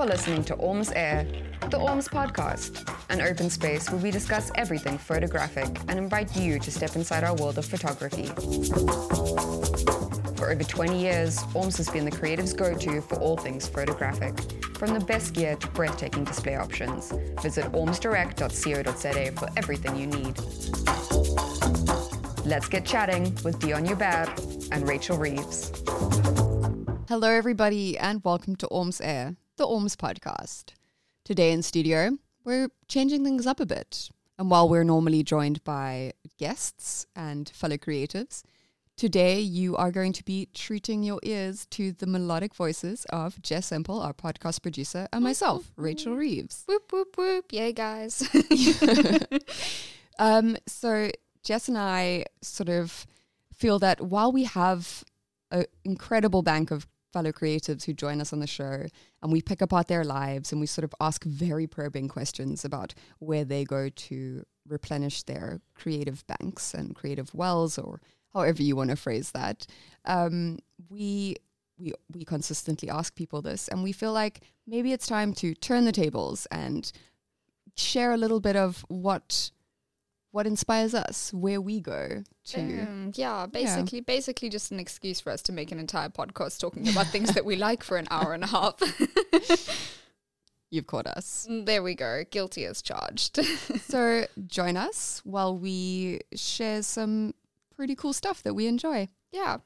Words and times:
You're 0.00 0.08
listening 0.08 0.44
to 0.44 0.56
Orms 0.56 0.90
Air, 0.96 1.26
the 1.68 1.76
Orms 1.76 2.08
podcast, 2.08 2.90
an 3.10 3.20
open 3.20 3.50
space 3.50 3.90
where 3.90 4.00
we 4.00 4.10
discuss 4.10 4.50
everything 4.54 4.96
photographic 4.96 5.68
and 5.88 5.98
invite 5.98 6.34
you 6.34 6.58
to 6.58 6.70
step 6.70 6.96
inside 6.96 7.22
our 7.22 7.36
world 7.36 7.58
of 7.58 7.66
photography. 7.66 8.28
For 10.36 10.50
over 10.50 10.64
20 10.64 10.98
years, 10.98 11.36
Orms 11.52 11.76
has 11.76 11.90
been 11.90 12.06
the 12.06 12.10
creative's 12.10 12.54
go 12.54 12.72
to 12.72 13.02
for 13.02 13.16
all 13.16 13.36
things 13.36 13.68
photographic, 13.68 14.40
from 14.78 14.94
the 14.94 15.04
best 15.04 15.34
gear 15.34 15.54
to 15.56 15.68
breathtaking 15.68 16.24
display 16.24 16.56
options. 16.56 17.12
Visit 17.42 17.66
ormsdirect.co.za 17.66 19.32
for 19.32 19.48
everything 19.58 19.96
you 19.96 20.06
need. 20.06 20.38
Let's 22.46 22.70
get 22.70 22.86
chatting 22.86 23.36
with 23.44 23.58
Dion 23.58 23.84
Hubert 23.84 24.30
and 24.72 24.88
Rachel 24.88 25.18
Reeves. 25.18 25.70
Hello, 27.06 27.28
everybody, 27.28 27.98
and 27.98 28.24
welcome 28.24 28.56
to 28.56 28.68
Orms 28.68 29.00
Air, 29.04 29.36
the 29.60 29.66
Orms 29.66 29.94
podcast. 29.94 30.72
Today 31.22 31.52
in 31.52 31.62
studio, 31.62 32.16
we're 32.44 32.70
changing 32.88 33.24
things 33.24 33.46
up 33.46 33.60
a 33.60 33.66
bit. 33.66 34.08
And 34.38 34.50
while 34.50 34.66
we're 34.66 34.84
normally 34.84 35.22
joined 35.22 35.62
by 35.64 36.14
guests 36.38 37.04
and 37.14 37.46
fellow 37.50 37.76
creatives, 37.76 38.42
today 38.96 39.38
you 39.38 39.76
are 39.76 39.90
going 39.90 40.14
to 40.14 40.24
be 40.24 40.48
treating 40.54 41.02
your 41.02 41.20
ears 41.24 41.66
to 41.72 41.92
the 41.92 42.06
melodic 42.06 42.54
voices 42.54 43.04
of 43.10 43.42
Jess 43.42 43.66
Semple, 43.66 44.00
our 44.00 44.14
podcast 44.14 44.62
producer, 44.62 45.06
and 45.12 45.22
myself, 45.22 45.70
Rachel 45.76 46.16
Reeves. 46.16 46.64
Whoop, 46.66 46.90
whoop, 46.90 47.18
whoop. 47.18 47.52
Yay, 47.52 47.74
guys. 47.74 48.26
Um, 50.18 50.58
so 50.66 51.10
Jess 51.42 51.68
and 51.68 51.78
I 51.78 52.24
sort 52.42 52.68
of 52.68 53.06
feel 53.54 53.78
that 53.78 54.02
while 54.02 54.32
we 54.32 54.44
have 54.44 55.02
an 55.50 55.64
incredible 55.82 56.42
bank 56.42 56.70
of 56.70 56.86
fellow 57.12 57.32
creatives 57.32 57.84
who 57.84 57.92
join 57.92 58.20
us 58.20 58.32
on 58.32 58.40
the 58.40 58.46
show 58.46 58.86
and 59.22 59.32
we 59.32 59.42
pick 59.42 59.60
apart 59.60 59.88
their 59.88 60.04
lives 60.04 60.52
and 60.52 60.60
we 60.60 60.66
sort 60.66 60.84
of 60.84 60.94
ask 61.00 61.24
very 61.24 61.66
probing 61.66 62.08
questions 62.08 62.64
about 62.64 62.94
where 63.18 63.44
they 63.44 63.64
go 63.64 63.88
to 63.88 64.44
replenish 64.68 65.22
their 65.24 65.60
creative 65.74 66.24
banks 66.26 66.74
and 66.74 66.94
creative 66.94 67.34
wells 67.34 67.78
or 67.78 68.00
however 68.32 68.62
you 68.62 68.76
want 68.76 68.90
to 68.90 68.96
phrase 68.96 69.32
that. 69.32 69.66
Um, 70.04 70.58
we 70.88 71.36
we 71.78 71.92
we 72.12 72.24
consistently 72.24 72.90
ask 72.90 73.14
people 73.14 73.42
this 73.42 73.68
and 73.68 73.82
we 73.82 73.92
feel 73.92 74.12
like 74.12 74.40
maybe 74.66 74.92
it's 74.92 75.06
time 75.06 75.32
to 75.34 75.54
turn 75.54 75.84
the 75.84 75.92
tables 75.92 76.46
and 76.50 76.92
share 77.76 78.12
a 78.12 78.16
little 78.16 78.40
bit 78.40 78.56
of 78.56 78.84
what 78.88 79.50
what 80.32 80.46
inspires 80.46 80.94
us, 80.94 81.32
where 81.32 81.60
we 81.60 81.80
go 81.80 82.22
to. 82.46 82.60
Um, 82.60 83.12
yeah, 83.14 83.46
basically, 83.46 84.00
basically 84.00 84.48
just 84.48 84.70
an 84.70 84.78
excuse 84.78 85.20
for 85.20 85.30
us 85.30 85.42
to 85.42 85.52
make 85.52 85.72
an 85.72 85.78
entire 85.78 86.08
podcast 86.08 86.60
talking 86.60 86.88
about 86.88 87.06
things 87.08 87.32
that 87.34 87.44
we 87.44 87.56
like 87.56 87.82
for 87.82 87.96
an 87.96 88.06
hour 88.10 88.32
and 88.34 88.44
a 88.44 88.46
half. 88.46 88.74
You've 90.70 90.86
caught 90.86 91.08
us. 91.08 91.48
there 91.50 91.82
we 91.82 91.96
go. 91.96 92.22
Guilty 92.30 92.64
as 92.64 92.80
charged. 92.80 93.40
So 93.82 94.26
join 94.46 94.76
us 94.76 95.20
while 95.24 95.56
we 95.58 96.20
share 96.34 96.82
some 96.82 97.34
pretty 97.74 97.96
cool 97.96 98.12
stuff 98.12 98.42
that 98.44 98.54
we 98.54 98.68
enjoy. 98.68 99.08
yeah, 99.32 99.56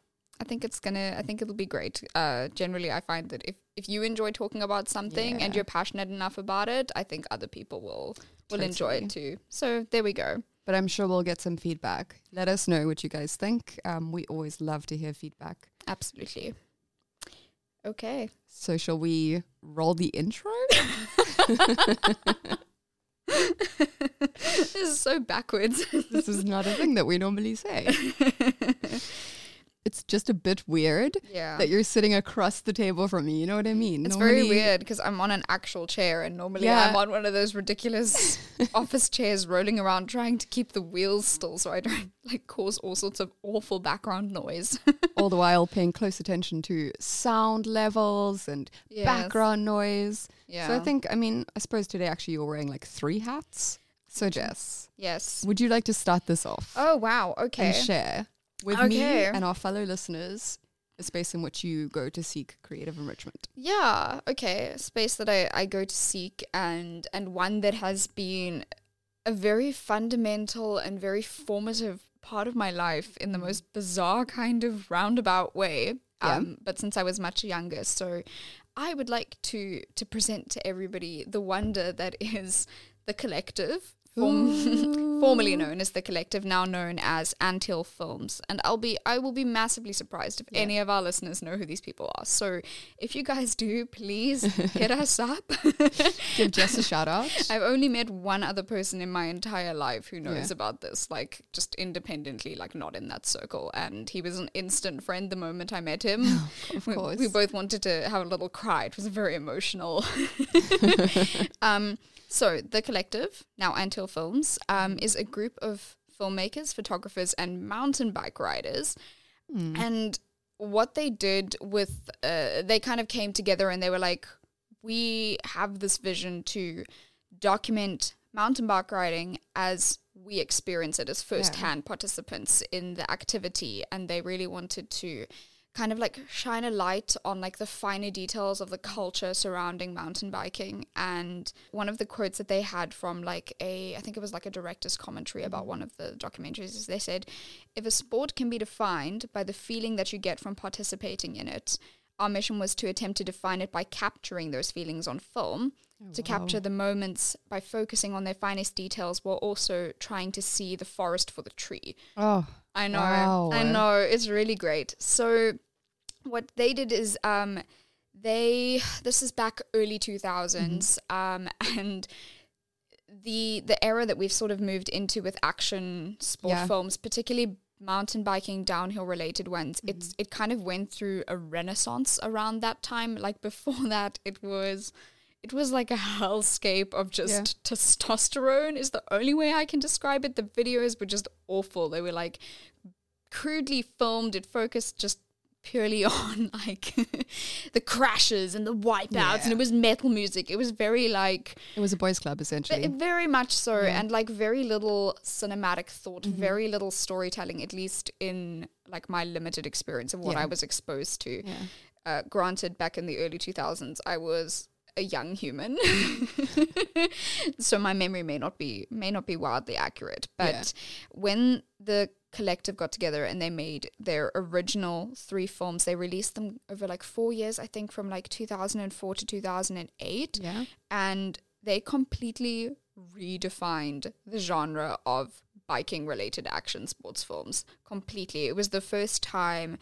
I 0.41 0.45
think 0.45 0.65
it's 0.65 0.81
gonna. 0.81 1.15
I 1.19 1.23
think 1.23 1.43
it'll 1.43 1.55
be 1.55 1.67
great. 1.67 2.03
Uh, 2.15 2.49
generally, 2.55 2.91
I 2.91 3.01
find 3.01 3.29
that 3.29 3.43
if 3.45 3.55
if 3.77 3.87
you 3.89 4.03
enjoy 4.03 4.31
talking 4.31 4.63
about 4.63 4.89
something 4.89 5.43
and 5.43 5.55
you're 5.55 5.65
passionate 5.65 6.09
enough 6.09 6.39
about 6.39 6.69
it, 6.71 6.91
I 6.97 7.03
think 7.05 7.27
other 7.31 7.47
people 7.47 7.83
will 7.83 8.17
will 8.51 8.63
enjoy 8.63 8.95
it 8.95 9.11
too. 9.11 9.37
So 9.51 9.87
there 9.91 10.03
we 10.03 10.13
go. 10.15 10.43
But 10.67 10.75
I'm 10.75 10.89
sure 10.89 11.07
we'll 11.07 11.23
get 11.23 11.41
some 11.41 11.57
feedback. 11.57 12.21
Let 12.33 12.49
us 12.49 12.67
know 12.67 12.87
what 12.87 13.03
you 13.03 13.11
guys 13.11 13.37
think. 13.37 13.79
Um, 13.85 14.13
we 14.13 14.25
always 14.27 14.61
love 14.61 14.87
to 14.87 14.97
hear 14.97 15.13
feedback. 15.13 15.69
Absolutely. 15.87 16.55
Okay. 17.87 18.31
So 18.49 18.79
shall 18.79 18.99
we 18.99 19.43
roll 19.61 19.95
the 19.95 20.07
intro? 20.07 20.51
this 23.27 24.75
is 24.75 24.99
so 24.99 25.21
backwards. 25.21 25.85
this 26.11 26.29
is 26.29 26.45
not 26.45 26.67
a 26.67 26.71
thing 26.71 26.95
that 26.95 27.07
we 27.07 27.19
normally 27.19 27.55
say. 27.55 27.89
It's 29.85 30.03
just 30.03 30.31
a 30.31 30.35
bit 30.35 30.65
weird 30.67 31.19
yeah. 31.31 31.59
that 31.59 31.69
you're 31.69 31.83
sitting 31.83 32.15
across 32.15 32.61
the 32.63 32.73
table 32.73 33.07
from 33.07 33.27
me. 33.27 33.39
You 33.41 33.47
know 33.47 33.57
what 33.57 33.67
I 33.67 33.73
mm. 33.73 33.79
mean? 33.79 34.07
It's 34.07 34.17
very 34.17 34.49
weird 34.49 34.81
because 34.81 34.99
I'm 34.99 35.21
on 35.21 35.31
an 35.31 35.43
actual 35.49 35.87
chair 35.87 36.23
and 36.23 36.37
normally 36.39 36.65
Yeah. 36.65 36.89
I'm 36.89 36.97
on 36.97 37.11
one 37.11 37.27
of 37.27 37.35
those 37.35 37.55
ridiculous 37.55 38.39
office 38.75 39.11
chairs 39.11 39.47
rolling 39.47 39.79
around 39.79 40.07
trying 40.07 40.39
to 40.39 40.47
keep 40.47 40.73
the 40.73 40.81
wheels 40.81 41.27
still 41.27 41.59
so 41.59 41.71
I 41.71 41.81
don't 41.81 42.13
like 42.25 42.47
cause 42.47 42.79
all 42.79 42.97
sorts 42.97 43.21
of 43.21 43.31
awful 43.43 43.79
background 43.79 44.33
noise. 44.33 44.79
all 45.19 45.29
the 45.29 45.37
while 45.37 45.67
paying 45.67 45.93
close 45.93 46.19
attention 46.19 46.63
to 46.63 46.91
sound 46.99 47.67
levels 47.67 48.49
and 48.49 48.71
Yes. 48.89 49.05
background 49.05 49.65
noise. 49.67 50.29
yeah. 50.47 50.69
So 50.69 50.77
I 50.77 50.81
think, 50.81 51.07
I 51.11 51.15
mean, 51.15 51.45
I 51.55 51.59
suppose 51.59 51.87
today 51.87 52.07
actually 52.07 52.35
you're 52.35 52.47
wearing 52.47 52.69
like 52.69 52.87
three 52.87 53.19
hats. 53.19 53.79
So 54.09 54.31
Jess, 54.31 54.89
yes. 54.97 55.45
would 55.45 55.61
you 55.61 55.69
like 55.69 55.85
to 55.85 55.93
start 55.93 56.27
this 56.27 56.47
off 56.47 56.73
Oh 56.77 56.97
wow. 56.97 57.35
Okay. 57.37 57.67
and 57.67 57.75
share 57.77 58.27
with 58.65 58.81
me 58.89 59.03
and 59.03 59.45
our 59.45 59.55
fellow 59.55 59.85
listeners 59.85 60.59
a 60.99 61.03
space 61.03 61.35
in 61.35 61.43
which 61.43 61.65
you 61.65 61.89
go 61.89 62.09
to 62.09 62.23
seek 62.23 62.57
creative 62.63 62.99
enrichment? 62.99 63.49
Yeah, 63.55 64.21
okay. 64.29 64.73
A 64.75 64.79
space 64.79 65.17
that 65.17 65.29
I, 65.29 65.51
I 65.53 65.67
go 65.67 65.85
to 65.85 65.95
seek 65.95 66.45
and 66.53 67.07
and 67.13 67.35
one 67.35 67.61
that 67.63 67.75
has 67.75 68.07
been 68.07 68.65
a 69.27 69.33
very 69.33 69.73
fundamental 69.73 70.79
and 70.79 71.01
very 71.01 71.23
formative 71.23 72.03
part 72.21 72.47
of 72.47 72.55
my 72.55 72.71
life 72.71 73.17
in 73.19 73.33
the 73.33 73.39
most 73.39 73.73
bizarre 73.73 74.25
kind 74.25 74.65
of 74.65 74.91
roundabout 74.91 75.55
way. 75.55 75.95
Yeah. 76.23 76.37
Um, 76.37 76.59
but 76.63 76.79
since 76.79 76.97
I 76.97 77.03
was 77.03 77.21
much 77.21 77.45
younger, 77.45 77.85
so 77.85 78.23
I 78.77 78.95
would 78.95 79.11
like 79.11 79.37
to 79.43 79.83
to 79.97 80.07
present 80.07 80.51
to 80.51 80.67
everybody 80.67 81.25
the 81.27 81.41
wonder 81.41 81.93
that 81.93 82.17
is 82.21 82.67
the 83.07 83.15
collective, 83.15 83.95
form, 84.17 85.21
formerly 85.21 85.57
known 85.57 85.81
as 85.81 85.91
the 85.91 86.03
collective, 86.03 86.45
now 86.45 86.65
known 86.65 86.99
as 87.01 87.35
Anthill 87.41 87.85
Films. 87.85 88.41
And 88.49 88.61
I'll 88.65 88.77
be 88.77 88.97
I 89.07 89.19
will 89.19 89.33
be 89.33 89.45
massively 89.45 89.93
surprised 89.93 90.41
if 90.41 90.47
any 90.53 90.79
of 90.79 90.89
our 90.91 91.03
listeners 91.03 91.43
know 91.43 91.57
who 91.57 91.65
these 91.65 91.81
people 91.81 92.11
are. 92.17 92.25
So 92.25 92.61
if 92.99 93.15
you 93.17 93.23
guys 93.23 93.55
do, 93.55 93.87
please 93.87 94.43
hit 94.75 94.91
us 94.91 95.19
up. 95.19 95.45
Give 96.37 96.51
Jess 96.51 96.77
a 96.79 96.83
shout 96.83 97.09
out. 97.09 97.31
I've 97.51 97.63
only 97.63 97.89
met 97.89 98.11
one 98.11 98.43
other 98.43 98.63
person 98.63 99.01
in 99.01 99.11
my 99.11 99.27
entire 99.27 99.75
life 99.75 100.09
who 100.09 100.21
knows 100.21 100.51
Yeah. 100.51 100.55
about 100.55 100.81
this, 100.81 101.11
like 101.11 101.43
just 101.53 101.75
independently, 101.77 102.55
like 102.55 102.75
not 102.75 102.95
in 102.97 103.09
that 103.09 103.27
circle. 103.27 103.71
And 103.75 104.09
he 104.11 104.21
was 104.23 104.39
an 104.39 104.51
instant 104.55 105.03
friend 105.03 105.31
the 105.31 105.37
moment 105.37 105.73
I 105.73 105.81
met 105.81 106.03
him. 106.05 106.23
Of 106.75 106.87
we, 106.87 106.95
course. 106.95 107.19
we 107.19 107.29
both 107.29 107.53
wanted 107.53 107.83
to 107.83 108.09
have 108.09 108.27
a 108.27 108.29
little 108.29 108.49
cry. 108.49 108.85
It 108.85 108.97
was 108.97 109.07
very 109.07 109.35
emotional. 109.35 110.05
um, 111.63 111.99
so 112.35 112.61
the 112.61 112.83
collective, 112.83 113.45
now 113.57 113.75
Anthill 113.75 114.09
Films, 114.09 114.59
um, 114.69 114.99
is 115.01 115.15
a 115.15 115.25
group 115.25 115.57
of 115.63 115.97
filmmakers, 116.19 116.75
photographers, 116.75 117.33
and 117.35 117.69
mountain 117.69 118.11
bike 118.11 118.39
riders. 118.41 118.97
And 119.77 120.19
what 120.59 120.95
they 120.95 121.11
did 121.11 121.57
with, 121.61 122.11
uh, 122.23 122.63
they 122.63 122.81
kind 122.81 123.01
of 123.01 123.09
came 123.09 123.33
together 123.33 123.71
and 123.71 123.83
they 123.83 123.91
were 123.91 123.99
like, 123.99 124.27
we 124.83 125.39
have 125.45 125.79
this 125.79 125.99
vision 125.99 126.43
to 126.45 126.85
document 127.39 128.15
mountain 128.33 128.67
bike 128.67 128.91
riding 128.91 129.39
as 129.55 129.99
we 130.15 130.39
experience 130.41 130.99
it 130.99 131.09
as 131.09 131.23
first-hand 131.23 131.85
participants 131.85 132.63
in 132.73 132.95
the 132.95 133.11
activity. 133.11 133.85
And 133.93 134.09
they 134.09 134.21
really 134.21 134.47
wanted 134.47 134.91
to 134.91 135.27
kind 135.75 135.93
of 135.93 135.99
like 135.99 136.21
shine 136.29 136.65
a 136.65 136.71
light 136.71 137.17
on 137.25 137.41
like 137.41 137.59
the 137.59 137.67
finer 137.67 138.11
details 138.11 138.61
of 138.61 138.71
the 138.71 138.79
culture 138.79 139.35
surrounding 139.35 139.93
mountain 139.93 140.31
biking 140.31 140.87
and 140.95 141.53
one 141.73 141.89
of 141.89 141.99
the 141.99 142.07
quotes 142.07 142.39
that 142.39 142.49
they 142.49 142.63
had 142.63 142.95
from 142.95 143.23
like 143.23 143.53
a 143.61 143.97
i 143.97 144.01
think 144.01 144.17
it 144.17 144.21
was 144.21 144.33
like 144.33 144.47
a 144.47 144.51
director's 144.51 144.97
commentary 144.97 145.43
about 145.43 145.67
one 145.67 145.83
of 145.83 145.97
the 145.97 146.15
documentaries 146.19 146.77
is 146.77 146.87
they 146.87 146.99
said 146.99 147.27
if 147.75 147.85
a 147.85 147.91
sport 147.91 148.35
can 148.37 148.49
be 148.49 148.59
defined 148.59 149.27
by 149.33 149.43
the 149.43 149.53
feeling 149.53 149.97
that 149.97 150.13
you 150.13 150.19
get 150.19 150.39
from 150.39 150.55
participating 150.55 151.37
in 151.37 151.49
it 151.49 151.77
our 152.21 152.29
mission 152.29 152.61
was 152.61 152.77
to 152.77 152.87
attempt 152.87 153.17
to 153.17 153.25
define 153.25 153.61
it 153.61 153.73
by 153.73 153.83
capturing 153.83 154.53
those 154.53 154.71
feelings 154.71 155.09
on 155.09 155.19
film 155.19 155.73
oh, 156.01 156.13
to 156.13 156.23
capture 156.23 156.61
the 156.61 156.71
moments 156.71 157.37
by 157.49 157.59
focusing 157.59 158.15
on 158.15 158.23
their 158.23 158.35
finest 158.35 158.77
details 158.77 159.25
while 159.25 159.39
also 159.39 159.91
trying 159.99 160.31
to 160.31 160.41
see 160.41 160.77
the 160.77 160.85
forest 160.85 161.29
for 161.33 161.43
the 161.43 161.51
tree 161.51 161.97
Oh, 162.17 162.47
I 162.75 162.89
know. 162.89 162.99
Wow. 162.99 163.51
I 163.53 163.63
know. 163.63 163.99
It's 163.99 164.29
really 164.29 164.57
great. 164.57 164.97
So 164.99 165.53
what 166.25 166.51
they 166.57 166.73
did 166.73 166.93
is 166.93 167.19
um 167.25 167.61
they 168.19 168.81
this 169.03 169.23
is 169.23 169.33
back 169.33 169.61
early 169.75 169.99
2000s 169.99 170.99
um 171.11 171.49
and 171.79 172.07
the 173.23 173.63
the 173.65 173.83
era 173.85 174.07
that 174.07 174.17
we've 174.19 174.33
sort 174.33 174.51
of 174.51 174.61
moved 174.61 174.89
into 174.89 175.23
with 175.23 175.37
action 175.43 176.17
sport 176.21 176.55
Yeah. 176.55 176.67
films 176.67 176.97
particularly 176.97 177.57
mountain 177.81 178.23
biking 178.23 178.65
downhill 178.65 179.05
related 179.05 179.47
ones 179.49 179.81
it's 179.87 180.15
it 180.17 180.31
kind 180.31 180.53
of 180.53 180.63
went 180.63 180.91
through 180.91 181.23
a 181.29 181.37
renaissance 181.37 182.19
around 182.23 182.61
that 182.61 182.83
time 182.83 183.15
like 183.27 183.41
before 183.41 183.89
that 183.89 184.19
it 184.25 184.43
was 184.43 184.93
it 185.43 185.53
was 185.53 185.73
like 185.73 185.91
a 185.91 185.97
hellscape 186.21 186.95
of 186.95 187.11
just 187.11 187.63
testosterone 187.65 188.77
is 188.77 188.91
the 188.91 189.03
only 189.11 189.35
way 189.35 189.53
I 189.53 189.67
can 189.67 189.79
describe 189.79 190.25
it. 190.25 190.37
The 190.37 190.43
videos 190.43 190.99
were 190.99 191.05
just 191.05 191.29
awful. 191.49 191.91
They 191.91 192.01
were 192.01 192.13
like 192.13 192.39
crudely 193.31 193.83
filmed. 193.83 194.35
It 194.35 194.47
focused 194.47 194.99
just 194.99 195.19
purely 195.65 196.05
on 196.21 196.51
like 196.67 196.95
the 197.73 197.81
crashes 197.81 198.55
and 198.55 198.67
the 198.67 198.75
wipeouts, 198.75 199.43
and 199.45 199.53
it 199.53 199.59
was 199.59 199.73
metal 199.73 200.09
music. 200.11 200.51
It 200.51 200.57
was 200.57 200.71
very 200.71 201.09
like 201.09 201.57
It 201.77 201.81
was 201.81 201.93
a 201.93 201.97
boys' 201.97 202.19
club 202.21 202.41
essentially. 202.41 202.87
ve- 202.87 202.99
very 202.99 203.27
much 203.27 203.51
so, 203.53 203.75
and 203.81 204.11
like 204.11 204.29
very 204.29 204.63
little 204.65 205.17
cinematic 205.25 205.89
thought, 205.89 206.23
Mm-hmm. 206.25 206.41
very 206.41 206.69
little 206.69 206.91
storytelling, 206.91 207.63
at 207.63 207.73
least 207.73 208.11
in 208.21 208.69
like 208.89 209.09
my 209.09 209.25
limited 209.25 209.67
experience 209.67 210.15
of 210.15 210.21
what 210.21 210.37
Yeah. 210.37 210.43
I 210.43 210.47
was 210.47 210.63
exposed 210.63 211.21
to. 211.23 211.43
yeah. 211.47 211.55
Uh, 212.07 212.23
granted, 212.29 212.77
back 212.77 212.99
in 212.99 213.07
the 213.07 213.17
early 213.19 213.39
2000s, 213.39 213.99
I 214.05 214.19
was 214.19 214.69
a 214.97 215.03
young 215.03 215.35
human, 215.35 215.79
so 217.59 217.79
my 217.79 217.93
memory 217.93 218.23
may 218.23 218.39
not 218.39 218.59
be 218.59 218.87
may 218.91 219.11
not 219.11 219.27
be 219.27 219.37
wildly 219.37 219.77
accurate. 219.77 220.29
But 220.39 220.55
Yeah. 220.55 220.63
when 221.13 221.63
the 221.81 222.11
collective 222.35 222.77
got 222.77 222.93
together 222.93 223.25
and 223.25 223.41
they 223.41 223.51
made 223.51 223.91
their 223.99 224.31
original 224.35 225.11
three 225.17 225.47
films, 225.47 225.85
they 225.85 225.95
released 225.97 226.35
them 226.35 226.61
over 226.69 226.87
like 226.87 227.03
four 227.03 227.33
years, 227.33 227.59
I 227.59 227.67
think, 227.67 227.93
from 227.93 228.09
like 228.09 228.29
2004 228.29 229.15
to 229.15 229.27
2008 229.27 230.39
Yeah. 230.43 230.65
and 230.91 231.39
they 231.63 231.81
completely 231.81 232.77
redefined 233.19 234.13
the 234.27 234.39
genre 234.39 234.99
of 235.07 235.43
biking 235.67 236.07
related 236.07 236.47
action 236.51 236.87
sports 236.87 237.25
films 237.25 237.65
completely 237.85 238.47
it 238.47 238.55
was 238.55 238.69
the 238.69 238.81
first 238.81 239.23
time 239.23 239.79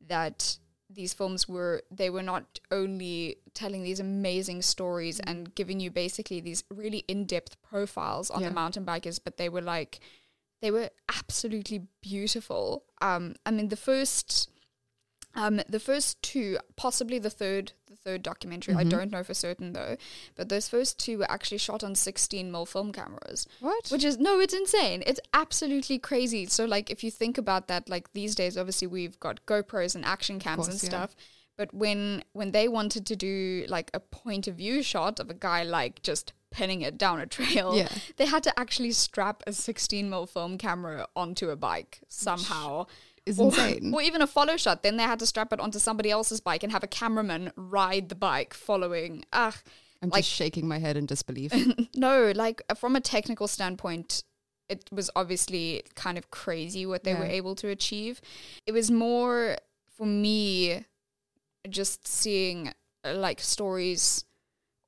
that 0.00 0.58
these 0.88 1.12
films 1.12 1.46
were 1.48 1.82
they 1.90 2.08
were 2.10 2.22
not 2.22 2.58
only 2.70 3.36
telling 3.54 3.82
these 3.82 4.00
amazing 4.00 4.62
stories 4.62 5.20
mm. 5.20 5.30
and 5.30 5.54
giving 5.54 5.78
you 5.78 5.90
basically 5.90 6.40
these 6.40 6.64
really 6.70 7.04
in-depth 7.06 7.60
profiles 7.62 8.30
on 8.30 8.40
Yeah. 8.40 8.48
the 8.48 8.54
mountain 8.54 8.84
bikers 8.86 9.20
but 9.22 9.36
they 9.36 9.48
were 9.48 9.62
like 9.62 10.00
they 10.62 10.70
were 10.70 10.90
absolutely 11.08 11.82
beautiful 12.00 12.84
um 13.00 13.34
i 13.44 13.50
mean 13.50 13.68
the 13.68 13.76
first 13.76 14.48
um, 15.36 15.60
the 15.68 15.78
first 15.78 16.22
two, 16.22 16.56
possibly 16.76 17.18
the 17.18 17.28
third, 17.28 17.72
the 17.90 17.94
third 17.96 18.22
documentary, 18.22 18.74
I 18.74 18.84
don't 18.84 19.10
know 19.12 19.22
for 19.22 19.34
certain 19.34 19.74
though, 19.74 19.98
but 20.34 20.48
those 20.48 20.66
first 20.66 20.98
two 20.98 21.18
were 21.18 21.30
actually 21.30 21.58
shot 21.58 21.84
on 21.84 21.94
16 21.94 22.50
mil 22.50 22.64
film 22.64 22.90
cameras, 22.90 23.46
What? 23.60 23.88
which 23.90 24.02
is 24.02 24.16
no, 24.16 24.40
it's 24.40 24.54
insane. 24.54 25.02
It's 25.06 25.20
absolutely 25.34 25.98
crazy. 25.98 26.46
So 26.46 26.64
like, 26.64 26.90
if 26.90 27.04
you 27.04 27.10
think 27.10 27.36
about 27.36 27.68
that, 27.68 27.86
like 27.86 28.14
these 28.14 28.34
days, 28.34 28.56
obviously 28.56 28.88
we've 28.88 29.20
got 29.20 29.44
GoPros 29.44 29.94
and 29.94 30.06
action 30.06 30.38
cams 30.38 30.68
and 30.68 30.80
stuff. 30.80 31.14
yeah. 31.18 31.24
But 31.56 31.72
when 31.72 32.22
when 32.32 32.50
they 32.52 32.68
wanted 32.68 33.06
to 33.06 33.16
do 33.16 33.64
like 33.68 33.90
a 33.94 34.00
point 34.00 34.46
of 34.46 34.56
view 34.56 34.82
shot 34.82 35.18
of 35.20 35.30
a 35.30 35.34
guy 35.34 35.62
like 35.62 36.02
just 36.02 36.32
pinning 36.50 36.82
it 36.82 36.98
down 36.98 37.20
a 37.20 37.26
trail, 37.26 37.76
Yeah. 37.76 37.88
they 38.16 38.26
had 38.26 38.42
to 38.44 38.58
actually 38.58 38.92
strap 38.92 39.42
a 39.46 39.52
16 39.52 40.08
mil 40.10 40.26
film 40.26 40.58
camera 40.58 41.06
onto 41.16 41.50
a 41.50 41.56
bike 41.56 42.00
somehow 42.08 42.86
is 43.24 43.40
or, 43.40 43.46
insane. 43.46 43.92
or 43.94 44.02
even 44.02 44.22
a 44.22 44.26
follow 44.26 44.56
shot. 44.56 44.82
Then 44.82 44.96
they 44.96 45.02
had 45.02 45.18
to 45.18 45.26
strap 45.26 45.52
it 45.52 45.60
onto 45.60 45.78
somebody 45.78 46.10
else's 46.10 46.40
bike 46.40 46.62
and 46.62 46.70
have 46.72 46.84
a 46.84 46.86
cameraman 46.88 47.52
ride 47.56 48.08
the 48.08 48.14
bike 48.14 48.54
following. 48.54 49.24
Ah, 49.32 49.56
I'm 50.02 50.10
like- 50.10 50.24
just 50.24 50.34
shaking 50.34 50.68
my 50.68 50.78
head 50.78 50.96
in 50.96 51.06
disbelief. 51.06 51.52
no, 51.96 52.32
like 52.36 52.62
uh, 52.68 52.74
from 52.74 52.96
a 52.96 53.00
technical 53.00 53.48
standpoint, 53.48 54.22
it 54.68 54.88
was 54.92 55.10
obviously 55.16 55.82
kind 55.94 56.18
of 56.18 56.30
crazy 56.30 56.84
what 56.86 57.02
they 57.04 57.14
were 57.14 57.24
able 57.24 57.54
to 57.56 57.68
achieve. 57.68 58.20
It 58.66 58.72
was 58.72 58.90
more 58.90 59.56
for 59.96 60.06
me 60.06 60.84
just 61.66 62.06
seeing 62.06 62.72
uh, 63.04 63.14
like 63.14 63.40
stories 63.40 64.24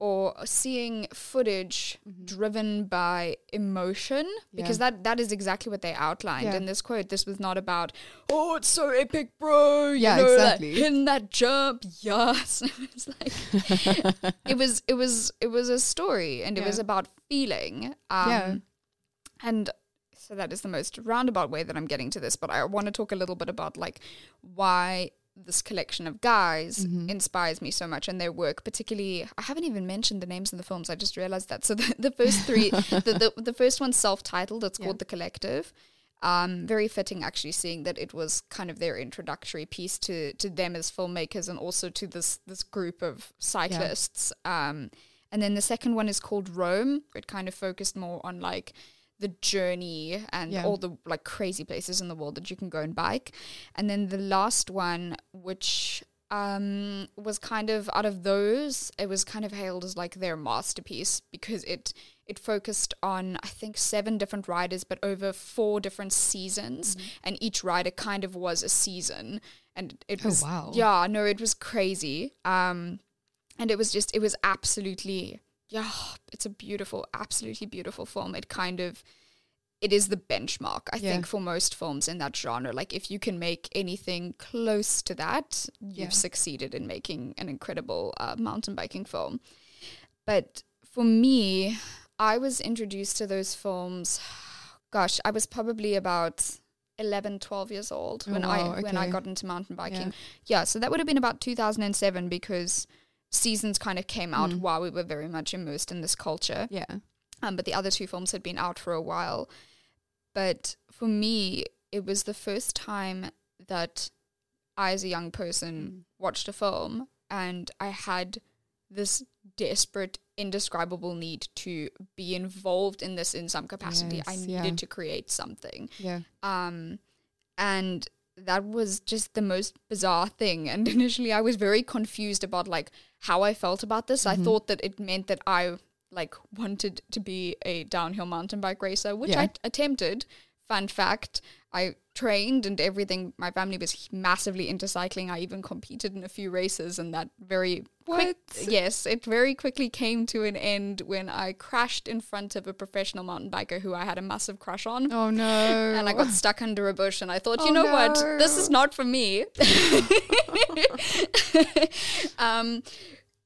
or 0.00 0.32
seeing 0.44 1.08
footage 1.12 1.98
driven 2.24 2.84
by 2.84 3.36
emotion 3.52 4.24
because 4.54 4.78
Mm-hmm. 4.78 5.02
That 5.02 5.04
that 5.04 5.18
is 5.20 5.32
exactly 5.32 5.70
what 5.70 5.82
they 5.82 5.92
outlined 5.92 6.44
Yeah. 6.44 6.54
in 6.56 6.66
this 6.66 6.80
quote 6.80 7.08
this 7.08 7.26
was 7.26 7.40
not 7.40 7.58
about 7.58 7.92
oh 8.30 8.54
it's 8.54 8.68
so 8.68 8.90
epic 8.90 9.30
bro 9.40 9.90
you 9.90 9.98
Yeah, 10.04 10.16
know, 10.18 10.22
exactly. 10.34 10.84
in 10.84 11.04
that 11.06 11.30
jump 11.32 11.82
yes 12.00 12.62
it's 12.78 13.08
like 13.08 14.34
it 14.46 14.56
was 14.56 14.82
it 14.86 14.94
was 14.94 15.32
it 15.40 15.48
was 15.48 15.68
a 15.68 15.80
story 15.80 16.44
and 16.44 16.56
it 16.58 16.62
was 16.64 16.78
about 16.78 17.08
feeling 17.28 17.86
um 18.08 18.30
Yeah. 18.30 18.54
and 19.42 19.70
so 20.14 20.34
that 20.36 20.52
is 20.52 20.60
the 20.60 20.68
most 20.68 20.98
roundabout 20.98 21.50
way 21.50 21.62
that 21.64 21.76
I'm 21.76 21.86
getting 21.86 22.10
to 22.10 22.20
this 22.20 22.36
but 22.36 22.50
I 22.50 22.64
want 22.64 22.86
to 22.86 22.92
talk 22.92 23.10
a 23.10 23.16
little 23.16 23.34
bit 23.36 23.48
about 23.48 23.76
like 23.76 23.98
why 24.54 25.10
this 25.46 25.62
collection 25.62 26.06
of 26.06 26.20
guys 26.20 26.78
Mm-hmm. 26.84 27.10
inspires 27.10 27.60
me 27.62 27.70
so 27.70 27.86
much 27.86 28.08
and 28.08 28.20
their 28.20 28.32
work 28.32 28.64
particularly 28.64 29.26
I 29.36 29.42
haven't 29.42 29.64
even 29.64 29.86
mentioned 29.86 30.20
the 30.22 30.26
names 30.26 30.52
of 30.52 30.58
the 30.58 30.64
films 30.64 30.90
I 30.90 30.94
just 30.94 31.16
realized 31.16 31.48
that. 31.48 31.64
So 31.64 31.74
the, 31.74 31.94
the 31.98 32.10
first 32.10 32.40
three 32.44 32.70
the, 33.06 33.32
the, 33.36 33.42
the 33.42 33.52
first 33.52 33.80
one's 33.80 33.96
self-titled 33.96 34.64
it's 34.64 34.78
called 34.78 34.98
The 34.98 35.04
Collective. 35.04 35.72
Um, 36.20 36.66
very 36.66 36.88
fitting 36.88 37.22
actually 37.22 37.52
seeing 37.52 37.84
that 37.84 37.96
it 37.96 38.12
was 38.12 38.40
kind 38.50 38.70
of 38.70 38.80
their 38.80 38.98
introductory 38.98 39.66
piece 39.66 39.98
to 40.00 40.32
to 40.34 40.50
them 40.50 40.74
as 40.74 40.90
filmmakers 40.90 41.48
and 41.48 41.58
also 41.58 41.90
to 41.90 42.06
this 42.08 42.40
this 42.46 42.64
group 42.64 43.02
of 43.02 43.32
cyclists. 43.38 44.32
Um, 44.44 44.90
and 45.30 45.40
then 45.42 45.54
the 45.54 45.60
second 45.62 45.94
one 45.94 46.08
is 46.08 46.18
called 46.20 46.48
Roam. 46.48 47.02
It 47.14 47.26
kind 47.28 47.46
of 47.46 47.54
focused 47.54 47.94
more 47.96 48.20
on 48.24 48.40
like 48.40 48.72
the 49.18 49.28
journey 49.42 50.24
and 50.32 50.52
Yeah. 50.52 50.64
all 50.64 50.76
the 50.76 50.96
like 51.04 51.24
crazy 51.24 51.64
places 51.64 52.00
in 52.00 52.08
the 52.08 52.14
world 52.14 52.34
that 52.36 52.50
you 52.50 52.56
can 52.56 52.68
go 52.68 52.80
and 52.80 52.94
bike. 52.94 53.34
And 53.74 53.88
then 53.90 54.08
the 54.08 54.18
last 54.18 54.70
one 54.70 55.16
which 55.32 56.02
um 56.30 57.08
was 57.16 57.38
kind 57.38 57.70
of 57.70 57.88
out 57.94 58.04
of 58.04 58.22
those 58.22 58.92
it 58.98 59.08
was 59.08 59.24
kind 59.24 59.46
of 59.46 59.52
hailed 59.52 59.82
as 59.82 59.96
like 59.96 60.16
their 60.16 60.36
masterpiece 60.36 61.22
because 61.32 61.64
it 61.64 61.94
it 62.26 62.38
focused 62.38 62.92
on 63.02 63.38
i 63.42 63.46
think 63.48 63.78
seven 63.78 64.18
different 64.18 64.46
riders 64.46 64.84
but 64.84 64.98
over 65.02 65.32
four 65.32 65.80
different 65.80 66.12
seasons. 66.12 66.96
And 67.24 67.42
each 67.42 67.64
rider 67.64 67.90
kind 67.90 68.24
of 68.24 68.34
was 68.36 68.62
a 68.62 68.68
season. 68.68 69.40
And 69.74 70.04
it 70.06 70.20
Oh, 70.22 70.28
was 70.28 70.42
wow. 70.42 70.70
yeah 70.74 71.06
no 71.08 71.24
it 71.24 71.40
was 71.40 71.54
crazy. 71.54 72.34
Um 72.44 73.00
and 73.58 73.70
it 73.70 73.78
was 73.78 73.90
just 73.90 74.14
it 74.14 74.20
was 74.20 74.36
absolutely 74.44 75.40
yeah 75.68 75.90
it's 76.32 76.46
a 76.46 76.50
beautiful 76.50 77.06
absolutely 77.14 77.66
beautiful 77.66 78.06
film. 78.06 78.34
It 78.34 78.48
kind 78.48 78.80
of 78.80 79.02
it 79.80 79.92
is 79.92 80.08
the 80.08 80.16
benchmark 80.16 80.82
i 80.92 80.96
Yeah. 80.96 81.12
think 81.12 81.26
for 81.26 81.40
most 81.40 81.74
films 81.74 82.08
in 82.08 82.18
that 82.18 82.34
genre. 82.36 82.72
Like 82.72 82.92
if 82.92 83.10
you 83.10 83.18
can 83.18 83.38
make 83.38 83.68
anything 83.74 84.34
close 84.38 85.02
to 85.02 85.14
that 85.14 85.66
you've 85.80 86.14
succeeded 86.14 86.74
in 86.74 86.86
making 86.86 87.34
an 87.38 87.48
incredible 87.48 88.12
uh, 88.18 88.34
mountain 88.38 88.74
biking 88.74 89.04
film. 89.04 89.40
But 90.26 90.62
for 90.84 91.04
me 91.04 91.78
i 92.18 92.38
was 92.38 92.60
introduced 92.60 93.16
to 93.18 93.26
those 93.26 93.54
films 93.54 94.20
gosh 94.90 95.20
i 95.24 95.30
was 95.30 95.46
probably 95.46 95.94
about 95.94 96.58
11 96.98 97.38
12 97.38 97.70
years 97.70 97.92
old 97.92 98.24
Oh, 98.26 98.32
when 98.32 98.42
wow, 98.42 98.72
i 98.72 98.80
when 98.80 98.96
i 98.96 99.06
got 99.08 99.26
into 99.26 99.46
mountain 99.46 99.76
biking. 99.76 100.08
Yeah. 100.08 100.58
yeah 100.58 100.64
so 100.64 100.78
that 100.80 100.90
would 100.90 100.98
have 100.98 101.06
been 101.06 101.18
about 101.18 101.40
2007 101.40 102.28
because 102.28 102.86
seasons 103.30 103.78
kind 103.78 103.98
of 103.98 104.06
came 104.06 104.32
out 104.34 104.50
Mm. 104.50 104.60
while 104.60 104.80
we 104.80 104.90
were 104.90 105.02
very 105.02 105.28
much 105.28 105.52
immersed 105.54 105.90
in 105.92 106.00
this 106.00 106.14
culture 106.14 106.66
yeah. 106.70 106.86
um, 107.42 107.56
but 107.56 107.64
the 107.64 107.74
other 107.74 107.90
two 107.90 108.06
films 108.06 108.32
had 108.32 108.42
been 108.42 108.58
out 108.58 108.78
for 108.78 108.92
a 108.92 109.02
while. 109.02 109.48
But 110.34 110.76
for 110.90 111.06
me, 111.08 111.64
it 111.90 112.04
was 112.04 112.22
the 112.22 112.34
first 112.34 112.76
time 112.76 113.30
that 113.66 114.10
I, 114.76 114.92
as 114.92 115.02
a 115.04 115.08
young 115.08 115.30
person, 115.30 116.04
watched 116.18 116.48
a 116.48 116.52
film 116.52 117.08
and 117.28 117.70
I 117.80 117.88
had 117.88 118.38
this 118.90 119.22
desperate, 119.56 120.18
indescribable 120.36 121.14
need 121.14 121.48
to 121.56 121.88
be 122.16 122.34
involved 122.34 123.02
in 123.02 123.16
this 123.16 123.34
in 123.34 123.48
some 123.48 123.66
capacity. 123.66 124.22
I 124.26 124.36
needed 124.36 124.48
yeah. 124.64 124.76
to 124.76 124.86
create 124.86 125.30
something. 125.30 125.90
Yeah. 125.98 126.20
Um, 126.42 127.00
and 127.56 128.06
that 128.46 128.64
was 128.64 129.00
just 129.00 129.34
the 129.34 129.42
most 129.42 129.76
bizarre 129.88 130.28
thing. 130.28 130.68
And 130.68 130.88
initially, 130.96 131.32
I 131.32 131.40
was 131.40 131.56
very 131.56 131.82
confused 131.82 132.44
about 132.44 132.68
like 132.68 132.90
how 133.20 133.42
I 133.42 133.54
felt 133.54 133.82
about 133.82 134.06
this. 134.06 134.26
I 134.26 134.34
mm-hmm. 134.34 134.44
thought 134.44 134.66
that 134.68 134.80
it 134.82 134.98
meant 134.98 135.26
that 135.26 135.40
I 135.46 135.78
like 136.10 136.34
wanted 136.56 137.02
to 137.10 137.20
be 137.20 137.56
a 137.64 137.84
downhill 137.84 138.26
mountain 138.26 138.60
bike 138.60 138.82
racer, 138.82 139.14
which 139.14 139.30
Yeah. 139.30 139.42
I 139.42 139.50
attempted. 139.64 140.24
Fun 140.68 140.88
fact: 140.88 141.40
I 141.72 141.96
trained 142.18 142.66
and 142.66 142.80
everything. 142.80 143.32
My 143.38 143.50
family 143.50 143.78
was 143.78 144.08
massively 144.10 144.68
into 144.68 144.88
cycling. 144.88 145.30
I 145.30 145.38
even 145.38 145.62
competed 145.62 146.16
in 146.16 146.24
a 146.24 146.28
few 146.28 146.50
races, 146.50 146.98
and 146.98 147.14
that 147.14 147.28
very 147.38 147.84
quick. 148.04 148.36
Yes, 148.60 149.06
it 149.06 149.24
very 149.24 149.54
quickly 149.54 149.88
came 149.88 150.26
to 150.26 150.42
an 150.42 150.56
end 150.56 151.02
when 151.02 151.28
I 151.28 151.52
crashed 151.52 152.08
in 152.08 152.20
front 152.20 152.56
of 152.56 152.66
a 152.66 152.72
professional 152.72 153.22
mountain 153.22 153.50
biker 153.50 153.80
who 153.80 153.94
I 153.94 154.04
had 154.04 154.18
a 154.18 154.22
massive 154.22 154.58
crush 154.58 154.86
on. 154.86 155.12
Oh 155.12 155.30
no. 155.30 155.44
And 155.44 156.08
I 156.08 156.12
got 156.12 156.28
stuck 156.28 156.60
under 156.60 156.88
a 156.88 156.94
bush, 156.94 157.22
and 157.22 157.30
I 157.30 157.38
thought, 157.38 157.60
you 157.60 157.70
Oh, 157.70 157.72
know 157.72 157.84
what, 157.84 158.14
this 158.38 158.56
is 158.56 158.68
not 158.68 158.94
for 158.94 159.04
me. 159.04 159.44
um, 162.38 162.82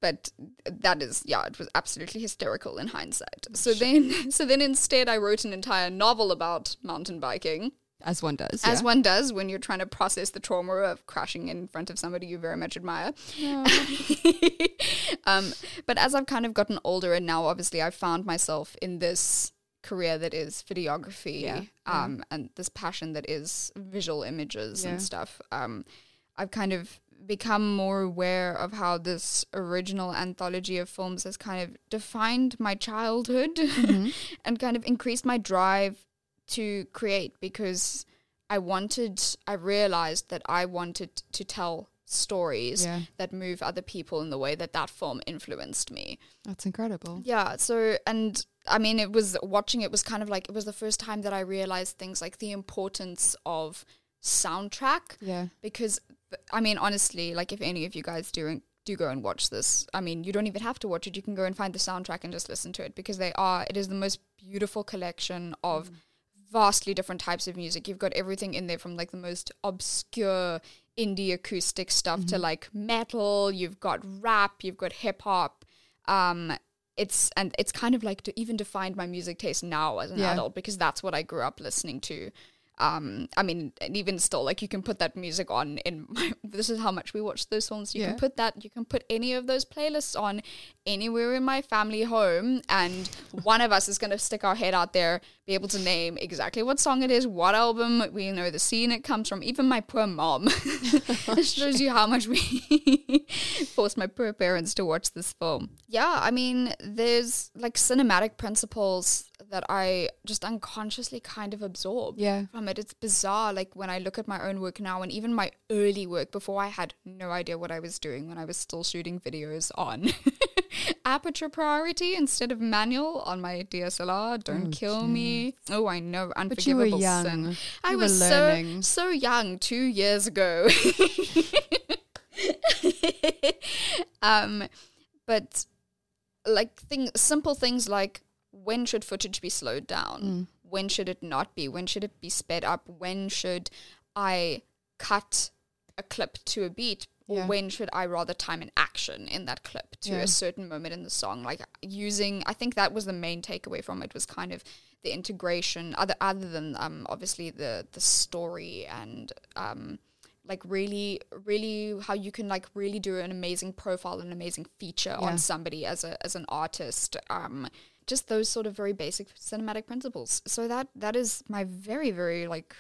but 0.01 0.31
that 0.65 1.01
is, 1.01 1.23
yeah, 1.25 1.45
it 1.45 1.59
was 1.59 1.69
absolutely 1.75 2.21
hysterical 2.21 2.79
in 2.79 2.89
hindsight. 2.89 3.47
So 3.55 3.73
then, 3.73 4.31
so 4.31 4.45
then 4.45 4.61
instead, 4.61 5.09
I 5.09 5.17
wrote 5.17 5.45
an 5.45 5.53
entire 5.53 5.91
novel 5.91 6.33
about 6.33 6.77
mountain 6.83 7.21
biking, 7.21 7.73
as 8.05 8.23
one 8.23 8.37
does. 8.37 8.63
as 8.65 8.81
yeah. 8.81 8.85
one 8.85 9.03
does 9.03 9.33
when 9.33 9.49
you're 9.49 9.59
trying 9.59 9.79
to 9.79 9.87
process 9.87 10.31
the 10.31 10.41
trauma 10.41 10.73
of 10.75 11.07
crashing 11.07 11.49
in 11.49 11.67
front 11.69 11.91
of 11.91 11.99
somebody 11.99 12.27
you 12.27 12.39
very 12.39 12.57
much 12.57 12.77
admire. 12.77 13.13
um, 15.27 15.53
but 15.87 15.99
as 15.99 16.15
I've 16.15 16.27
kind 16.27 16.47
of 16.47 16.55
gotten 16.55 16.79
older, 16.85 17.15
and 17.15 17.27
now 17.27 17.45
obviously 17.45 17.83
I've 17.83 17.95
found 17.95 18.25
myself 18.25 18.77
in 18.83 18.99
this 18.99 19.53
career 19.83 20.17
that 20.19 20.33
is 20.33 20.65
videography 20.69 21.43
Yeah, 21.43 21.63
um, 21.87 22.23
and 22.31 22.51
this 22.55 22.69
passion 22.69 23.15
that 23.15 23.29
is 23.29 23.73
visual 23.77 24.23
images 24.23 24.85
Yeah. 24.85 24.91
and 24.93 25.03
stuff. 25.03 25.41
Um, 25.51 25.85
I've 26.37 26.51
kind 26.51 26.73
of 26.73 27.01
become 27.27 27.75
more 27.77 28.01
aware 28.03 28.53
of 28.57 28.73
how 28.73 28.99
this 28.99 29.45
original 29.55 30.15
anthology 30.15 30.79
of 30.79 30.89
films 30.89 31.25
has 31.25 31.37
kind 31.37 31.63
of 31.63 31.77
defined 31.89 32.59
my 32.59 32.75
childhood 32.75 33.59
and 34.45 34.59
kind 34.59 34.77
of 34.77 34.85
increased 34.87 35.25
my 35.25 35.39
drive 35.39 35.99
to 36.53 36.85
create 36.93 37.35
because 37.41 38.07
I 38.49 38.59
wanted, 38.59 39.23
I 39.47 39.55
realized 39.55 40.31
that 40.31 40.43
I 40.47 40.67
wanted 40.67 41.23
to 41.33 41.45
tell 41.45 41.89
stories 42.05 42.85
Yeah. 42.85 43.01
that 43.17 43.33
move 43.33 43.63
other 43.63 43.81
people 43.83 44.21
in 44.21 44.31
the 44.31 44.37
way 44.39 44.55
that 44.55 44.73
that 44.75 44.91
film 44.91 45.21
influenced 45.27 45.91
me. 45.91 46.19
That's 46.45 46.67
incredible. 46.67 47.21
Yeah. 47.25 47.57
So, 47.57 47.97
and 48.07 48.45
I 48.69 48.79
mean, 48.79 48.99
it 48.99 49.11
was 49.13 49.37
watching 49.43 49.81
it 49.81 49.91
was 49.91 50.03
kind 50.03 50.23
of 50.23 50.29
like 50.29 50.47
it 50.49 50.55
was 50.55 50.67
the 50.67 50.73
first 50.75 51.01
time 51.01 51.23
that 51.23 51.33
I 51.33 51.41
realized 51.41 51.97
things 51.97 52.21
like 52.21 52.39
the 52.39 52.53
importance 52.53 53.35
of 53.47 53.85
soundtrack 54.23 55.17
Yeah. 55.21 55.47
because 55.63 56.01
I 56.53 56.61
mean, 56.61 56.79
honestly, 56.79 57.35
like 57.35 57.53
if 57.53 57.61
any 57.61 57.85
of 57.85 57.95
you 57.95 58.03
guys 58.03 58.31
do 58.33 58.61
do 58.85 58.97
go 58.97 59.09
and 59.09 59.23
watch 59.23 59.51
this, 59.51 59.87
I 59.95 60.01
mean, 60.01 60.25
you 60.25 60.33
don't 60.33 60.49
even 60.49 60.63
have 60.63 60.79
to 60.81 60.89
watch 60.89 61.07
it. 61.07 61.15
You 61.17 61.23
can 61.23 61.35
go 61.37 61.45
and 61.45 61.57
find 61.57 61.73
the 61.73 61.79
soundtrack 61.79 62.25
and 62.25 62.33
just 62.33 62.49
listen 62.49 62.73
to 62.75 62.85
it 62.85 62.95
because 62.97 63.17
they 63.19 63.33
are. 63.35 63.65
It 63.71 63.77
is 63.77 63.87
the 63.89 63.95
most 63.95 64.19
beautiful 64.37 64.83
collection 64.83 65.55
of 65.63 65.91
mm. 65.91 65.95
Vastly 66.53 66.93
different 66.95 67.21
types 67.21 67.49
of 67.49 67.57
music. 67.57 67.89
You've 67.89 67.99
got 67.99 68.13
everything 68.13 68.55
in 68.55 68.67
there 68.67 68.79
from 68.79 68.97
like 68.97 69.11
the 69.11 69.17
most 69.17 69.51
obscure 69.65 70.61
indie 70.99 71.33
acoustic 71.33 71.91
stuff 71.91 72.27
to 72.27 72.39
like 72.39 72.69
metal. 72.75 73.51
You've 73.51 73.81
got 73.81 74.01
rap. 74.21 74.63
You've 74.63 74.77
got 74.77 74.93
hip 74.93 75.23
hop. 75.23 75.65
Um, 76.07 76.53
it's 76.97 77.31
and 77.37 77.55
it's 77.59 77.73
kind 77.73 77.95
of 77.95 78.03
like 78.05 78.21
to 78.23 78.39
even 78.39 78.57
defined 78.57 78.97
my 78.97 79.07
music 79.07 79.39
taste 79.39 79.65
now 79.65 79.99
as 79.99 80.11
an 80.11 80.19
Yeah. 80.19 80.33
adult 80.33 80.55
because 80.55 80.77
that's 80.77 81.03
what 81.03 81.15
I 81.15 81.23
grew 81.23 81.43
up 81.43 81.59
listening 81.59 82.01
to. 82.03 82.31
Um, 82.79 83.29
I 83.37 83.43
mean, 83.43 83.73
and 83.81 83.97
even 83.97 84.19
still, 84.19 84.45
like 84.45 84.61
you 84.61 84.69
can 84.69 84.83
put 84.83 84.99
that 84.99 85.15
music 85.17 85.51
on 85.51 85.79
in. 85.79 86.07
My, 86.17 86.33
this 86.43 86.69
is 86.69 86.81
how 86.81 86.91
much 86.91 87.15
we 87.15 87.21
watch 87.21 87.49
those 87.49 87.65
songs. 87.65 87.95
You 87.95 88.03
Yeah. 88.03 88.09
can 88.09 88.19
put 88.19 88.37
that. 88.37 88.63
You 88.65 88.71
can 88.71 88.85
put 88.85 89.05
any 89.09 89.33
of 89.35 89.47
those 89.47 89.65
playlists 89.65 90.21
on 90.21 90.43
anywhere 90.87 91.35
in 91.35 91.45
my 91.45 91.63
family 91.63 92.03
home, 92.03 92.63
and 92.69 93.09
one 93.43 93.61
of 93.61 93.73
us 93.73 93.89
is 93.89 93.99
going 93.99 94.11
to 94.11 94.19
stick 94.19 94.45
our 94.45 94.55
head 94.55 94.75
out 94.75 94.93
there, 94.93 95.21
be 95.47 95.55
able 95.55 95.69
to 95.69 95.79
name 95.79 96.17
exactly 96.19 96.63
what 96.63 96.79
song 96.81 97.03
it 97.03 97.11
is, 97.11 97.27
what 97.27 97.55
album, 97.55 98.03
we 98.13 98.31
know 98.33 98.51
the 98.51 98.59
scene 98.59 98.91
it 98.93 99.05
comes 99.05 99.29
from. 99.29 99.43
Even 99.43 99.69
my 99.69 99.81
poor 99.81 100.07
mom. 100.07 100.47
it 100.49 101.45
shows 101.47 101.81
you 101.81 101.91
how 101.91 102.07
much 102.07 102.27
we 102.27 102.39
forced 103.75 103.97
my 103.97 104.07
poor 104.07 104.33
parents 104.33 104.75
to 104.75 104.85
watch 104.85 105.13
this 105.13 105.33
film. 105.35 105.71
Yeah, 105.89 106.19
I 106.23 106.31
mean, 106.31 106.75
there's 106.81 107.51
like 107.57 107.75
cinematic 107.75 108.37
principles 108.37 109.25
that 109.51 109.65
I 109.69 110.09
just 110.25 110.45
unconsciously 110.45 111.21
kind 111.21 111.53
of 111.53 111.63
absorb 111.63 112.15
Yeah. 112.19 112.47
from 112.53 112.69
it. 112.69 112.79
It's 112.79 112.95
bizarre. 112.95 113.53
Like 113.53 113.75
when 113.75 113.91
I 113.91 113.99
look 113.99 114.19
at 114.19 114.27
my 114.29 114.49
own 114.49 114.61
work 114.61 114.81
now, 114.81 115.03
and 115.03 115.13
even 115.13 115.35
my 115.35 115.51
early 115.71 116.07
work 116.07 116.31
before 116.33 116.63
I 116.63 116.69
had 116.69 116.95
no 117.05 117.31
idea 117.31 117.59
what 117.59 117.71
I 117.71 117.81
was 117.81 117.99
doing 117.99 118.29
when 118.29 118.39
I 118.39 118.45
was 118.45 118.57
still 118.57 118.83
shooting 118.85 119.21
videos 119.21 119.71
on 119.75 120.11
aperture 121.05 121.49
priority 121.49 122.15
instead 122.15 122.53
of 122.53 122.61
manual 122.61 123.21
on 123.23 123.41
my 123.41 123.67
DSLR. 123.71 124.43
Don't 124.43 124.71
kill 124.71 125.07
me. 125.07 125.55
Oh, 125.71 125.87
I 125.87 126.01
know, 126.01 126.33
But 126.37 126.67
you 126.67 126.77
were 126.77 126.83
unforgivable 126.85 127.01
young. 127.01 127.25
sin. 127.25 127.57
I 127.85 127.93
You 127.93 127.99
was 127.99 128.19
so 128.19 128.81
so 128.81 129.11
young 129.11 129.59
two 129.59 129.83
years 129.83 130.27
ago. 130.27 130.69
um, 134.23 134.65
but 135.27 135.67
like 136.47 136.81
thing, 136.81 137.11
simple 137.15 137.55
things 137.55 137.89
like 137.89 138.23
when 138.51 138.85
should 138.87 139.05
footage 139.05 139.41
be 139.41 139.49
slowed 139.49 139.87
down? 139.87 140.23
Mm. 140.23 140.47
When 140.63 140.89
should 140.89 141.09
it 141.09 141.23
not 141.23 141.55
be? 141.55 141.69
When 141.69 141.87
should 141.87 142.05
it 142.05 142.21
be 142.21 142.29
sped 142.29 142.65
up? 142.65 142.89
When 142.89 143.29
should 143.29 143.71
I 144.17 144.63
cut 144.99 145.51
a 145.99 146.03
clip 146.03 146.39
to 146.47 146.65
a 146.65 146.71
beat? 146.71 147.07
Or 147.29 147.39
Yeah. 147.39 147.47
when 147.47 147.71
should 147.71 147.89
I 147.93 148.07
rather 148.07 148.35
time 148.35 148.63
an 148.63 148.71
action 148.77 149.29
in 149.29 149.45
that 149.47 149.63
clip 149.63 149.97
to 150.03 150.11
Yeah. 150.11 150.23
a 150.23 150.27
certain 150.27 150.69
moment 150.69 150.93
in 150.95 151.03
the 151.03 151.11
song? 151.11 151.43
Like 151.43 151.63
using, 151.81 152.43
I 152.47 152.53
think 152.53 152.75
that 152.75 152.93
was 152.93 153.05
the 153.05 153.13
main 153.13 153.43
takeaway 153.43 153.83
from 153.85 154.03
it 154.03 154.13
was 154.15 154.27
kind 154.27 154.53
of 154.53 154.63
the 155.03 155.13
integration, 155.13 155.95
other 155.99 156.15
other 156.21 156.49
than 156.49 156.77
um 156.79 157.07
obviously 157.09 157.51
the 157.51 157.87
the 157.93 158.01
story 158.01 158.87
and 158.87 159.33
um 159.57 159.99
like 160.47 160.63
really 160.65 161.21
really 161.45 161.99
how 162.03 162.15
you 162.15 162.33
can 162.33 162.49
like 162.49 162.67
really 162.75 162.99
do 163.01 163.19
an 163.19 163.31
amazing 163.31 163.73
profile 163.73 164.21
an 164.21 164.33
amazing 164.33 164.67
feature 164.79 165.17
Yeah. 165.21 165.27
on 165.29 165.39
somebody 165.39 165.87
as 165.87 166.03
a 166.05 166.17
as 166.25 166.35
an 166.37 166.45
artist 166.49 167.17
um 167.31 167.69
just 168.07 168.29
those 168.29 168.49
sort 168.49 168.67
of 168.67 168.75
very 168.77 168.93
basic 168.93 169.33
cinematic 169.37 169.87
principles 169.87 170.43
so 170.47 170.67
that 170.67 170.89
that 170.97 171.15
is 171.17 171.45
my 171.49 171.63
very 171.65 172.11
very 172.11 172.47
like 172.49 172.75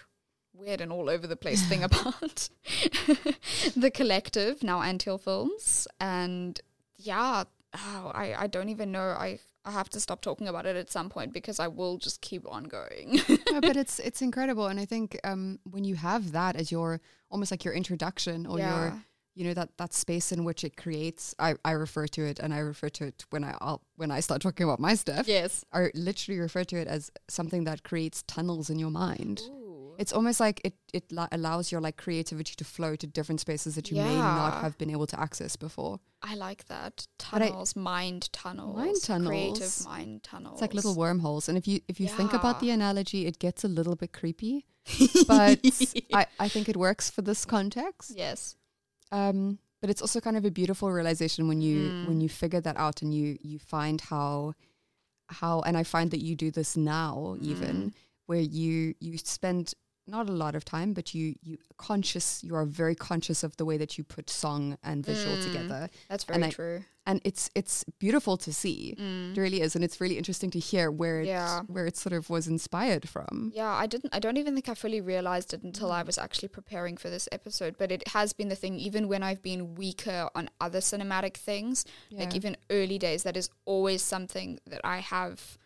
weird 0.55 0.81
and 0.81 0.93
all 0.93 1.09
over 1.09 1.27
the 1.27 1.37
place 1.37 1.63
thing 1.69 1.83
about 1.83 2.49
the 3.77 3.91
collective 3.93 4.63
now 4.63 4.81
Anthill 4.83 5.19
films 5.19 5.87
and 6.01 6.61
yeah 6.97 7.45
oh, 7.75 8.11
I, 8.15 8.35
I 8.39 8.47
don't 8.47 8.69
even 8.69 8.93
know 8.93 9.09
I 9.11 9.39
I 9.65 9.71
have 9.71 9.89
to 9.91 10.01
stop 10.01 10.21
talking 10.23 10.49
about 10.49 10.67
it 10.67 10.75
at 10.75 10.91
some 10.91 11.09
point 11.09 11.33
because 11.33 11.61
I 11.61 11.69
will 11.69 11.97
just 11.97 12.21
keep 12.21 12.51
on 12.51 12.65
going. 12.65 13.21
no, 13.53 13.61
but 13.61 13.77
it's 13.77 14.01
it's 14.01 14.21
incredible, 14.21 14.67
and 14.67 14.81
I 14.81 14.85
think 14.85 15.17
um, 15.23 15.61
when 15.71 15.85
you 15.85 15.95
have 15.95 16.33
that 16.33 16.57
as 16.57 16.73
your 16.73 17.01
almost 17.31 17.53
like 17.53 17.65
your 17.65 17.73
introduction 17.73 18.45
or 18.45 18.59
Yeah. 18.59 18.71
your 18.71 19.05
you 19.37 19.45
know 19.45 19.55
that 19.55 19.69
that 19.79 19.95
space 19.95 20.33
in 20.33 20.43
which 20.43 20.65
it 20.65 20.77
creates. 20.77 21.33
I, 21.39 21.55
I 21.65 21.71
refer 21.73 22.09
to 22.09 22.25
it, 22.27 22.41
and 22.41 22.53
I 22.53 22.59
refer 22.59 22.89
to 22.89 23.05
it 23.05 23.25
when 23.31 23.45
I 23.45 23.57
I'll, 23.61 23.83
when 23.95 24.11
I 24.11 24.19
start 24.19 24.43
talking 24.43 24.65
about 24.65 24.81
my 24.81 24.97
stuff. 24.97 25.29
yes. 25.29 25.65
I 25.73 25.91
literally 25.95 26.41
refer 26.41 26.65
to 26.65 26.77
it 26.77 26.89
as 26.89 27.13
something 27.29 27.63
that 27.63 27.85
creates 27.85 28.25
tunnels 28.25 28.69
in 28.69 28.81
your 28.81 28.91
mind. 28.91 29.43
It's 29.99 30.13
almost 30.13 30.41
like 30.41 30.61
it 30.65 30.75
it 30.93 31.05
allows 31.33 31.71
your 31.73 31.81
like 31.81 31.97
creativity 31.97 32.55
to 32.57 32.65
flow 32.65 32.97
to 32.97 33.07
different 33.07 33.41
spaces 33.41 33.75
that 33.75 33.91
you 33.91 33.97
may 33.97 34.17
not 34.17 34.53
Yeah. 34.55 34.61
have 34.63 34.77
been 34.79 34.91
able 34.91 35.07
to 35.07 35.21
access 35.21 35.57
before. 35.57 36.01
I 36.23 36.35
like 36.35 36.67
that. 36.67 37.07
But 37.33 37.43
I- 37.43 37.49
Tunnels, 37.49 37.77
mind 37.77 38.33
tunnels. 38.33 38.77
Mind 38.77 38.97
tunnels. 39.03 39.29
Creative 39.29 39.85
mind 39.87 40.23
tunnels. 40.23 40.55
It's 40.55 40.61
like 40.63 40.75
little 40.75 40.95
wormholes, 40.95 41.49
and 41.49 41.57
if 41.59 41.67
you 41.69 41.81
if 41.89 41.99
you 42.01 42.09
think 42.09 42.33
about 42.33 42.61
the 42.61 42.67
Yeah. 42.67 42.75
analogy, 42.75 43.27
it 43.27 43.39
gets 43.39 43.65
a 43.65 43.69
little 43.69 43.97
bit 43.97 44.13
creepy, 44.13 44.65
but 45.27 45.59
I 46.13 46.27
I 46.39 46.49
think 46.49 46.69
it 46.69 46.77
works 46.77 47.11
for 47.11 47.23
this 47.23 47.45
context. 47.45 48.13
Yes. 48.17 48.57
Um, 49.11 49.59
but 49.81 49.91
it's 49.91 50.01
also 50.01 50.21
kind 50.21 50.37
of 50.37 50.45
a 50.45 50.51
beautiful 50.51 50.91
realization 50.93 51.49
when 51.49 51.61
you 51.61 51.79
Mm. 51.91 52.09
when 52.09 52.21
you 52.21 52.29
figure 52.29 52.61
that 52.61 52.77
out 52.77 53.03
and 58.33 58.53
you 58.53 58.95
you 59.01 59.13
find 59.13 59.13
how 59.13 59.13
how 59.13 59.13
and 59.13 59.13
I 59.13 59.13
find 59.13 59.13
that 59.13 59.13
you 59.13 59.13
do 59.13 59.13
this 59.13 59.13
now 59.13 59.13
Mm. 59.13 59.13
even 59.13 59.13
where 59.13 59.13
you 59.13 59.13
you 59.13 59.19
spend 59.19 59.75
not 60.09 60.29
a 60.29 60.33
lot 60.33 60.55
of 60.57 60.65
time 60.65 60.93
but 60.95 61.15
you 61.15 61.35
you 61.43 61.59
conscious 61.77 62.43
you 62.43 62.55
are 62.57 62.67
very 62.67 62.95
conscious 62.97 63.45
of 63.45 63.57
the 63.57 63.65
way 63.65 63.77
that 63.79 63.97
you 63.97 64.05
put 64.05 64.29
song 64.31 64.77
and 64.83 65.07
visual 65.07 65.37
Mm. 65.37 65.45
together 65.47 65.89
That's 66.09 66.25
And 66.25 66.37
very 66.41 66.49
I- 66.49 66.51
true. 66.51 66.85
and 67.07 67.21
it's 67.25 67.51
it's 67.55 67.85
beautiful 68.01 68.37
to 68.39 68.53
see 68.53 68.95
it 68.99 69.39
really 69.39 69.61
is 69.61 69.75
and 69.77 69.85
it's 69.85 70.01
really 70.01 70.19
interesting 70.19 70.51
to 70.51 70.59
hear 70.59 70.91
where 70.91 71.21
it 71.21 71.27
Mm. 71.27 71.35
Yeah. 71.39 71.61
where 71.75 71.87
it 71.87 71.97
sort 71.97 72.15
of 72.19 72.31
was 72.31 72.47
inspired 72.49 73.09
from 73.09 73.53
Yeah, 73.55 73.73
I 73.85 73.87
didn't 73.87 74.13
I 74.13 74.19
don't 74.25 74.39
even 74.43 74.55
think 74.55 74.69
I 74.69 74.75
fully 74.75 75.01
realized 75.01 75.55
it 75.55 75.63
until 75.63 75.91
I 75.93 76.03
was 76.03 76.19
actually 76.19 76.49
preparing 76.49 76.97
for 76.99 77.09
this 77.11 77.29
episode, 77.31 77.73
but 77.79 77.93
it 77.93 78.03
has 78.09 78.33
been 78.33 78.49
the 78.49 78.57
thing 78.63 78.75
even 78.89 79.07
when 79.13 79.23
I've 79.23 79.43
been 79.51 79.75
weaker 79.83 80.21
on 80.39 80.45
other 80.61 80.81
cinematic 80.81 81.37
things, 81.37 81.85
like 82.21 82.35
even 82.35 82.57
early 82.71 82.99
days 82.99 83.23
that 83.23 83.37
is 83.37 83.49
always 83.65 84.03
something 84.03 84.59
that 84.73 84.81
I 84.85 84.99
have 84.99 85.59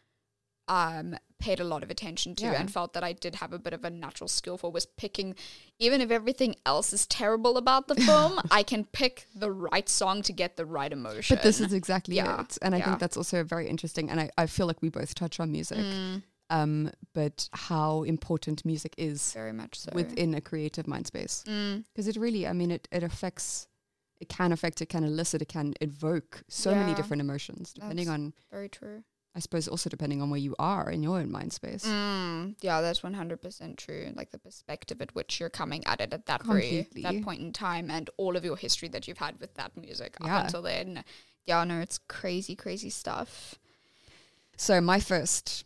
um 0.69 1.17
paid 1.39 1.61
a 1.61 1.65
lot 1.65 1.83
of 1.83 1.91
attention 1.91 2.35
to 2.35 2.45
Yeah. 2.45 2.53
and 2.61 2.71
felt 2.73 2.95
that 2.95 3.05
I 3.05 3.13
did 3.13 3.37
have 3.37 3.53
a 3.53 3.59
bit 3.59 3.75
of 3.75 3.85
a 3.85 3.91
natural 3.91 4.27
skill 4.27 4.57
for 4.57 4.71
was 4.73 4.87
picking 4.87 5.35
even 5.79 6.01
if 6.01 6.11
everything 6.11 6.57
else 6.65 6.93
is 6.95 7.07
terrible 7.07 7.59
about 7.59 7.89
the 7.89 7.95
film, 8.11 8.41
I 8.51 8.63
can 8.63 8.85
pick 8.87 9.27
the 9.35 9.51
right 9.53 9.87
song 9.89 10.23
to 10.23 10.33
get 10.33 10.57
the 10.57 10.65
right 10.65 10.91
emotion. 10.91 11.37
but 11.37 11.43
this 11.43 11.61
is 11.61 11.73
exactly 11.75 12.17
Yeah, 12.17 12.41
it 12.41 12.57
and 12.63 12.75
i 12.75 12.79
yeah. 12.79 12.85
think 12.87 12.99
that's 13.01 13.17
also 13.19 13.45
very 13.45 13.69
interesting 13.69 14.11
and 14.11 14.19
I, 14.21 14.31
I 14.39 14.47
feel 14.47 14.67
like 14.67 14.81
we 14.83 14.89
both 14.89 15.15
touch 15.15 15.39
on 15.39 15.53
music 15.53 15.79
Mm. 15.79 16.23
um, 16.51 16.91
but 17.13 17.49
how 17.53 18.03
important 18.05 18.65
music 18.65 18.95
is 18.97 19.33
very 19.35 19.53
much 19.53 19.79
so. 19.81 19.91
within 19.95 20.35
a 20.35 20.41
creative 20.41 20.87
mind 20.89 21.07
space 21.07 21.45
Mm. 21.47 21.85
because 21.93 22.09
it 22.09 22.17
really 22.17 22.47
i 22.47 22.53
mean 22.55 22.71
it, 22.71 22.89
it 22.91 23.03
affects 23.03 23.69
it 24.21 24.29
can 24.31 24.51
affect 24.53 24.81
it 24.81 24.87
can 24.89 25.05
elicit 25.05 25.43
it 25.43 25.49
can 25.49 25.75
evoke 25.83 26.43
so 26.49 26.75
many 26.75 26.95
different 26.95 27.21
emotions 27.21 27.75
depending 27.75 28.07
That's- 28.07 28.21
on 28.21 28.33
very 28.51 28.69
true. 28.71 29.05
I 29.37 29.39
suppose 29.39 29.69
also 29.69 29.89
depending 29.91 30.21
on 30.23 30.31
where 30.31 30.41
you 30.41 30.55
are 30.59 30.91
in 30.91 31.03
your 31.03 31.19
own 31.21 31.31
mind 31.31 31.53
space 31.53 31.85
Mm, 31.85 32.55
yeah, 32.63 32.81
that's 32.81 33.03
one 33.03 33.15
hundred 33.15 33.41
percent 33.43 33.77
true. 33.79 34.11
Like 34.17 34.31
the 34.31 34.39
perspective 34.39 35.01
at 35.03 35.15
which 35.15 35.39
you're 35.39 35.51
coming 35.51 35.85
at 35.87 36.01
it 36.01 36.13
at 36.13 36.27
that 36.27 36.43
very 36.45 36.89
that 37.03 37.23
point 37.23 37.41
in 37.43 37.53
time, 37.53 37.91
and 37.91 38.09
all 38.17 38.37
of 38.37 38.45
your 38.45 38.57
history 38.57 38.89
that 38.89 39.07
you've 39.07 39.19
had 39.19 39.39
with 39.41 39.55
that 39.55 39.77
music 39.77 40.17
Yeah. 40.21 40.37
up 40.39 40.45
until 40.47 40.63
then. 40.63 41.05
Yeah, 41.45 41.63
no, 41.65 41.81
it's 41.81 41.99
crazy, 42.09 42.57
crazy 42.57 42.91
stuff. 42.91 43.57
so 44.57 44.81
my 44.81 44.99
first 45.01 45.65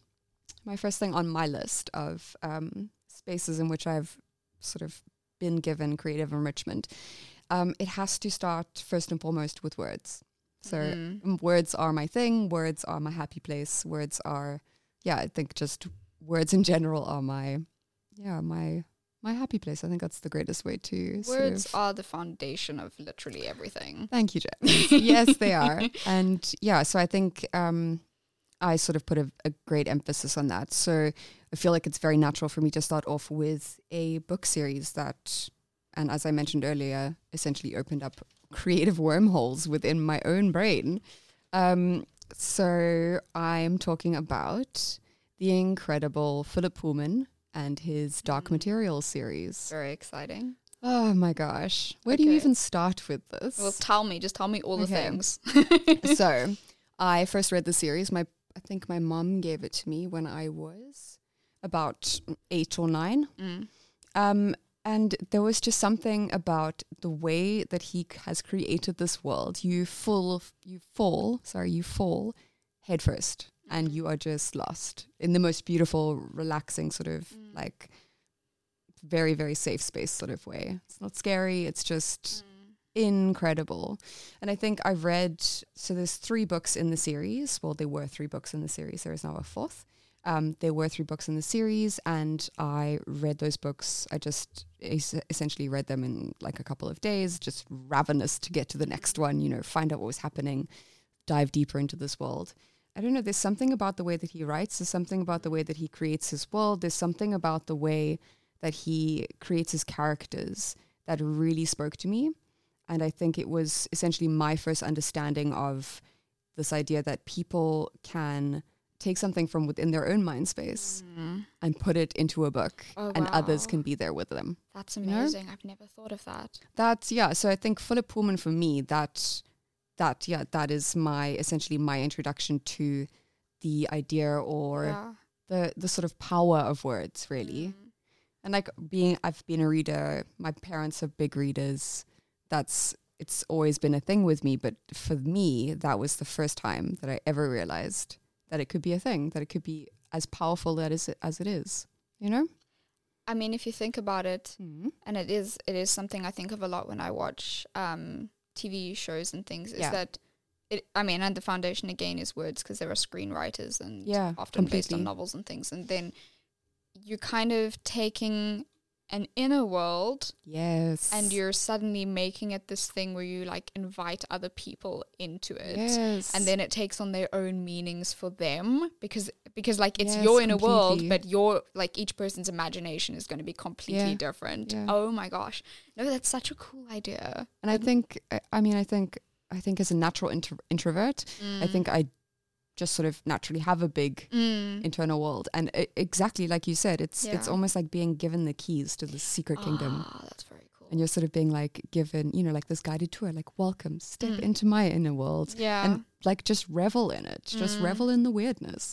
my 0.64 0.76
first 0.76 0.98
thing 0.98 1.14
on 1.14 1.28
my 1.28 1.46
list 1.46 1.88
of 1.94 2.36
um, 2.42 2.90
spaces 3.06 3.58
in 3.60 3.68
which 3.68 3.86
i've 3.86 4.16
sort 4.60 4.82
of 4.82 5.00
been 5.38 5.56
given 5.56 5.96
creative 5.96 6.32
enrichment 6.32 6.88
um, 7.50 7.74
it 7.78 7.88
has 7.88 8.18
to 8.18 8.30
start 8.30 8.84
first 8.86 9.10
and 9.10 9.20
foremost 9.20 9.62
with 9.62 9.78
words 9.78 10.22
so 10.62 10.76
Mm. 10.78 11.40
words 11.42 11.74
are 11.74 11.92
my 11.92 12.06
thing 12.06 12.48
words 12.48 12.84
are 12.84 13.00
my 13.00 13.10
happy 13.10 13.40
place 13.40 13.84
words 13.84 14.20
are 14.24 14.60
yeah 15.04 15.16
i 15.16 15.26
think 15.26 15.54
just 15.54 15.86
words 16.20 16.52
in 16.52 16.62
general 16.62 17.04
are 17.04 17.22
my 17.22 17.60
yeah 18.16 18.40
my 18.40 18.84
my 19.22 19.34
happy 19.34 19.58
place. 19.58 19.84
I 19.84 19.88
think 19.88 20.00
that's 20.00 20.20
the 20.20 20.30
greatest 20.30 20.64
way 20.64 20.78
to 20.78 21.22
sort 21.22 21.40
Words 21.40 21.66
of- 21.66 21.74
are 21.74 21.92
the 21.92 22.02
foundation 22.02 22.80
of 22.80 22.94
literally 22.98 23.46
everything. 23.46 24.08
Thank 24.10 24.34
you, 24.34 24.40
Jen. 24.40 24.50
yes, 24.90 25.36
they 25.36 25.52
are. 25.52 25.82
And 26.06 26.40
yeah, 26.62 26.82
so 26.84 26.98
I 26.98 27.04
think 27.04 27.46
um, 27.52 28.00
I 28.62 28.76
sort 28.76 28.96
of 28.96 29.04
put 29.04 29.18
a, 29.18 29.30
a 29.44 29.52
great 29.66 29.88
emphasis 29.88 30.38
on 30.38 30.48
that. 30.48 30.72
So 30.72 31.12
I 31.52 31.56
feel 31.56 31.70
like 31.70 31.86
it's 31.86 31.98
very 31.98 32.16
natural 32.16 32.48
for 32.48 32.62
me 32.62 32.70
to 32.70 32.80
start 32.80 33.04
off 33.06 33.30
with 33.30 33.78
a 33.90 34.18
book 34.20 34.46
series 34.46 34.92
that, 34.92 35.50
and 35.92 36.10
as 36.10 36.24
I 36.24 36.30
mentioned 36.30 36.64
earlier, 36.64 37.14
essentially 37.34 37.76
opened 37.76 38.02
up 38.02 38.24
creative 38.52 38.98
wormholes 38.98 39.68
within 39.68 40.00
my 40.00 40.20
own 40.24 40.50
brain. 40.52 41.00
Um, 41.52 42.06
so 42.32 43.18
I'm 43.34 43.78
talking 43.78 44.14
about 44.16 44.98
the 45.38 45.58
incredible 45.58 46.44
Philip 46.44 46.74
Pullman 46.74 47.26
and 47.54 47.78
his 47.80 48.22
Dark 48.22 48.44
Mm. 48.46 48.52
Materials 48.52 49.06
series. 49.06 49.68
Very 49.70 49.92
exciting. 49.92 50.56
Oh 50.82 51.12
my 51.12 51.32
gosh. 51.32 51.94
Where 52.04 52.16
do 52.16 52.22
you 52.22 52.32
even 52.32 52.54
start 52.54 53.06
with 53.08 53.26
this? 53.28 53.58
Well, 53.58 53.72
tell 53.72 54.02
me, 54.04 54.18
just 54.18 54.34
tell 54.34 54.48
me 54.48 54.62
all 54.62 54.76
the 54.78 54.84
Okay. 54.84 54.94
things. 54.94 55.38
so 56.16 56.56
I 56.98 57.24
first 57.26 57.52
read 57.52 57.64
the 57.64 57.72
series. 57.72 58.10
My 58.12 58.26
I 58.56 58.60
think 58.60 58.88
my 58.88 58.98
mom 58.98 59.40
gave 59.40 59.62
it 59.62 59.72
to 59.74 59.88
me 59.88 60.06
when 60.08 60.26
I 60.26 60.48
was 60.48 61.18
about 61.62 62.20
eight 62.50 62.78
or 62.78 62.88
nine. 62.88 63.28
Mm. 63.38 63.68
Um, 64.14 64.56
and 64.84 65.14
there 65.30 65.42
was 65.42 65.60
just 65.60 65.78
something 65.78 66.30
about 66.32 66.82
the 67.00 67.10
way 67.10 67.64
that 67.64 67.82
he 67.82 68.06
has 68.24 68.42
created 68.42 68.96
this 68.96 69.22
world. 69.22 69.62
You 69.64 69.84
full, 69.86 70.42
you 70.64 70.80
fall. 70.94 71.40
Sorry, 71.42 71.70
you 71.70 71.82
fall 71.82 72.34
head 72.82 73.02
first, 73.02 73.50
and 73.70 73.92
you 73.92 74.06
are 74.06 74.16
just 74.16 74.54
lost 74.56 75.06
in 75.18 75.32
the 75.32 75.38
most 75.38 75.64
beautiful, 75.64 76.16
relaxing 76.16 76.90
sort 76.90 77.08
of 77.08 77.28
Mm. 77.30 77.54
like 77.54 77.88
very, 79.02 79.34
very 79.34 79.54
safe 79.54 79.80
space 79.82 80.10
sort 80.10 80.30
of 80.30 80.46
way. 80.46 80.80
It's 80.86 81.00
not 81.00 81.16
scary. 81.16 81.64
It's 81.66 81.82
just 81.84 82.44
incredible. 82.94 83.98
And 84.42 84.50
I 84.50 84.56
think 84.56 84.80
I've 84.84 85.04
read 85.04 85.40
so 85.40 85.94
there's 85.94 86.16
three 86.16 86.44
books 86.44 86.76
in 86.76 86.90
the 86.90 86.96
series. 86.96 87.60
Well, 87.62 87.74
there 87.74 87.88
were 87.88 88.06
three 88.06 88.26
books 88.26 88.52
in 88.54 88.60
the 88.60 88.68
series. 88.68 89.02
There 89.04 89.12
is 89.12 89.24
now 89.24 89.36
a 89.36 89.42
fourth. 89.42 89.84
Um, 90.24 90.54
there 90.60 90.74
were 90.74 90.88
three 90.88 91.04
books 91.04 91.28
in 91.28 91.36
the 91.36 91.42
series, 91.42 91.98
and 92.04 92.46
I 92.58 92.98
read 93.06 93.38
those 93.38 93.56
books. 93.56 94.06
I 94.10 94.18
just 94.18 94.66
es- 94.82 95.14
essentially 95.30 95.68
read 95.68 95.86
them 95.86 96.04
in 96.04 96.34
like 96.40 96.60
a 96.60 96.64
couple 96.64 96.88
of 96.88 97.00
days, 97.00 97.38
just 97.38 97.66
ravenous 97.70 98.38
to 98.40 98.52
get 98.52 98.68
to 98.70 98.78
the 98.78 98.86
next 98.86 99.18
one. 99.18 99.40
You 99.40 99.48
know, 99.48 99.62
find 99.62 99.92
out 99.92 100.00
what 100.00 100.06
was 100.06 100.18
happening, 100.18 100.68
dive 101.26 101.52
deeper 101.52 101.78
into 101.78 101.96
this 101.96 102.20
world. 102.20 102.52
I 102.96 103.00
don't 103.00 103.14
know. 103.14 103.22
There's 103.22 103.36
something 103.36 103.72
about 103.72 103.96
the 103.96 104.04
way 104.04 104.16
that 104.16 104.32
he 104.32 104.44
writes. 104.44 104.78
There's 104.78 104.88
something 104.88 105.22
about 105.22 105.42
the 105.42 105.50
way 105.50 105.62
that 105.62 105.78
he 105.78 105.88
creates 105.88 106.30
his 106.30 106.50
world. 106.52 106.80
There's 106.80 106.92
something 106.94 107.32
about 107.32 107.66
the 107.66 107.76
way 107.76 108.18
that 108.60 108.74
he 108.74 109.26
creates 109.40 109.72
his 109.72 109.84
characters 109.84 110.76
that 111.06 111.20
really 111.20 111.64
spoke 111.64 111.96
to 111.98 112.08
me. 112.08 112.30
And 112.88 113.02
I 113.02 113.10
think 113.10 113.38
it 113.38 113.48
was 113.48 113.88
essentially 113.92 114.28
my 114.28 114.56
first 114.56 114.82
understanding 114.82 115.54
of 115.54 116.02
this 116.56 116.72
idea 116.72 117.02
that 117.04 117.24
people 117.24 117.92
can 118.02 118.62
take 119.00 119.18
something 119.18 119.46
from 119.48 119.66
within 119.66 119.90
their 119.90 120.06
own 120.08 120.22
mind 120.22 120.46
space 120.48 121.02
Mm. 121.18 121.46
and 121.62 121.78
put 121.78 121.96
it 121.96 122.12
into 122.12 122.44
a 122.44 122.50
book, 122.50 122.84
Oh, 122.96 123.10
and 123.14 123.26
others 123.28 123.66
can 123.66 123.82
be 123.82 123.94
there 123.96 124.12
with 124.12 124.28
them. 124.28 124.56
That's 124.74 124.96
You 124.96 125.06
know? 125.06 125.18
amazing. 125.20 125.48
I've 125.50 125.64
never 125.64 125.86
thought 125.86 126.12
of 126.12 126.22
that. 126.26 126.58
That's 126.76 127.10
yeah. 127.10 127.32
So 127.32 127.48
I 127.50 127.56
think 127.56 127.80
Philip 127.80 128.06
Pullman 128.08 128.36
for 128.36 128.50
me 128.50 128.82
that 128.82 129.42
that 129.96 130.28
yeah 130.28 130.44
that 130.52 130.70
is 130.70 130.94
my 130.94 131.30
essentially 131.42 131.78
my 131.78 132.02
introduction 132.02 132.60
to 132.60 133.06
the 133.62 133.88
idea 133.92 134.30
or 134.30 134.84
yeah. 134.86 135.12
the 135.48 135.72
the 135.76 135.88
sort 135.88 136.04
of 136.04 136.18
power 136.18 136.58
of 136.58 136.84
words 136.84 137.26
really. 137.30 137.68
Mm. 137.68 137.74
And 138.42 138.52
like 138.54 138.70
being, 138.88 139.18
I've 139.22 139.44
been 139.46 139.60
a 139.60 139.68
reader. 139.68 140.24
My 140.38 140.52
parents 140.52 141.02
are 141.02 141.08
big 141.08 141.36
readers. 141.36 142.06
That's 142.48 142.94
it's 143.18 143.44
always 143.50 143.76
been 143.76 143.94
a 143.94 144.00
thing 144.00 144.24
with 144.24 144.42
me. 144.44 144.56
But 144.56 144.76
for 144.94 145.16
me, 145.16 145.74
that 145.74 145.98
was 145.98 146.16
the 146.16 146.24
first 146.24 146.56
time 146.56 146.96
that 147.02 147.10
I 147.10 147.20
ever 147.26 147.50
realized 147.50 148.16
that 148.50 148.60
it 148.60 148.68
could 148.68 148.82
be 148.82 148.92
a 148.92 149.00
thing. 149.00 149.30
That 149.30 149.42
it 149.42 149.46
could 149.48 149.62
be 149.62 149.88
as 150.12 150.26
powerful 150.26 150.74
that 150.76 150.92
is 150.92 151.08
as 151.22 151.40
it 151.40 151.46
is. 151.46 151.86
You 152.18 152.30
know. 152.30 152.46
I 153.26 153.34
mean, 153.34 153.54
if 153.54 153.64
you 153.66 153.72
think 153.72 153.96
about 153.96 154.26
it, 154.26 154.56
Mm-hmm. 154.60 154.88
and 155.06 155.16
it 155.16 155.30
is 155.30 155.56
it 155.66 155.74
is 155.76 155.90
something 155.90 156.26
I 156.26 156.30
think 156.32 156.52
of 156.52 156.62
a 156.62 156.68
lot 156.68 156.88
when 156.88 157.00
I 157.00 157.10
watch 157.10 157.66
um, 157.74 158.30
TV 158.56 158.96
shows 158.96 159.32
and 159.32 159.46
things. 159.46 159.72
Is 159.72 159.80
Yeah. 159.80 159.90
that 159.92 160.18
it? 160.68 160.86
I 160.94 161.02
mean, 161.04 161.22
and 161.22 161.36
the 161.36 161.40
foundation 161.40 161.88
again 161.90 162.18
is 162.18 162.34
words 162.36 162.62
because 162.62 162.78
there 162.80 162.90
are 162.90 162.94
screenwriters 162.94 163.80
and 163.80 164.06
Yeah, 164.06 164.34
often 164.36 164.64
based 164.64 164.92
on 164.92 165.04
novels 165.04 165.34
and 165.34 165.46
things, 165.46 165.70
and 165.72 165.86
then 165.88 166.12
you're 166.94 167.18
kind 167.18 167.52
of 167.52 167.82
taking 167.84 168.66
an 169.10 169.26
inner 169.36 169.64
world 169.64 170.32
Yes. 170.44 171.10
and 171.12 171.32
you're 171.32 171.52
suddenly 171.52 172.04
making 172.04 172.50
it 172.52 172.68
this 172.68 172.90
thing 172.90 173.14
where 173.14 173.22
you 173.24 173.44
like 173.44 173.70
invite 173.74 174.24
other 174.30 174.48
people 174.48 175.04
into 175.18 175.54
it. 175.54 175.76
yes. 175.76 176.34
and 176.34 176.44
then 176.46 176.60
it 176.60 176.70
takes 176.70 177.00
on 177.00 177.12
their 177.12 177.28
own 177.34 177.64
meanings 177.64 178.12
for 178.12 178.30
them 178.30 178.90
because 179.00 179.30
because 179.54 179.78
like 179.78 180.00
it's 180.00 180.14
Yes, 180.16 180.24
your 180.24 180.40
inner 180.40 180.56
world 180.56 180.98
completely. 181.00 181.08
but 181.18 181.24
your 181.26 181.62
like 181.74 181.98
each 181.98 182.16
person's 182.16 182.48
imagination 182.48 183.14
is 183.14 183.26
going 183.26 183.38
to 183.38 183.44
be 183.44 183.52
completely 183.52 184.10
Yeah, 184.10 184.14
different 184.26 184.72
yeah. 184.72 184.86
oh 184.88 185.10
my 185.10 185.28
gosh 185.28 185.62
no 185.96 186.04
that's 186.04 186.28
such 186.28 186.50
a 186.50 186.54
cool 186.54 186.84
idea 186.90 187.46
and 187.62 187.70
I 187.70 187.78
think 187.78 188.20
I- 188.52 188.60
mean 188.60 188.76
I 188.76 188.84
think 188.84 189.18
I 189.52 189.58
think 189.58 189.80
as 189.80 189.90
a 189.90 189.96
natural 189.96 190.30
intro- 190.30 190.58
introvert, 190.70 191.24
I 191.42 191.66
mm. 191.66 191.72
think 191.72 191.88
I 191.88 192.06
just 192.82 192.92
sort 192.98 193.08
of 193.10 193.14
naturally 193.34 193.62
have 193.70 193.80
a 193.88 193.88
big 194.02 194.14
Mm. 194.40 194.82
internal 194.88 195.18
world 195.26 195.46
and 195.56 195.64
i 195.80 195.82
exactly 196.06 196.46
like 196.54 196.64
you 196.70 196.76
said 196.86 196.96
it's 197.06 197.20
it's 197.36 197.48
almost 197.54 197.74
like 197.78 197.88
being 197.98 198.12
given 198.24 198.40
the 198.50 198.56
keys 198.64 198.90
to 199.00 199.04
the 199.12 199.18
secret 199.34 199.58
kingdom 199.66 199.92
Ah, 200.06 200.20
that's 200.28 200.44
very 200.54 200.66
cool 200.76 200.86
and 200.90 200.96
you're 201.00 201.12
sort 201.16 201.24
of 201.28 201.32
being 201.38 201.50
like 201.60 201.74
given 201.98 202.24
you 202.36 202.42
know 202.44 202.54
like 202.58 202.68
this 202.72 202.82
guided 202.88 203.10
tour 203.16 203.30
like 203.40 203.50
welcome 203.64 203.96
step 204.14 204.30
Mm. 204.36 204.46
into 204.48 204.64
my 204.76 204.84
inner 204.96 205.14
world 205.22 205.48
yeah 205.68 205.84
and 205.84 205.94
like 206.30 206.40
just 206.52 206.62
revel 206.82 207.06
in 207.18 207.24
it 207.34 207.40
just 207.62 207.76
Mm. 207.78 207.84
revel 207.90 208.06
in 208.14 208.20
the 208.26 208.32
weirdness 208.40 208.84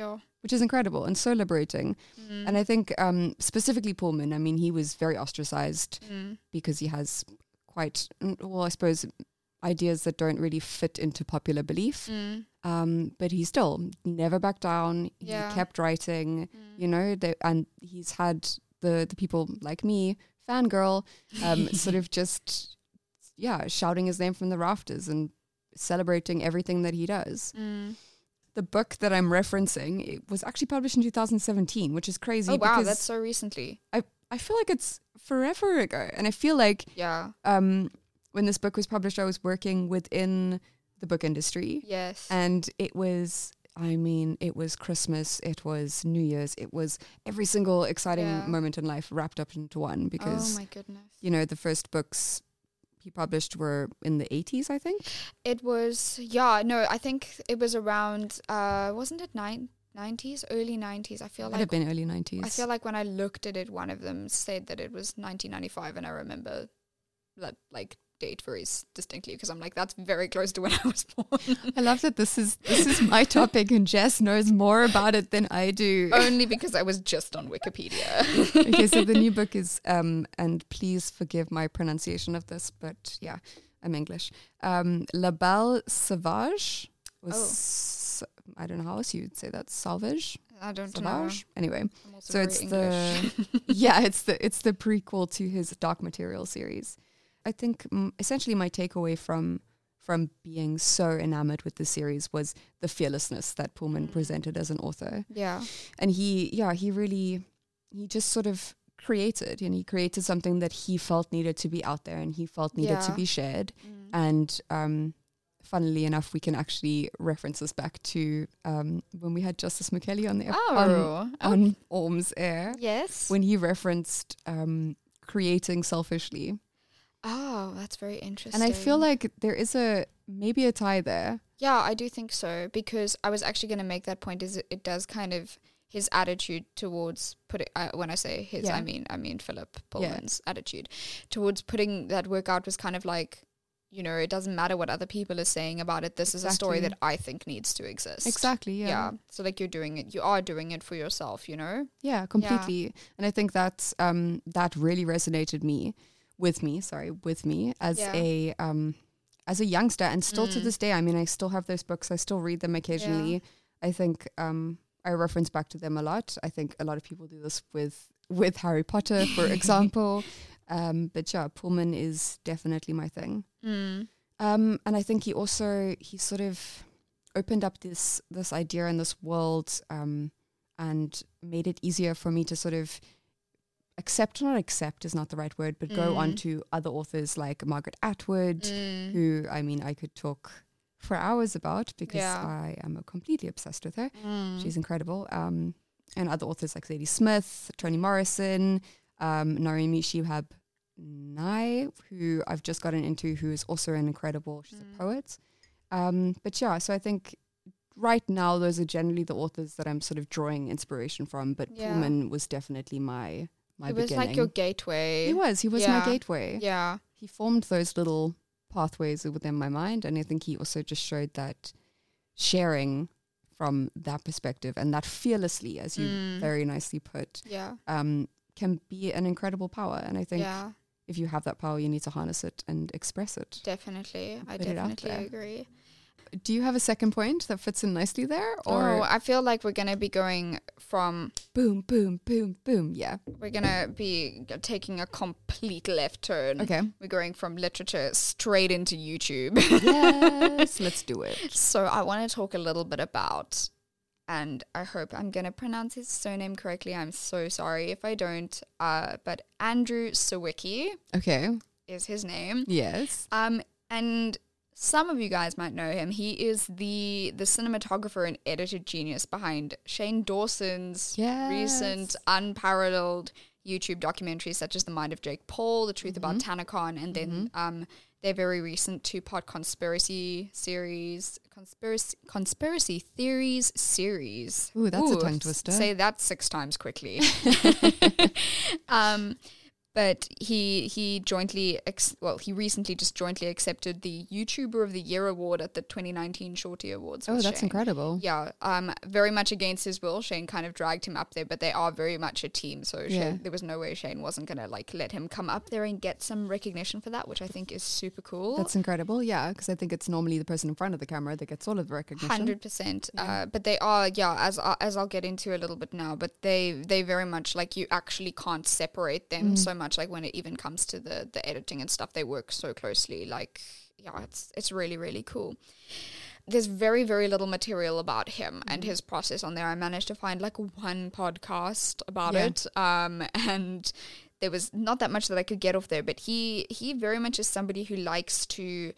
yeah 0.00 0.16
which 0.42 0.52
is 0.56 0.62
incredible 0.66 1.02
and 1.08 1.16
so 1.24 1.30
liberating 1.42 1.88
Mm. 2.20 2.42
and 2.48 2.54
i 2.62 2.64
think 2.70 2.84
um 3.06 3.20
specifically 3.50 3.94
pullman 4.00 4.30
i 4.38 4.40
mean 4.46 4.56
he 4.66 4.70
was 4.80 4.88
very 5.04 5.16
ostracized 5.24 5.92
Mm. 6.10 6.30
because 6.56 6.76
he 6.84 6.88
has 6.98 7.08
quite 7.74 7.98
well 8.52 8.64
i 8.68 8.70
suppose 8.76 8.98
ideas 9.72 9.98
that 10.04 10.16
don't 10.22 10.38
really 10.44 10.60
fit 10.60 10.94
into 10.98 11.24
popular 11.24 11.62
belief 11.72 11.98
Mm. 12.10 12.44
Um 12.70 13.12
but 13.20 13.30
he 13.36 13.42
still 13.52 13.72
never 14.04 14.38
backed 14.38 14.62
down 14.62 14.92
he 15.18 15.30
Yeah. 15.32 15.52
kept 15.58 15.78
writing 15.78 16.48
Mm. 16.54 16.80
you 16.82 16.88
know 16.92 17.06
they, 17.22 17.34
and 17.48 17.66
he's 17.80 18.10
had 18.20 18.38
the 18.84 18.94
the 19.10 19.16
people 19.22 19.42
like 19.68 19.82
me 19.84 20.16
fangirl 20.48 21.04
um 21.44 21.68
sort 21.84 21.96
of 22.00 22.04
just 22.18 22.76
yeah 23.36 23.66
shouting 23.78 24.06
his 24.10 24.18
name 24.22 24.34
from 24.34 24.48
the 24.50 24.58
rafters 24.58 25.08
and 25.08 25.30
celebrating 25.76 26.42
everything 26.42 26.82
that 26.82 26.94
he 26.94 27.06
does 27.06 27.52
Mm. 27.56 27.94
the 28.54 28.62
book 28.76 28.96
that 29.00 29.12
i'm 29.12 29.28
referencing 29.30 29.92
it 30.14 30.20
was 30.30 30.42
actually 30.44 30.66
published 30.76 30.96
in 30.96 31.02
2017 31.02 31.94
which 31.94 32.08
is 32.08 32.18
crazy 32.18 32.52
oh 32.52 32.56
wow 32.56 32.82
that's 32.82 33.02
so 33.02 33.16
recently 33.30 33.80
I, 33.92 34.02
i 34.30 34.38
feel 34.38 34.56
like 34.56 34.70
it's 34.70 35.00
forever 35.18 35.78
ago 35.86 36.08
and 36.16 36.26
i 36.26 36.30
feel 36.30 36.56
like 36.56 36.84
yeah 36.94 37.30
um 37.44 37.90
when 38.32 38.46
this 38.46 38.58
book 38.58 38.76
was 38.76 38.86
published 38.86 39.18
i 39.18 39.24
was 39.24 39.42
working 39.44 39.88
within 39.88 40.60
the 41.00 41.06
book 41.06 41.24
industry. 41.24 41.82
Yes. 41.84 42.26
And 42.30 42.68
it 42.78 42.94
was 42.96 43.52
i 43.78 43.94
mean 43.94 44.38
it 44.40 44.56
was 44.56 44.74
christmas 44.74 45.38
it 45.40 45.62
was 45.62 46.02
new 46.02 46.18
year's 46.22 46.54
it 46.56 46.72
was 46.72 46.98
every 47.26 47.44
single 47.44 47.84
exciting 47.84 48.24
Yeah. 48.24 48.46
moment 48.46 48.78
in 48.78 48.86
life 48.86 49.08
wrapped 49.10 49.38
up 49.38 49.54
into 49.54 49.78
one 49.80 50.08
because 50.08 50.56
oh 50.56 50.60
my 50.60 50.64
goodness. 50.64 51.02
you 51.20 51.30
know 51.30 51.44
the 51.44 51.56
first 51.56 51.90
books 51.90 52.40
he 52.96 53.10
published 53.10 53.54
were 53.54 53.90
in 54.02 54.16
the 54.16 54.24
80s 54.32 54.70
i 54.70 54.78
think. 54.78 55.02
It 55.44 55.62
was 55.62 56.18
yeah, 56.22 56.62
no, 56.64 56.86
I 56.88 56.96
think 56.96 57.38
it 57.50 57.58
was 57.58 57.74
around 57.74 58.40
uh 58.48 58.92
wasn't 58.94 59.20
it 59.20 59.34
nine 59.34 59.68
nineties, 59.94 60.42
early 60.50 60.76
nineties. 60.78 61.20
I 61.20 61.28
feel 61.28 61.50
like 61.50 61.60
have 61.60 61.68
been 61.68 61.86
early 61.88 62.06
90s 62.06 62.44
I 62.46 62.48
feel 62.48 62.68
like 62.68 62.84
when 62.84 62.94
I 62.96 63.02
looked 63.02 63.44
at 63.46 63.56
it, 63.58 63.68
one 63.68 63.90
of 63.90 64.00
them 64.00 64.28
said 64.30 64.68
that 64.68 64.80
it 64.80 64.90
was 64.90 65.18
nineteen 65.18 65.50
ninety 65.50 65.68
five 65.68 65.96
and 65.98 66.06
I 66.06 66.10
remember 66.10 66.68
that 67.36 67.56
like 67.70 67.96
date 68.18 68.42
very 68.42 68.64
distinctly 68.94 69.34
because 69.34 69.50
I'm 69.50 69.60
like, 69.60 69.74
that's 69.74 69.94
very 69.94 70.28
close 70.28 70.52
to 70.52 70.62
when 70.62 70.72
I 70.72 70.80
was 70.84 71.04
born. 71.04 71.56
I 71.76 71.80
love 71.80 72.00
that 72.02 72.16
this 72.16 72.38
is 72.38 72.56
this 72.56 72.86
is 72.86 73.02
my 73.02 73.24
topic 73.24 73.70
and 73.70 73.86
Jess 73.86 74.20
knows 74.20 74.50
more 74.50 74.84
about 74.84 75.14
it 75.14 75.30
than 75.30 75.48
I 75.50 75.70
do. 75.70 76.10
Only 76.12 76.46
because 76.46 76.74
I 76.74 76.82
was 76.82 77.00
just 77.00 77.36
on 77.36 77.48
Wikipedia. 77.48 78.56
okay, 78.56 78.86
so 78.86 79.04
the 79.04 79.14
new 79.14 79.30
book 79.30 79.54
is 79.54 79.80
um 79.86 80.26
and 80.38 80.68
please 80.68 81.10
forgive 81.10 81.50
my 81.50 81.68
pronunciation 81.68 82.34
of 82.34 82.46
this, 82.46 82.70
but 82.70 83.18
yeah, 83.20 83.38
I'm 83.82 83.94
English. 83.94 84.32
Um 84.62 85.06
La 85.12 85.30
Belle 85.30 85.82
Sauvage 85.86 86.90
was 87.22 88.22
I 88.56 88.66
don't 88.66 88.78
know 88.78 88.84
how 88.84 88.96
else 88.96 89.14
you'd 89.14 89.36
say 89.36 89.50
that. 89.50 89.70
Salvage? 89.70 90.38
I 90.60 90.72
don't 90.72 90.94
know. 91.00 91.28
Sauvage? 91.28 91.46
Anyway. 91.56 91.84
So 92.20 92.40
it's 92.40 92.60
English. 92.60 93.34
the 93.34 93.62
yeah, 93.68 94.00
it's 94.00 94.22
the 94.22 94.44
it's 94.44 94.62
the 94.62 94.72
prequel 94.72 95.30
to 95.32 95.48
his 95.48 95.70
Dark 95.70 96.02
Material 96.02 96.46
series. 96.46 96.96
I 97.46 97.52
think 97.52 97.86
essentially 98.18 98.54
my 98.54 98.68
takeaway 98.68 99.16
from 99.26 99.60
from 100.06 100.30
being 100.44 100.78
so 100.78 101.08
enamored 101.26 101.62
with 101.62 101.74
the 101.76 101.84
series 101.84 102.32
was 102.32 102.54
the 102.80 102.88
fearlessness 102.88 103.52
that 103.54 103.74
Pullman 103.74 104.06
Mm. 104.06 104.12
presented 104.12 104.56
as 104.56 104.70
an 104.70 104.78
author. 104.78 105.24
yeah. 105.28 105.58
And 105.98 106.10
he 106.18 106.50
yeah, 106.60 106.72
he 106.74 106.90
really 107.02 107.42
he 107.90 108.06
just 108.06 108.28
sort 108.36 108.46
of 108.46 108.74
created 109.06 109.62
and 109.62 109.74
he 109.74 109.82
created 109.84 110.22
something 110.24 110.60
that 110.60 110.72
he 110.72 110.96
felt 110.96 111.30
needed 111.32 111.56
to 111.56 111.68
be 111.68 111.80
out 111.84 112.02
there 112.04 112.18
and 112.18 112.32
he 112.34 112.46
felt 112.46 112.76
needed 112.76 113.00
to 113.02 113.12
be 113.12 113.24
shared 113.24 113.72
Mm. 113.84 114.08
and 114.24 114.60
um 114.70 115.14
funnily 115.62 116.04
enough 116.04 116.32
we 116.32 116.40
can 116.46 116.54
actually 116.54 117.10
reference 117.18 117.58
this 117.58 117.72
back 117.72 117.94
to 118.02 118.46
um 118.64 119.02
when 119.22 119.34
we 119.34 119.42
had 119.42 119.58
Justice 119.58 119.90
Mukheli 119.90 120.28
on 120.30 120.38
the 120.38 120.46
ep- 120.48 120.70
on, 120.70 120.90
Oh, 120.90 121.30
on 121.40 121.76
orms 121.90 122.32
air 122.36 122.74
yes. 122.78 123.28
when 123.30 123.42
he 123.42 123.56
referenced 123.56 124.36
um 124.46 124.96
creating 125.32 125.82
selfishly 125.82 126.58
oh, 127.26 127.74
that's 127.76 127.96
very 127.96 128.16
interesting. 128.16 128.54
and 128.62 128.62
i 128.62 128.72
feel 128.72 128.96
like 128.98 129.30
there 129.40 129.54
is 129.54 129.74
a 129.74 130.06
maybe 130.26 130.64
a 130.66 130.72
tie 130.72 131.00
there 131.00 131.40
Yeah, 131.58 131.80
I 131.90 131.94
do 131.94 132.06
think 132.10 132.32
so 132.32 132.68
because 132.72 133.16
I 133.24 133.30
was 133.30 133.42
actually 133.42 133.70
going 133.72 133.84
to 133.86 133.92
make 133.94 134.04
that 134.04 134.20
point. 134.20 134.42
Is 134.42 134.56
it, 134.60 134.66
it 134.70 134.82
does 134.84 135.06
kind 135.06 135.32
of 135.32 135.58
his 135.88 136.06
attitude 136.12 136.64
towards 136.82 137.36
putting. 137.48 137.68
Uh, 137.74 137.88
when 137.94 138.10
I 138.10 138.16
say 138.16 138.42
his, 138.42 138.64
Yeah. 138.64 138.76
I 138.76 138.82
mean 138.82 139.02
I 139.08 139.16
mean 139.16 139.38
Philip 139.38 139.70
Pullman's 139.90 140.40
attitude 140.46 140.86
towards 141.30 141.62
putting 141.62 142.08
that 142.08 142.26
work 142.26 142.48
out 142.52 142.66
was 142.66 142.76
kind 142.76 142.94
of 142.96 143.04
like, 143.06 143.32
you 143.90 144.02
know, 144.02 144.16
it 144.24 144.28
doesn't 144.36 144.54
matter 144.54 144.76
what 144.76 144.90
other 144.90 145.06
people 145.06 145.40
are 145.40 145.46
saying 145.58 145.80
about 145.80 146.04
it. 146.04 146.16
This 146.16 146.34
is 146.34 146.44
a 146.44 146.50
story 146.50 146.80
that 146.80 146.94
I 147.00 147.16
think 147.16 147.46
needs 147.46 147.72
to 147.78 147.84
exist. 147.88 148.26
exactly 148.26 148.74
Yeah. 148.74 148.88
yeah 148.88 149.10
So 149.30 149.42
like 149.42 149.58
you're 149.60 149.76
doing 149.80 149.96
it, 149.98 150.14
you 150.14 150.20
are 150.22 150.42
doing 150.42 150.72
it 150.76 150.82
for 150.82 150.94
yourself. 150.96 151.48
You 151.48 151.56
know. 151.56 151.86
Yeah, 152.02 152.26
completely. 152.26 152.92
And 153.16 153.24
I 153.28 153.30
think 153.30 153.52
that's 153.52 153.94
um 153.98 154.42
that 154.58 154.76
really 154.76 155.06
resonated 155.06 155.62
me 155.72 155.94
with 156.38 156.62
me, 156.62 156.80
sorry, 156.80 157.10
with 157.10 157.44
me 157.46 157.72
as 157.80 157.98
Yeah. 157.98 158.12
a 158.14 158.54
um 158.58 158.94
as 159.46 159.60
a 159.60 159.64
youngster 159.64 160.04
and 160.04 160.24
still 160.24 160.48
to 160.48 160.58
Mm. 160.60 160.64
this 160.64 160.76
day. 160.78 160.92
I 160.92 161.00
mean, 161.00 161.16
I 161.16 161.24
still 161.24 161.50
have 161.50 161.66
those 161.66 161.82
books. 161.84 162.10
I 162.10 162.16
still 162.16 162.40
read 162.40 162.60
them 162.60 162.74
occasionally. 162.74 163.42
I 163.82 163.92
think 163.92 164.28
um 164.38 164.78
I 165.04 165.10
reference 165.12 165.48
back 165.50 165.68
to 165.70 165.78
them 165.78 165.96
a 165.96 166.02
lot. 166.02 166.36
I 166.42 166.48
think 166.48 166.74
a 166.80 166.84
lot 166.84 166.96
of 166.96 167.02
people 167.04 167.26
do 167.26 167.38
this 167.40 167.62
with 167.72 168.08
with 168.28 168.56
Harry 168.58 168.82
Potter, 168.84 169.24
for 169.26 169.46
example. 169.58 170.24
Um 170.68 171.08
but 171.14 171.32
yeah, 171.32 171.48
Pullman 171.48 171.94
is 171.94 172.38
definitely 172.44 172.92
my 172.94 173.08
thing. 173.08 173.44
Mm. 173.64 174.08
Um, 174.38 174.80
and 174.84 174.94
I 174.96 175.02
think 175.02 175.24
he 175.24 175.32
also 175.32 175.94
he 176.00 176.18
sort 176.18 176.40
of 176.42 176.84
opened 177.34 177.64
up 177.64 177.78
this 177.80 178.20
this 178.30 178.52
idea 178.52 178.86
in 178.88 178.98
this 178.98 179.14
world 179.22 179.80
um, 179.88 180.30
and 180.78 181.22
made 181.42 181.66
it 181.66 181.78
easier 181.82 182.14
for 182.14 182.30
me 182.30 182.44
to 182.44 182.54
sort 182.56 182.74
of 182.74 183.00
accept 183.98 184.42
not 184.42 184.56
accept 184.56 185.04
is 185.04 185.14
not 185.14 185.28
the 185.30 185.36
right 185.36 185.56
word, 185.58 185.76
but 185.78 185.88
go 185.88 186.16
on 186.16 186.32
Mm. 186.32 186.36
to 186.38 186.62
other 186.72 186.90
authors 186.90 187.36
like 187.38 187.64
Margaret 187.64 187.96
Atwood, 188.02 188.62
Mm. 188.62 189.12
who 189.12 189.46
I 189.50 189.62
mean 189.62 189.82
I 189.82 189.94
could 189.94 190.14
talk 190.14 190.52
for 190.98 191.16
hours 191.16 191.54
about 191.54 191.92
because 191.96 192.20
Yeah. 192.20 192.36
I 192.46 192.76
am 192.82 193.02
completely 193.06 193.48
obsessed 193.48 193.84
with 193.84 193.96
her. 193.96 194.10
Mm. 194.24 194.60
She's 194.62 194.76
incredible. 194.76 195.26
Um, 195.30 195.74
and 196.16 196.28
other 196.28 196.46
authors 196.46 196.74
like 196.74 196.86
Zadie 196.86 197.08
Smith, 197.08 197.70
Toni 197.76 197.96
Morrison, 197.96 198.80
um, 199.18 199.54
Naomi 199.56 200.00
Shihab 200.02 200.46
Nye, 200.96 201.88
who 202.08 202.42
I've 202.46 202.62
just 202.62 202.80
gotten 202.82 203.04
into, 203.04 203.34
who 203.36 203.50
is 203.52 203.64
also 203.64 203.92
an 203.94 204.06
incredible, 204.06 204.62
she's 204.62 204.78
Mm. 204.80 204.94
a 204.94 204.98
poet. 204.98 205.38
Um, 205.90 206.36
but 206.42 206.60
yeah, 206.60 206.78
so 206.78 206.92
I 206.94 206.98
think 206.98 207.36
right 207.94 208.26
now 208.28 208.58
those 208.58 208.78
are 208.80 208.84
generally 208.84 209.22
the 209.24 209.34
authors 209.34 209.74
that 209.74 209.86
I'm 209.86 210.00
sort 210.00 210.18
of 210.18 210.28
drawing 210.28 210.68
inspiration 210.68 211.26
from. 211.26 211.54
But 211.54 211.70
Yeah. 211.70 211.92
Pullman 211.92 212.30
was 212.30 212.46
definitely 212.46 212.98
my 212.98 213.48
my 213.78 213.88
It 213.90 213.94
was 213.94 214.04
beginning. 214.10 214.28
like 214.28 214.36
your 214.36 214.46
gateway. 214.46 215.26
he 215.26 215.34
was 215.34 215.60
he 215.60 215.68
was 215.68 215.82
Yeah. 215.82 215.98
my 215.98 216.04
gateway. 216.04 216.58
Yeah. 216.60 216.98
He 217.14 217.26
formed 217.26 217.64
those 217.64 217.96
little 217.96 218.36
pathways 218.72 219.24
within 219.24 219.54
my 219.54 219.68
mind, 219.68 220.04
and 220.04 220.18
I 220.18 220.22
think 220.22 220.44
he 220.44 220.56
also 220.56 220.82
just 220.82 221.02
showed 221.02 221.32
that 221.34 221.72
sharing 222.34 223.08
from 223.56 223.90
that 223.96 224.22
perspective 224.24 224.74
and 224.76 224.92
that 224.92 225.06
fearlessly, 225.06 225.78
as 225.80 225.96
you 225.96 226.06
Mm. 226.06 226.40
very 226.40 226.64
nicely 226.64 227.00
put, 227.00 227.42
Yeah. 227.46 227.76
um, 227.86 228.28
can 228.54 228.80
be 228.88 229.12
an 229.12 229.24
incredible 229.26 229.68
power. 229.68 230.02
And 230.06 230.18
I 230.18 230.24
think 230.24 230.42
yeah. 230.42 230.72
if 231.06 231.16
you 231.16 231.26
have 231.28 231.44
that 231.44 231.58
power, 231.58 231.78
you 231.78 231.88
need 231.88 232.02
to 232.02 232.10
harness 232.10 232.44
it 232.44 232.64
and 232.68 232.90
express 232.94 233.36
it. 233.38 233.60
Definitely. 233.64 234.42
I 234.46 234.56
definitely 234.58 235.10
agree. 235.10 235.66
Do 236.42 236.52
you 236.52 236.62
have 236.62 236.74
a 236.74 236.80
second 236.80 237.12
point 237.12 237.46
that 237.48 237.60
fits 237.60 237.84
in 237.84 237.94
nicely 237.94 238.24
there, 238.26 238.56
or 238.66 238.90
oh, 239.00 239.02
I 239.02 239.18
feel 239.18 239.42
like 239.42 239.64
we're 239.64 239.72
going 239.72 239.88
to 239.88 239.96
be 239.96 240.08
going 240.08 240.58
from, 240.78 241.32
boom, 241.54 241.82
boom, 241.82 242.20
boom, 242.24 242.56
boom? 242.64 242.92
Yeah. 242.94 243.18
we're 243.40 243.50
going 243.50 243.64
to 243.64 243.88
be 243.94 244.42
taking 244.62 245.00
a 245.00 245.06
complete 245.06 245.88
left 245.88 246.22
turn. 246.22 246.60
Okay. 246.60 246.82
We're 247.00 247.06
going 247.08 247.32
from 247.34 247.56
literature 247.56 248.10
straight 248.12 248.70
into 248.70 248.96
YouTube. 248.96 249.56
yes, 249.82 250.80
let's 250.86 251.02
do 251.02 251.22
it. 251.22 251.38
so 251.52 251.84
I 251.84 252.02
want 252.02 252.28
to 252.28 252.34
talk 252.34 252.54
a 252.54 252.58
little 252.58 252.84
bit 252.84 253.00
about, 253.00 253.68
and 254.28 254.64
I 254.74 254.84
hope 254.84 255.14
I'm 255.14 255.30
going 255.30 255.44
to 255.46 255.52
pronounce 255.52 255.94
his 255.94 256.08
surname 256.08 256.56
correctly. 256.56 256.94
I'm 256.94 257.12
so 257.12 257.48
sorry 257.48 257.90
if 257.92 258.04
I 258.04 258.14
don't. 258.14 258.60
Uh, 258.80 259.16
but 259.24 259.42
Andrew 259.60 260.10
Siwicki 260.10 260.88
Okay. 261.14 261.50
is 261.86 262.06
his 262.06 262.24
name. 262.24 262.64
Yes. 262.66 263.28
Um, 263.32 263.62
and 263.88 264.36
some 264.78 265.08
of 265.08 265.18
you 265.18 265.30
guys 265.30 265.56
might 265.56 265.72
know 265.72 265.90
him. 265.90 266.10
He 266.10 266.32
is 266.32 266.66
the 266.66 267.32
the 267.34 267.44
cinematographer 267.44 268.28
and 268.28 268.38
editor 268.44 268.78
genius 268.78 269.24
behind 269.24 269.74
Shane 269.86 270.22
Dawson's 270.22 271.14
Yes. 271.16 271.48
recent 271.50 272.16
unparalleled 272.26 273.32
YouTube 273.66 274.00
documentaries 274.00 274.56
such 274.56 274.76
as 274.76 274.84
The 274.84 274.90
Mind 274.90 275.14
of 275.14 275.22
Jake 275.22 275.46
Paul, 275.46 275.86
The 275.86 275.94
Truth 275.94 276.18
About 276.18 276.36
Mm-hmm. 276.36 276.60
TanaCon, 276.60 277.02
and 277.02 277.14
then 277.14 277.50
um, 277.54 277.86
their 278.22 278.34
very 278.34 278.60
recent 278.60 279.02
two 279.02 279.22
part 279.22 279.46
conspiracy 279.46 280.50
series, 280.52 281.38
conspiracy 281.52 282.16
conspiracy 282.28 282.98
theories 283.16 283.72
series. 283.74 284.70
Ooh, 284.76 284.90
that's 284.90 285.10
a 285.10 285.16
tongue 285.20 285.38
twister. 285.40 285.72
Say 285.72 285.94
that 285.94 286.20
six 286.20 286.50
times 286.50 286.76
quickly. 286.76 287.22
um, 288.88 289.36
but 289.96 290.28
he 290.38 290.86
he 290.88 291.20
jointly 291.20 291.80
ex- 291.86 292.14
well 292.20 292.36
he 292.36 292.52
recently 292.52 292.94
just 292.94 293.14
jointly 293.16 293.48
accepted 293.48 294.02
the 294.02 294.26
YouTuber 294.30 294.84
of 294.84 294.92
the 294.92 295.00
Year 295.00 295.26
award 295.26 295.62
at 295.62 295.72
the 295.72 295.80
2019 295.80 296.54
Shorty 296.54 296.92
Awards. 296.92 297.28
Oh, 297.28 297.40
that's 297.40 297.60
Shane. 297.60 297.64
incredible. 297.68 298.20
Yeah, 298.22 298.52
um, 298.60 298.92
very 299.06 299.30
much 299.30 299.50
against 299.52 299.84
his 299.86 300.02
will. 300.02 300.20
Shane 300.20 300.46
kind 300.46 300.66
of 300.66 300.74
dragged 300.74 301.06
him 301.06 301.16
up 301.16 301.32
there, 301.34 301.46
but 301.46 301.60
they 301.60 301.72
are 301.72 301.90
very 301.90 302.18
much 302.18 302.44
a 302.44 302.48
team. 302.50 302.84
So 302.84 303.00
Yeah. 303.00 303.08
Shane, 303.08 303.40
there 303.42 303.50
was 303.50 303.62
no 303.62 303.78
way 303.78 303.94
Shane 303.94 304.20
wasn't 304.20 304.46
gonna 304.48 304.68
like 304.68 304.92
let 304.92 305.12
him 305.12 305.28
come 305.28 305.48
up 305.48 305.70
there 305.70 305.84
and 305.84 305.98
get 305.98 306.22
some 306.22 306.46
recognition 306.46 307.00
for 307.00 307.08
that, 307.10 307.26
which 307.26 307.40
I 307.40 307.46
think 307.46 307.72
is 307.72 307.82
super 307.82 308.20
cool. 308.20 308.58
That's 308.58 308.76
incredible. 308.76 309.22
Yeah, 309.22 309.48
because 309.48 309.70
I 309.70 309.74
think 309.74 309.94
it's 309.94 310.08
normally 310.10 310.36
the 310.38 310.44
person 310.44 310.68
in 310.68 310.74
front 310.76 310.92
of 310.92 311.00
the 311.00 311.06
camera 311.06 311.36
that 311.36 311.46
gets 311.48 311.66
all 311.66 311.78
of 311.78 311.88
the 311.88 311.94
recognition. 311.94 312.28
Hundred 312.28 312.60
percent. 312.60 313.08
Uh, 313.16 313.46
but 313.46 313.64
they 313.64 313.78
are, 313.78 314.08
yeah, 314.08 314.36
as 314.38 314.60
as 314.80 314.96
I'll 314.98 315.06
get 315.06 315.24
into 315.24 315.56
a 315.56 315.58
little 315.58 315.76
bit 315.76 315.94
now. 315.94 316.14
But 316.16 316.32
they 316.42 316.72
they 316.86 317.00
very 317.00 317.24
much 317.24 317.54
like 317.54 317.78
you 317.78 317.86
actually 317.90 318.32
can't 318.32 318.68
separate 318.68 319.30
them 319.30 319.52
Mm. 319.52 319.58
so 319.58 319.72
much. 319.72 319.85
Like 319.98 320.10
when 320.10 320.24
it 320.24 320.34
even 320.34 320.56
comes 320.56 320.84
to 320.86 321.00
the 321.00 321.28
the 321.32 321.42
editing 321.48 321.80
and 321.80 321.90
stuff, 321.90 322.12
they 322.12 322.24
work 322.24 322.52
so 322.52 322.74
closely. 322.74 323.24
Like 323.24 323.60
yeah, 323.98 324.22
it's 324.22 324.52
it's 324.56 324.70
really 324.72 324.96
really 324.96 325.22
cool. 325.22 325.56
There's 326.48 326.66
very 326.66 327.04
very 327.04 327.28
little 327.28 327.46
material 327.46 327.98
about 327.98 328.28
him 328.30 328.62
and 328.68 328.82
Mm-hmm. 328.82 328.90
his 328.90 329.00
process 329.00 329.42
on 329.44 329.54
there. 329.54 329.66
I 329.66 329.74
managed 329.74 330.08
to 330.08 330.14
find 330.14 330.40
like 330.40 330.58
one 330.58 331.10
podcast 331.10 332.02
about 332.08 332.34
Yeah. 332.34 332.46
it, 332.46 332.66
um, 332.76 333.22
and 333.34 333.90
there 334.40 334.50
was 334.50 334.70
not 334.72 334.98
that 335.00 335.10
much 335.10 335.28
that 335.28 335.38
I 335.38 335.42
could 335.42 335.60
get 335.60 335.74
off 335.76 335.88
there. 335.88 336.02
But 336.02 336.20
he 336.20 336.66
he 336.70 336.92
very 336.92 337.18
much 337.18 337.38
is 337.38 337.48
somebody 337.48 337.84
who 337.84 337.96
likes 337.96 338.46
to 338.46 338.92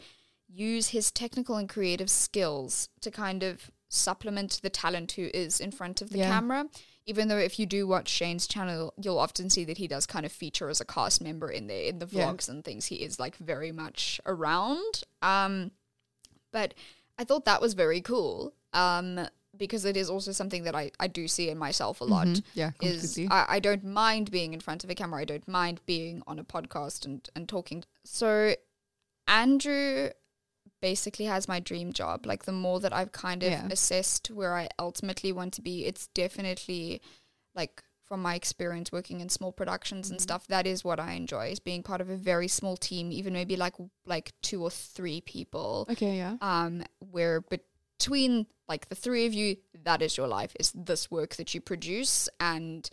use 0.47 0.89
his 0.89 1.11
technical 1.11 1.55
and 1.57 1.69
creative 1.69 2.09
skills 2.09 2.89
to 3.01 3.09
kind 3.11 3.41
of 3.43 3.71
supplement 3.87 4.59
the 4.61 4.69
talent 4.69 5.13
who 5.13 5.29
is 5.33 5.59
in 5.59 5.71
front 5.71 6.01
of 6.01 6.09
the 6.11 6.19
Yeah. 6.19 6.29
camera. 6.29 6.65
Even 7.09 7.27
though 7.27 7.37
if 7.39 7.57
you 7.57 7.65
do 7.65 7.87
watch 7.87 8.07
Shane's 8.07 8.45
channel, 8.47 8.93
you'll 9.01 9.17
often 9.17 9.49
see 9.49 9.65
that 9.65 9.77
he 9.79 9.87
does 9.87 10.05
kind 10.05 10.25
of 10.27 10.31
feature 10.31 10.69
as 10.69 10.79
a 10.79 10.85
cast 10.85 11.21
member 11.21 11.49
in 11.49 11.65
there 11.67 11.83
in 11.85 11.97
the 11.97 12.07
Yeah. 12.11 12.25
vlogs 12.31 12.47
and 12.47 12.63
things. 12.63 12.85
He 12.85 12.97
is 12.97 13.19
like 13.19 13.35
very 13.37 13.71
much 13.71 14.21
around. 14.27 15.01
Um, 15.23 15.71
but 16.51 16.75
I 17.17 17.23
thought 17.23 17.45
that 17.45 17.61
was 17.61 17.73
very 17.73 17.99
cool. 18.01 18.53
Um, 18.73 19.27
because 19.57 19.83
it 19.85 19.97
is 19.97 20.07
also 20.09 20.31
something 20.31 20.63
that 20.65 20.75
I, 20.75 20.91
I 20.99 21.07
do 21.07 21.27
see 21.27 21.49
in 21.49 21.57
myself 21.57 21.99
a 21.99 22.03
lot 22.03 22.27
Mhm. 22.27 22.43
Yeah, 22.53 22.71
is. 22.81 23.17
I, 23.31 23.45
I 23.55 23.59
don't 23.59 23.83
mind 23.83 24.29
being 24.29 24.53
in 24.53 24.59
front 24.59 24.83
of 24.83 24.89
a 24.91 24.95
camera. 24.95 25.19
I 25.21 25.25
don't 25.25 25.47
mind 25.47 25.81
being 25.87 26.21
on 26.27 26.37
a 26.37 26.43
podcast 26.43 27.03
and, 27.05 27.27
and 27.35 27.49
talking. 27.49 27.83
So 28.05 28.53
Andrew 29.27 30.09
basically 30.81 31.25
has 31.25 31.47
my 31.47 31.59
dream 31.59 31.93
job. 31.93 32.25
Like 32.25 32.45
the 32.45 32.51
more 32.51 32.79
that 32.79 32.93
I've 32.93 33.11
kind 33.11 33.43
of 33.43 33.51
Yeah. 33.51 33.67
assessed 33.69 34.27
where 34.27 34.55
I 34.55 34.69
ultimately 34.77 35.31
want 35.31 35.53
to 35.55 35.61
be, 35.61 35.85
it's 35.85 36.07
definitely 36.07 37.01
like 37.55 37.83
from 38.05 38.21
my 38.21 38.33
experience 38.35 38.91
working 38.91 39.19
in 39.19 39.29
small 39.29 39.51
productions 39.51 40.07
Mm-hmm. 40.07 40.13
and 40.15 40.21
stuff, 40.21 40.47
that 40.47 40.65
is 40.65 40.83
what 40.83 40.99
I 40.99 41.13
enjoy 41.13 41.49
is 41.51 41.59
being 41.59 41.83
part 41.83 42.01
of 42.01 42.09
a 42.09 42.15
very 42.15 42.47
small 42.47 42.75
team, 42.75 43.11
even 43.11 43.33
maybe 43.33 43.55
like 43.55 43.75
like 44.05 44.31
two 44.41 44.63
or 44.63 44.71
three 44.71 45.21
people 45.21 45.85
okay, 45.91 46.17
yeah. 46.17 46.37
um, 46.41 46.83
where 47.11 47.41
between 47.41 48.47
like 48.67 48.89
the 48.89 48.95
three 48.95 49.25
of 49.27 49.33
you, 49.33 49.57
that 49.83 50.01
is 50.01 50.17
your 50.17 50.27
life, 50.27 50.55
is 50.59 50.71
this 50.71 51.11
work 51.11 51.35
that 51.35 51.53
you 51.53 51.61
produce. 51.61 52.29
And 52.39 52.89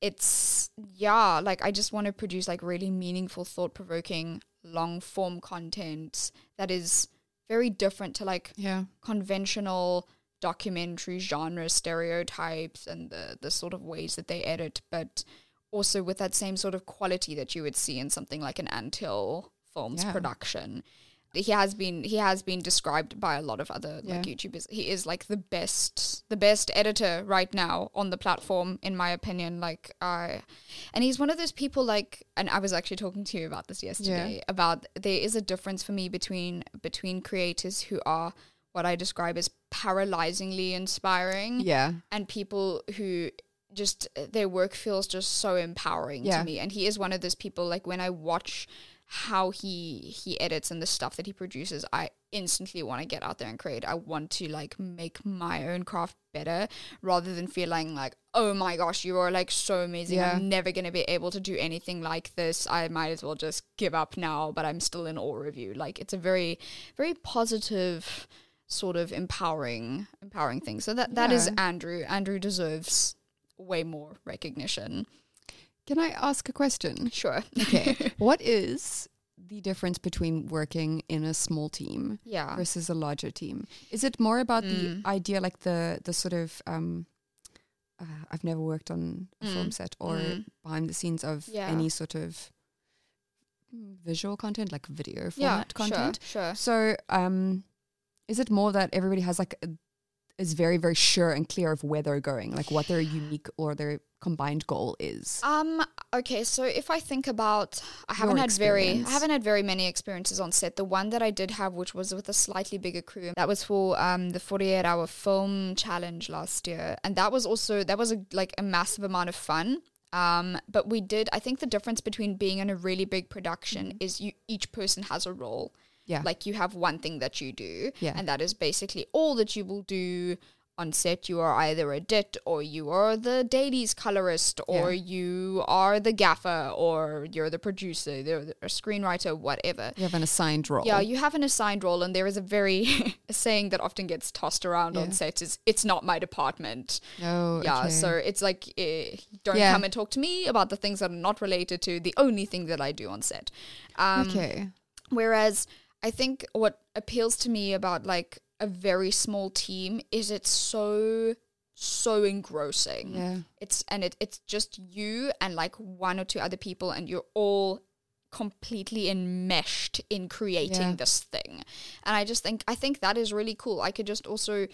it's, 0.00 0.70
yeah, 0.94 1.40
like 1.40 1.62
I 1.64 1.70
just 1.70 1.92
want 1.92 2.06
to 2.06 2.12
produce 2.12 2.46
like 2.48 2.62
really 2.62 2.90
meaningful, 2.90 3.44
thought 3.44 3.74
provoking, 3.74 4.42
long 4.62 5.00
form 5.00 5.40
content 5.40 6.32
that 6.58 6.70
is 6.70 7.08
very 7.48 7.70
different 7.70 8.14
to 8.16 8.24
like 8.24 8.52
Yeah. 8.56 8.84
conventional 9.00 10.08
documentary 10.40 11.18
genre 11.18 11.68
stereotypes 11.68 12.86
and 12.86 13.10
the, 13.10 13.38
the 13.40 13.50
sort 13.50 13.72
of 13.74 13.82
ways 13.82 14.16
that 14.16 14.28
they 14.28 14.42
edit, 14.44 14.82
but 14.90 15.24
also 15.70 16.02
with 16.02 16.18
that 16.18 16.34
same 16.34 16.56
sort 16.56 16.74
of 16.74 16.86
quality 16.86 17.34
that 17.34 17.54
you 17.54 17.62
would 17.62 17.76
see 17.76 17.98
in 17.98 18.10
something 18.10 18.40
like 18.40 18.58
an 18.58 18.68
Anthill 18.68 19.52
Films 19.72 20.04
Yeah. 20.04 20.12
production. 20.12 20.82
He 21.34 21.52
has 21.52 21.74
been 21.74 22.02
he 22.04 22.16
has 22.16 22.42
been 22.42 22.60
described 22.60 23.20
by 23.20 23.34
a 23.36 23.42
lot 23.42 23.60
of 23.60 23.70
other 23.70 24.00
Yeah. 24.02 24.16
like 24.16 24.26
YouTubers. 24.26 24.70
He 24.70 24.88
is 24.88 25.04
like 25.06 25.26
the 25.26 25.36
best 25.36 26.24
the 26.28 26.36
best 26.36 26.70
editor 26.74 27.22
right 27.26 27.52
now 27.52 27.90
on 27.94 28.10
the 28.10 28.16
platform, 28.16 28.78
in 28.82 28.96
my 28.96 29.10
opinion. 29.10 29.60
Like 29.60 29.94
I, 30.00 30.42
and 30.94 31.04
he's 31.04 31.18
one 31.18 31.28
of 31.30 31.36
those 31.38 31.52
people 31.52 31.84
like. 31.84 32.26
And 32.36 32.48
I 32.50 32.58
was 32.58 32.72
actually 32.72 32.96
talking 32.98 33.24
to 33.24 33.38
you 33.38 33.46
about 33.46 33.66
this 33.68 33.82
yesterday 33.82 34.42
about 34.48 34.86
there 34.94 35.18
is 35.20 35.36
a 35.36 35.42
difference 35.42 35.82
for 35.82 35.92
me 35.92 36.08
between 36.08 36.64
between 36.82 37.20
creators 37.20 37.82
who 37.82 38.00
are 38.06 38.32
what 38.72 38.86
I 38.86 38.94
describe 38.96 39.36
as 39.38 39.50
paralyzingly 39.70 40.72
inspiring 40.72 41.60
Yeah. 41.60 41.92
and 42.12 42.28
people 42.28 42.82
who 42.96 43.30
just 43.72 44.08
their 44.32 44.48
work 44.48 44.74
feels 44.74 45.06
just 45.06 45.32
so 45.38 45.56
empowering 45.56 46.24
Yeah. 46.24 46.38
to 46.38 46.44
me 46.44 46.58
and 46.58 46.72
he 46.72 46.86
is 46.86 46.98
one 46.98 47.12
of 47.12 47.20
those 47.20 47.34
people 47.34 47.66
like 47.66 47.86
when 47.86 48.00
i 48.00 48.08
watch 48.08 48.66
how 49.06 49.50
he 49.50 49.98
he 49.98 50.38
edits 50.40 50.70
and 50.70 50.82
the 50.82 50.86
stuff 50.86 51.14
that 51.16 51.26
he 51.26 51.32
produces 51.32 51.84
i 51.92 52.10
instantly 52.32 52.82
want 52.82 53.00
to 53.00 53.06
get 53.06 53.22
out 53.22 53.38
there 53.38 53.48
and 53.48 53.58
create. 53.58 53.82
I 53.84 53.94
want 53.94 54.30
to 54.32 54.48
like 54.48 54.78
make 54.78 55.24
my 55.24 55.68
own 55.68 55.84
craft 55.84 56.16
better 56.34 56.68
rather 57.00 57.34
than 57.34 57.46
feeling 57.46 57.94
like 57.94 58.14
oh 58.34 58.52
my 58.52 58.76
gosh 58.76 59.04
you 59.06 59.16
are 59.16 59.30
like 59.30 59.50
so 59.50 59.80
amazing. 59.80 60.18
Yeah. 60.18 60.32
i'm 60.34 60.48
never 60.48 60.70
going 60.70 60.84
to 60.84 60.90
be 60.90 61.02
able 61.02 61.30
to 61.30 61.40
do 61.40 61.56
anything 61.58 62.02
like 62.02 62.34
this. 62.34 62.66
I 62.68 62.88
might 62.88 63.10
as 63.10 63.22
well 63.22 63.36
just 63.36 63.62
give 63.78 63.94
up 63.94 64.16
now 64.18 64.52
but 64.52 64.66
i'm 64.66 64.80
still 64.80 65.06
in 65.06 65.16
awe 65.16 65.44
of 65.44 65.56
you. 65.56 65.72
Like 65.72 65.98
it's 65.98 66.12
a 66.12 66.18
very 66.18 66.58
very 66.96 67.14
positive 67.14 68.26
sort 68.66 68.96
of 68.96 69.12
empowering 69.12 70.06
empowering 70.20 70.60
thing. 70.60 70.80
So 70.80 70.92
that 70.94 71.14
that 71.14 71.32
is 71.32 71.46
Yeah. 71.46 71.68
andrew. 71.68 72.02
Andrew 72.02 72.38
deserves 72.38 73.14
way 73.56 73.82
more 73.84 74.16
recognition 74.26 75.06
Can 75.86 75.98
I 75.98 76.08
ask 76.10 76.48
a 76.48 76.52
question? 76.52 77.10
sure 77.10 77.42
Okay. 77.62 77.96
what 78.18 78.40
is 78.42 79.08
the 79.48 79.60
difference 79.60 79.98
between 79.98 80.48
working 80.48 81.02
in 81.08 81.22
a 81.24 81.32
small 81.34 81.68
team 81.68 82.18
yeah 82.24 82.56
versus 82.56 82.88
a 82.90 82.94
larger 82.94 83.30
team? 83.30 83.66
Is 83.90 84.02
it 84.04 84.18
more 84.18 84.40
about 84.40 84.64
Mm. 84.64 84.70
the 84.70 85.08
idea, 85.08 85.40
like 85.40 85.58
the 85.60 85.98
the 86.04 86.12
sort 86.12 86.32
of 86.32 86.60
um, 86.66 87.06
uh, 88.00 88.24
I've 88.32 88.44
never 88.44 88.60
worked 88.60 88.90
on 88.90 89.28
a 89.40 89.46
film 89.46 89.68
Mm. 89.68 89.72
set 89.74 89.96
or 90.00 90.16
Mm. 90.16 90.44
behind 90.62 90.88
the 90.90 90.94
scenes 90.94 91.24
of 91.24 91.48
Yeah. 91.48 91.70
any 91.70 91.88
sort 91.88 92.14
of 92.14 92.50
visual 94.04 94.36
content, 94.36 94.72
like 94.72 94.86
video 94.86 95.22
yeah 95.24 95.30
format 95.30 95.74
content. 95.74 96.18
sure, 96.22 96.42
sure. 96.42 96.54
So, 96.54 96.96
um, 97.08 97.64
is 98.28 98.38
it 98.38 98.50
more 98.50 98.72
that 98.72 98.88
everybody 98.92 99.20
has 99.22 99.38
like 99.38 99.54
a, 99.62 99.68
is 100.38 100.52
very 100.52 100.76
very 100.76 100.94
sure 100.94 101.32
and 101.32 101.48
clear 101.48 101.72
of 101.72 101.82
where 101.84 102.02
they're 102.02 102.20
going, 102.20 102.52
like 102.52 102.70
what 102.70 102.86
their 102.88 103.00
unique 103.00 103.48
or 103.56 103.74
their 103.74 104.00
combined 104.20 104.66
goal 104.66 104.96
is? 104.98 105.40
Um. 105.42 105.82
Okay. 106.14 106.44
So 106.44 106.64
if 106.64 106.90
I 106.90 107.00
think 107.00 107.26
about, 107.26 107.82
I 108.08 108.14
haven't 108.14 108.36
Your 108.36 108.42
had 108.42 108.52
very, 108.52 109.04
I 109.06 109.10
haven't 109.10 109.30
had 109.30 109.44
very 109.44 109.62
many 109.62 109.86
experiences 109.86 110.40
on 110.40 110.52
set. 110.52 110.76
The 110.76 110.84
one 110.84 111.10
that 111.10 111.22
I 111.22 111.30
did 111.30 111.52
have, 111.52 111.74
which 111.74 111.94
was 111.94 112.14
with 112.14 112.28
a 112.28 112.32
slightly 112.32 112.78
bigger 112.78 113.02
crew, 113.02 113.32
that 113.36 113.48
was 113.48 113.62
for 113.62 114.00
um 114.00 114.30
the 114.30 114.40
forty-eight 114.40 114.84
hour 114.84 115.06
film 115.06 115.74
challenge 115.74 116.28
last 116.28 116.66
year, 116.66 116.96
and 117.04 117.16
that 117.16 117.30
was 117.32 117.46
also 117.46 117.84
that 117.84 117.98
was 117.98 118.12
a, 118.12 118.24
like 118.32 118.54
a 118.58 118.62
massive 118.62 119.04
amount 119.04 119.28
of 119.28 119.34
fun. 119.34 119.82
Um, 120.12 120.58
but 120.68 120.88
we 120.88 121.00
did. 121.00 121.28
I 121.32 121.40
think 121.40 121.58
the 121.58 121.66
difference 121.66 122.00
between 122.00 122.36
being 122.36 122.58
in 122.58 122.70
a 122.70 122.76
really 122.76 123.04
big 123.04 123.28
production 123.28 123.96
is 124.00 124.20
you 124.20 124.32
each 124.48 124.72
person 124.72 125.02
has 125.04 125.26
a 125.26 125.32
role. 125.32 125.74
Yeah. 126.06 126.22
Like 126.24 126.46
you 126.46 126.54
have 126.54 126.74
one 126.74 126.98
thing 126.98 127.18
that 127.18 127.40
you 127.40 127.52
do, 127.52 127.90
Yeah. 128.00 128.12
and 128.16 128.28
that 128.28 128.40
is 128.40 128.54
basically 128.54 129.06
all 129.12 129.34
that 129.36 129.56
you 129.56 129.64
will 129.64 129.82
do 129.82 130.36
on 130.78 130.92
set. 130.92 131.26
You 131.30 131.40
are 131.40 131.54
either 131.56 131.90
a 131.94 132.00
DIT, 132.00 132.36
or 132.44 132.62
you 132.62 132.90
are 132.90 133.16
the 133.16 133.42
dailies 133.42 133.94
colorist, 133.94 134.60
or 134.68 134.92
Yeah. 134.92 135.02
you 135.14 135.64
are 135.66 135.98
the 135.98 136.12
gaffer, 136.12 136.70
or 136.76 137.26
you're 137.32 137.48
the 137.48 137.58
producer, 137.58 138.22
the, 138.22 138.54
the 138.60 138.66
screenwriter, 138.68 139.36
whatever. 139.36 139.92
you 139.96 140.02
have 140.02 140.12
an 140.12 140.22
assigned 140.22 140.68
role. 140.68 140.84
Yeah, 140.86 141.00
you 141.00 141.16
have 141.16 141.34
an 141.34 141.42
assigned 141.42 141.82
role, 141.82 142.02
and 142.02 142.14
there 142.14 142.26
is 142.26 142.36
a 142.36 142.42
very 142.42 143.16
a 143.28 143.32
saying 143.32 143.70
that 143.70 143.80
often 143.80 144.06
gets 144.06 144.30
tossed 144.30 144.66
around 144.66 144.94
Yeah. 144.96 145.00
on 145.02 145.12
set 145.12 145.40
is 145.40 145.58
"It's 145.64 145.84
not 145.84 146.04
my 146.04 146.18
department." 146.18 147.00
Oh, 147.22 147.62
Yeah, 147.62 147.80
okay. 147.80 147.90
so 147.90 148.08
it's 148.10 148.42
like 148.42 148.62
eh, 148.76 149.16
don't 149.44 149.56
come 149.58 149.82
and 149.82 149.92
talk 149.92 150.10
to 150.10 150.20
me 150.20 150.46
about 150.46 150.68
the 150.68 150.76
things 150.76 150.98
that 151.00 151.10
are 151.10 151.14
not 151.28 151.40
related 151.40 151.80
to 151.82 152.00
the 152.00 152.12
only 152.18 152.44
thing 152.44 152.66
that 152.66 152.80
I 152.82 152.92
do 152.92 153.08
on 153.08 153.22
set. 153.22 153.50
Um, 153.96 154.28
okay. 154.28 154.68
Whereas 155.08 155.66
I 156.02 156.10
think 156.10 156.44
what 156.52 156.80
appeals 156.94 157.36
to 157.38 157.50
me 157.50 157.72
about 157.74 158.04
like 158.06 158.38
a 158.60 158.66
very 158.66 159.10
small 159.10 159.50
team 159.50 160.00
is 160.10 160.30
it's 160.30 160.50
so 160.50 161.34
so 161.74 162.24
engrossing. 162.24 163.14
Yeah. 163.16 163.38
It's 163.60 163.84
and 163.88 164.02
it 164.04 164.16
it's 164.20 164.38
just 164.46 164.78
you 164.78 165.30
and 165.40 165.54
like 165.54 165.76
one 165.76 166.18
or 166.18 166.24
two 166.24 166.38
other 166.40 166.56
people 166.56 166.90
and 166.90 167.08
you're 167.08 167.26
all 167.34 167.82
completely 168.32 169.08
enmeshed 169.08 170.00
in 170.10 170.28
creating 170.28 170.80
Yeah. 170.90 170.94
this 170.96 171.20
thing. 171.20 171.64
And 172.04 172.16
I 172.16 172.24
just 172.24 172.42
think 172.42 172.64
I 172.66 172.74
think 172.74 173.00
that 173.00 173.16
is 173.18 173.32
really 173.32 173.54
cool. 173.54 173.80
I 173.80 173.90
could 173.92 174.06
just 174.06 174.26
also 174.26 174.68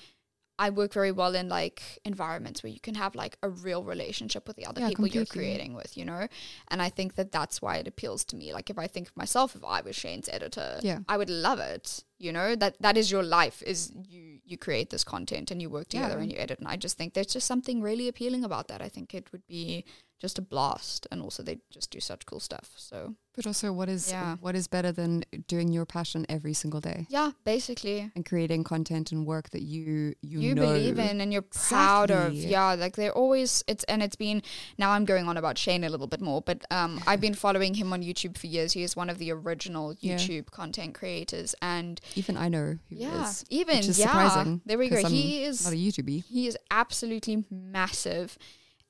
I 0.58 0.70
work 0.70 0.92
very 0.92 1.12
well 1.12 1.34
in 1.34 1.48
like 1.48 1.98
environments 2.04 2.62
where 2.62 2.70
you 2.70 2.78
can 2.80 2.94
have 2.94 3.14
like 3.14 3.36
a 3.42 3.48
real 3.48 3.82
relationship 3.84 4.46
with 4.46 4.56
the 4.56 4.66
other 4.66 4.80
Yeah, 4.80 4.88
people 4.90 5.06
you're 5.08 5.24
creating 5.26 5.74
with, 5.74 5.96
you 5.96 6.04
know? 6.04 6.28
And 6.68 6.80
I 6.82 6.88
think 6.88 7.14
that 7.16 7.32
that's 7.32 7.60
why 7.62 7.76
it 7.76 7.88
appeals 7.88 8.24
to 8.26 8.36
me. 8.36 8.52
Like 8.52 8.70
if 8.70 8.78
I 8.78 8.86
think 8.86 9.08
of 9.08 9.16
myself 9.16 9.56
if 9.56 9.64
I 9.64 9.80
was 9.80 9.96
Shane's 9.96 10.28
editor, 10.28 10.78
Yeah. 10.82 11.00
I 11.08 11.16
would 11.16 11.30
love 11.30 11.58
it. 11.58 12.04
You 12.18 12.32
know, 12.32 12.54
that 12.56 12.76
that 12.80 12.96
is 12.96 13.10
your 13.10 13.22
life 13.24 13.62
is 13.66 13.92
you 14.08 14.38
you 14.44 14.56
create 14.58 14.90
this 14.90 15.04
content 15.04 15.50
and 15.50 15.60
you 15.62 15.70
work 15.70 15.88
together 15.88 16.16
Yeah. 16.16 16.22
and 16.22 16.32
you 16.32 16.38
edit 16.38 16.58
and 16.58 16.68
I 16.68 16.76
just 16.76 16.96
think 16.98 17.14
there's 17.14 17.26
just 17.32 17.46
something 17.46 17.80
really 17.82 18.06
appealing 18.06 18.44
about 18.44 18.68
that. 18.68 18.82
I 18.82 18.88
think 18.88 19.14
it 19.14 19.32
would 19.32 19.46
be 19.46 19.84
just 20.22 20.38
a 20.38 20.42
blast 20.42 21.06
and 21.10 21.20
also 21.20 21.42
they 21.42 21.58
just 21.76 21.90
do 21.90 22.00
such 22.00 22.24
cool 22.26 22.40
stuff. 22.40 22.70
So, 22.76 22.98
But 23.36 23.46
also, 23.46 23.72
what 23.72 23.88
is 23.88 24.04
Yeah. 24.10 24.36
what 24.46 24.54
is 24.60 24.66
better 24.68 24.92
than 25.00 25.24
doing 25.54 25.68
your 25.76 25.86
passion 25.96 26.20
every 26.36 26.54
single 26.54 26.80
day 26.80 27.06
yeah, 27.16 27.30
basically 27.44 27.98
and 28.16 28.24
creating 28.30 28.62
content 28.64 29.06
and 29.12 29.20
work 29.26 29.46
that 29.54 29.62
you 29.72 30.14
you, 30.30 30.38
you 30.46 30.54
know. 30.54 30.62
believe 30.66 30.98
in 31.08 31.20
and 31.22 31.32
you're 31.32 31.48
proud 31.68 32.10
of 32.10 32.34
yeah 32.34 32.74
like 32.84 32.94
they're 33.00 33.16
always 33.22 33.50
it's 33.66 33.84
and 33.92 34.02
it's 34.06 34.16
been 34.26 34.38
now 34.82 34.90
i'm 34.94 35.04
going 35.12 35.26
on 35.30 35.36
about 35.42 35.56
shane 35.64 35.82
a 35.84 35.88
little 35.94 36.06
bit 36.14 36.20
more 36.20 36.40
but 36.50 36.58
um 36.78 36.92
i've 37.08 37.20
been 37.26 37.34
following 37.46 37.74
him 37.80 37.88
on 37.94 38.00
youtube 38.08 38.36
for 38.42 38.46
years 38.56 38.70
he 38.78 38.82
is 38.88 38.94
one 39.02 39.10
of 39.12 39.16
the 39.22 39.30
original 39.32 39.86
Yeah. 40.00 40.16
youtube 40.16 40.46
content 40.60 40.92
creators 41.00 41.54
and 41.62 42.00
Even 42.22 42.36
I 42.36 42.48
know 42.54 42.66
who 42.88 42.94
he 42.96 43.02
yeah 43.06 43.28
is. 43.30 43.44
even 43.60 43.76
which 43.78 43.88
is 43.88 43.98
yeah 43.98 44.06
surprising. 44.12 44.60
there 44.66 44.78
we 44.78 44.88
go 44.90 44.96
'cause 44.96 45.06
I'm 45.06 45.12
he 45.12 45.42
is 45.48 45.64
not 45.64 45.72
a 45.72 45.76
YouTuber. 45.86 46.22
he 46.36 46.46
is 46.50 46.56
absolutely 46.70 47.36
massive 47.50 48.36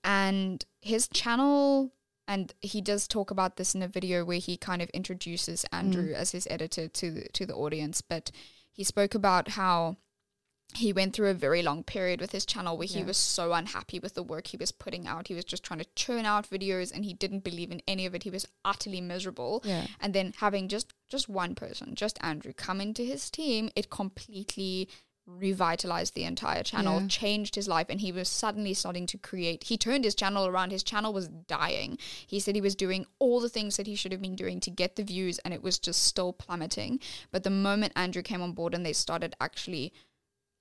and 0.05 0.65
his 0.81 1.09
channel 1.09 1.93
and 2.29 2.55
he 2.61 2.81
does 2.81 3.09
talk 3.09 3.31
about 3.31 3.57
this 3.57 3.75
in 3.75 3.83
a 3.83 3.89
video 3.89 4.25
where 4.25 4.39
he 4.39 4.57
kind 4.57 4.81
of 4.81 4.89
introduces 4.91 5.67
Andrew 5.73 6.13
mm. 6.13 6.15
as 6.15 6.31
his 6.31 6.47
editor 6.51 6.89
to 6.89 7.11
the, 7.11 7.29
to 7.33 7.45
the 7.45 7.55
audience. 7.55 8.01
But 8.01 8.31
he 8.71 8.85
spoke 8.85 9.15
about 9.15 9.49
how 9.49 9.97
he 10.75 10.93
went 10.93 11.15
through 11.15 11.29
a 11.29 11.35
very 11.35 11.63
long 11.63 11.83
period 11.83 12.21
with 12.21 12.33
his 12.33 12.47
channel 12.47 12.79
where 12.79 12.87
he 12.87 13.03
was 13.03 13.19
so 13.19 13.53
unhappy 13.53 13.99
with 13.99 14.15
the 14.15 14.23
work 14.23 14.47
he 14.47 14.57
was 14.57 14.73
putting 14.73 15.07
out. 15.07 15.29
He 15.29 15.35
was 15.35 15.45
just 15.45 15.63
trying 15.63 15.81
to 15.81 15.87
churn 15.95 16.25
out 16.25 16.49
videos 16.49 16.95
and 16.95 17.05
he 17.05 17.13
didn't 17.13 17.45
believe 17.45 17.71
in 17.71 17.83
any 17.87 18.07
of 18.07 18.15
it. 18.15 18.23
He 18.23 18.31
was 18.31 18.47
utterly 18.65 19.01
miserable. 19.01 19.63
Yeah. 19.65 19.87
and 20.01 20.15
then 20.15 20.33
having 20.39 20.69
just 20.69 20.95
just 21.09 21.29
one 21.29 21.55
person 21.55 21.95
just 21.95 22.17
andrew 22.23 22.55
come 22.55 22.81
into 22.81 23.03
his 23.03 23.31
team 23.31 23.69
it 23.77 23.91
completely 23.91 24.89
revitalized 25.27 26.15
the 26.15 26.25
entire 26.25 26.63
channel 26.63 27.01
Yeah. 27.01 27.07
changed 27.07 27.55
his 27.55 27.69
life 27.69 27.87
and 27.89 28.01
he 28.01 28.11
was 28.13 28.29
suddenly 28.29 28.75
starting 28.75 29.07
to 29.07 29.19
create 29.19 29.65
he 29.65 29.77
turned 29.77 30.05
his 30.05 30.15
channel 30.15 30.47
around. 30.47 30.71
His 30.71 30.83
channel 30.83 31.13
was 31.13 31.29
dying. 31.29 31.99
He 32.27 32.41
said 32.41 32.55
he 32.55 32.61
was 32.61 32.75
doing 32.75 33.07
all 33.19 33.41
the 33.41 33.49
things 33.49 33.77
that 33.77 33.87
he 33.87 33.95
should 33.95 34.13
have 34.13 34.21
been 34.23 34.37
doing 34.37 34.61
to 34.61 34.71
get 34.71 34.97
the 34.97 35.05
views 35.05 35.39
and 35.41 35.55
it 35.55 35.63
was 35.63 35.79
just 35.79 36.03
still 36.05 36.33
plummeting. 36.33 37.01
But 37.31 37.45
the 37.45 37.51
moment 37.51 37.93
andrew 37.97 38.23
came 38.23 38.43
on 38.43 38.53
board 38.53 38.75
and 38.75 38.85
they 38.85 38.93
started 38.93 39.35
actually 39.41 39.93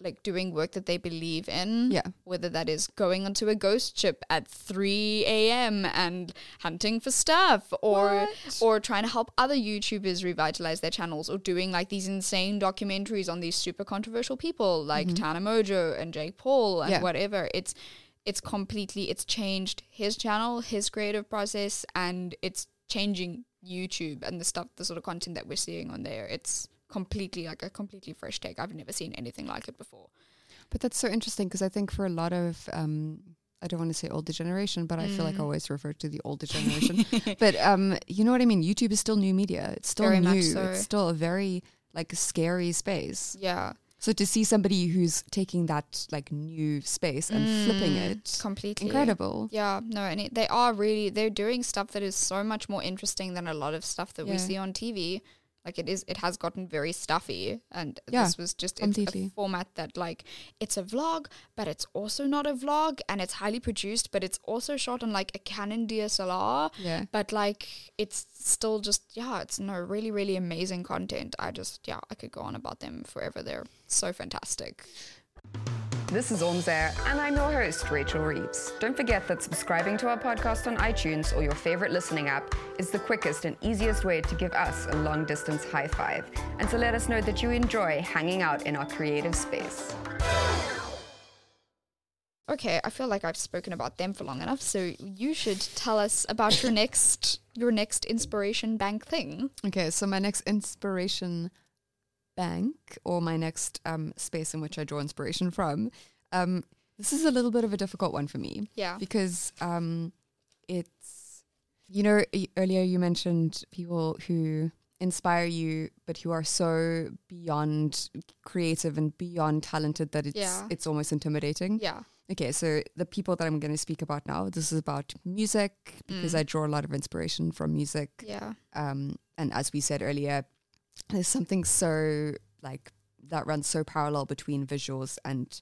like 0.04 0.24
doing 0.24 0.54
work 0.54 0.72
that 0.72 0.86
they 0.86 0.98
believe 0.98 1.48
in 1.48 1.92
Yeah. 1.92 2.08
whether 2.24 2.50
that 2.50 2.70
is 2.70 2.88
going 2.88 3.26
onto 3.26 3.48
a 3.50 3.56
ghost 3.56 3.98
ship 3.98 4.24
at 4.30 4.48
3 4.48 5.24
a.m. 5.28 5.86
and 5.86 6.34
hunting 6.60 7.00
for 7.00 7.12
stuff 7.12 7.74
or 7.82 8.28
or 8.62 8.80
trying 8.80 9.04
to 9.04 9.10
help 9.10 9.32
other 9.38 9.56
YouTubers 9.56 10.24
revitalize 10.24 10.82
their 10.82 10.92
channels 10.92 11.30
or 11.30 11.38
doing 11.38 11.72
like 11.72 11.90
these 11.90 12.08
insane 12.08 12.60
documentaries 12.60 13.32
on 13.32 13.40
these 13.40 13.56
super 13.56 13.84
controversial 13.84 14.38
people 14.38 14.84
like 14.84 15.08
mm-hmm. 15.08 15.16
Tana 15.16 15.40
Mongeau 15.40 16.00
and 16.00 16.14
Jake 16.14 16.38
Paul 16.38 16.82
and 16.82 16.92
Yeah. 16.92 17.02
whatever 17.02 17.50
it's 17.54 17.74
it's 18.26 18.42
completely 18.42 19.10
it's 19.10 19.26
changed 19.26 19.84
his 19.90 20.16
channel 20.16 20.62
his 20.62 20.90
creative 20.90 21.30
process 21.30 21.86
and 21.96 22.36
it's 22.42 22.68
changing 22.88 23.46
YouTube 23.68 24.24
and 24.24 24.40
the 24.40 24.44
stuff 24.46 24.68
the 24.76 24.86
sort 24.86 24.98
of 24.98 25.04
content 25.04 25.36
that 25.36 25.48
we're 25.48 25.56
seeing 25.56 25.92
on 25.92 26.04
there 26.04 26.26
it's 26.26 26.68
completely 26.92 27.44
like 27.52 27.64
a 27.64 27.70
completely 27.70 28.14
fresh 28.14 28.40
take 28.40 28.60
I've 28.60 28.76
never 28.76 28.94
seen 28.94 29.12
anything 29.14 29.48
like 29.48 29.68
it 29.72 29.78
before 29.78 30.08
But 30.70 30.82
that's 30.82 30.98
so 30.98 31.08
interesting 31.08 31.48
because 31.48 31.62
I 31.68 31.70
think 31.70 31.92
for 31.92 32.06
a 32.06 32.10
lot 32.24 32.34
of, 32.34 32.70
um, 32.74 33.20
I 33.64 33.68
don't 33.68 33.80
want 33.84 33.92
to 33.96 34.00
say 34.02 34.10
older 34.10 34.34
generation, 34.34 34.86
but 34.92 34.98
I 35.00 35.08
feel 35.08 35.26
like 35.30 35.40
I 35.40 35.44
Mm. 35.44 35.48
always 35.48 35.70
refer 35.70 35.94
to 36.04 36.08
the 36.10 36.22
older 36.30 36.48
generation. 36.56 36.96
but 37.44 37.54
um, 37.72 37.84
you 38.16 38.24
know 38.26 38.32
what 38.36 38.42
I 38.42 38.46
mean? 38.46 38.64
YouTube 38.64 38.92
is 38.92 39.00
still 39.00 39.18
new 39.28 39.34
media. 39.34 39.64
It's 39.78 39.90
still 39.96 40.06
Very 40.08 40.20
new. 40.20 40.42
so. 40.42 40.62
It's 40.64 40.82
still 40.90 41.08
a 41.10 41.14
very 41.30 41.62
like 41.94 42.12
scary 42.16 42.72
space. 42.72 43.36
Yeah. 43.40 43.74
So 44.00 44.12
to 44.14 44.26
see 44.26 44.44
somebody 44.44 44.88
who's 44.94 45.24
taking 45.30 45.68
that 45.68 46.08
like 46.12 46.32
new 46.32 46.82
space 46.82 47.30
and 47.36 47.48
flipping 47.48 47.96
it, 48.08 48.38
completely 48.42 48.88
incredible. 48.88 49.36
Yeah, 49.52 49.80
no, 49.98 50.02
and 50.12 50.20
it, 50.20 50.34
they 50.34 50.48
are 50.48 50.74
really 50.74 51.12
they're 51.16 51.30
doing 51.46 51.62
stuff 51.64 51.88
that 51.94 52.02
is 52.02 52.16
so 52.16 52.44
much 52.44 52.68
more 52.68 52.82
interesting 52.92 53.36
than 53.36 53.48
a 53.48 53.54
lot 53.54 53.74
of 53.76 53.84
stuff 53.86 54.10
that 54.16 54.26
we 54.26 54.38
see 54.48 54.58
on 54.58 54.74
TV. 54.74 55.22
Like 55.66 55.78
it 55.78 55.88
is, 55.88 56.04
it 56.08 56.18
has 56.18 56.38
gotten 56.38 56.68
very 56.68 56.92
stuffy, 56.92 57.62
and 57.72 58.00
Yeah, 58.10 58.24
this 58.24 58.38
was 58.38 58.54
just 58.54 58.80
it's 58.80 58.98
a 58.98 59.30
format 59.30 59.68
that 59.76 59.96
like 59.96 60.24
it's 60.60 60.76
a 60.76 60.84
vlog, 60.84 61.28
but 61.56 61.68
it's 61.68 61.86
also 61.94 62.26
not 62.26 62.48
a 62.48 62.54
vlog, 62.54 63.00
and 63.08 63.22
it's 63.22 63.34
highly 63.34 63.60
produced, 63.60 64.12
but 64.12 64.24
it's 64.24 64.40
also 64.44 64.76
shot 64.76 65.04
on 65.04 65.12
like 65.12 65.32
a 65.36 65.40
Canon 65.40 65.88
DSLR. 65.88 66.72
Yeah. 66.80 67.06
But 67.12 67.32
like 67.32 67.68
it's 67.98 68.26
still 68.34 68.80
just 68.80 69.04
yeah, 69.14 69.42
it's 69.42 69.60
no 69.60 69.80
really 69.80 70.12
really 70.12 70.36
amazing 70.36 70.84
content. 70.84 71.36
I 71.38 71.52
just 71.52 71.88
yeah, 71.88 72.00
I 72.10 72.16
could 72.16 72.32
go 72.32 72.42
on 72.42 72.56
about 72.56 72.80
them 72.80 73.04
forever. 73.04 73.44
They're 73.44 73.66
so 73.88 74.12
fantastic. 74.14 74.86
This 76.12 76.30
is 76.30 76.42
Orms 76.42 76.68
Air, 76.68 76.94
and 77.08 77.22
I'm 77.22 77.38
your 77.38 77.50
host, 77.50 77.90
Rachel 77.90 78.22
Reeves. 78.22 78.74
Don't 78.82 78.98
forget 78.98 79.30
that 79.30 79.42
subscribing 79.42 79.96
to 79.96 80.10
our 80.10 80.18
podcast 80.18 80.68
on 80.68 80.76
iTunes 80.76 81.34
or 81.34 81.42
your 81.42 81.56
favorite 81.56 81.94
listening 81.94 82.28
app 82.28 82.54
is 82.78 82.90
the 82.90 83.00
quickest 83.00 83.46
and 83.46 83.56
easiest 83.62 84.04
way 84.04 84.20
to 84.20 84.36
give 84.36 84.52
us 84.52 84.88
a 84.88 84.96
long 85.04 85.24
distance 85.24 85.64
high 85.64 85.88
five 85.88 86.30
and 86.60 86.68
to 86.68 86.78
let 86.78 86.96
us 86.96 87.08
know 87.08 87.22
that 87.22 87.42
you 87.42 87.52
enjoy 87.52 88.02
hanging 88.02 88.42
out 88.42 88.64
in 88.64 88.76
our 88.76 88.86
creative 88.86 89.34
space. 89.34 89.96
Okay, 92.50 92.82
I 92.84 92.90
feel 92.90 93.08
like 93.08 93.24
I've 93.24 93.38
spoken 93.38 93.72
about 93.72 93.98
them 93.98 94.12
for 94.12 94.26
long 94.26 94.42
enough, 94.42 94.60
so 94.60 94.92
you 95.00 95.34
should 95.34 95.62
tell 95.62 95.98
us 95.98 96.26
about 96.28 96.62
your 96.62 96.72
next 96.84 97.40
your 97.54 97.72
next 97.72 98.04
inspiration 98.04 98.76
bank 98.76 99.06
thing. 99.06 99.50
Okay, 99.66 99.90
so 99.90 100.06
my 100.08 100.20
next 100.20 100.42
inspiration 100.42 101.52
bank 102.46 102.76
or 103.10 103.18
my 103.32 103.36
next 103.46 103.74
um, 103.92 104.06
space 104.28 104.50
in 104.56 104.60
which 104.64 104.78
I 104.82 104.84
draw 104.90 105.00
inspiration 105.08 105.48
from, 105.58 105.78
um, 106.40 106.52
this 106.98 107.12
is 107.18 107.24
a 107.26 107.32
little 107.38 107.52
bit 107.58 107.64
of 107.68 107.72
a 107.74 107.78
difficult 107.84 108.12
one 108.20 108.28
for 108.28 108.40
me 108.48 108.54
Yeah. 108.84 108.96
because 109.06 109.36
um, 109.70 110.12
it's, 110.68 111.44
you 111.96 112.04
know, 112.08 112.18
earlier 112.62 112.84
you 112.94 113.00
mentioned 113.00 113.64
people 113.72 114.18
who 114.28 114.72
inspire 115.00 115.46
you, 115.62 115.90
but 116.08 116.16
who 116.22 116.32
are 116.38 116.44
so 116.62 116.70
beyond 117.28 118.10
creative 118.52 118.94
and 119.02 119.10
beyond 119.18 119.64
talented 119.64 120.08
that 120.12 120.26
it's 120.30 120.38
Yeah. 120.46 120.68
it's 120.74 120.86
almost 120.90 121.12
intimidating. 121.12 121.80
Yeah. 121.82 122.02
Okay, 122.32 122.52
so 122.54 122.68
the 122.96 123.06
people 123.18 123.34
that 123.38 123.46
I'm 123.48 123.60
going 123.60 123.74
to 123.80 123.84
speak 123.88 124.02
about 124.08 124.22
now, 124.34 124.40
this 124.56 124.72
is 124.72 124.80
about 124.80 125.08
music 125.26 125.74
because 126.08 126.34
Mm. 126.34 126.40
I 126.40 126.44
draw 126.52 126.64
a 126.66 126.72
lot 126.76 126.84
of 126.88 126.92
inspiration 126.94 127.52
from 127.52 127.74
music 127.82 128.10
Yeah. 128.26 128.54
um, 128.84 129.00
and 129.40 129.52
as 129.60 129.74
we 129.74 129.82
said 129.82 130.00
earlier, 130.02 130.46
there's 131.10 131.28
something 131.28 131.64
so 131.64 132.34
like 132.62 132.92
that 133.30 133.46
runs 133.48 133.68
so 133.68 133.84
parallel 133.84 134.26
between 134.26 134.66
visuals 134.66 135.18
and 135.24 135.60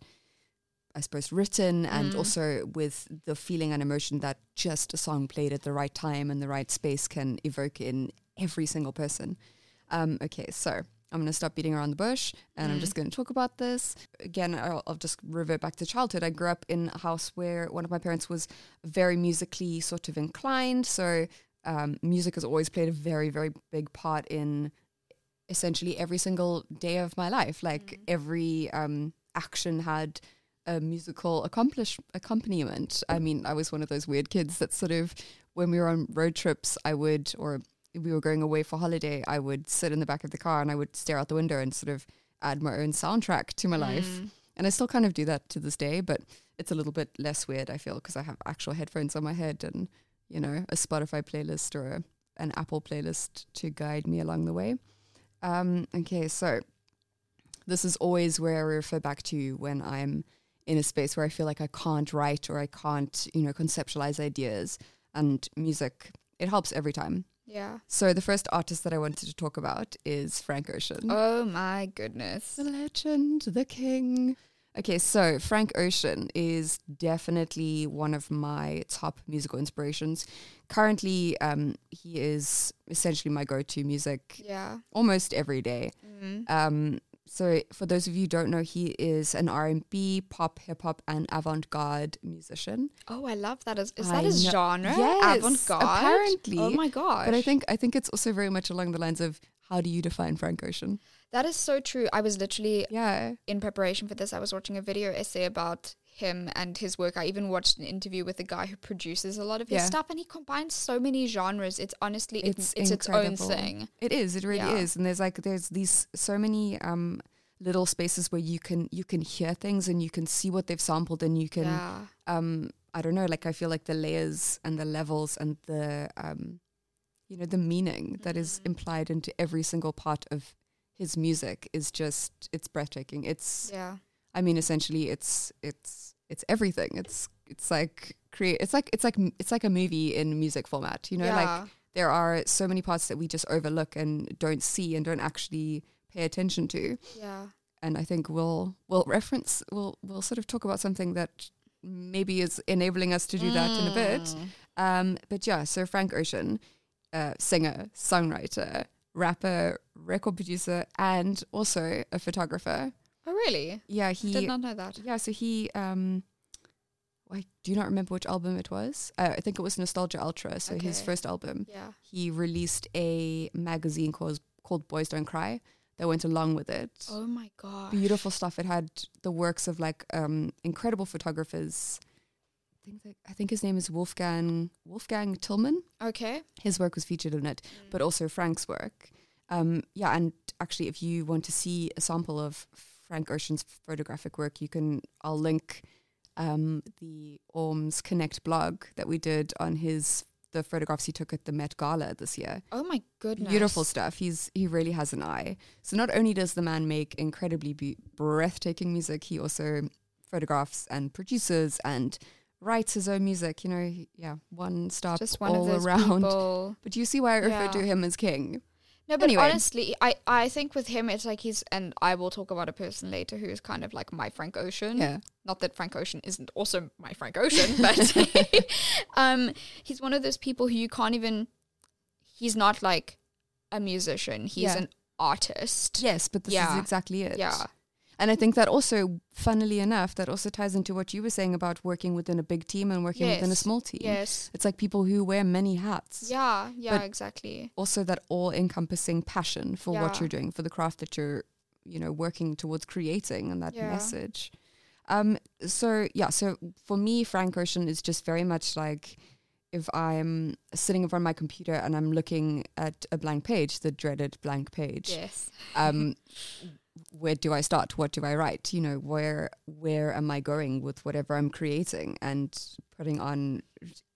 I 0.96 1.02
suppose 1.02 1.32
written 1.32 1.86
and 1.86 2.14
Mm. 2.14 2.18
also 2.18 2.66
with 2.74 3.08
the 3.26 3.36
feeling 3.36 3.72
and 3.74 3.82
emotion 3.82 4.20
that 4.20 4.40
just 4.56 4.94
a 4.94 4.98
song 4.98 5.28
played 5.28 5.54
at 5.54 5.62
the 5.62 5.72
right 5.72 5.94
time 5.94 6.32
and 6.32 6.42
the 6.42 6.48
right 6.48 6.70
space 6.72 7.08
can 7.08 7.38
evoke 7.44 7.80
in 7.80 8.12
every 8.40 8.66
single 8.66 8.92
person. 8.92 9.38
Um, 9.92 10.18
okay, 10.22 10.48
so 10.50 10.72
I'm 11.12 11.20
going 11.20 11.26
to 11.28 11.34
stop 11.34 11.54
beating 11.56 11.74
around 11.76 11.92
the 11.92 11.96
bush 11.96 12.34
and 12.56 12.72
I'm 12.72 12.80
just 12.80 12.96
going 12.96 13.10
to 13.10 13.16
talk 13.16 13.30
about 13.30 13.58
this. 13.60 13.96
Again, 14.20 14.56
I'll, 14.56 14.82
I'll 14.88 14.96
just 14.96 15.20
revert 15.24 15.62
back 15.62 15.76
to 15.78 15.86
childhood. 15.86 16.24
I 16.24 16.32
grew 16.32 16.50
up 16.50 16.66
in 16.70 16.90
a 16.94 16.98
house 17.00 17.32
where 17.36 17.68
one 17.68 17.86
of 17.86 17.92
my 17.92 18.00
parents 18.00 18.28
was 18.30 18.48
very 18.84 19.16
musically 19.18 19.80
sort 19.80 20.10
of 20.10 20.18
inclined. 20.18 20.86
So 20.86 21.28
um, 21.66 21.98
music 22.02 22.36
has 22.36 22.44
always 22.44 22.70
played 22.70 22.90
a 22.90 22.92
very, 22.92 23.30
very 23.30 23.52
big 23.72 23.92
part 23.94 24.26
in 24.28 24.72
essentially 25.50 25.98
every 25.98 26.18
single 26.18 26.66
day 26.80 26.98
of 26.98 27.16
my 27.18 27.30
life. 27.30 27.64
Like 27.64 28.00
every 28.08 28.70
um, 28.72 29.14
action 29.36 29.82
had 29.82 30.22
a 30.66 30.80
musical 30.80 31.44
accomplish 31.44 31.98
accompaniment. 32.14 33.04
I 33.10 33.20
mean, 33.20 33.46
I 33.46 33.54
was 33.54 33.72
one 33.72 33.82
of 33.82 33.90
those 33.90 34.08
weird 34.08 34.30
kids 34.30 34.60
that 34.60 34.74
sort 34.74 34.92
of 34.92 35.16
when 35.54 35.72
we 35.72 35.80
were 35.80 35.90
on 35.90 36.08
road 36.14 36.36
trips, 36.36 36.78
I 36.86 36.94
would 36.94 37.34
or 37.38 37.62
if 37.94 38.04
we 38.04 38.12
were 38.12 38.22
going 38.22 38.44
away 38.44 38.62
for 38.64 38.78
holiday, 38.78 39.24
I 39.28 39.40
would 39.40 39.68
sit 39.68 39.92
in 39.92 40.00
the 40.00 40.06
back 40.06 40.24
of 40.24 40.30
the 40.30 40.38
car 40.38 40.62
and 40.62 40.70
I 40.70 40.76
would 40.76 40.96
stare 40.96 41.18
out 41.18 41.28
the 41.28 41.36
window 41.36 41.60
and 41.60 41.74
sort 41.74 41.94
of 41.94 42.06
add 42.42 42.62
my 42.62 42.76
own 42.78 42.92
soundtrack 42.92 43.48
to 43.56 43.68
my 43.68 43.78
life. 43.78 44.22
And 44.56 44.68
I 44.68 44.70
still 44.70 44.88
kind 44.88 45.06
of 45.06 45.14
do 45.14 45.26
that 45.26 45.50
to 45.50 45.60
this 45.60 45.76
day, 45.76 46.02
but 46.02 46.22
it's 46.58 46.72
a 46.72 46.76
little 46.76 46.92
bit 46.92 47.10
less 47.18 47.48
weird, 47.48 47.70
I 47.70 47.78
feel, 47.78 47.96
because 47.96 48.16
I 48.16 48.22
have 48.24 48.38
actual 48.46 48.74
headphones 48.74 49.16
on 49.16 49.24
my 49.24 49.34
head 49.34 49.64
and, 49.64 49.88
you 50.28 50.40
know, 50.40 50.66
a 50.70 50.76
Spotify 50.76 51.24
playlist 51.24 51.76
or 51.76 51.88
a, 51.88 52.04
an 52.38 52.52
Apple 52.56 52.82
playlist 52.82 53.46
to 53.56 53.70
guide 53.70 54.06
me 54.06 54.20
along 54.20 54.46
the 54.46 54.54
way. 54.54 54.76
Um, 55.42 55.88
okay, 55.96 56.28
so 56.28 56.62
this 57.68 57.86
is 57.86 57.96
always 57.98 58.40
where 58.40 58.58
I 58.58 58.62
refer 58.62 59.00
back 59.00 59.24
to 59.24 59.54
when 59.54 59.82
I'm 59.82 60.24
in 60.66 60.78
a 60.78 60.84
space 60.84 61.18
where 61.18 61.26
I 61.26 61.30
feel 61.30 61.46
like 61.46 61.62
I 61.62 61.68
can't 61.68 62.12
write 62.14 62.50
or 62.50 62.60
I 62.60 62.68
can't, 62.68 63.28
you 63.34 63.42
know, 63.42 63.54
conceptualize 63.54 64.20
ideas. 64.20 64.78
And 65.16 65.48
music, 65.56 66.12
it 66.38 66.50
helps 66.50 66.72
every 66.72 66.94
time. 66.94 67.26
Yeah. 67.48 67.80
So 67.88 68.14
the 68.14 68.22
first 68.22 68.48
artist 68.52 68.84
that 68.84 68.94
I 68.94 69.00
wanted 69.00 69.28
to 69.28 69.34
talk 69.34 69.58
about 69.58 69.96
is 70.06 70.40
Frank 70.40 70.70
Ocean. 70.70 71.10
Oh 71.10 71.46
my 71.46 71.92
goodness. 71.96 72.56
The 72.56 72.66
legend, 72.66 73.42
the 73.42 73.66
king. 73.66 74.38
Okay, 74.80 74.98
so 74.98 75.40
Frank 75.40 75.72
Ocean 75.78 76.30
is 76.34 76.78
definitely 76.98 77.86
one 77.86 78.14
of 78.14 78.32
my 78.32 78.84
top 78.88 79.20
musical 79.28 79.60
inspirations. 79.60 80.26
Currently, 80.70 81.40
um, 81.42 81.76
he 81.92 82.20
is 82.20 82.74
essentially 82.88 83.34
my 83.34 83.44
go-to 83.44 83.84
music 83.84 84.42
Yeah. 84.44 84.78
almost 84.94 85.34
every 85.34 85.62
day. 85.62 85.92
Mm. 86.24 86.50
Um, 86.50 87.00
so 87.28 87.62
for 87.74 87.86
those 87.86 88.08
of 88.08 88.16
you 88.16 88.22
who 88.22 88.28
don't 88.28 88.50
know, 88.50 88.62
he 88.62 88.96
is 88.98 89.36
an 89.36 89.50
R&B, 89.50 90.22
pop, 90.30 90.60
hip 90.60 90.82
hop, 90.84 91.02
and 91.08 91.28
avant-garde 91.30 92.18
musician. 92.24 92.90
Oh, 93.08 93.26
I 93.26 93.34
love 93.36 93.64
that. 93.66 93.78
Is, 93.78 93.94
is 93.98 94.10
I 94.10 94.16
that 94.16 94.24
his 94.24 94.46
know- 94.46 94.52
genre? 94.52 94.96
Yes, 94.98 95.38
Avant-garde? 95.40 95.84
apparently. 95.84 96.58
Oh 96.58 96.70
my 96.72 96.88
gosh. 96.88 97.26
But 97.26 97.36
I 97.36 97.42
think 97.42 97.64
I 97.68 97.76
think 97.76 97.96
it's 97.96 98.10
also 98.10 98.32
very 98.34 98.50
much 98.50 98.70
along 98.70 98.94
the 98.94 99.00
lines 99.00 99.20
of 99.22 99.40
how 99.70 99.82
do 99.82 99.90
you 99.90 100.02
define 100.02 100.38
Frank 100.38 100.64
Ocean? 100.64 101.00
That 101.32 101.46
is 101.46 101.56
so 101.56 101.80
true. 101.80 102.08
I 102.12 102.22
was 102.22 102.38
literally 102.38 102.86
Yeah. 102.90 103.36
in 103.48 103.60
preparation 103.60 104.08
for 104.08 104.16
this, 104.16 104.34
I 104.34 104.40
was 104.40 104.52
watching 104.54 104.78
a 104.78 104.82
video 104.82 105.12
essay 105.12 105.46
about 105.46 105.96
him 106.06 106.50
and 106.56 106.78
his 106.78 106.98
work. 106.98 107.16
I 107.16 107.26
even 107.26 107.50
watched 107.50 107.78
an 107.78 107.86
interview 107.86 108.26
with 108.26 108.38
the 108.38 108.44
guy 108.44 108.66
who 108.66 108.76
produces 108.76 109.38
a 109.38 109.44
lot 109.46 109.62
of 109.62 109.70
his 109.70 109.82
Yeah. 109.82 109.86
stuff, 109.86 110.08
and 110.10 110.20
he 110.20 110.26
combines 110.26 110.74
so 110.74 111.00
many 111.00 111.28
genres. 111.28 111.80
It's 111.80 111.94
honestly, 112.02 112.40
it- 112.40 112.58
It's 112.58 112.74
it's, 112.76 112.92
its 112.92 113.08
own 113.10 113.38
thing. 113.38 113.88
It 114.02 114.12
is. 114.12 114.36
It 114.36 114.44
really 114.44 114.58
Yeah. 114.72 114.78
is. 114.84 114.96
And 114.96 115.06
there's 115.06 115.20
like 115.20 115.42
there's 115.44 115.70
these 115.70 116.08
so 116.16 116.38
many 116.38 116.80
um 116.82 117.22
little 117.62 117.86
spaces 117.86 118.32
where 118.32 118.40
you 118.42 118.60
can 118.60 118.88
you 118.92 119.04
can 119.04 119.22
hear 119.22 119.54
things 119.54 119.88
and 119.90 120.02
you 120.02 120.10
can 120.10 120.26
see 120.26 120.50
what 120.50 120.68
they've 120.68 120.82
sampled 120.82 121.22
and 121.22 121.38
you 121.42 121.50
can 121.50 121.66
Yeah, 121.66 122.08
um 122.28 122.70
I 122.94 123.02
don't 123.02 123.14
know 123.16 123.26
like 123.26 123.46
I 123.46 123.52
feel 123.52 123.70
like 123.70 123.84
the 123.84 123.94
layers 123.94 124.60
and 124.64 124.80
the 124.80 124.86
levels 124.86 125.38
and 125.38 125.58
the 125.68 126.10
um 126.18 126.60
you 127.28 127.38
know 127.38 127.46
the 127.46 127.58
meaning 127.58 128.18
that 128.24 128.36
is 128.38 128.50
Mm-hmm. 128.60 128.66
implied 128.72 129.10
into 129.10 129.32
every 129.40 129.62
single 129.64 129.92
part 129.94 130.26
of 130.32 130.56
his 131.00 131.18
music 131.18 131.70
is 131.74 131.92
just 131.92 132.50
it's 132.54 132.68
breathtaking. 132.68 133.24
It's 133.24 133.72
yeah, 133.74 133.96
I 134.36 134.42
mean 134.42 134.58
essentially 134.58 135.10
it's 135.10 135.52
it's 135.64 136.14
it's 136.30 136.46
everything. 136.48 136.92
It's 136.94 137.30
it's 137.48 137.72
like 137.72 138.18
create 138.32 138.58
it's 138.60 138.74
like 138.74 138.90
it's 138.94 139.04
like 139.04 139.16
it's 139.40 139.52
like 139.52 139.64
a 139.64 139.70
movie 139.70 140.16
in 140.16 140.38
music 140.38 140.68
format, 140.68 141.08
you 141.10 141.18
know 141.18 141.30
like 141.30 141.70
there 141.96 142.12
are 142.12 142.44
so 142.46 142.68
many 142.68 142.82
parts 142.82 143.08
that 143.08 143.18
we 143.18 143.28
just 143.28 143.46
overlook 143.50 143.96
and 143.96 144.38
don't 144.38 144.62
see 144.62 144.96
and 144.96 145.06
don't 145.06 145.20
actually 145.20 145.84
pay 146.14 146.24
attention 146.24 146.68
to. 146.68 146.98
yeah. 147.20 147.48
And 147.82 147.98
I 147.98 148.04
think 148.04 148.28
we'll 148.28 148.76
we'll 148.90 149.06
reference 149.08 149.64
we'll 149.72 149.98
we'll 150.04 150.22
sort 150.22 150.38
of 150.38 150.46
talk 150.46 150.66
about 150.66 150.82
something 150.82 151.14
that 151.14 151.50
maybe 151.82 152.42
is 152.42 152.60
enabling 152.68 153.14
us 153.14 153.26
to 153.28 153.40
do 153.40 153.52
that 153.52 153.72
in 153.80 153.88
a 153.88 153.94
bit. 153.94 154.22
Mm. 154.22 154.48
Um, 154.76 155.18
but 155.30 155.48
yeah, 155.48 155.64
so 155.64 155.86
Frank 155.86 156.14
Ocean, 156.14 156.60
uh, 157.14 157.34
singer, 157.40 157.90
songwriter, 157.96 158.86
rapper, 159.14 159.80
record 159.96 160.36
producer, 160.36 160.86
and 160.98 161.44
also 161.52 162.04
a 162.12 162.20
photographer. 162.20 162.92
Oh, 163.26 163.32
really? 163.32 163.82
Yeah, 163.88 164.12
he 164.12 164.34
did 164.34 164.48
not 164.48 164.62
know 164.62 164.74
that. 164.74 165.00
yeah, 165.04 165.18
so 165.18 165.32
he 165.32 165.70
um 165.76 166.24
I 167.32 167.44
do 167.64 167.76
not 167.76 167.86
remember 167.86 168.14
which 168.16 168.26
album 168.26 168.58
it 168.58 168.72
was. 168.72 169.12
Uh, 169.18 169.34
I 169.38 169.42
think 169.42 169.60
it 169.60 169.62
was 169.62 169.78
Nostalgia 169.78 170.20
Ultra, 170.22 170.60
so 170.60 170.80
his 170.80 171.00
first 171.00 171.26
album 171.28 171.68
Yeah. 171.70 171.92
he 172.02 172.32
released 172.32 172.88
a 172.96 173.50
magazine 173.54 174.12
called 174.12 174.40
called 174.64 174.88
Boys 174.88 175.10
Don't 175.10 175.26
Cry 175.26 175.62
that 175.98 176.08
went 176.08 176.24
along 176.24 176.56
with 176.56 176.70
it. 176.70 176.90
Oh 177.10 177.28
my 177.28 177.52
god. 177.58 177.92
Beautiful 177.92 178.32
stuff. 178.32 178.58
It 178.58 178.66
had 178.66 178.90
the 179.22 179.32
works 179.32 179.68
of 179.68 179.80
like 179.80 180.06
um, 180.14 180.52
incredible 180.64 181.06
photographers. 181.06 182.00
I 182.90 182.92
think 182.92 183.04
that, 183.04 183.16
I 183.30 183.34
think 183.34 183.50
his 183.52 183.64
name 183.64 183.78
is 183.78 183.92
Wolfgang 183.92 184.72
Wolfgang 184.86 185.36
Tillman. 185.36 185.84
Okay. 186.02 186.42
His 186.62 186.80
work 186.80 186.96
was 186.96 187.06
featured 187.06 187.36
in 187.36 187.46
it, 187.46 187.62
but 187.92 188.02
also 188.02 188.28
Frank's 188.28 188.68
work. 188.68 189.12
Um, 189.50 189.84
yeah, 189.94 190.16
and 190.16 190.34
actually, 190.60 190.88
if 190.88 191.04
you 191.04 191.26
want 191.26 191.44
to 191.46 191.52
see 191.52 191.92
a 191.98 192.02
sample 192.02 192.40
of 192.40 192.68
Frank 193.08 193.30
Ocean's 193.32 193.64
photographic 193.86 194.38
work, 194.38 194.62
you 194.62 194.68
can. 194.68 195.02
I'll 195.22 195.40
link 195.40 195.84
um, 196.38 196.84
the 197.00 197.40
Orms 197.56 198.02
Connect 198.02 198.44
blog 198.44 198.84
that 198.96 199.08
we 199.08 199.18
did 199.18 199.54
on 199.60 199.76
his 199.78 200.26
the 200.52 200.64
photographs 200.64 201.06
he 201.06 201.12
took 201.12 201.32
at 201.32 201.46
the 201.46 201.52
Met 201.52 201.78
Gala 201.78 202.16
this 202.16 202.36
year. 202.36 202.64
Oh 202.72 202.84
my 202.84 203.04
goodness. 203.20 203.50
Beautiful 203.50 203.84
stuff. 203.84 204.16
He's 204.16 204.50
he 204.56 204.66
really 204.66 204.92
has 204.92 205.14
an 205.14 205.22
eye. 205.22 205.58
So 205.84 205.96
not 205.96 206.10
only 206.16 206.34
does 206.34 206.54
the 206.54 206.64
man 206.64 206.88
make 206.88 207.14
incredibly 207.16 207.74
be- 207.74 207.98
breathtaking 208.16 208.94
music, 208.94 209.26
he 209.26 209.40
also 209.40 209.90
photographs 210.30 210.88
and 210.90 211.14
produces 211.14 211.80
and 211.84 212.18
writes 212.62 212.94
his 212.94 213.08
own 213.10 213.24
music. 213.26 213.64
You 213.64 213.70
know, 213.70 213.86
he- 213.90 214.10
yeah, 214.16 214.36
one 214.50 214.90
stop 214.90 215.20
Just 215.20 215.40
one 215.40 215.52
all 215.52 215.66
of 215.66 215.72
those 215.72 215.86
around. 215.86 216.22
people. 216.24 216.76
But 216.84 216.96
you 216.96 217.06
see 217.06 217.22
why 217.22 217.34
I 217.36 217.38
refer 217.38 217.68
to 217.70 217.82
him 217.82 218.04
as 218.04 218.16
king. 218.16 218.62
No, 219.08 219.18
but 219.18 219.24
Anyway. 219.24 219.42
honestly, 219.44 219.96
I, 220.02 220.16
I 220.28 220.50
think 220.50 220.76
with 220.76 220.86
him, 220.88 221.10
it's 221.10 221.26
like 221.26 221.40
he's, 221.40 221.64
and 221.72 221.96
I 222.00 222.14
will 222.14 222.30
talk 222.30 222.52
about 222.52 222.70
a 222.70 222.74
person 222.74 223.10
later 223.10 223.38
who 223.38 223.48
is 223.48 223.60
kind 223.60 223.84
of 223.84 223.92
like 223.92 224.14
my 224.14 224.30
Frank 224.30 224.56
Ocean. 224.56 225.00
Yeah. 225.00 225.18
Not 225.46 225.62
that 225.62 225.74
Frank 225.76 225.96
Ocean 225.96 226.22
isn't 226.24 226.52
also 226.54 226.92
my 227.00 227.14
Frank 227.14 227.36
Ocean, 227.36 227.76
but 227.82 227.98
um, 229.16 229.52
he's 229.84 230.00
one 230.00 230.14
of 230.14 230.22
those 230.22 230.38
people 230.38 230.68
who 230.68 230.76
you 230.76 230.88
can't 230.90 231.16
even, 231.16 231.48
he's 232.38 232.56
not 232.56 232.84
like 232.84 233.18
a 233.72 233.80
musician, 233.80 234.46
he's 234.46 234.66
Yeah. 234.66 234.78
an 234.78 234.90
artist. 235.18 236.02
Yes, 236.04 236.28
but 236.28 236.44
this 236.44 236.54
Yeah. 236.54 236.74
is 236.76 236.80
exactly 236.80 237.24
it. 237.24 237.40
Yeah. 237.40 237.66
And 238.20 238.30
I 238.30 238.36
think 238.36 238.56
that 238.56 238.68
also, 238.68 239.22
funnily 239.32 239.80
enough, 239.80 240.14
that 240.16 240.28
also 240.28 240.50
ties 240.50 240.76
into 240.76 240.94
what 240.94 241.14
you 241.14 241.24
were 241.24 241.30
saying 241.30 241.54
about 241.56 241.80
working 241.86 242.16
within 242.16 242.38
a 242.38 242.44
big 242.44 242.68
team 242.68 242.92
and 242.92 243.04
working 243.04 243.28
within 243.30 243.50
a 243.52 243.56
small 243.56 243.80
team. 243.80 244.02
Yes. 244.04 244.52
It's 244.54 244.66
like 244.66 244.76
people 244.78 245.06
who 245.06 245.24
wear 245.24 245.44
many 245.46 245.76
hats. 245.76 246.26
Yeah. 246.30 246.70
Yeah, 246.78 246.98
But- 246.98 247.06
exactly. 247.06 247.72
Also, 247.78 248.04
that 248.04 248.20
all 248.28 248.52
encompassing 248.52 249.22
passion 249.22 249.76
for 249.78 249.94
what 249.94 250.20
you're 250.20 250.28
doing, 250.30 250.52
for 250.52 250.64
the 250.64 250.70
craft 250.70 251.00
that 251.00 251.16
you're, 251.18 251.44
you 251.86 251.98
know, 252.00 252.12
working 252.12 252.56
towards 252.58 252.84
creating 252.86 253.52
and 253.52 253.64
that 253.64 253.74
Yeah. 253.74 253.90
message. 253.90 254.52
Um, 255.08 255.38
so, 255.66 256.08
yeah, 256.14 256.30
so 256.30 256.58
for 256.86 256.98
me, 256.98 257.24
Frank 257.24 257.56
Ocean 257.58 257.88
is 257.88 258.02
just 258.02 258.26
very 258.26 258.44
much 258.44 258.76
like 258.76 259.18
if 259.72 259.88
I'm 259.94 260.56
sitting 260.74 261.04
in 261.04 261.10
front 261.10 261.22
of 261.22 261.26
my 261.26 261.34
computer 261.34 261.74
and 261.74 261.96
I'm 261.96 262.12
looking 262.12 262.66
at 262.76 263.06
a 263.12 263.18
blank 263.18 263.44
page, 263.44 263.80
the 263.80 263.92
dreaded 263.92 264.38
blank 264.42 264.72
page. 264.72 265.10
Yes. 265.12 265.50
um, 265.76 266.16
where 267.12 267.36
do 267.36 267.54
I 267.54 267.62
start? 267.62 267.98
What 267.98 268.12
do 268.12 268.24
I 268.26 268.36
write? 268.36 268.74
You 268.74 268.82
know, 268.82 268.96
where 268.98 269.50
where 269.66 270.14
am 270.14 270.30
I 270.32 270.40
going 270.40 270.82
with 270.82 271.04
whatever 271.06 271.36
I'm 271.36 271.50
creating? 271.50 272.18
And 272.22 272.58
putting 272.98 273.20
on 273.20 273.62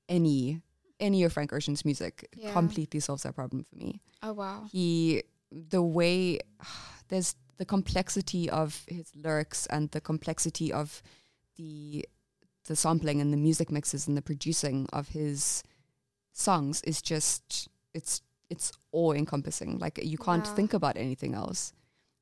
any 0.10 0.62
any 1.00 1.24
of 1.24 1.34
Frank 1.34 1.52
Ocean's 1.54 1.84
music 1.86 2.30
Yeah. 2.36 2.52
completely 2.54 3.00
solves 3.00 3.24
that 3.24 3.36
problem 3.36 3.64
for 3.64 3.76
me. 3.76 4.00
Oh, 4.22 4.34
wow. 4.34 4.68
He 4.72 5.24
the 5.52 5.82
way 5.84 6.40
there's 7.10 7.36
the 7.58 7.66
complexity 7.66 8.50
of 8.50 8.84
his 8.88 9.12
lyrics 9.16 9.66
and 9.68 9.92
the 9.92 10.02
complexity 10.02 10.72
of 10.74 11.02
the 11.58 12.06
the 12.66 12.76
sampling 12.76 13.20
and 13.22 13.32
the 13.34 13.38
music 13.38 13.70
mixes 13.72 14.08
and 14.08 14.16
the 14.18 14.22
producing 14.22 14.88
of 14.94 15.10
his 15.10 15.64
songs 16.32 16.82
is 16.84 17.02
just 17.02 17.68
it's 17.94 18.22
it's 18.50 18.72
all 18.92 19.14
encompassing. 19.14 19.80
Like 19.80 20.00
you 20.04 20.18
can't 20.18 20.46
Yeah. 20.46 20.54
think 20.56 20.74
about 20.74 20.98
anything 20.98 21.34
else. 21.34 21.74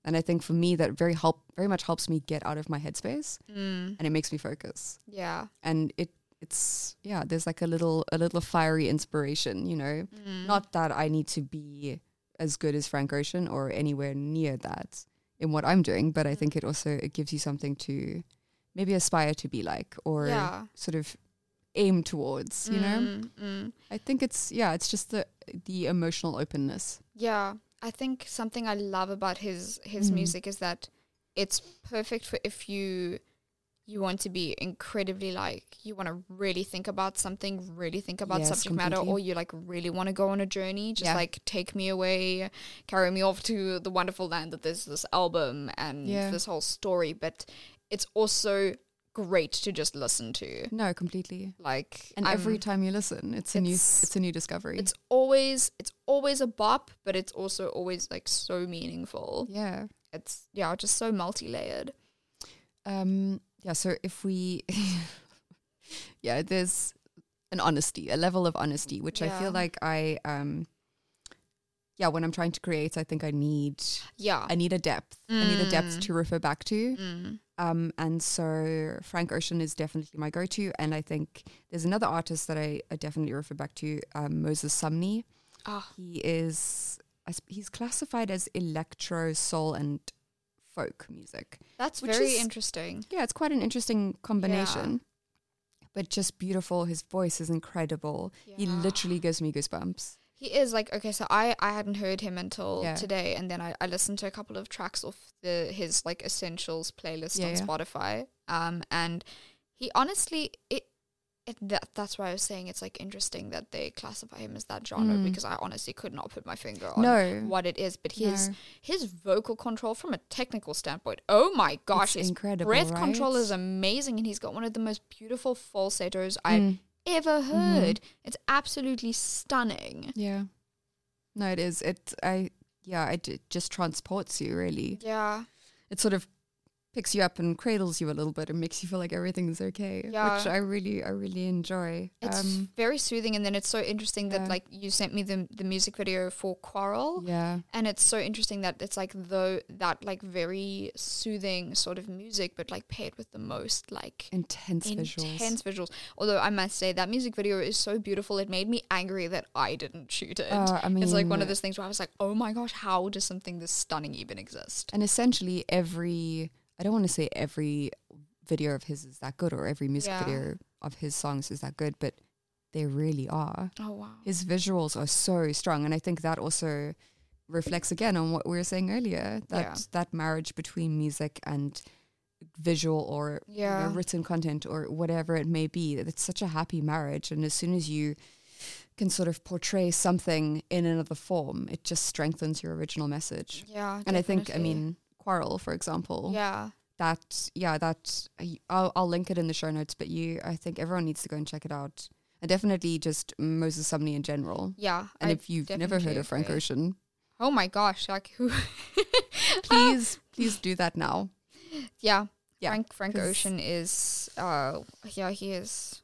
And 0.04 0.18
I 0.18 0.22
think 0.22 0.42
for 0.44 0.54
me 0.54 0.76
that 0.78 0.92
very 0.92 1.14
help 1.14 1.44
very 1.56 1.68
much 1.68 1.84
helps 1.84 2.10
me 2.10 2.20
get 2.22 2.46
out 2.46 2.58
of 2.58 2.70
my 2.70 2.80
headspace 2.80 3.38
Mm. 3.50 3.96
and 3.98 4.02
it 4.08 4.10
makes 4.10 4.32
me 4.32 4.38
focus. 4.38 5.00
Yeah. 5.08 5.48
And 5.64 5.94
it 5.98 6.10
it's 6.42 6.96
yeah, 7.04 7.24
there's 7.26 7.46
like 7.46 7.62
a 7.62 7.68
little 7.68 8.04
a 8.12 8.18
little 8.18 8.42
fiery 8.42 8.90
inspiration, 8.90 9.68
you 9.68 9.76
know. 9.76 10.08
Mm. 10.28 10.48
Not 10.48 10.72
that 10.74 10.92
I 10.92 11.08
need 11.08 11.28
to 11.28 11.42
be 11.42 12.02
as 12.40 12.58
good 12.58 12.74
as 12.74 12.88
Frank 12.88 13.14
Ocean 13.14 13.48
or 13.48 13.72
anywhere 13.72 14.16
near 14.16 14.58
that 14.58 15.06
in 15.40 15.52
what 15.52 15.66
I'm 15.66 15.84
doing, 15.84 16.12
but 16.12 16.26
I 16.26 16.34
think 16.36 16.56
it 16.56 16.64
also 16.64 16.90
it 16.90 17.14
gives 17.14 17.32
you 17.32 17.38
something 17.40 17.76
to 17.88 18.24
maybe 18.74 18.94
aspire 18.96 19.34
to 19.36 19.48
be 19.48 19.62
like 19.62 19.96
or 20.04 20.28
Yeah. 20.28 20.66
sort 20.74 20.96
of 20.96 21.16
aim 21.76 22.04
towards, 22.04 22.70
you 22.70 22.80
know? 22.80 23.00
Mm, 23.00 23.30
mm. 23.42 23.72
I 23.92 23.98
think 24.00 24.24
it's 24.24 24.52
yeah, 24.52 24.74
it's 24.74 24.90
just 24.90 25.12
the 25.12 25.28
the 25.66 25.86
emotional 25.86 26.38
openness. 26.38 27.00
Yeah, 27.14 27.54
I 27.82 27.92
think 27.92 28.26
something 28.28 28.68
I 28.68 28.76
love 28.76 29.10
about 29.10 29.40
his 29.40 29.80
his 29.84 30.12
Mm. 30.12 30.16
music 30.16 30.48
is 30.48 30.58
that 30.58 30.90
it's 31.36 31.60
perfect 31.60 32.26
for 32.26 32.40
if 32.44 32.68
you 32.70 33.20
you 33.88 34.00
want 34.00 34.20
to 34.22 34.30
be 34.30 34.56
incredibly 34.60 35.32
like 35.32 35.66
you 35.84 35.96
want 35.96 36.08
to 36.08 36.24
really 36.30 36.64
think 36.64 36.88
about 36.88 37.18
something, 37.18 37.76
really 37.76 38.00
think 38.00 38.22
about 38.22 38.40
Yes, 38.40 38.50
subject 38.50 38.76
matter, 38.76 38.98
or 38.98 39.18
you 39.20 39.34
like 39.34 39.50
really 39.52 39.90
want 39.90 40.08
to 40.08 40.14
go 40.14 40.30
on 40.30 40.40
a 40.40 40.46
journey. 40.46 40.94
Just 40.94 41.10
Yeah. 41.10 41.16
like 41.16 41.40
take 41.46 41.74
me 41.76 41.90
away, 41.90 42.52
carry 42.88 43.10
me 43.12 43.22
off 43.24 43.42
to 43.44 43.80
the 43.80 43.90
wonderful 43.90 44.28
land 44.30 44.54
that 44.54 44.62
there's 44.62 44.86
this 44.86 45.06
album 45.12 45.72
and 45.78 46.08
Yeah. 46.08 46.30
this 46.32 46.46
whole 46.46 46.62
story. 46.62 47.12
But 47.14 47.46
it's 47.90 48.06
also 48.14 48.76
great 49.14 49.52
to 49.52 49.72
just 49.72 49.96
listen 49.96 50.32
to. 50.34 50.68
No, 50.74 50.94
completely. 50.94 51.54
Like 51.60 52.12
And 52.16 52.26
every 52.28 52.54
I'm- 52.54 52.60
time 52.62 52.84
you 52.84 52.92
listen, 52.92 53.34
it's 53.34 53.56
a 53.56 53.62
new 53.62 53.70
It's- 53.74 54.04
it's 54.04 54.16
a 54.16 54.20
new 54.20 54.32
discovery. 54.32 54.80
it's 54.80 54.94
always 55.10 55.72
it's 55.80 55.92
always 56.06 56.40
a 56.42 56.48
bop, 56.48 56.92
but 57.04 57.16
it's 57.16 57.32
also 57.34 57.68
always 57.70 58.10
like 58.12 58.28
so 58.28 58.66
meaningful. 58.68 59.48
yeah. 59.50 59.88
It's 60.14 60.48
yeah, 60.54 60.76
just 60.76 60.96
so 60.98 61.12
multi 61.12 61.48
layered. 61.50 61.94
Um 62.86 63.42
yeah, 63.64 63.74
so 63.74 63.96
if 64.04 64.24
we 64.24 64.64
yeah, 66.22 66.42
there's 66.42 66.94
an 67.52 67.60
honesty, 67.60 68.10
a 68.10 68.16
level 68.18 68.48
of 68.48 68.56
honesty, 68.56 69.02
which 69.02 69.22
I 69.22 69.26
Yeah. 69.26 69.40
feel 69.40 69.52
like 69.52 69.78
I 69.82 70.20
um 70.26 70.68
yeah, 71.98 72.08
when 72.08 72.24
I'm 72.24 72.32
trying 72.32 72.52
to 72.54 72.60
create, 72.62 72.98
I 72.98 73.04
think 73.04 73.24
I 73.24 73.32
need 73.32 73.84
Yeah. 74.18 74.46
I 74.50 74.56
need 74.56 74.74
a 74.74 74.80
depth. 74.80 75.18
I 75.30 75.48
need 75.48 75.60
a 75.60 75.70
depth 75.70 75.98
Mm. 75.98 76.02
to 76.02 76.14
refer 76.14 76.40
back 76.40 76.64
to. 76.66 76.96
Mm. 76.98 77.40
Um, 77.62 77.92
and 77.98 78.24
so 78.24 78.98
Frank 79.04 79.32
Ocean 79.32 79.62
is 79.62 79.76
definitely 79.76 80.20
my 80.20 80.30
go-to. 80.32 80.72
And 80.80 80.96
I 80.96 81.02
think 81.02 81.44
there's 81.70 81.86
another 81.86 82.08
artist 82.08 82.48
that 82.48 82.58
I, 82.58 82.82
I 82.90 82.96
definitely 82.96 83.34
refer 83.34 83.54
back 83.56 83.74
to, 83.76 84.00
um, 84.16 84.42
Moses 84.42 84.74
Sumney. 84.82 85.24
Ah, 85.66 85.88
He 85.96 86.20
is 86.24 86.98
he's 87.46 87.70
classified 87.70 88.30
as 88.32 88.48
electro, 88.56 89.32
soul, 89.34 89.74
and 89.76 90.00
folk 90.76 91.06
music. 91.10 91.60
that's 91.78 92.00
very 92.02 92.26
is- 92.34 92.42
interesting. 92.42 93.06
Yeah, 93.12 93.24
it's 93.24 93.34
quite 93.42 93.52
an 93.52 93.62
interesting 93.62 94.18
combination. 94.24 95.02
But 95.94 96.10
just 96.10 96.38
beautiful. 96.40 96.86
His 96.86 97.02
voice 97.04 97.40
is 97.42 97.50
incredible. 97.50 98.34
He 98.58 98.66
literally 98.66 99.20
gives 99.20 99.42
me 99.42 99.52
goosebumps. 99.52 100.18
He 100.42 100.48
is 100.62 100.74
like 100.74 100.92
okay, 100.98 101.12
so 101.12 101.26
I 101.30 101.56
I 101.60 101.72
hadn't 101.72 101.98
heard 102.06 102.20
him 102.22 102.38
until 102.38 102.82
Yeah. 102.84 102.96
today, 102.96 103.36
and 103.36 103.50
then 103.52 103.62
I, 103.62 103.76
I 103.80 103.86
listened 103.86 104.18
to 104.20 104.28
a 104.28 104.32
couple 104.32 104.58
of 104.58 104.70
tracks 104.70 105.04
off 105.04 105.20
the 105.44 105.58
his 105.72 106.04
like 106.04 106.24
essentials 106.24 106.92
playlist 106.92 107.38
Yeah, 107.40 107.46
on 107.48 107.52
yeah. 107.54 107.62
Spotify. 107.66 108.28
Um, 108.48 108.82
and 108.90 109.24
he 109.80 109.92
honestly 109.96 110.52
it. 110.70 110.84
It, 111.48 111.58
that, 111.70 111.90
that's 111.96 112.20
why 112.20 112.30
I 112.30 112.34
was 112.34 112.44
saying 112.44 112.68
it's 112.68 112.84
like 112.84 113.02
interesting 113.02 113.50
that 113.50 113.72
they 113.72 113.90
classify 113.90 114.38
him 114.38 114.56
as 114.56 114.66
that 114.66 114.86
genre 114.86 115.16
Mm. 115.16 115.24
because 115.24 115.44
I 115.44 115.56
honestly 115.60 115.92
could 115.92 116.14
not 116.14 116.30
put 116.30 116.46
my 116.46 116.56
finger 116.56 116.88
on 116.96 117.02
No. 117.02 117.42
what 117.48 117.66
it 117.66 117.80
is. 117.80 117.98
But 117.98 118.12
his 118.12 118.50
No. 118.50 118.56
his 118.80 119.06
vocal 119.06 119.56
control 119.56 119.96
from 119.96 120.14
a 120.14 120.20
technical 120.30 120.76
standpoint, 120.76 121.22
oh 121.28 121.52
my 121.56 121.80
gosh, 121.88 122.16
It's 122.16 122.22
his 122.26 122.30
incredible, 122.30 122.70
breath 122.70 122.94
control 122.94 123.36
is 123.36 123.50
amazing, 123.50 124.18
and 124.20 124.26
he's 124.28 124.38
got 124.38 124.54
one 124.54 124.64
of 124.64 124.74
the 124.74 124.80
most 124.80 125.02
beautiful 125.10 125.56
falsettos 125.56 126.38
I've 126.46 126.62
Mm. 126.62 126.80
Ever 127.06 127.40
mm-hmm. 127.40 127.52
heard. 127.52 128.02
It's 128.24 128.38
absolutely 128.48 129.12
stunning. 129.12 130.12
Yeah. 130.16 130.44
No, 131.36 131.48
it 131.48 131.60
is. 131.60 131.82
It 131.82 132.14
I 132.24 132.52
yeah, 132.84 133.10
it, 133.10 133.28
it 133.28 133.50
just 133.50 133.72
transports 133.72 134.42
you 134.42 134.56
really. 134.56 135.00
Yeah, 135.02 135.44
It 135.90 136.00
sort 136.00 136.14
of 136.14 136.28
picks 136.94 137.16
you 137.16 137.22
up 137.22 137.40
and 137.40 137.58
cradles 137.58 138.02
you 138.02 138.10
a 138.10 138.14
little 138.14 138.34
bit 138.34 138.50
and 138.50 138.60
makes 138.60 138.84
you 138.84 138.90
feel 138.90 139.00
like 139.00 139.14
everything's 139.14 139.62
okay. 139.62 140.10
Yeah. 140.12 140.38
Which 140.38 140.48
I 140.48 140.58
really 140.58 141.04
I 141.04 141.10
really 141.10 141.48
enjoy. 141.48 142.12
it's 142.22 142.40
Um 142.42 142.70
very 142.76 142.98
soothing, 142.98 143.36
and 143.36 143.46
then 143.46 143.56
it's 143.56 143.70
so 143.70 143.80
interesting 143.82 144.30
that 144.30 144.48
like 144.50 144.66
you 144.70 144.90
sent 144.92 145.14
me 145.14 145.24
the 145.24 145.48
the 145.56 145.64
music 145.64 145.98
video 145.98 146.30
for 146.30 146.56
Quarrel. 146.58 147.24
yeah. 147.26 147.60
And 147.74 147.88
it's 147.88 148.04
so 148.04 148.20
interesting 148.20 148.62
that 148.62 148.82
it's 148.82 148.98
like 148.98 149.12
though 149.16 149.60
that 149.70 150.04
like 150.04 150.22
very 150.22 150.92
soothing 150.96 151.76
sort 151.76 151.98
of 151.98 152.08
music, 152.10 152.54
but 152.56 152.72
like 152.72 152.88
paired 152.88 153.16
with 153.18 153.32
the 153.32 153.40
most 153.40 153.92
like 153.92 154.28
Intense, 154.32 154.92
visuals. 154.92 155.32
intense 155.32 155.62
visuals. 155.64 155.90
Although 156.18 156.40
I 156.40 156.50
must 156.50 156.76
say 156.78 156.92
that 156.94 157.10
music 157.10 157.36
video 157.36 157.60
is 157.60 157.78
so 157.78 158.00
beautiful, 158.00 158.38
it 158.38 158.50
made 158.50 158.68
me 158.70 158.82
angry 158.92 159.28
that 159.28 159.46
I 159.56 159.76
didn't 159.76 160.12
shoot 160.12 160.40
it. 160.40 160.52
Uh, 160.52 160.80
I 160.84 160.90
mean, 160.90 161.04
it's 161.04 161.14
like 161.14 161.28
one 161.28 161.42
of 161.42 161.48
those 161.48 161.60
things 161.60 161.78
where 161.78 161.86
I 161.86 161.88
was 161.88 162.00
like, 162.00 162.12
oh 162.20 162.34
my 162.36 162.54
gosh, 162.54 162.72
how 162.74 163.10
does 163.10 163.24
something 163.24 163.60
this 163.60 163.72
stunning 163.72 164.14
even 164.16 164.38
exist? 164.38 164.90
And 164.94 165.02
essentially 165.04 165.64
every 165.70 166.52
I 166.82 166.84
don't 166.84 166.94
want 166.94 167.06
to 167.06 167.14
say 167.14 167.30
every 167.36 167.92
video 168.48 168.74
of 168.74 168.84
his 168.84 169.06
is 169.06 169.20
that 169.20 169.38
good 169.38 169.54
or 169.54 169.68
every 169.68 169.88
music 169.88 170.10
Yeah. 170.10 170.26
video 170.26 170.58
of 170.82 170.96
his 170.96 171.14
songs 171.16 171.52
is 171.52 171.62
that 171.62 171.78
good, 171.78 171.94
but 172.00 172.16
they 172.74 172.88
really 172.88 173.30
are. 173.30 173.70
Oh 173.80 173.92
wow. 173.92 174.16
His 174.26 174.44
visuals 174.44 174.98
are 175.00 175.06
so 175.06 175.52
strong 175.52 175.86
and 175.86 175.94
I 175.94 176.00
think 176.00 176.22
that 176.22 176.40
also 176.40 176.94
reflects 177.48 177.92
again 177.92 178.18
on 178.18 178.32
what 178.32 178.48
we 178.50 178.58
were 178.58 178.64
saying 178.64 178.90
earlier 178.90 179.42
that 179.50 179.62
Yeah. 179.66 179.76
that 179.92 180.14
marriage 180.14 180.56
between 180.56 180.98
music 180.98 181.40
and 181.44 181.80
visual 182.58 183.02
or 183.02 183.42
you 183.48 183.66
know, 183.66 183.92
written 183.94 184.24
content 184.24 184.66
or 184.66 184.90
whatever 184.90 185.36
it 185.36 185.46
may 185.46 185.68
be 185.68 185.96
it's 185.98 186.24
such 186.24 186.42
a 186.42 186.48
happy 186.48 186.82
marriage 186.82 187.30
and 187.32 187.46
as 187.46 187.54
soon 187.54 187.76
as 187.76 187.88
you 187.90 188.16
can 188.98 189.10
sort 189.10 189.28
of 189.28 189.44
portray 189.44 189.92
something 189.92 190.64
in 190.72 190.86
another 190.86 191.14
form 191.14 191.68
it 191.70 191.84
just 191.84 192.04
strengthens 192.08 192.64
your 192.64 192.74
original 192.74 193.08
message 193.08 193.64
Yeah. 193.68 194.02
and 194.08 194.18
i 194.18 194.24
think 194.24 194.50
i 194.56 194.58
mean 194.58 194.96
quarrel 195.24 195.58
for 195.66 195.74
example 195.74 196.32
Yeah. 196.34 196.70
that 196.98 197.50
yeah 197.56 197.78
that 197.78 198.04
I'll, 198.70 198.92
I'll 198.96 199.08
link 199.16 199.30
it 199.32 199.38
in 199.38 199.48
the 199.48 199.54
show 199.62 199.72
notes 199.72 199.94
but 200.02 200.08
you 200.08 200.40
i 200.44 200.56
think 200.56 200.80
everyone 200.80 201.06
needs 201.06 201.22
to 201.24 201.30
go 201.30 201.38
and 201.38 201.48
check 201.52 201.64
it 201.66 201.72
out 201.72 202.10
and 202.42 202.50
definitely 202.50 202.98
just 202.98 203.34
Moses 203.38 203.86
Sumney 203.92 204.16
in 204.16 204.24
general. 204.24 204.74
Yeah. 204.76 205.02
And 205.22 205.30
I 205.30 205.34
if 205.34 205.48
you've 205.48 205.70
never 205.70 206.00
heard 206.00 206.18
of 206.18 206.26
Frank 206.26 206.48
agree. 206.48 206.56
Ocean, 206.56 206.96
Oh 207.40 207.52
my 207.52 207.68
gosh, 207.68 208.10
like 208.10 208.32
who? 208.38 208.50
please 209.64 210.20
please 210.34 210.58
do 210.58 210.74
that 210.76 210.96
now. 210.98 211.30
yeah. 212.00 212.26
Yeah, 212.60 212.70
Frank 212.72 212.94
Frank 212.94 213.18
Ocean 213.18 213.60
is 213.60 214.30
uh 214.38 214.80
yeah, 215.14 215.30
he 215.32 215.52
is 215.54 216.02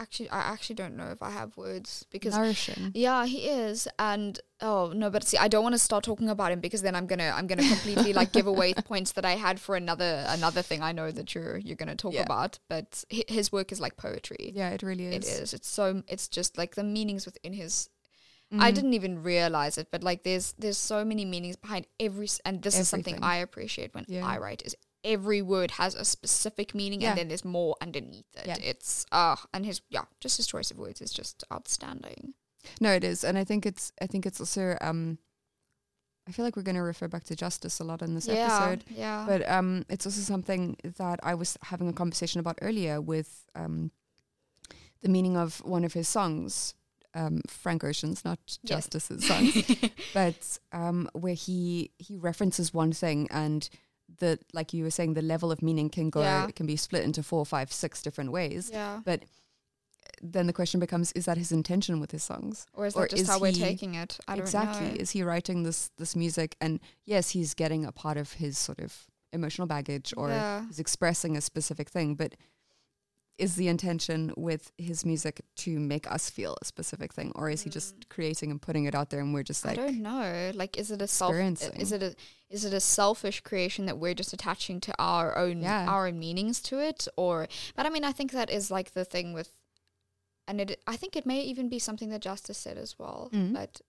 actually 0.00 0.28
I 0.30 0.40
actually 0.40 0.76
don't 0.76 0.96
know 0.96 1.08
if 1.10 1.22
I 1.22 1.30
have 1.30 1.56
words 1.56 2.04
because 2.10 2.34
Nourishing. 2.36 2.90
yeah, 2.94 3.26
he 3.26 3.46
is 3.46 3.86
and 3.98 4.40
oh 4.60 4.92
no, 4.94 5.10
but 5.10 5.24
see 5.24 5.36
I 5.38 5.48
don't 5.48 5.62
want 5.62 5.74
to 5.74 5.78
start 5.78 6.02
talking 6.04 6.28
about 6.28 6.52
him 6.52 6.60
because 6.60 6.82
then 6.82 6.94
I'm 6.96 7.06
going 7.06 7.18
to 7.20 7.30
I'm 7.30 7.46
to 7.48 7.56
completely 7.56 8.12
like 8.12 8.32
give 8.32 8.46
away 8.46 8.72
the 8.72 8.82
points 8.92 9.12
that 9.12 9.24
I 9.24 9.32
had 9.36 9.60
for 9.60 9.76
another 9.76 10.24
another 10.28 10.62
thing 10.62 10.82
I 10.82 10.92
know 10.92 11.10
that 11.10 11.34
you're 11.34 11.58
you're 11.58 11.76
going 11.76 11.88
to 11.88 11.94
talk 11.96 12.14
Yeah. 12.14 12.22
about, 12.22 12.58
but 12.68 13.04
his 13.08 13.52
work 13.52 13.72
is 13.72 13.80
like 13.80 13.96
poetry. 13.96 14.52
Yeah, 14.54 14.70
it 14.70 14.82
really 14.82 15.06
is. 15.06 15.14
It 15.14 15.24
is. 15.42 15.54
It's 15.54 15.68
so 15.68 16.02
it's 16.08 16.28
just 16.28 16.56
like 16.58 16.74
the 16.74 16.84
meanings 16.84 17.26
within 17.26 17.52
his 17.52 17.88
Mm-hmm. 18.52 18.62
I 18.64 18.72
didn't 18.72 18.94
even 18.94 19.22
realize 19.22 19.78
it, 19.78 19.92
but 19.92 20.02
like 20.02 20.24
there's 20.24 20.54
there's 20.58 20.76
so 20.76 21.04
many 21.04 21.24
meanings 21.24 21.54
behind 21.54 21.86
every 22.00 22.26
and 22.44 22.60
this 22.60 22.76
is 22.76 22.88
something 22.88 23.22
I 23.22 23.36
appreciate 23.36 23.94
when 23.94 24.04
Yeah. 24.08 24.26
I 24.26 24.38
write 24.38 24.62
is 24.66 24.74
every 25.04 25.42
word 25.42 25.72
has 25.72 25.94
a 25.94 26.04
specific 26.04 26.74
meaning 26.74 27.00
Yeah. 27.00 27.10
and 27.10 27.18
then 27.18 27.28
there's 27.28 27.44
more 27.44 27.76
underneath 27.80 28.26
it. 28.36 28.46
Yeah. 28.46 28.56
It's 28.60 29.06
uh 29.12 29.36
and 29.54 29.64
his 29.64 29.80
yeah, 29.90 30.04
just 30.20 30.36
his 30.36 30.46
choice 30.46 30.70
of 30.70 30.78
words 30.78 31.00
is 31.00 31.12
just 31.12 31.44
outstanding. 31.52 32.34
No, 32.80 32.92
it 32.92 33.04
is, 33.04 33.24
and 33.24 33.38
I 33.38 33.44
think 33.44 33.64
it's 33.64 33.92
I 34.02 34.06
think 34.06 34.26
it's 34.26 34.38
also 34.40 34.76
um, 34.82 35.18
I 36.28 36.32
feel 36.32 36.44
like 36.44 36.56
we're 36.56 36.62
going 36.62 36.76
to 36.76 36.82
refer 36.82 37.08
back 37.08 37.24
to 37.24 37.34
justice 37.34 37.80
a 37.80 37.84
lot 37.84 38.02
in 38.02 38.14
this 38.14 38.28
yeah, 38.28 38.44
episode. 38.44 38.84
yeah. 38.90 39.24
But 39.26 39.48
um, 39.50 39.84
it's 39.88 40.04
also 40.06 40.20
something 40.20 40.76
that 40.98 41.18
I 41.22 41.34
was 41.34 41.56
having 41.62 41.88
a 41.88 41.92
conversation 41.94 42.38
about 42.38 42.58
earlier 42.60 43.00
with 43.00 43.46
um, 43.54 43.90
the 45.02 45.08
meaning 45.08 45.36
of 45.38 45.64
one 45.64 45.84
of 45.84 45.94
his 45.94 46.06
songs, 46.06 46.74
um, 47.14 47.40
Frank 47.48 47.82
Ocean's, 47.82 48.24
not. 48.24 48.38
Justice's 48.64 49.26
songs, 49.26 49.74
but 50.14 50.58
um, 50.72 51.08
where 51.14 51.34
he 51.34 51.90
he 51.98 52.18
references 52.18 52.74
one 52.74 52.92
thing 52.92 53.26
and 53.30 53.68
the 54.20 54.38
like 54.52 54.72
you 54.72 54.84
were 54.84 54.90
saying, 54.90 55.14
the 55.14 55.22
level 55.22 55.50
of 55.52 55.60
meaning 55.62 55.90
can 55.90 56.08
go 56.10 56.20
Yeah. 56.22 56.46
it 56.48 56.54
can 56.56 56.66
be 56.66 56.76
split 56.76 57.02
into 57.04 57.22
four, 57.22 57.44
five, 57.44 57.72
six 57.72 58.00
different 58.02 58.30
ways. 58.32 58.70
yeah. 58.72 59.00
But 59.04 59.20
eh, 59.22 59.26
then 60.22 60.46
the 60.46 60.52
question 60.52 60.80
becomes: 60.80 61.12
Is 61.12 61.24
that 61.24 61.36
his 61.38 61.50
intention 61.52 62.00
with 62.00 62.10
his 62.12 62.22
songs? 62.22 62.66
Or 62.72 62.86
is 62.86 62.94
or 62.94 63.02
that 63.02 63.10
just 63.10 63.22
is 63.22 63.28
how 63.28 63.38
we're 63.40 63.52
taking 63.52 63.94
it? 63.96 64.18
I 64.28 64.36
exactly 64.36 64.98
is 65.00 65.10
he 65.10 65.22
writing 65.22 65.62
this 65.64 65.90
this 65.98 66.14
music 66.14 66.56
and 66.60 66.80
yes 67.04 67.30
he's 67.30 67.54
getting 67.54 67.84
a 67.84 67.92
part 67.92 68.16
of 68.16 68.34
his 68.34 68.56
sort 68.58 68.78
of 68.80 69.06
emotional 69.32 69.66
baggage 69.66 70.12
or 70.16 70.28
Yeah. 70.28 70.66
he's 70.66 70.78
expressing 70.80 71.36
a 71.36 71.40
specific 71.40 71.88
thing 71.88 72.14
but 72.16 72.34
is 73.40 73.56
the 73.56 73.68
intention 73.68 74.32
with 74.36 74.70
his 74.78 75.04
music 75.04 75.40
to 75.56 75.70
make 75.80 76.10
us 76.10 76.28
feel 76.30 76.56
a 76.60 76.64
specific 76.64 77.12
thing 77.14 77.32
or 77.34 77.48
is 77.50 77.62
he 77.62 77.70
just 77.70 77.94
creating 78.08 78.50
and 78.50 78.60
putting 78.60 78.84
it 78.84 78.94
out 78.94 79.08
there 79.10 79.20
and 79.20 79.32
we're 79.34 79.42
just 79.52 79.64
like, 79.64 79.78
I 79.78 79.82
don't 79.86 80.02
know. 80.02 80.50
Like, 80.54 80.76
is 80.76 80.90
it 80.90 81.00
a 81.02 81.06
self? 81.08 81.34
Is 81.34 81.92
it 81.92 82.02
a 82.02 82.14
is 82.56 82.64
it 82.64 82.72
a 82.74 82.80
selfish 82.80 83.40
creation 83.40 83.86
that 83.86 83.98
we're 83.98 84.14
just 84.22 84.32
attaching 84.32 84.80
to 84.86 84.92
our 84.98 85.36
own 85.38 85.60
Yeah. 85.62 85.86
our 85.88 86.06
own 86.08 86.18
meanings 86.18 86.60
to 86.68 86.78
it, 86.80 87.06
or? 87.16 87.48
But 87.76 87.86
I 87.86 87.90
mean, 87.90 88.04
I 88.04 88.12
think 88.12 88.32
that 88.32 88.50
is 88.50 88.70
like 88.70 88.92
the 88.92 89.04
thing 89.04 89.32
with, 89.32 89.50
and 90.48 90.60
it. 90.60 90.80
I 90.86 90.96
think 90.96 91.16
it 91.16 91.26
may 91.26 91.40
even 91.42 91.68
be 91.68 91.78
something 91.78 92.10
that 92.10 92.20
Justice 92.22 92.58
said 92.58 92.76
as 92.76 92.98
well. 92.98 93.30
Mhm. 93.32 93.54
But 93.54 93.80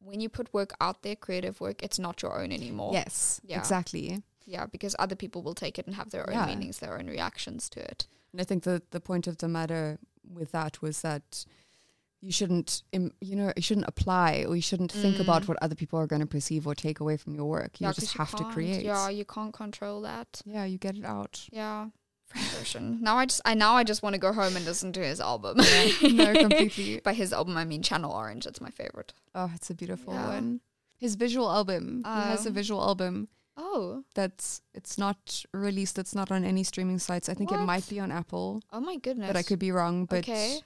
when 0.00 0.20
you 0.20 0.28
put 0.28 0.52
work 0.54 0.72
out 0.80 1.02
there, 1.02 1.16
creative 1.16 1.60
work, 1.60 1.82
it's 1.82 1.98
not 1.98 2.22
your 2.22 2.38
own 2.40 2.52
anymore. 2.52 2.92
yes 2.92 3.40
Yeah. 3.44 3.58
exactly 3.58 4.22
Yeah, 4.48 4.66
because 4.66 4.94
other 4.98 5.16
people 5.16 5.42
will 5.42 5.54
take 5.56 5.76
it 5.78 5.86
and 5.86 5.96
have 5.96 6.10
their 6.10 6.26
own 6.30 6.34
Yeah. 6.36 6.46
meanings, 6.46 6.78
their 6.78 6.96
own 6.98 7.06
reactions 7.08 7.68
to 7.70 7.80
it. 7.80 8.06
And 8.36 8.40
i 8.42 8.44
think 8.44 8.62
the 8.64 8.82
the 8.90 9.00
point 9.00 9.26
of 9.26 9.38
the 9.38 9.48
matter 9.48 9.98
with 10.38 10.52
that 10.52 10.82
was 10.82 11.00
that 11.00 11.44
you 12.20 12.32
shouldn't 12.32 12.82
im- 12.92 13.12
you 13.20 13.34
know 13.36 13.52
you 13.56 13.62
shouldn't 13.62 13.88
apply 13.88 14.44
or 14.48 14.54
you 14.56 14.62
shouldn't 14.62 14.92
think 14.92 15.18
about 15.18 15.42
Mm. 15.42 15.48
what 15.48 15.58
other 15.62 15.74
people 15.74 15.98
are 15.98 16.06
going 16.06 16.20
to 16.20 16.26
perceive 16.26 16.66
or 16.66 16.74
take 16.74 16.98
away 17.00 17.16
from 17.16 17.34
your 17.34 17.46
work 17.46 17.80
you 17.80 17.86
yeah, 17.86 17.92
just 17.92 18.14
have 18.16 18.30
to 18.32 18.42
can't- 18.42 18.52
create 18.54 18.84
Yeah, 18.84 19.08
you 19.08 19.24
can't 19.24 19.54
control 19.54 20.00
that. 20.02 20.42
yeah 20.44 20.64
you 20.64 20.76
get 20.78 20.96
it 20.96 21.04
out 21.04 21.46
Yeah. 21.52 21.88
Ocean. 22.60 22.98
Now 23.00 23.16
I 23.18 23.26
just 23.26 23.40
I 23.44 23.54
now 23.54 23.74
I 23.76 23.84
just 23.84 24.02
want 24.02 24.14
to 24.14 24.18
go 24.18 24.32
home 24.32 24.56
and 24.56 24.64
listen 24.64 24.92
to 24.94 25.00
his 25.00 25.20
album. 25.20 25.58
no, 26.02 26.34
completely. 26.44 27.00
By 27.00 27.14
his 27.14 27.32
album 27.32 27.56
I 27.56 27.64
mean 27.64 27.82
Channel 27.82 28.10
Orange. 28.12 28.46
It's 28.46 28.60
my 28.60 28.68
favorite. 28.70 29.12
Oh, 29.34 29.50
it's 29.54 29.70
a 29.70 29.74
beautiful 29.74 30.12
Yeah. 30.12 30.26
one. 30.34 30.60
His 30.98 31.14
visual 31.14 31.48
album. 31.50 32.02
he 32.04 32.10
has 32.32 32.44
a 32.44 32.48
Oh. 32.48 32.52
visual 32.52 32.82
album 32.82 33.28
Oh. 33.56 34.04
that's 34.14 34.60
it's 34.74 34.98
not 34.98 35.44
released. 35.52 35.98
It's 35.98 36.14
not 36.14 36.30
on 36.30 36.44
any 36.44 36.62
streaming 36.64 36.98
sites. 36.98 37.28
I 37.28 37.34
think 37.34 37.52
it 37.52 37.58
might 37.58 37.88
be 37.88 38.00
on 38.00 38.12
Apple, 38.12 38.62
Oh 38.72 38.80
my 38.80 38.96
goodness. 38.96 39.28
but 39.28 39.36
I 39.36 39.42
could 39.42 39.58
be 39.58 39.72
wrong. 39.72 40.04
But 40.04 40.18
okay. 40.20 40.58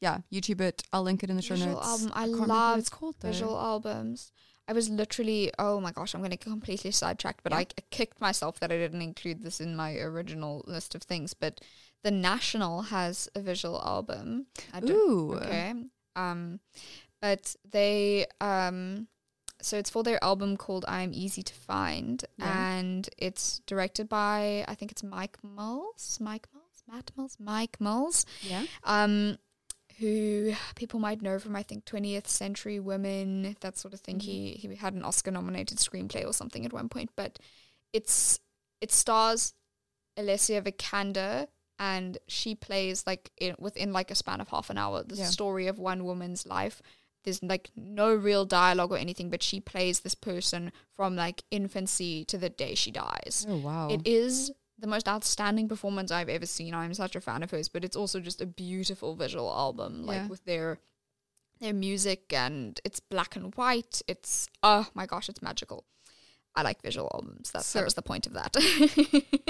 yeah, 0.00 0.18
YouTube 0.32 0.60
it. 0.60 0.82
I'll 0.92 1.02
link 1.02 1.22
it 1.22 1.30
in 1.30 1.36
the 1.36 1.42
show 1.42 1.56
notes. 1.56 1.86
album. 1.86 2.12
I 2.14 2.24
can't 2.26 2.48
love 2.48 2.72
what 2.72 2.78
it's 2.78 2.88
called 2.88 3.16
though. 3.20 3.28
Visual 3.28 3.58
albums. 3.58 4.32
I 4.68 4.72
was 4.72 4.88
literally 4.90 5.52
oh 5.58 5.80
my 5.80 5.92
gosh, 5.92 6.14
I'm 6.14 6.20
gonna 6.22 6.36
get 6.36 6.40
completely 6.50 6.90
sidetracked, 6.90 7.42
but 7.42 7.52
Yeah. 7.52 7.58
I, 7.58 7.60
I 7.62 7.82
kicked 7.90 8.20
myself 8.20 8.58
that 8.60 8.70
I 8.72 8.76
didn't 8.76 9.02
include 9.02 9.42
this 9.42 9.60
in 9.60 9.76
my 9.76 9.96
original 9.96 10.62
list 10.66 10.94
of 10.94 11.02
things. 11.02 11.34
But 11.34 11.60
the 12.02 12.10
National 12.10 12.82
has 12.82 13.28
a 13.34 13.40
visual 13.40 13.80
album. 13.82 14.46
I 14.74 14.80
Ooh. 14.84 15.34
Okay. 15.42 15.74
Um, 16.14 16.60
but 17.20 17.56
they 17.70 18.26
um, 18.40 19.08
so 19.60 19.76
it's 19.78 19.90
for 19.90 20.02
their 20.02 20.22
album 20.22 20.56
called 20.56 20.84
"I'm 20.88 21.12
Easy 21.14 21.42
to 21.42 21.54
Find," 21.54 22.24
Yeah. 22.38 22.76
and 22.78 23.08
it's 23.18 23.60
directed 23.66 24.08
by 24.08 24.64
I 24.68 24.74
think 24.74 24.92
it's 24.92 25.02
Mike 25.02 25.38
Mills, 25.42 26.18
Mike 26.20 26.46
Mills, 26.52 26.82
Matt 26.88 27.10
Mills, 27.16 27.36
Mike 27.40 27.80
Mills, 27.80 28.26
Yeah. 28.42 28.64
um, 28.84 29.38
who 29.98 30.52
people 30.74 31.00
might 31.00 31.22
know 31.22 31.38
from 31.38 31.56
I 31.56 31.62
think 31.62 31.84
20th 31.86 32.28
Century 32.28 32.78
Women, 32.80 33.56
that 33.60 33.78
sort 33.78 33.94
of 33.94 34.00
thing. 34.00 34.20
He 34.20 34.52
he 34.52 34.74
had 34.76 34.94
an 34.94 35.02
Oscar-nominated 35.02 35.78
screenplay 35.78 36.26
or 36.26 36.32
something 36.34 36.64
at 36.66 36.72
one 36.72 36.88
point, 36.88 37.10
but 37.16 37.38
it's 37.92 38.38
it 38.80 38.92
stars 38.92 39.54
Alicia 40.18 40.60
Vikander 40.62 41.46
and 41.78 42.18
she 42.28 42.54
plays 42.54 43.04
like 43.06 43.32
in, 43.38 43.54
within 43.58 43.92
like 43.92 44.10
a 44.10 44.14
span 44.14 44.40
of 44.40 44.48
half 44.48 44.70
an 44.70 44.78
hour 44.78 45.02
the 45.02 45.16
Yeah. 45.16 45.26
story 45.26 45.66
of 45.66 45.78
one 45.78 46.04
woman's 46.04 46.46
life 46.46 46.80
there's 47.26 47.42
like 47.42 47.70
no 47.76 48.14
real 48.14 48.46
dialogue 48.46 48.90
or 48.92 48.96
anything 48.96 49.28
but 49.28 49.42
she 49.42 49.60
plays 49.60 50.00
this 50.00 50.14
person 50.14 50.72
from 50.94 51.14
like 51.16 51.42
infancy 51.50 52.24
to 52.24 52.38
the 52.38 52.48
day 52.48 52.74
she 52.74 52.90
dies 52.90 53.44
Oh 53.48 53.58
wow. 53.58 53.88
it 53.90 54.00
is 54.06 54.50
the 54.78 54.86
most 54.86 55.08
outstanding 55.08 55.68
performance 55.68 56.10
I've 56.10 56.28
ever 56.28 56.44
seen. 56.44 56.74
I'm 56.74 56.92
such 56.92 57.16
a 57.16 57.20
fan 57.22 57.42
of 57.42 57.50
hers, 57.50 57.66
but 57.68 57.82
it's 57.82 57.96
also 57.96 58.20
just 58.20 58.42
a 58.42 58.46
beautiful 58.46 59.14
visual 59.16 59.50
album, 59.50 60.04
like 60.04 60.16
Yeah. 60.18 60.26
with 60.28 60.44
their 60.44 60.78
their 61.60 61.72
music 61.72 62.30
and 62.34 62.78
it's 62.84 63.00
black 63.00 63.36
and 63.36 63.54
white. 63.54 64.02
It's 64.06 64.48
oh 64.62 64.86
my 64.94 65.06
gosh, 65.06 65.30
it's 65.30 65.40
magical. 65.40 65.86
I 66.54 66.60
like 66.60 66.82
visual 66.82 67.10
albums. 67.14 67.50
That's 67.52 67.64
So- 67.66 67.78
that 67.78 67.84
was 67.86 67.94
the 67.94 68.02
point 68.02 68.26
of 68.26 68.34
that. 68.34 68.54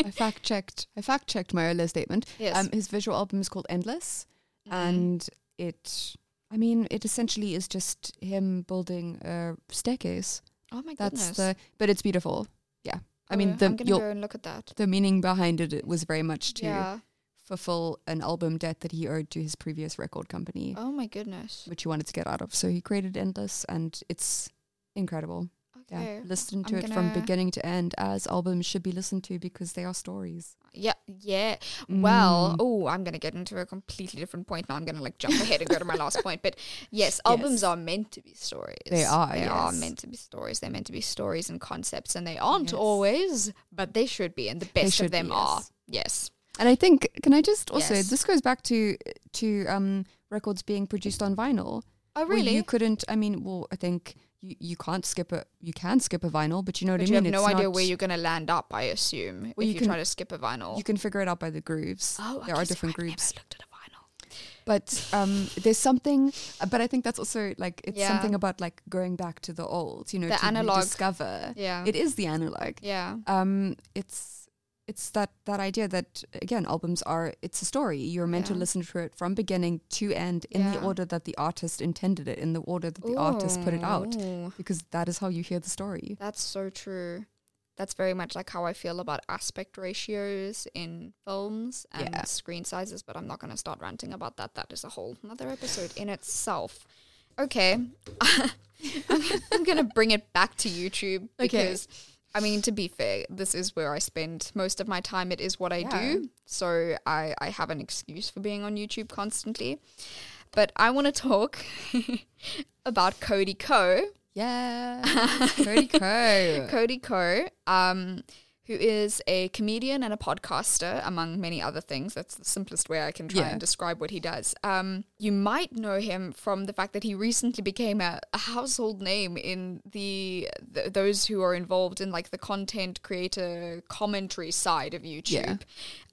I 0.04 0.10
fact 0.12 0.44
checked. 0.44 0.86
I 0.96 1.02
fact 1.02 1.26
checked 1.26 1.52
my 1.52 1.66
earlier 1.66 1.88
statement. 1.88 2.26
yes. 2.38 2.56
Um, 2.56 2.70
his 2.72 2.86
visual 2.86 3.16
album 3.16 3.40
is 3.40 3.48
called 3.48 3.66
Endless, 3.68 4.26
Mhm. 4.68 4.72
and 4.72 5.28
it. 5.58 6.14
I 6.50 6.56
mean, 6.56 6.86
it 6.90 7.04
essentially 7.04 7.54
is 7.54 7.66
just 7.68 8.16
him 8.20 8.62
building 8.62 9.18
a 9.22 9.56
staircase. 9.70 10.42
oh 10.72 10.82
my 10.82 10.94
That's 10.94 11.20
goodness. 11.30 11.36
the. 11.36 11.56
But 11.78 11.90
it's 11.90 12.02
beautiful. 12.02 12.46
Yeah. 12.84 12.98
I 13.28 13.34
Oh, 13.34 13.36
mean, 13.36 13.56
the 13.56 13.66
I'm 13.66 13.76
gonna 13.76 13.90
go 13.90 14.10
and 14.10 14.20
look 14.20 14.34
at 14.34 14.42
that. 14.44 14.72
the 14.76 14.86
meaning 14.86 15.20
behind 15.20 15.60
it, 15.60 15.72
it 15.72 15.86
was 15.86 16.04
very 16.04 16.22
much 16.22 16.54
to 16.54 16.64
Yeah. 16.66 16.98
fulfill 17.42 17.98
an 18.06 18.20
album 18.22 18.58
debt 18.58 18.80
that 18.80 18.92
he 18.92 19.08
owed 19.08 19.30
to 19.30 19.42
his 19.42 19.54
previous 19.56 19.98
record 19.98 20.28
company, 20.28 20.74
Oh 20.76 20.92
my 20.92 21.06
goodness. 21.06 21.64
which 21.66 21.82
he 21.82 21.88
wanted 21.88 22.06
to 22.06 22.12
get 22.12 22.26
out 22.26 22.40
of. 22.42 22.54
So 22.54 22.68
he 22.68 22.80
created 22.80 23.16
Endless, 23.16 23.64
and 23.68 24.00
it's 24.08 24.48
incredible. 24.94 25.48
Yeah, 25.90 26.20
listen 26.24 26.64
to 26.64 26.76
I'm 26.78 26.84
it 26.84 26.92
from 26.92 27.12
beginning 27.12 27.52
to 27.52 27.64
end, 27.64 27.94
as 27.96 28.26
albums 28.26 28.66
should 28.66 28.82
be 28.82 28.90
listened 28.92 29.22
to 29.24 29.38
because 29.38 29.74
they 29.74 29.84
are 29.84 29.94
stories. 29.94 30.56
Yeah, 30.74 30.94
yeah. 31.06 31.56
Well, 31.88 32.50
Mm. 32.52 32.56
oh, 32.60 32.86
I'm 32.88 33.04
gonna 33.04 33.18
get 33.20 33.34
into 33.34 33.58
a 33.58 33.64
completely 33.64 34.18
different 34.20 34.46
point 34.46 34.68
now. 34.68 34.74
I'm 34.74 34.84
gonna 34.84 35.00
like 35.00 35.18
jump 35.18 35.34
ahead 35.34 35.60
and 35.60 35.70
go 35.70 35.78
to 35.78 35.84
my 35.84 35.94
last 35.94 36.22
point. 36.22 36.42
But 36.42 36.56
yes, 36.90 37.20
albums 37.24 37.62
Yes. 37.62 37.62
are 37.64 37.76
meant 37.76 38.10
to 38.12 38.20
be 38.22 38.34
stories. 38.34 38.76
They 38.90 39.04
are, 39.04 39.32
They 39.32 39.44
are 39.46 39.72
meant 39.72 39.98
to 40.00 40.06
be 40.08 40.16
stories. 40.16 40.60
They're 40.60 40.70
meant 40.70 40.86
to 40.86 40.92
be 40.92 41.00
stories 41.00 41.48
and 41.48 41.60
concepts, 41.60 42.16
and 42.16 42.26
they 42.26 42.36
aren't 42.36 42.72
Yes. 42.72 42.78
always, 42.80 43.52
but 43.72 43.94
they 43.94 44.06
should 44.06 44.34
be, 44.34 44.48
and 44.48 44.60
the 44.60 44.66
best 44.66 45.00
of 45.00 45.10
them 45.12 45.26
be, 45.26 45.32
are. 45.32 45.60
yes. 45.60 45.70
Yes. 46.04 46.30
And 46.58 46.68
I 46.68 46.74
think, 46.74 47.08
can 47.22 47.32
I 47.34 47.42
just 47.42 47.70
also, 47.70 47.94
Yes. 47.94 48.08
this 48.10 48.24
goes 48.24 48.40
back 48.40 48.62
to 48.62 48.96
to 49.34 49.66
um, 49.66 50.04
records 50.30 50.62
being 50.62 50.86
produced 50.86 51.22
on 51.22 51.36
vinyl. 51.36 51.82
Oh, 52.16 52.24
really? 52.26 52.54
you 52.54 52.64
couldn't. 52.64 53.04
I 53.08 53.14
mean, 53.16 53.44
well, 53.44 53.66
I 53.70 53.76
think 53.76 54.16
you, 54.48 54.56
you 54.70 54.76
can't 54.76 55.04
skip 55.04 55.32
a. 55.32 55.44
You 55.60 55.72
can 55.72 55.98
skip 56.00 56.22
a 56.24 56.30
vinyl, 56.30 56.64
but 56.64 56.80
you 56.80 56.86
know 56.86 56.92
what 56.94 57.00
but 57.00 57.08
I 57.10 57.14
you 57.14 57.20
mean. 57.22 57.24
have 57.24 57.32
no 57.40 57.44
It's 57.46 57.54
idea 57.54 57.64
not- 57.68 57.74
where 57.74 57.84
you're 57.84 57.96
gonna 57.96 58.16
land 58.30 58.48
up. 58.50 58.66
I 58.72 58.82
assume 58.96 59.40
Well, 59.42 59.50
if 59.58 59.68
you 59.68 59.72
you, 59.74 59.78
can- 59.80 59.88
try 59.88 59.96
to 59.98 60.04
skip 60.04 60.30
a 60.32 60.38
vinyl. 60.38 60.76
You 60.78 60.84
can 60.84 60.96
figure 60.96 61.20
it 61.20 61.28
out 61.28 61.40
by 61.40 61.50
the 61.50 61.60
grooves. 61.60 62.18
oh, 62.20 62.42
there 62.46 62.54
are 62.56 62.64
so 62.64 62.68
different 62.74 62.92
I've 62.94 62.96
grooves. 63.00 63.32
Never 63.34 63.40
looked 63.42 63.54
at 63.58 63.62
a 63.62 63.64
vinyl. 63.64 64.04
But 64.64 65.08
um, 65.12 65.48
there's 65.62 65.78
something. 65.78 66.32
But 66.70 66.80
I 66.80 66.86
think 66.88 67.04
that's 67.04 67.18
also 67.18 67.54
like 67.58 67.80
it's 67.84 67.98
Yeah. 67.98 68.08
something 68.08 68.34
about 68.34 68.60
like 68.60 68.82
going 68.88 69.14
back 69.16 69.40
to 69.42 69.52
the 69.52 69.64
old. 69.66 70.12
You 70.12 70.18
know, 70.20 70.28
The 70.28 70.36
to 70.36 70.44
analog. 70.44 70.80
discover. 70.82 71.52
Yeah. 71.56 71.84
It 71.86 71.94
is 71.96 72.16
the 72.16 72.26
analog. 72.26 72.72
yeah. 72.82 73.16
Um, 73.26 73.76
it's 73.94 74.45
it's 74.88 75.10
that 75.10 75.30
that 75.46 75.58
idea 75.60 75.88
that 75.88 76.22
again 76.42 76.64
albums 76.66 77.02
are 77.02 77.32
it's 77.42 77.60
a 77.60 77.64
story 77.64 77.98
you're 77.98 78.26
meant 78.26 78.46
to 78.46 78.54
listen 78.54 78.82
to 78.82 78.98
it 78.98 79.14
from 79.14 79.34
beginning 79.34 79.80
to 79.90 80.12
end 80.12 80.46
in 80.50 80.70
the 80.72 80.78
order 80.80 81.04
that 81.04 81.24
the 81.24 81.36
artist 81.36 81.80
intended 81.80 82.28
it 82.28 82.38
in 82.38 82.52
the 82.52 82.60
order 82.60 82.90
that 82.90 83.04
the 83.04 83.16
artist 83.16 83.62
put 83.62 83.74
it 83.74 83.82
out 83.82 84.16
because 84.56 84.82
that 84.92 85.08
is 85.08 85.18
how 85.18 85.28
you 85.28 85.42
hear 85.42 85.58
the 85.60 85.70
story 85.70 86.16
That's 86.20 86.40
so 86.42 86.70
true. 86.70 87.26
That's 87.76 87.92
very 87.92 88.14
much 88.14 88.34
like 88.34 88.48
how 88.48 88.64
I 88.64 88.72
feel 88.72 89.00
about 89.00 89.20
aspect 89.28 89.76
ratios 89.76 90.66
in 90.72 91.12
films 91.26 91.84
and 91.92 92.08
Yeah. 92.14 92.24
screen 92.24 92.64
sizes, 92.64 93.02
but 93.02 93.16
I'm 93.18 93.26
not 93.26 93.38
going 93.38 93.50
to 93.50 93.56
start 93.58 93.80
ranting 93.80 94.14
about 94.14 94.38
that. 94.38 94.54
That 94.54 94.72
is 94.72 94.82
a 94.82 94.88
whole 94.88 95.18
another 95.22 95.50
episode 95.50 95.92
in 95.94 96.08
itself. 96.08 96.86
Okay. 97.38 97.78
I'm, 99.10 99.20
I'm 99.52 99.64
going 99.64 99.76
to 99.76 99.84
bring 99.84 100.10
it 100.10 100.32
back 100.32 100.56
to 100.56 100.70
YouTube 100.70 101.28
Okay. 101.38 101.76
I 102.36 102.40
mean, 102.40 102.60
to 102.62 102.72
be 102.72 102.88
fair, 102.88 103.24
this 103.30 103.54
is 103.54 103.74
where 103.74 103.92
I 103.94 103.98
spend 103.98 104.50
most 104.54 104.80
of 104.80 104.86
my 104.86 105.00
time. 105.00 105.32
It 105.32 105.40
is 105.40 105.58
what 105.58 105.72
I 105.72 105.78
Yeah. 105.78 106.00
do. 106.00 106.30
So 106.44 106.96
I, 107.06 107.34
I 107.38 107.48
have 107.50 107.70
an 107.70 107.80
excuse 107.80 108.28
for 108.30 108.40
being 108.40 108.62
on 108.62 108.76
YouTube 108.76 109.08
constantly. 109.08 109.78
But 110.52 110.70
I 110.76 110.90
want 110.90 111.06
to 111.06 111.12
talk 111.12 111.58
about 112.84 113.20
Cody 113.20 113.54
Ko. 113.54 114.06
yeah 114.34 115.02
Cody 115.64 115.86
Ko. 115.88 116.66
Cody 116.70 116.98
Ko. 116.98 117.48
um, 117.66 118.22
who 118.66 118.74
is 118.74 119.22
a 119.26 119.48
comedian 119.50 120.02
and 120.02 120.12
a 120.12 120.16
podcaster, 120.16 121.00
among 121.06 121.40
many 121.40 121.62
other 121.62 121.80
things. 121.80 122.14
That's 122.14 122.34
the 122.34 122.44
simplest 122.44 122.88
way 122.88 123.02
I 123.06 123.12
can 123.12 123.28
try 123.28 123.42
Yeah. 123.42 123.48
and 123.50 123.60
describe 123.60 124.00
what 124.00 124.10
he 124.10 124.20
does. 124.20 124.54
Um, 124.64 125.04
you 125.18 125.32
might 125.32 125.72
know 125.72 125.98
him 126.00 126.32
from 126.32 126.64
the 126.64 126.72
fact 126.72 126.92
that 126.92 127.02
he 127.04 127.14
recently 127.14 127.62
became 127.62 128.00
a, 128.00 128.20
a 128.32 128.38
household 128.38 129.00
name 129.00 129.36
in 129.36 129.80
the, 129.90 130.48
th 130.74 130.92
those 130.92 131.26
who 131.26 131.42
are 131.42 131.54
involved 131.54 132.00
in 132.00 132.10
like 132.10 132.30
the 132.30 132.38
content 132.38 133.02
creator 133.02 133.82
commentary 133.88 134.50
side 134.50 134.94
of 134.94 135.02
YouTube. 135.02 135.60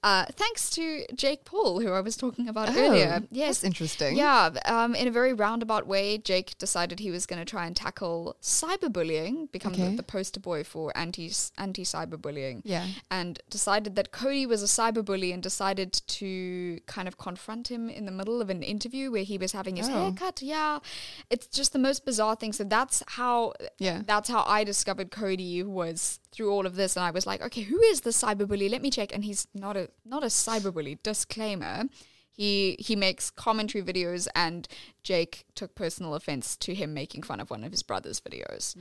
Uh, 0.04 0.26
thanks 0.34 0.70
to 0.72 1.06
Jake 1.16 1.46
Paul, 1.46 1.80
who 1.80 1.92
I 1.94 2.02
was 2.02 2.18
talking 2.18 2.50
about 2.50 2.76
earlier. 2.76 3.22
Oh, 3.24 3.28
Yes, 3.32 3.62
that's 3.62 3.64
interesting 3.64 4.18
yeah, 4.18 4.50
um, 4.66 4.96
in 4.96 5.08
a 5.08 5.12
very 5.12 5.32
roundabout 5.34 5.88
way, 5.88 6.18
Jake 6.18 6.58
decided 6.58 7.00
he 7.00 7.10
was 7.10 7.26
going 7.26 7.40
to 7.40 7.46
try 7.46 7.66
and 7.66 7.74
tackle 7.76 8.36
cyberbullying, 8.42 9.52
become 9.52 9.74
Okay. 9.74 9.90
the, 9.92 9.96
the 9.98 10.04
poster 10.04 10.40
boy 10.40 10.64
for 10.64 10.92
anti 10.98 11.32
anti 11.58 11.84
cyberbullying, 11.84 12.62
yeah 12.66 12.88
and 13.10 13.40
decided 13.50 13.96
that 13.96 14.12
Cody 14.12 14.46
was 14.46 14.62
a 14.62 14.66
cyberbully 14.66 15.34
and 15.34 15.42
decided 15.42 15.94
to 15.94 16.80
kind 16.86 17.08
of 17.08 17.18
confront 17.18 17.70
him 17.70 17.90
in 17.90 18.06
the 18.06 18.12
middle 18.12 18.42
of 18.42 18.50
an 18.50 18.62
interview 18.62 19.10
where 19.12 19.24
he 19.24 19.38
was 19.38 19.52
having 19.54 19.78
his 19.78 19.88
Oh. 19.90 19.94
haircut. 19.94 20.42
Yeah, 20.42 20.80
it's 21.30 21.48
just 21.48 21.72
the 21.74 21.80
most 21.80 22.06
bizarre 22.06 22.36
thing. 22.36 22.52
So 22.54 22.64
that's 22.64 23.04
how 23.08 23.54
yeah 23.80 24.02
that's 24.06 24.30
how 24.30 24.44
I 24.48 24.64
discovered 24.64 25.12
Cody 25.12 25.64
was 25.64 26.20
through 26.34 26.52
all 26.52 26.66
of 26.66 26.76
this, 26.76 26.96
and 26.98 27.06
I 27.06 27.12
was 27.12 27.26
like, 27.28 27.42
okay, 27.42 27.62
who 27.62 27.80
is 27.82 28.02
the 28.02 28.10
cyberbully? 28.12 28.70
Let 28.70 28.82
me 28.82 28.90
check. 28.90 29.14
And 29.14 29.24
he's 29.24 29.48
not 29.54 29.78
a 29.78 29.90
not 30.06 30.24
a 30.24 30.28
cyberbully. 30.28 30.98
Disclaimer: 31.04 31.84
he 32.32 32.76
he 32.80 32.96
makes 32.96 33.30
commentary 33.30 33.84
videos, 33.84 34.28
and 34.36 34.68
Jake 35.04 35.46
took 35.56 35.76
personal 35.76 36.16
offense 36.16 36.56
to 36.58 36.74
him 36.74 36.94
making 36.94 37.24
fun 37.24 37.40
of 37.40 37.50
one 37.50 37.64
of 37.64 37.72
his 37.72 37.84
brother's 37.84 38.20
videos. 38.22 38.76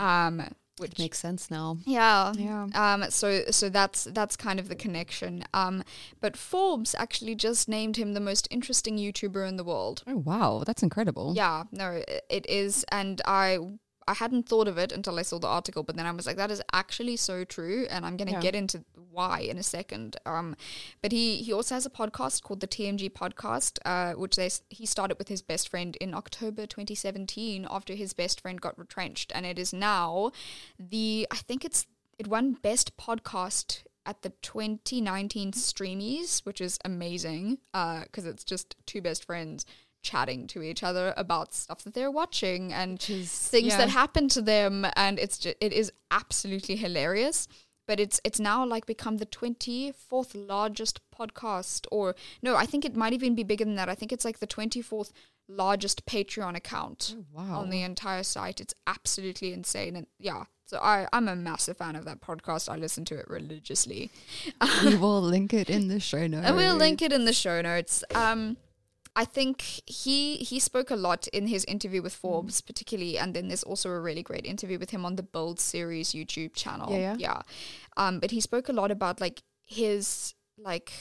Um, 0.00 0.42
which 0.78 0.98
makes 0.98 1.18
sense 1.18 1.50
now 1.50 1.78
yeah. 1.86 2.34
Yeah. 2.36 2.66
Um 2.74 3.10
so 3.10 3.44
so 3.50 3.70
that's 3.70 4.04
that's 4.04 4.36
kind 4.36 4.60
of 4.60 4.68
the 4.68 4.74
connection. 4.74 5.42
Um 5.54 5.82
but 6.20 6.36
Forbes 6.36 6.94
actually 6.98 7.34
just 7.34 7.66
named 7.66 7.96
him 7.96 8.12
the 8.12 8.20
most 8.20 8.46
interesting 8.50 8.98
YouTuber 8.98 9.48
in 9.48 9.56
the 9.56 9.64
world. 9.64 10.02
oh 10.06 10.18
wow 10.18 10.62
that's 10.66 10.82
incredible 10.82 11.32
Yeah, 11.34 11.64
no, 11.72 12.02
i- 12.06 12.20
it 12.28 12.44
is, 12.46 12.84
and 12.92 13.22
I 13.24 13.58
I 14.08 14.14
hadn't 14.14 14.48
thought 14.48 14.68
of 14.68 14.78
it 14.78 14.92
until 14.92 15.18
I 15.18 15.22
saw 15.22 15.38
the 15.38 15.48
article, 15.48 15.82
but 15.82 15.96
then 15.96 16.06
I 16.06 16.12
was 16.12 16.26
like, 16.26 16.36
that 16.36 16.50
is 16.50 16.62
actually 16.72 17.16
so 17.16 17.44
true, 17.44 17.86
and 17.90 18.06
I'm 18.06 18.16
gonna 18.16 18.32
Yeah. 18.32 18.40
get 18.40 18.54
into 18.54 18.84
why 19.10 19.40
in 19.40 19.58
a 19.58 19.62
second. 19.62 20.16
Um, 20.26 20.56
but 21.02 21.10
he 21.12 21.42
he 21.42 21.52
also 21.52 21.74
has 21.74 21.86
a 21.86 21.90
podcast 21.90 22.42
called 22.42 22.60
the 22.60 22.66
TMG 22.68 23.08
Podcast, 23.10 23.78
uh, 23.84 24.12
which 24.14 24.36
they 24.36 24.50
he 24.70 24.86
started 24.86 25.18
with 25.18 25.28
his 25.28 25.42
best 25.42 25.68
friend 25.68 25.96
in 25.96 26.14
October 26.14 26.66
2017 26.66 27.66
after 27.70 27.94
his 27.94 28.12
best 28.12 28.40
friend 28.40 28.60
got 28.60 28.78
retrenched, 28.78 29.32
and 29.34 29.44
it 29.46 29.58
is 29.58 29.72
now 29.72 30.30
the 30.78 31.26
I 31.30 31.36
think 31.36 31.64
it's 31.64 31.86
it 32.18 32.26
won 32.28 32.52
best 32.54 32.96
podcast 32.96 33.82
at 34.06 34.22
the 34.22 34.30
2019 34.40 35.50
Streamies, 35.52 36.46
which 36.46 36.60
is 36.60 36.78
amazing 36.84 37.58
because 37.72 38.24
it's 38.24 38.44
just 38.44 38.76
two 38.86 39.02
best 39.02 39.24
friends 39.24 39.66
chatting 40.02 40.46
to 40.48 40.62
each 40.62 40.82
other 40.82 41.14
about 41.16 41.54
stuff 41.54 41.82
that 41.84 41.94
they're 41.94 42.10
watching 42.10 42.72
and 42.72 43.00
things 43.00 43.66
yeah. 43.66 43.78
that 43.78 43.88
happen 43.88 44.28
to 44.28 44.42
them, 44.42 44.86
and 44.96 45.18
it's 45.18 45.38
just, 45.38 45.56
it 45.60 45.72
is 45.72 45.92
absolutely 46.10 46.76
hilarious. 46.76 47.48
But 47.88 48.00
it's 48.00 48.20
it's 48.24 48.40
now 48.40 48.66
like 48.66 48.84
become 48.84 49.18
the 49.18 49.26
24th 49.26 50.32
largest 50.34 51.00
podcast, 51.16 51.86
or 51.92 52.16
no, 52.42 52.56
I 52.56 52.66
think 52.66 52.84
it 52.84 52.96
might 52.96 53.12
even 53.12 53.36
be 53.36 53.44
bigger 53.44 53.64
than 53.64 53.76
that. 53.76 53.88
I 53.88 53.94
think 53.94 54.12
it's 54.12 54.24
like 54.24 54.40
the 54.40 54.46
24th 54.46 55.12
largest 55.48 56.06
Patreon 56.06 56.56
account 56.56 57.14
wow. 57.32 57.60
on 57.60 57.70
the 57.70 57.82
entire 57.82 58.22
site. 58.22 58.60
It's 58.60 58.74
absolutely 58.86 59.52
insane. 59.52 59.96
And 59.96 60.06
yeah, 60.18 60.44
so 60.66 60.78
I, 60.78 61.06
I'm 61.12 61.28
a 61.28 61.36
massive 61.36 61.76
fan 61.76 61.94
of 61.96 62.04
that 62.06 62.20
podcast. 62.20 62.68
I 62.68 62.76
listen 62.76 63.04
to 63.06 63.18
it 63.18 63.26
religiously. 63.28 64.10
we 64.84 64.96
will 64.96 65.22
link 65.22 65.54
it 65.54 65.70
in 65.70 65.88
the 65.88 66.00
show 66.00 66.26
notes 66.26 66.46
And 66.48 66.56
we'll 66.56 66.76
link 66.76 67.02
it 67.02 67.12
in 67.12 67.24
the 67.24 67.32
show 67.32 67.62
notes. 67.62 68.02
Um, 68.14 68.56
I 69.16 69.24
think 69.24 69.62
he 69.86 70.36
he 70.36 70.60
spoke 70.60 70.90
a 70.90 70.96
lot 70.96 71.26
in 71.28 71.46
his 71.46 71.64
interview 71.64 72.02
with 72.02 72.14
Forbes, 72.14 72.60
particularly, 72.60 73.18
and 73.18 73.32
then 73.32 73.48
there's 73.48 73.62
also 73.62 73.88
a 73.88 73.98
really 73.98 74.22
great 74.22 74.44
interview 74.44 74.78
with 74.78 74.90
him 74.90 75.06
on 75.06 75.16
the 75.16 75.22
Build 75.22 75.58
series 75.58 76.12
YouTube 76.12 76.54
channel. 76.54 76.92
Yeah, 76.92 76.98
yeah. 76.98 77.16
yeah. 77.18 77.42
Um, 77.96 78.20
but 78.20 78.30
he 78.30 78.42
spoke 78.42 78.68
a 78.68 78.74
lot 78.74 78.90
about 78.90 79.18
like 79.18 79.42
his 79.64 80.34
like 80.58 80.92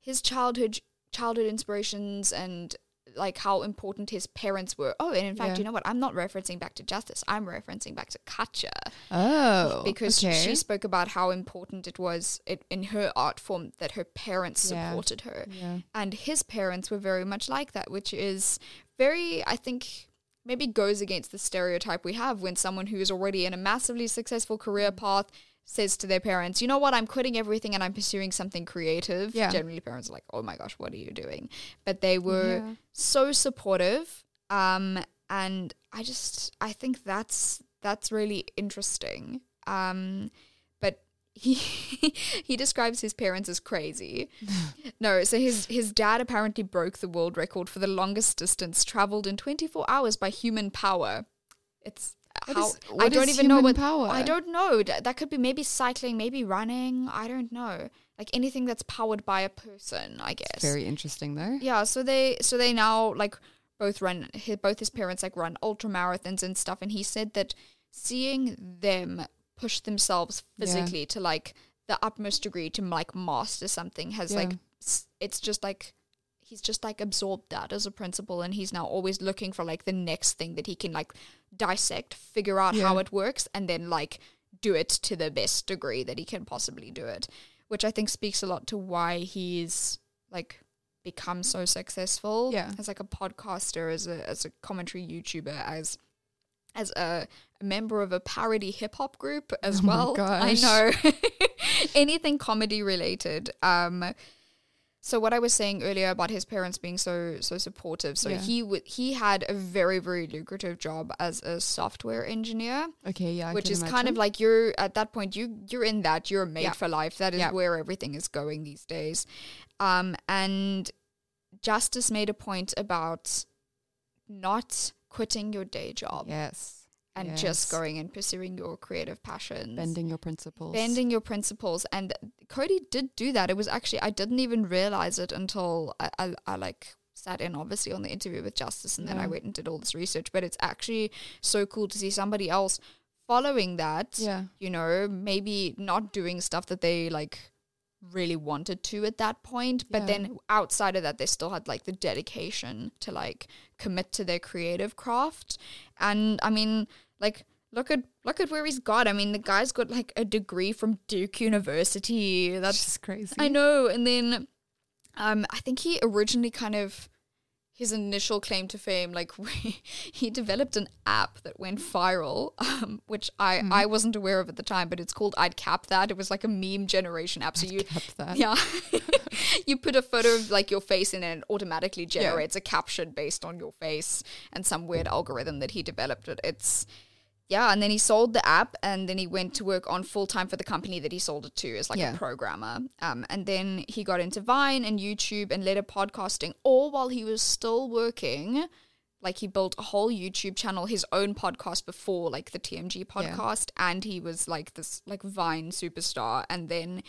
his 0.00 0.22
childhood 0.22 0.78
childhood 1.12 1.46
inspirations 1.46 2.32
and 2.32 2.76
like 3.18 3.38
how 3.38 3.62
important 3.62 4.10
his 4.10 4.26
parents 4.26 4.78
were. 4.78 4.94
Oh, 5.00 5.12
and 5.12 5.26
in 5.26 5.36
fact, 5.36 5.50
Yeah. 5.50 5.58
you 5.58 5.64
know 5.64 5.72
what? 5.72 5.82
I'm 5.86 5.98
not 6.00 6.14
referencing 6.14 6.58
back 6.58 6.74
to 6.76 6.82
Justice. 6.82 7.22
I'm 7.28 7.46
referencing 7.46 7.94
back 7.94 8.08
to 8.10 8.18
Katja 8.24 8.70
oh 9.10 9.82
because 9.84 10.22
okay. 10.22 10.32
she 10.34 10.54
spoke 10.54 10.84
about 10.84 11.08
how 11.08 11.30
important 11.30 11.86
it 11.86 11.98
was 11.98 12.40
it, 12.46 12.64
in 12.70 12.84
her 12.84 13.12
art 13.16 13.40
form 13.40 13.72
that 13.78 13.92
her 13.92 14.04
parents 14.04 14.70
Yeah. 14.70 14.90
supported 14.90 15.22
her 15.22 15.46
yeah 15.50 15.78
and 15.94 16.14
his 16.14 16.42
parents 16.42 16.90
were 16.90 16.98
very 16.98 17.24
much 17.24 17.48
like 17.48 17.72
that 17.72 17.90
which 17.90 18.12
is 18.12 18.58
very 18.98 19.46
i 19.46 19.56
think 19.56 20.08
maybe 20.44 20.66
goes 20.66 21.00
against 21.00 21.30
the 21.32 21.38
stereotype 21.38 22.04
we 22.04 22.14
have 22.14 22.40
when 22.42 22.56
someone 22.56 22.86
who 22.86 22.98
is 22.98 23.10
already 23.10 23.44
in 23.46 23.54
a 23.54 23.56
massively 23.56 24.06
successful 24.06 24.58
career 24.58 24.90
path 24.90 25.26
says 25.70 25.96
to 25.98 26.06
their 26.06 26.18
parents 26.20 26.62
you 26.62 26.66
know 26.68 26.78
what? 26.78 26.94
I'm 26.94 27.06
quitting 27.06 27.36
everything 27.36 27.74
and 27.74 27.82
i'm 27.84 27.92
pursuing 27.92 28.32
something 28.32 28.64
creative. 28.64 29.34
Yeah. 29.34 29.50
generally 29.50 29.80
parents 29.80 30.08
are 30.08 30.14
like 30.14 30.24
oh 30.32 30.42
my 30.42 30.56
gosh 30.56 30.74
what 30.78 30.92
are 30.94 30.96
you 30.96 31.10
doing? 31.10 31.50
But 31.84 32.00
they 32.00 32.18
were 32.18 32.62
Yeah. 32.64 32.74
so 32.92 33.32
supportive 33.32 34.24
um 34.50 34.98
and 35.28 35.74
i 35.92 36.02
just 36.02 36.56
i 36.60 36.72
think 36.72 37.04
that's 37.04 37.62
that's 37.82 38.10
really 38.10 38.44
interesting. 38.56 39.42
Um 39.66 40.30
but 40.80 41.02
he 41.34 41.52
he 42.48 42.56
describes 42.56 43.00
his 43.02 43.12
parents 43.12 43.48
as 43.48 43.60
crazy. 43.60 44.30
No 45.00 45.22
so 45.24 45.38
his 45.38 45.66
his 45.66 45.92
dad 45.92 46.20
apparently 46.22 46.64
broke 46.64 46.98
the 46.98 47.08
world 47.08 47.36
record 47.36 47.68
for 47.68 47.78
the 47.78 47.86
longest 48.00 48.38
distance 48.38 48.84
traveled 48.84 49.26
in 49.26 49.36
24 49.36 49.84
hours 49.88 50.16
by 50.16 50.30
human 50.30 50.70
power. 50.70 51.26
It's 51.82 52.16
how 52.46 52.68
is- 52.68 52.78
i 52.98 53.08
don't 53.08 53.28
even 53.28 53.46
know 53.48 53.60
what 53.60 53.76
power? 53.76 54.08
i 54.08 54.22
don't 54.22 54.48
know 54.48 54.82
Th- 54.82 55.02
that 55.02 55.16
could 55.16 55.30
be 55.30 55.38
maybe 55.38 55.62
cycling 55.62 56.16
maybe 56.16 56.44
running 56.44 57.08
i 57.12 57.28
don't 57.28 57.50
know 57.52 57.88
like 58.18 58.30
anything 58.32 58.64
that's 58.64 58.82
powered 58.84 59.24
by 59.24 59.40
a 59.42 59.48
person 59.48 60.20
i 60.20 60.34
guess 60.34 60.60
very 60.62 60.84
interesting 60.84 61.34
though 61.34 61.58
yeah 61.60 61.84
so 61.84 62.02
they 62.02 62.36
so 62.40 62.56
they 62.58 62.72
now 62.72 63.14
like 63.14 63.36
both 63.78 64.02
run 64.02 64.28
his, 64.34 64.56
both 64.56 64.78
his 64.80 64.90
parents 64.90 65.22
like 65.22 65.36
run 65.36 65.56
ultra 65.62 65.88
marathons 65.88 66.42
and 66.42 66.56
stuff 66.56 66.78
and 66.82 66.90
he 66.92 67.02
said 67.02 67.32
that 67.34 67.54
seeing 67.92 68.56
them 68.80 69.24
push 69.56 69.80
themselves 69.80 70.42
Yeah. 70.56 70.64
physically 70.66 71.06
to 71.06 71.20
like 71.20 71.54
the 71.88 71.98
utmost 72.02 72.42
degree 72.42 72.70
to 72.70 72.82
like 72.82 73.14
master 73.14 73.66
something 73.68 74.12
has 74.12 74.32
Yeah. 74.32 74.38
like 74.40 74.52
it's 75.20 75.40
just 75.40 75.62
like 75.62 75.94
he's 76.48 76.60
just 76.60 76.82
like 76.82 77.00
absorbed 77.00 77.50
that 77.50 77.72
as 77.72 77.84
a 77.86 77.90
principle 77.90 78.40
and 78.42 78.54
he's 78.54 78.72
now 78.72 78.84
always 78.86 79.20
looking 79.20 79.52
for 79.52 79.64
like 79.64 79.84
the 79.84 79.92
next 79.92 80.38
thing 80.38 80.54
that 80.54 80.66
he 80.66 80.74
can 80.74 80.92
like 80.92 81.12
dissect 81.56 82.14
figure 82.14 82.58
out 82.58 82.74
how 82.76 82.98
it 82.98 83.12
works 83.12 83.46
and 83.54 83.68
then 83.68 83.90
like 83.90 84.18
do 84.62 84.74
it 84.74 84.88
to 84.88 85.14
the 85.16 85.30
best 85.30 85.66
degree 85.66 86.02
that 86.02 86.18
he 86.18 86.24
can 86.24 86.44
possibly 86.44 86.90
do 86.90 87.04
it. 87.06 87.28
Which 87.68 87.84
i 87.84 87.90
think 87.90 88.08
speaks 88.08 88.42
a 88.42 88.46
lot 88.46 88.66
to 88.68 88.76
why 88.78 89.18
he's 89.18 89.98
like 90.30 90.60
become 91.04 91.42
so 91.42 91.64
successful 91.64 92.50
Yeah. 92.52 92.70
as 92.78 92.88
like 92.88 93.00
a 93.00 93.04
podcaster 93.04 93.92
as 93.92 94.06
a 94.06 94.26
as 94.28 94.44
a 94.44 94.50
commentary 94.62 95.06
youtuber 95.06 95.54
as 95.64 95.98
as 96.74 96.90
a, 96.96 97.26
a 97.60 97.64
member 97.64 98.02
of 98.02 98.12
a 98.12 98.20
parody 98.20 98.70
hip 98.70 98.94
hop 98.96 99.18
group 99.18 99.52
as 99.62 99.80
Oh 99.82 99.86
well. 99.86 100.16
I 100.20 100.54
know. 100.54 100.92
Anything 101.94 102.38
comedy 102.38 102.82
related 102.82 103.50
um 103.62 104.04
so 105.00 105.20
what 105.20 105.32
I 105.32 105.38
was 105.38 105.54
saying 105.54 105.82
earlier 105.82 106.10
about 106.10 106.30
his 106.30 106.44
parents 106.44 106.76
being 106.78 106.98
so 106.98 107.36
so 107.40 107.56
supportive. 107.58 108.18
So 108.18 108.28
Yeah. 108.30 108.38
he 108.38 108.62
would 108.62 108.82
he 108.86 109.12
had 109.14 109.44
a 109.48 109.54
very 109.54 109.98
very 110.00 110.26
lucrative 110.26 110.78
job 110.78 111.12
as 111.18 111.40
a 111.42 111.60
software 111.60 112.26
engineer, 112.26 112.88
Okay, 113.06 113.32
yeah. 113.32 113.50
I 113.50 113.54
which 113.54 113.70
is 113.70 113.82
kind 113.82 114.08
of 114.08 114.16
like 114.16 114.40
you're 114.40 114.74
at 114.78 114.94
that 114.94 115.12
point 115.12 115.36
you 115.36 115.58
you're 115.70 115.84
in 115.84 116.02
that 116.02 116.30
you're 116.30 116.46
made 116.46 116.62
Yeah. 116.64 116.72
for 116.72 116.88
life. 116.88 117.18
That 117.18 117.32
is 117.34 117.40
Yeah. 117.40 117.52
where 117.52 117.76
everything 117.78 118.14
is 118.14 118.28
going 118.28 118.64
these 118.64 118.84
days. 118.84 119.26
Um, 119.80 120.16
and 120.28 120.90
Justice 121.62 122.10
made 122.10 122.28
a 122.28 122.34
point 122.34 122.74
about 122.76 123.44
not 124.28 124.92
quitting 125.08 125.52
your 125.52 125.64
day 125.64 125.92
job 125.92 126.26
yes. 126.28 126.77
And 127.18 127.28
yes. 127.28 127.40
just 127.42 127.70
going 127.70 127.98
and 127.98 128.12
pursuing 128.12 128.56
your 128.58 128.76
creative 128.76 129.22
passions. 129.22 129.76
bending 129.76 130.08
your 130.08 130.18
principles. 130.18 130.72
bending 130.72 131.10
your 131.10 131.20
principles 131.20 131.84
and 131.92 132.12
cody 132.48 132.80
did 132.90 133.14
do 133.16 133.32
that 133.32 133.50
it 133.50 133.56
was 133.56 133.68
actually 133.68 134.00
i 134.00 134.10
didn't 134.10 134.38
even 134.38 134.68
realize 134.68 135.18
it 135.18 135.32
until 135.32 135.94
i, 136.00 136.10
I, 136.18 136.34
I 136.46 136.56
like 136.56 136.94
sat 137.14 137.40
in 137.40 137.54
obviously 137.56 137.92
on 137.92 138.02
the 138.02 138.10
interview 138.10 138.42
with 138.42 138.54
justice 138.54 138.96
and 138.98 139.06
then 139.08 139.18
i 139.18 139.26
went 139.26 139.44
and 139.44 139.52
did 139.52 139.66
all 139.68 139.78
this 139.78 139.94
research 139.94 140.30
but 140.32 140.44
it's 140.44 140.56
actually 140.60 141.10
so 141.40 141.66
cool 141.66 141.88
to 141.88 141.98
see 141.98 142.10
somebody 142.10 142.48
else 142.48 142.78
following 143.26 143.76
that 143.76 144.18
Yeah. 144.18 144.44
you 144.60 144.70
know 144.70 145.08
maybe 145.08 145.74
not 145.76 146.12
doing 146.12 146.40
stuff 146.40 146.66
that 146.66 146.80
they 146.80 147.10
like 147.10 147.50
really 148.12 148.36
wanted 148.36 148.84
to 148.84 149.04
at 149.04 149.18
that 149.18 149.42
point 149.42 149.84
but 149.90 150.02
Yeah. 150.02 150.06
then 150.06 150.38
outside 150.48 150.94
of 150.94 151.02
that 151.02 151.18
they 151.18 151.26
still 151.26 151.50
had 151.50 151.66
like 151.66 151.82
the 151.84 151.92
dedication 151.92 152.92
to 153.00 153.10
like 153.10 153.48
commit 153.78 154.12
to 154.12 154.24
their 154.24 154.38
creative 154.38 154.94
craft 154.94 155.58
and 155.98 156.38
i 156.44 156.50
mean 156.50 156.86
like 157.20 157.44
look 157.72 157.90
at 157.90 158.02
look 158.24 158.40
at 158.40 158.50
where 158.50 158.64
he's 158.64 158.78
got 158.78 159.06
i 159.06 159.12
mean 159.12 159.32
the 159.32 159.38
guy's 159.38 159.72
got 159.72 159.90
like 159.90 160.12
a 160.16 160.24
degree 160.24 160.72
from 160.72 160.98
duke 161.06 161.40
university 161.40 162.58
that's 162.58 162.84
just 162.84 163.02
crazy. 163.02 163.34
I 163.38 163.48
know. 163.48 163.86
And 163.86 164.06
then 164.06 164.48
um, 165.16 165.44
I 165.50 165.58
think 165.58 165.80
he 165.80 165.98
originally 166.02 166.50
kind 166.50 166.74
of 166.76 167.08
his 167.72 167.92
initial 167.92 168.40
claim 168.40 168.66
to 168.68 168.78
fame, 168.78 169.12
like 169.12 169.30
he 169.52 170.30
developed 170.30 170.76
an 170.76 170.88
app 171.06 171.40
that 171.42 171.60
went 171.60 171.78
viral, 171.78 172.52
um, 172.58 173.00
which 173.06 173.30
I 173.38 173.58
Hmm. 173.60 173.72
I 173.72 173.86
wasn't 173.86 174.16
aware 174.16 174.40
of 174.40 174.48
at 174.48 174.56
the 174.56 174.62
time, 174.64 174.88
but 174.88 174.98
it's 174.98 175.12
called 175.12 175.34
I'd 175.38 175.56
Cap 175.56 175.86
That. 175.86 176.10
It 176.10 176.16
was 176.16 176.30
like 176.30 176.42
a 176.44 176.48
meme 176.48 176.86
generation 176.88 177.42
app. 177.42 177.56
So 177.56 177.66
you 177.66 177.84
Kept 177.84 178.16
that. 178.16 178.36
yeah. 178.36 178.56
you 179.66 179.76
put 179.76 179.94
a 179.94 180.02
photo 180.02 180.34
of 180.34 180.50
like 180.50 180.70
your 180.70 180.80
face 180.80 181.14
in 181.14 181.22
and 181.22 181.42
it 181.42 181.44
automatically 181.50 182.06
generates 182.06 182.56
a 182.56 182.60
caption 182.60 183.10
based 183.12 183.44
on 183.44 183.58
your 183.60 183.72
face 183.80 184.22
and 184.52 184.66
some 184.66 184.86
weird 184.88 185.06
algorithm 185.06 185.60
that 185.60 185.72
he 185.72 185.82
developed 185.82 186.28
it. 186.28 186.40
It's 186.42 186.86
yeah, 187.48 187.72
and 187.72 187.82
then 187.82 187.90
he 187.90 187.98
sold 187.98 188.32
the 188.34 188.46
app 188.46 188.76
and 188.82 189.08
then 189.08 189.18
he 189.18 189.26
went 189.26 189.54
to 189.54 189.64
work 189.64 189.90
on 189.90 190.02
full 190.02 190.26
time 190.26 190.48
for 190.48 190.56
the 190.56 190.64
company 190.64 191.00
that 191.00 191.12
he 191.12 191.18
sold 191.18 191.46
it 191.46 191.56
to 191.56 191.76
as 191.78 191.88
like 191.90 191.98
Yeah. 191.98 192.14
a 192.14 192.16
programmer. 192.16 192.80
Um 193.00 193.24
and 193.30 193.46
then 193.46 193.84
he 193.88 194.04
got 194.04 194.20
into 194.20 194.40
Vine 194.40 194.84
and 194.84 195.00
YouTube 195.00 195.50
and 195.50 195.64
later 195.64 195.82
podcasting 195.82 196.52
all 196.62 196.90
while 196.90 197.08
he 197.08 197.24
was 197.24 197.40
still 197.42 197.88
working. 197.88 198.66
Like 199.20 199.38
he 199.38 199.46
built 199.48 199.74
a 199.78 199.82
whole 199.82 200.10
YouTube 200.12 200.54
channel, 200.56 200.86
his 200.86 201.04
own 201.10 201.34
podcast 201.34 201.86
before 201.86 202.30
like 202.30 202.52
the 202.52 202.58
TMG 202.60 203.04
podcast, 203.04 203.70
and 203.76 204.04
he 204.04 204.20
was 204.20 204.46
like 204.46 204.74
this 204.74 205.02
like 205.06 205.22
Vine 205.22 205.70
superstar. 205.70 206.44
And 206.48 206.68
then 206.68 207.02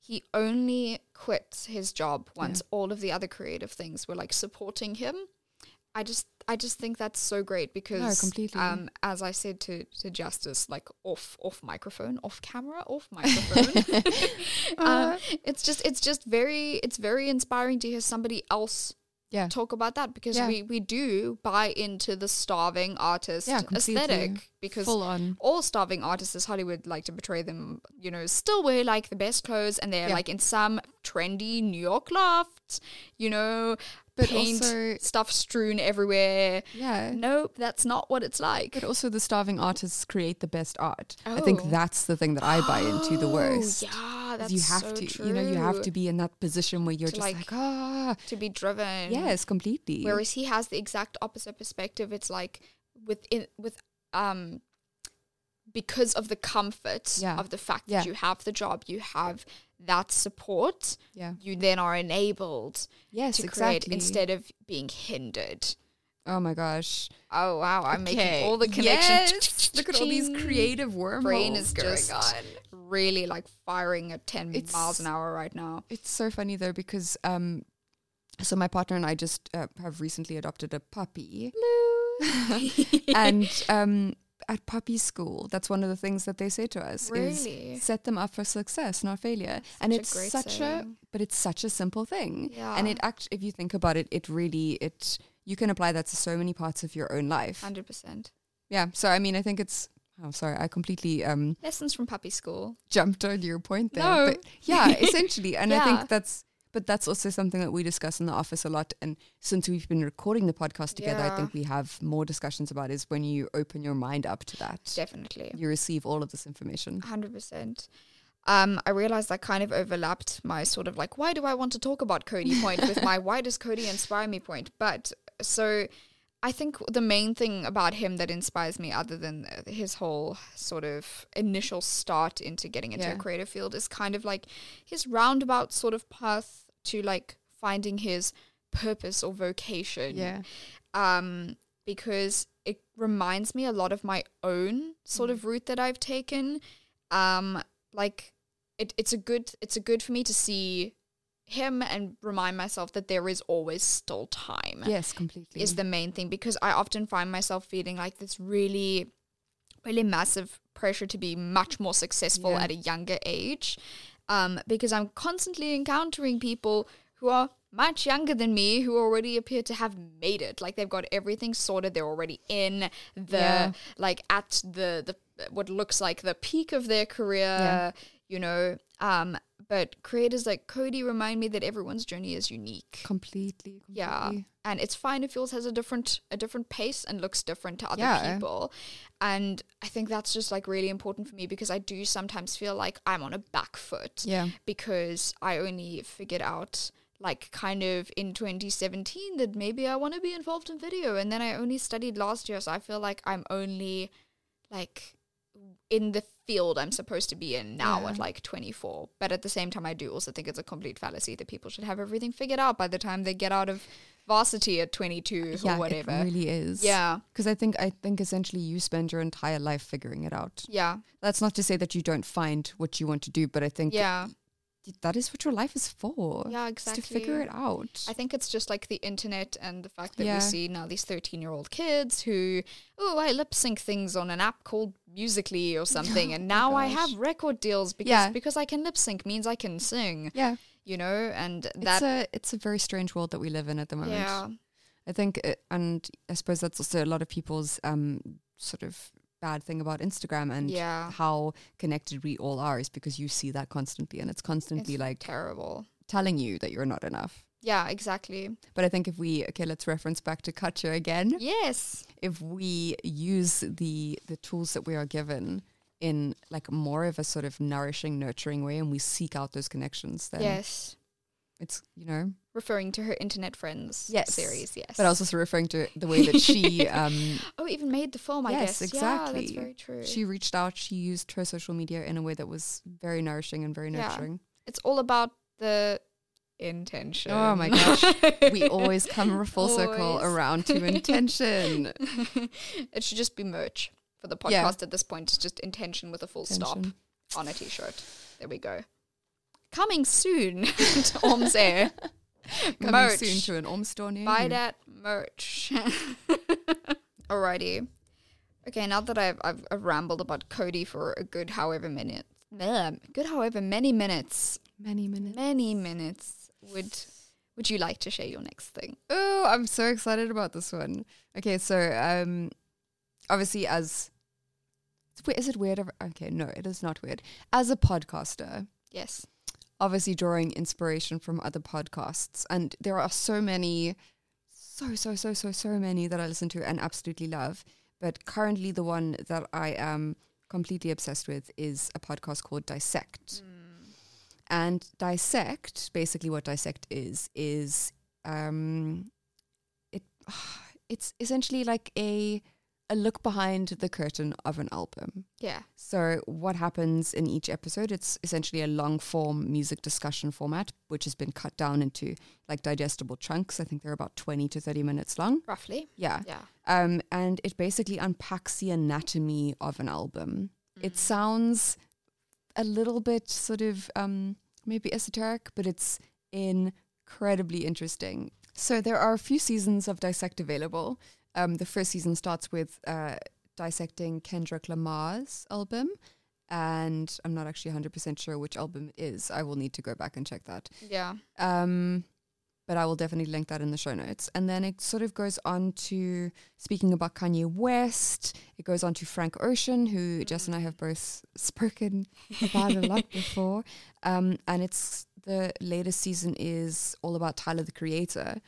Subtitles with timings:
[0.00, 4.96] he only quit his job once all of the other creative things were like supporting
[4.96, 5.14] him.
[5.94, 8.60] I just I just think that's so great because completely.
[8.60, 13.72] um as I said to to Justice like off off microphone, off camera, off microphone.
[14.78, 18.94] uh, it's just it's just very it's very inspiring to hear somebody else
[19.30, 19.48] Yeah.
[19.48, 20.46] talk about that because Yeah.
[20.48, 24.86] we we do buy into the starving artist Yeah, aesthetic because
[25.40, 29.16] all starving artists as Hollywood like to portray them, you know, still wear like the
[29.16, 32.80] best clothes and they're like in some trendy New York loft,
[33.18, 33.76] you know,
[34.16, 36.62] But paint also- stuff strewn everywhere.
[36.72, 37.12] Yeah.
[37.14, 38.72] Nope, that's not what it's like.
[38.72, 41.16] But also, the starving artists create the best art.
[41.26, 41.68] I think Oh.
[41.68, 43.84] that's the thing that I buy into the worst.
[43.86, 45.26] Oh, yeah, Is that's you have so to, true.
[45.26, 47.52] you know, you have to be in that position where you're To, just like, like,
[47.52, 49.12] ah, to be driven.
[49.12, 50.02] yes, completely.
[50.04, 52.12] Whereas he has the exact opposite perspective.
[52.12, 52.60] It's like
[53.04, 53.76] with in, with
[54.14, 54.62] um
[55.72, 57.36] because of the comfort Yeah.
[57.38, 57.98] of the fact Yeah.
[57.98, 59.44] that you have the job, you have
[59.84, 60.96] that support.
[61.14, 61.34] yeah.
[61.40, 65.74] You then are enabled Yes, to create instead of being hindered.
[66.28, 67.08] Oh my gosh.
[67.30, 69.32] Oh wow, I'm making all the connections.
[69.32, 69.70] Yes.
[69.74, 72.42] Look at all these creative wormholes Brain is going just on.
[72.72, 75.84] really like firing at ten It's- miles an hour right now.
[75.88, 77.62] It's so funny though because um,
[78.42, 81.52] so my partner and I just uh, have recently adopted a puppy,
[83.14, 84.14] and um,
[84.48, 87.72] at puppy school, that's one of the things that they say to us Really?
[87.74, 89.60] is set them up for success, not failure.
[89.80, 92.50] and a it's great such a, but it's such a simple thing.
[92.56, 92.76] Yeah.
[92.78, 96.06] And it actually, if you think about it, it really it you can apply that
[96.06, 97.60] to so many parts of your own life.
[97.62, 98.30] Hundred percent.
[98.70, 98.86] yeah.
[98.92, 99.88] So I mean, I think it's.
[100.24, 102.76] Oh, sorry, I completely um, Lessons from puppy school.
[102.88, 104.02] jumped on your point there.
[104.04, 104.26] No.
[104.28, 105.56] But yeah, essentially.
[105.58, 106.42] And I think that's
[106.76, 108.92] but that's also something that we discuss in the office a lot.
[109.00, 112.90] And since we've been recording the podcast together, I think we have more discussions about
[112.90, 114.92] is when you open your mind up to that.
[114.94, 115.52] Definitely.
[115.56, 117.00] You receive all of this information.
[117.00, 117.88] Hundred percent.
[118.46, 121.72] Um, I realized I kind of overlapped my sort of like, why do I want
[121.72, 124.70] to talk about Cody point with my why does Cody inspire me point?
[124.78, 125.86] But so
[126.42, 130.84] I think the main thing about him that inspires me, other than his whole sort
[130.84, 134.44] of initial start into getting into a creative field, is kind of like
[134.84, 138.32] his roundabout sort of path to like finding his
[138.70, 140.42] purpose or vocation Yeah.
[140.94, 141.56] um,
[141.86, 146.60] because it reminds me a lot of my own sort of route that I've taken.
[147.10, 147.62] Um,
[147.92, 148.32] like
[148.78, 150.94] it, it's a good it's a good for me to see
[151.48, 155.62] him and remind myself that there is always still time Yes, completely.
[155.62, 159.12] is the main thing because I often find myself feeling like this really,
[159.84, 162.62] really massive pressure to be much more successful Yeah.
[162.64, 163.78] at a younger age.
[164.28, 169.62] Um, because I'm constantly encountering people who are much younger than me who already appear
[169.62, 170.60] to have made it.
[170.60, 171.94] Like they've got everything sorted.
[171.94, 173.72] They're already in the Yeah.
[173.98, 175.16] like at the the
[175.50, 177.44] what looks like the peak of their career.
[177.58, 177.90] Yeah.
[178.28, 183.00] You know, um, but creators like Cody remind me that everyone's journey is unique.
[183.04, 183.82] completely, completely.
[183.88, 184.30] Yeah,
[184.64, 187.90] and it's fine if yours has a different a different pace and looks different to
[187.90, 188.34] other Yeah.
[188.34, 188.72] people.
[189.20, 192.74] And I think that's just like really important for me because I do sometimes feel
[192.74, 194.48] like I'm on a back foot Yeah.
[194.66, 200.20] because I only figured out like kind of in 2017 that maybe I want to
[200.20, 203.22] be involved in video and then I only studied last year so I feel like
[203.24, 204.10] I'm only
[204.70, 205.15] like
[205.90, 208.10] in the field I'm supposed to be in now Yeah.
[208.10, 210.98] at like 24 but at the same time I do also think it's a complete
[210.98, 213.82] fallacy that people should have everything figured out by the time they get out of
[214.26, 216.82] varsity at 22 yeah, or whatever it really is.
[216.84, 220.64] yeah because I think I think essentially you spend your entire life figuring it out.
[220.68, 223.62] yeah That's not to say that you don't find what you want to do, but
[223.62, 224.26] I think yeah
[225.02, 226.46] that is what your life is for.
[226.50, 228.04] yeah exactly to figure it out.
[228.08, 230.36] I think it's just like the internet and the fact that Yeah.
[230.36, 232.62] we see now these 13 year old kids who,
[232.98, 236.32] oh, I lip sync things on an app called Musically or something.
[236.32, 238.30] and now I have record deals because, Yeah.
[238.30, 241.32] because I can lip sync means I can sing, yeah, you know?
[241.34, 244.18] And it's a it's a very strange world that we live in at the moment.
[244.20, 244.48] yeah,
[245.08, 248.20] I think, it, and I suppose that's also a lot of people's um
[248.58, 249.10] sort of
[249.40, 251.10] bad thing about Instagram and Yeah.
[251.10, 255.00] how connected we all are is because you see that constantly and it's constantly it's
[255.00, 255.86] like terrible.
[256.08, 257.44] telling you that you're not enough.
[257.62, 258.56] Yeah, exactly.
[258.74, 261.34] But I think if we okay, let's reference back to Katja again.
[261.38, 262.04] Yes.
[262.22, 265.62] If we use the the tools that we are given
[266.00, 269.68] in like more of a sort of nourishing, nurturing way, and we seek out those
[269.68, 270.94] connections, then yes.
[271.60, 272.32] It's you know.
[272.54, 274.32] Referring to her internet friends Yes.
[274.32, 274.76] series.
[274.76, 274.96] Yes.
[274.96, 278.18] But I was also referring to the way that she um oh, even made the
[278.18, 278.94] film, I Yes, guess.
[278.94, 280.02] Yeah, that's very true.
[280.04, 280.76] she reached out.
[280.76, 284.08] She used her social media in a way that was very nourishing and very Yeah.
[284.08, 284.40] nurturing.
[284.66, 286.00] it's all about the
[286.58, 287.32] intention.
[287.32, 288.02] Oh my gosh.
[288.52, 291.92] we always come full circle around to intention.
[292.92, 294.64] it should just be merch for the Yeah.
[294.64, 295.28] podcast at this point.
[295.28, 296.78] It's just intention with a full stop
[297.36, 298.02] on a t-shirt.
[298.38, 298.80] There we go.
[299.72, 301.90] Coming soon to Orms Air.
[302.80, 303.18] Coming merch.
[303.18, 304.48] soon to an Om store near Buy you.
[304.50, 305.72] that merch.
[307.28, 307.86] Alrighty.
[308.68, 312.26] Okay, now that I've, I've I've rambled about Cody for a good however minute,
[312.60, 315.36] um, good however many minutes, Many minutes.
[315.36, 316.96] many minutes, would
[317.56, 318.96] would you like to share your next thing?
[319.08, 321.04] Oh, I'm so excited about this one.
[321.38, 322.50] Okay, so um,
[323.30, 324.10] obviously, as
[325.36, 325.80] is it weird?
[326.02, 327.22] Okay, no, it is not weird.
[327.52, 329.26] As a podcaster, Yes.
[329.80, 333.94] Obviously drawing inspiration from other podcasts, and there are so many,
[334.50, 337.64] so so so so so many that I listen to and absolutely love.
[338.00, 340.16] But currently, the one that I am
[340.48, 343.42] completely obsessed with is a podcast called Dissect.
[344.48, 347.92] And dissect, basically, what dissect is is
[348.24, 349.10] um,
[349.92, 350.02] it
[350.88, 352.42] it's essentially like a
[352.88, 355.24] a look behind the curtain of an album.
[355.40, 355.62] Yeah.
[355.74, 357.90] So what happens in each episode?
[357.90, 362.14] It's essentially a long form music discussion format, which has been cut down into
[362.48, 363.58] like digestible chunks.
[363.58, 365.42] I think they're about twenty to thirty minutes long.
[365.46, 365.88] Roughly.
[365.96, 366.22] Yeah.
[366.26, 366.42] Yeah.
[366.66, 370.50] Um, and it basically unpacks the anatomy of an album.
[370.80, 371.76] It sounds
[372.54, 375.98] a little bit sort of um, maybe esoteric, but it's
[376.32, 378.30] incredibly interesting.
[378.54, 380.98] So there are a few seasons of Dissect available.
[381.36, 383.16] Um, the first season starts with uh,
[383.56, 385.90] dissecting Kendrick Lamar's album.
[386.48, 389.30] And I'm not actually 100% sure which album it is.
[389.30, 390.68] I will need to go back and check that.
[390.80, 391.14] Yeah.
[391.38, 392.04] Um,
[392.68, 394.28] but I will definitely link that in the show notes.
[394.34, 398.36] And then it sort of goes on to speaking about Kanye West.
[398.58, 402.06] It goes on to Frank Ocean, who Jess and I have both spoken
[402.42, 403.64] about a lot before.
[404.02, 408.40] Um, and it's the latest season is all about Tyler the Creator.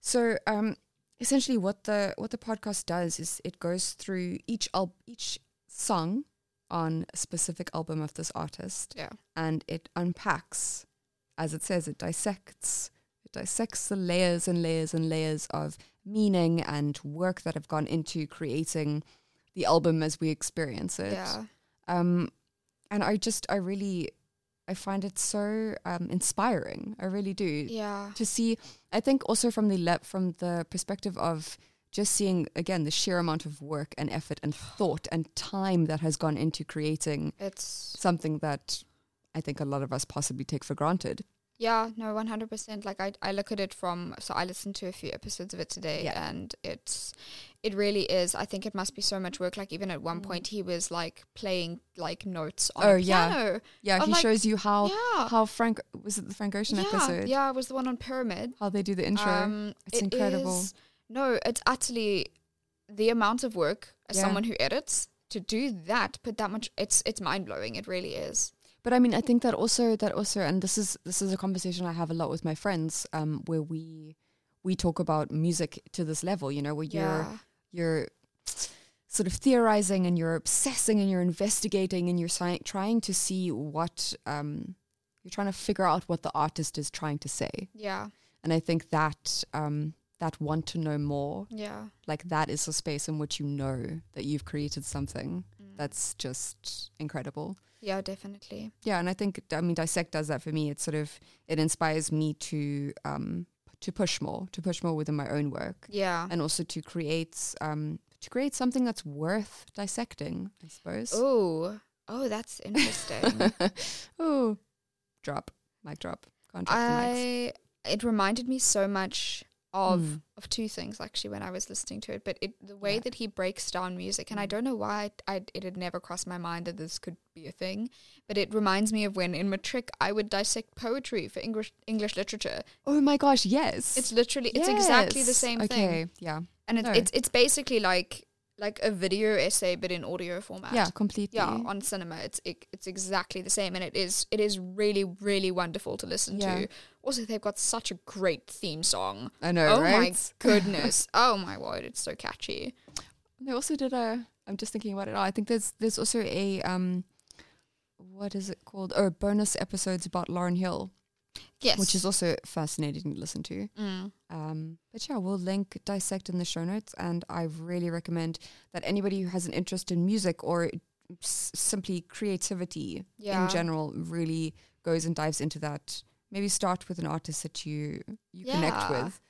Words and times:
So 0.00 0.36
um, 0.46 0.76
essentially, 1.20 1.58
what 1.58 1.84
the 1.84 2.14
what 2.16 2.30
the 2.30 2.38
podcast 2.38 2.86
does 2.86 3.20
is 3.20 3.40
it 3.44 3.58
goes 3.60 3.92
through 3.92 4.38
each 4.46 4.68
al- 4.74 4.94
each 5.06 5.38
song 5.68 6.24
on 6.70 7.04
a 7.12 7.16
specific 7.16 7.68
album 7.74 8.00
of 8.00 8.14
this 8.14 8.30
artist 8.34 8.94
Yeah. 8.96 9.10
and 9.34 9.64
it 9.66 9.88
unpacks, 9.96 10.86
as 11.36 11.52
it 11.52 11.62
says, 11.62 11.88
it 11.88 11.98
dissects. 11.98 12.90
It 13.24 13.32
dissects 13.32 13.88
the 13.88 13.96
layers 13.96 14.46
and 14.46 14.62
layers 14.62 14.94
and 14.94 15.08
layers 15.08 15.46
of 15.50 15.76
meaning 16.04 16.60
and 16.62 16.98
work 17.04 17.42
that 17.42 17.54
have 17.54 17.66
gone 17.68 17.86
into 17.88 18.26
creating 18.26 19.02
the 19.54 19.64
album 19.64 20.02
as 20.02 20.20
we 20.20 20.28
experience 20.30 20.98
it. 21.00 21.12
Yeah. 21.12 21.44
Um, 21.88 22.30
and 22.90 23.02
I 23.02 23.16
just, 23.16 23.46
I 23.48 23.56
really, 23.56 24.10
I 24.70 24.74
find 24.74 25.04
it 25.04 25.18
so 25.18 25.74
um, 25.84 26.08
inspiring. 26.10 26.96
I 27.00 27.06
really 27.06 27.34
do 27.34 27.44
Yeah. 27.68 28.10
to 28.14 28.24
see. 28.24 28.56
I 28.92 29.00
think 29.00 29.22
also 29.28 29.50
from 29.50 29.68
the 29.68 29.78
le- 29.78 30.04
from 30.04 30.32
the 30.38 30.64
perspective 30.70 31.16
of 31.18 31.58
just 31.92 32.12
seeing 32.12 32.46
again 32.54 32.84
the 32.84 32.90
sheer 32.90 33.18
amount 33.18 33.46
of 33.46 33.60
work 33.60 33.94
and 33.98 34.08
effort 34.10 34.38
and 34.44 34.54
thought 34.78 35.08
and 35.12 35.22
time 35.34 35.86
that 35.86 36.00
has 36.00 36.16
gone 36.16 36.36
into 36.36 36.64
creating 36.64 37.32
It's 37.38 37.64
something 37.98 38.38
that 38.38 38.84
I 39.34 39.40
think 39.40 39.60
a 39.60 39.64
lot 39.64 39.82
of 39.82 39.92
us 39.92 40.04
possibly 40.04 40.44
take 40.44 40.64
for 40.64 40.74
granted. 40.76 41.24
Yeah, 41.66 41.90
no, 41.96 42.14
one 42.14 42.26
hundred 42.26 42.48
percent. 42.50 42.84
Like 42.84 43.00
I, 43.00 43.12
I 43.22 43.30
look 43.32 43.52
at 43.52 43.60
it 43.60 43.72
from. 43.74 44.14
So 44.18 44.32
I 44.34 44.44
listened 44.44 44.74
to 44.76 44.86
a 44.86 44.92
few 44.92 45.10
episodes 45.12 45.52
of 45.54 45.60
it 45.60 45.68
today, 45.68 46.00
Yeah. 46.04 46.28
and 46.28 46.54
it's, 46.64 47.12
it 47.62 47.74
really 47.74 48.04
is. 48.20 48.34
I 48.34 48.46
think 48.46 48.64
it 48.64 48.74
must 48.74 48.94
be 48.96 49.02
so 49.02 49.20
much 49.20 49.38
work. 49.38 49.56
Like 49.58 49.70
even 49.72 49.90
at 49.90 50.00
one 50.02 50.20
point, 50.22 50.46
he 50.48 50.62
was 50.62 50.90
like 50.90 51.22
playing 51.34 51.80
like 51.96 52.24
notes 52.24 52.70
on 52.74 52.82
Mm. 52.84 52.88
Oh, 52.92 52.96
yeah. 52.96 53.28
piano. 53.28 53.60
Yeah, 53.82 53.96
I'm 54.00 54.06
he 54.08 54.12
like, 54.12 54.22
shows 54.22 54.46
you 54.46 54.56
how 54.56 54.86
yeah. 54.88 55.28
how 55.28 55.44
Frank 55.44 55.80
was 56.02 56.16
it 56.18 56.26
the 56.28 56.34
Frank 56.34 56.54
Ocean 56.56 56.78
yeah, 56.78 56.84
episode? 56.92 57.28
yeah, 57.28 57.50
it 57.50 57.54
was 57.54 57.68
the 57.68 57.74
one 57.74 57.86
on 57.86 57.96
Pyramid. 57.98 58.54
How 58.58 58.70
they 58.70 58.82
do 58.82 58.94
the 58.94 59.06
intro. 59.06 59.30
Um, 59.30 59.74
It's 59.86 59.98
it 59.98 60.04
incredible. 60.14 60.60
is- 60.60 60.74
no, 61.10 61.38
it's 61.44 61.60
actually 61.66 62.26
the 62.88 63.10
amount 63.10 63.44
of 63.44 63.54
work 63.54 63.94
as 64.08 64.16
Yeah. 64.16 64.22
someone 64.24 64.44
who 64.44 64.54
edits 64.58 65.08
to 65.28 65.40
do 65.40 65.70
that, 65.86 66.18
put 66.22 66.38
that 66.38 66.50
much. 66.50 66.70
It's 66.78 67.02
it's 67.04 67.20
mind 67.20 67.44
blowing. 67.46 67.76
It 67.76 67.86
really 67.86 68.14
is. 68.14 68.52
But 68.82 68.92
I 68.92 68.98
mean, 68.98 69.14
I 69.14 69.20
think 69.20 69.42
that 69.42 69.54
also 69.54 69.96
that 69.96 70.12
also, 70.12 70.40
and 70.40 70.62
this 70.62 70.78
is 70.78 70.96
this 71.04 71.20
is 71.22 71.32
a 71.32 71.36
conversation 71.36 71.86
I 71.86 71.92
have 71.92 72.10
a 72.10 72.14
lot 72.14 72.30
with 72.30 72.44
my 72.44 72.54
friends, 72.54 73.06
um, 73.12 73.42
where 73.46 73.62
we 73.62 74.16
we 74.62 74.74
talk 74.76 74.98
about 74.98 75.30
music 75.30 75.82
to 75.92 76.04
this 76.04 76.22
level. 76.24 76.50
You 76.52 76.62
know, 76.62 76.74
where 76.74 76.86
you're 76.86 77.02
Yeah. 77.02 77.38
you're 77.72 78.08
sort 79.06 79.26
of 79.26 79.32
theorizing 79.32 80.06
and 80.06 80.18
you're 80.18 80.36
obsessing 80.36 81.00
and 81.00 81.10
you're 81.10 81.20
investigating 81.22 82.08
and 82.08 82.18
you're 82.20 82.28
si- 82.28 82.60
trying 82.64 83.00
to 83.00 83.12
see 83.12 83.50
what 83.50 84.14
um 84.26 84.74
you're 85.22 85.30
trying 85.30 85.48
to 85.48 85.52
figure 85.52 85.84
out 85.84 86.04
what 86.08 86.22
the 86.22 86.30
artist 86.34 86.78
is 86.78 86.90
trying 86.90 87.18
to 87.18 87.28
say. 87.28 87.50
Yeah. 87.74 88.08
And 88.42 88.52
I 88.54 88.60
think 88.60 88.88
that 88.90 89.44
um, 89.52 89.92
that 90.18 90.40
want 90.40 90.64
to 90.66 90.78
know 90.78 90.96
more, 90.98 91.46
Yeah. 91.50 91.88
like 92.06 92.24
that 92.28 92.48
is 92.48 92.68
a 92.68 92.72
space 92.72 93.08
in 93.08 93.18
which 93.18 93.38
you 93.40 93.46
know 93.46 94.00
that 94.12 94.24
you've 94.24 94.44
created 94.44 94.84
something. 94.84 95.44
That's 95.80 96.14
just 96.14 96.90
incredible. 96.98 97.56
Yeah, 97.80 98.02
definitely. 98.02 98.72
Yeah, 98.82 98.98
and 99.00 99.08
I 99.08 99.14
think 99.14 99.40
I 99.52 99.60
mean 99.62 99.74
dissect 99.74 100.12
does 100.12 100.28
that 100.28 100.42
for 100.42 100.52
me. 100.52 100.68
It 100.70 100.80
sort 100.80 100.94
of 100.94 101.18
it 101.48 101.58
inspires 101.58 102.12
me 102.12 102.34
to 102.50 102.92
um 103.04 103.46
to 103.80 103.90
push 103.92 104.20
more, 104.20 104.46
to 104.52 104.60
push 104.60 104.82
more 104.82 104.94
within 104.94 105.16
my 105.16 105.28
own 105.30 105.50
work, 105.50 105.86
Yeah. 105.88 106.28
and 106.30 106.42
also 106.42 106.62
to 106.64 106.82
create 106.82 107.54
um 107.62 107.98
to 108.20 108.28
create 108.28 108.54
something 108.54 108.84
that's 108.84 109.04
worth 109.06 109.64
dissecting. 109.74 110.50
I 110.62 110.68
suppose. 110.68 111.12
Oh. 111.14 111.80
Oh, 112.12 112.28
that's 112.28 112.60
interesting. 112.60 113.52
oh, 114.18 114.58
drop, 115.22 115.50
mic 115.84 115.98
drop. 116.00 116.26
Mics. 116.54 116.64
I 116.68 117.52
it 117.84 118.02
reminded 118.02 118.48
me 118.48 118.58
so 118.58 118.86
much 118.88 119.44
of 119.72 120.00
Mm. 120.00 120.22
of 120.36 120.48
two 120.48 120.68
things 120.68 121.00
actually 121.00 121.30
when 121.30 121.42
I 121.42 121.50
was 121.50 121.68
listening 121.68 122.00
to 122.02 122.12
it. 122.14 122.24
But 122.24 122.38
it 122.40 122.52
the 122.66 122.76
way 122.76 122.94
Yeah. 122.94 123.00
that 123.00 123.14
he 123.16 123.26
breaks 123.26 123.70
down 123.70 123.96
music, 123.96 124.30
and 124.30 124.40
I 124.40 124.46
Mm. 124.46 124.50
don't 124.50 124.64
know 124.64 124.74
why 124.74 125.10
I, 125.28 125.42
it 125.54 125.62
had 125.62 125.76
never 125.76 126.00
crossed 126.00 126.26
my 126.26 126.38
mind 126.38 126.66
that 126.66 126.76
this 126.76 126.98
could 126.98 127.16
be 127.34 127.46
a 127.46 127.52
thing. 127.52 127.90
But 128.26 128.36
it 128.38 128.52
reminds 128.52 128.92
me 128.92 129.04
of 129.04 129.16
when 129.16 129.34
in 129.34 129.48
matric 129.48 129.90
I 130.00 130.12
would 130.12 130.28
dissect 130.28 130.74
poetry 130.74 131.28
for 131.28 131.40
English 131.40 131.72
English 131.86 132.16
literature. 132.16 132.62
Oh 132.86 133.00
my 133.00 133.16
gosh, 133.16 133.46
yes. 133.46 133.96
It's 133.96 134.12
literally 134.12 134.50
it's 134.50 134.68
exactly 134.68 135.22
the 135.22 135.34
same 135.34 135.60
okay. 135.62 136.04
thing, 136.04 136.10
Yeah. 136.18 136.40
and 136.66 136.78
it's 136.78 136.86
No. 136.88 136.92
it's 136.92 137.10
it's 137.14 137.28
basically 137.28 137.80
like 137.80 138.26
like 138.60 138.78
a 138.82 138.90
video 138.90 139.34
essay 139.36 139.74
but 139.76 139.90
in 139.90 140.04
audio 140.04 140.40
format. 140.40 140.72
Yeah, 140.72 140.86
completely. 140.94 141.38
yeah 141.38 141.48
on 141.70 141.80
cinema 141.80 142.16
it's 142.26 142.40
it, 142.44 142.66
it's 142.74 142.86
exactly 142.86 143.40
the 143.42 143.50
same 143.50 143.74
and 143.76 143.82
it 143.82 143.96
is 143.96 144.26
it 144.30 144.40
is 144.40 144.58
really 144.58 145.04
really 145.20 145.50
wonderful 145.50 145.96
to 145.96 146.06
listen 146.06 146.38
Yeah. 146.40 146.54
to 146.54 146.68
also 147.02 147.24
they've 147.24 147.40
got 147.50 147.58
such 147.58 147.90
a 147.90 147.98
great 148.04 148.46
theme 148.46 148.82
song 148.82 149.30
I 149.42 149.52
know, 149.52 149.66
oh 149.76 149.80
my 149.82 150.12
goodness 150.38 151.08
oh 151.14 151.36
my 151.38 151.56
word 151.58 151.84
it's 151.84 152.00
so 152.00 152.14
catchy 152.14 152.74
They 153.40 153.52
also 153.52 153.74
did 153.76 153.92
a. 153.94 154.26
I'm 154.46 154.56
just 154.58 154.72
thinking 154.72 154.92
about 154.92 155.08
it. 155.08 155.12
now. 155.14 155.22
I 155.22 155.30
think 155.30 155.48
there's 155.48 155.72
there's 155.80 155.98
also 155.98 156.20
a 156.20 156.60
um, 156.62 157.04
what 157.96 158.34
is 158.34 158.50
it 158.50 158.58
called? 158.64 158.92
Oh, 158.96 159.08
bonus 159.10 159.56
episodes 159.60 160.04
about 160.06 160.28
Lauryn 160.28 160.58
Hill, 160.58 160.90
yes 161.60 161.78
which 161.78 161.94
is 161.94 162.04
also 162.04 162.34
fascinating 162.44 163.14
to 163.14 163.20
listen 163.20 163.42
to. 163.42 163.68
mm. 163.78 164.12
Um, 164.30 164.78
but 164.92 165.08
yeah, 165.08 165.16
we'll 165.18 165.38
link 165.38 165.78
dissect 165.84 166.28
in 166.28 166.38
the 166.38 166.44
show 166.44 166.64
notes, 166.64 166.94
and 166.98 167.24
I 167.28 167.42
really 167.44 167.90
recommend 167.90 168.38
that 168.72 168.82
anybody 168.86 169.20
who 169.22 169.28
has 169.28 169.46
an 169.46 169.52
interest 169.52 169.90
in 169.90 170.04
music 170.06 170.42
or 170.44 170.70
s- 171.22 171.50
simply 171.54 172.00
creativity 172.02 173.04
yeah 173.18 173.42
in 173.44 173.50
general 173.50 173.92
really 173.96 174.54
goes 174.84 175.04
and 175.04 175.14
dives 175.16 175.40
into 175.40 175.58
that. 175.58 176.02
Maybe 176.30 176.48
start 176.48 176.88
with 176.88 176.98
an 177.00 177.06
artist 177.06 177.42
that 177.42 177.66
you 177.66 178.02
you 178.32 178.44
connect 178.46 178.88
with, 178.90 179.20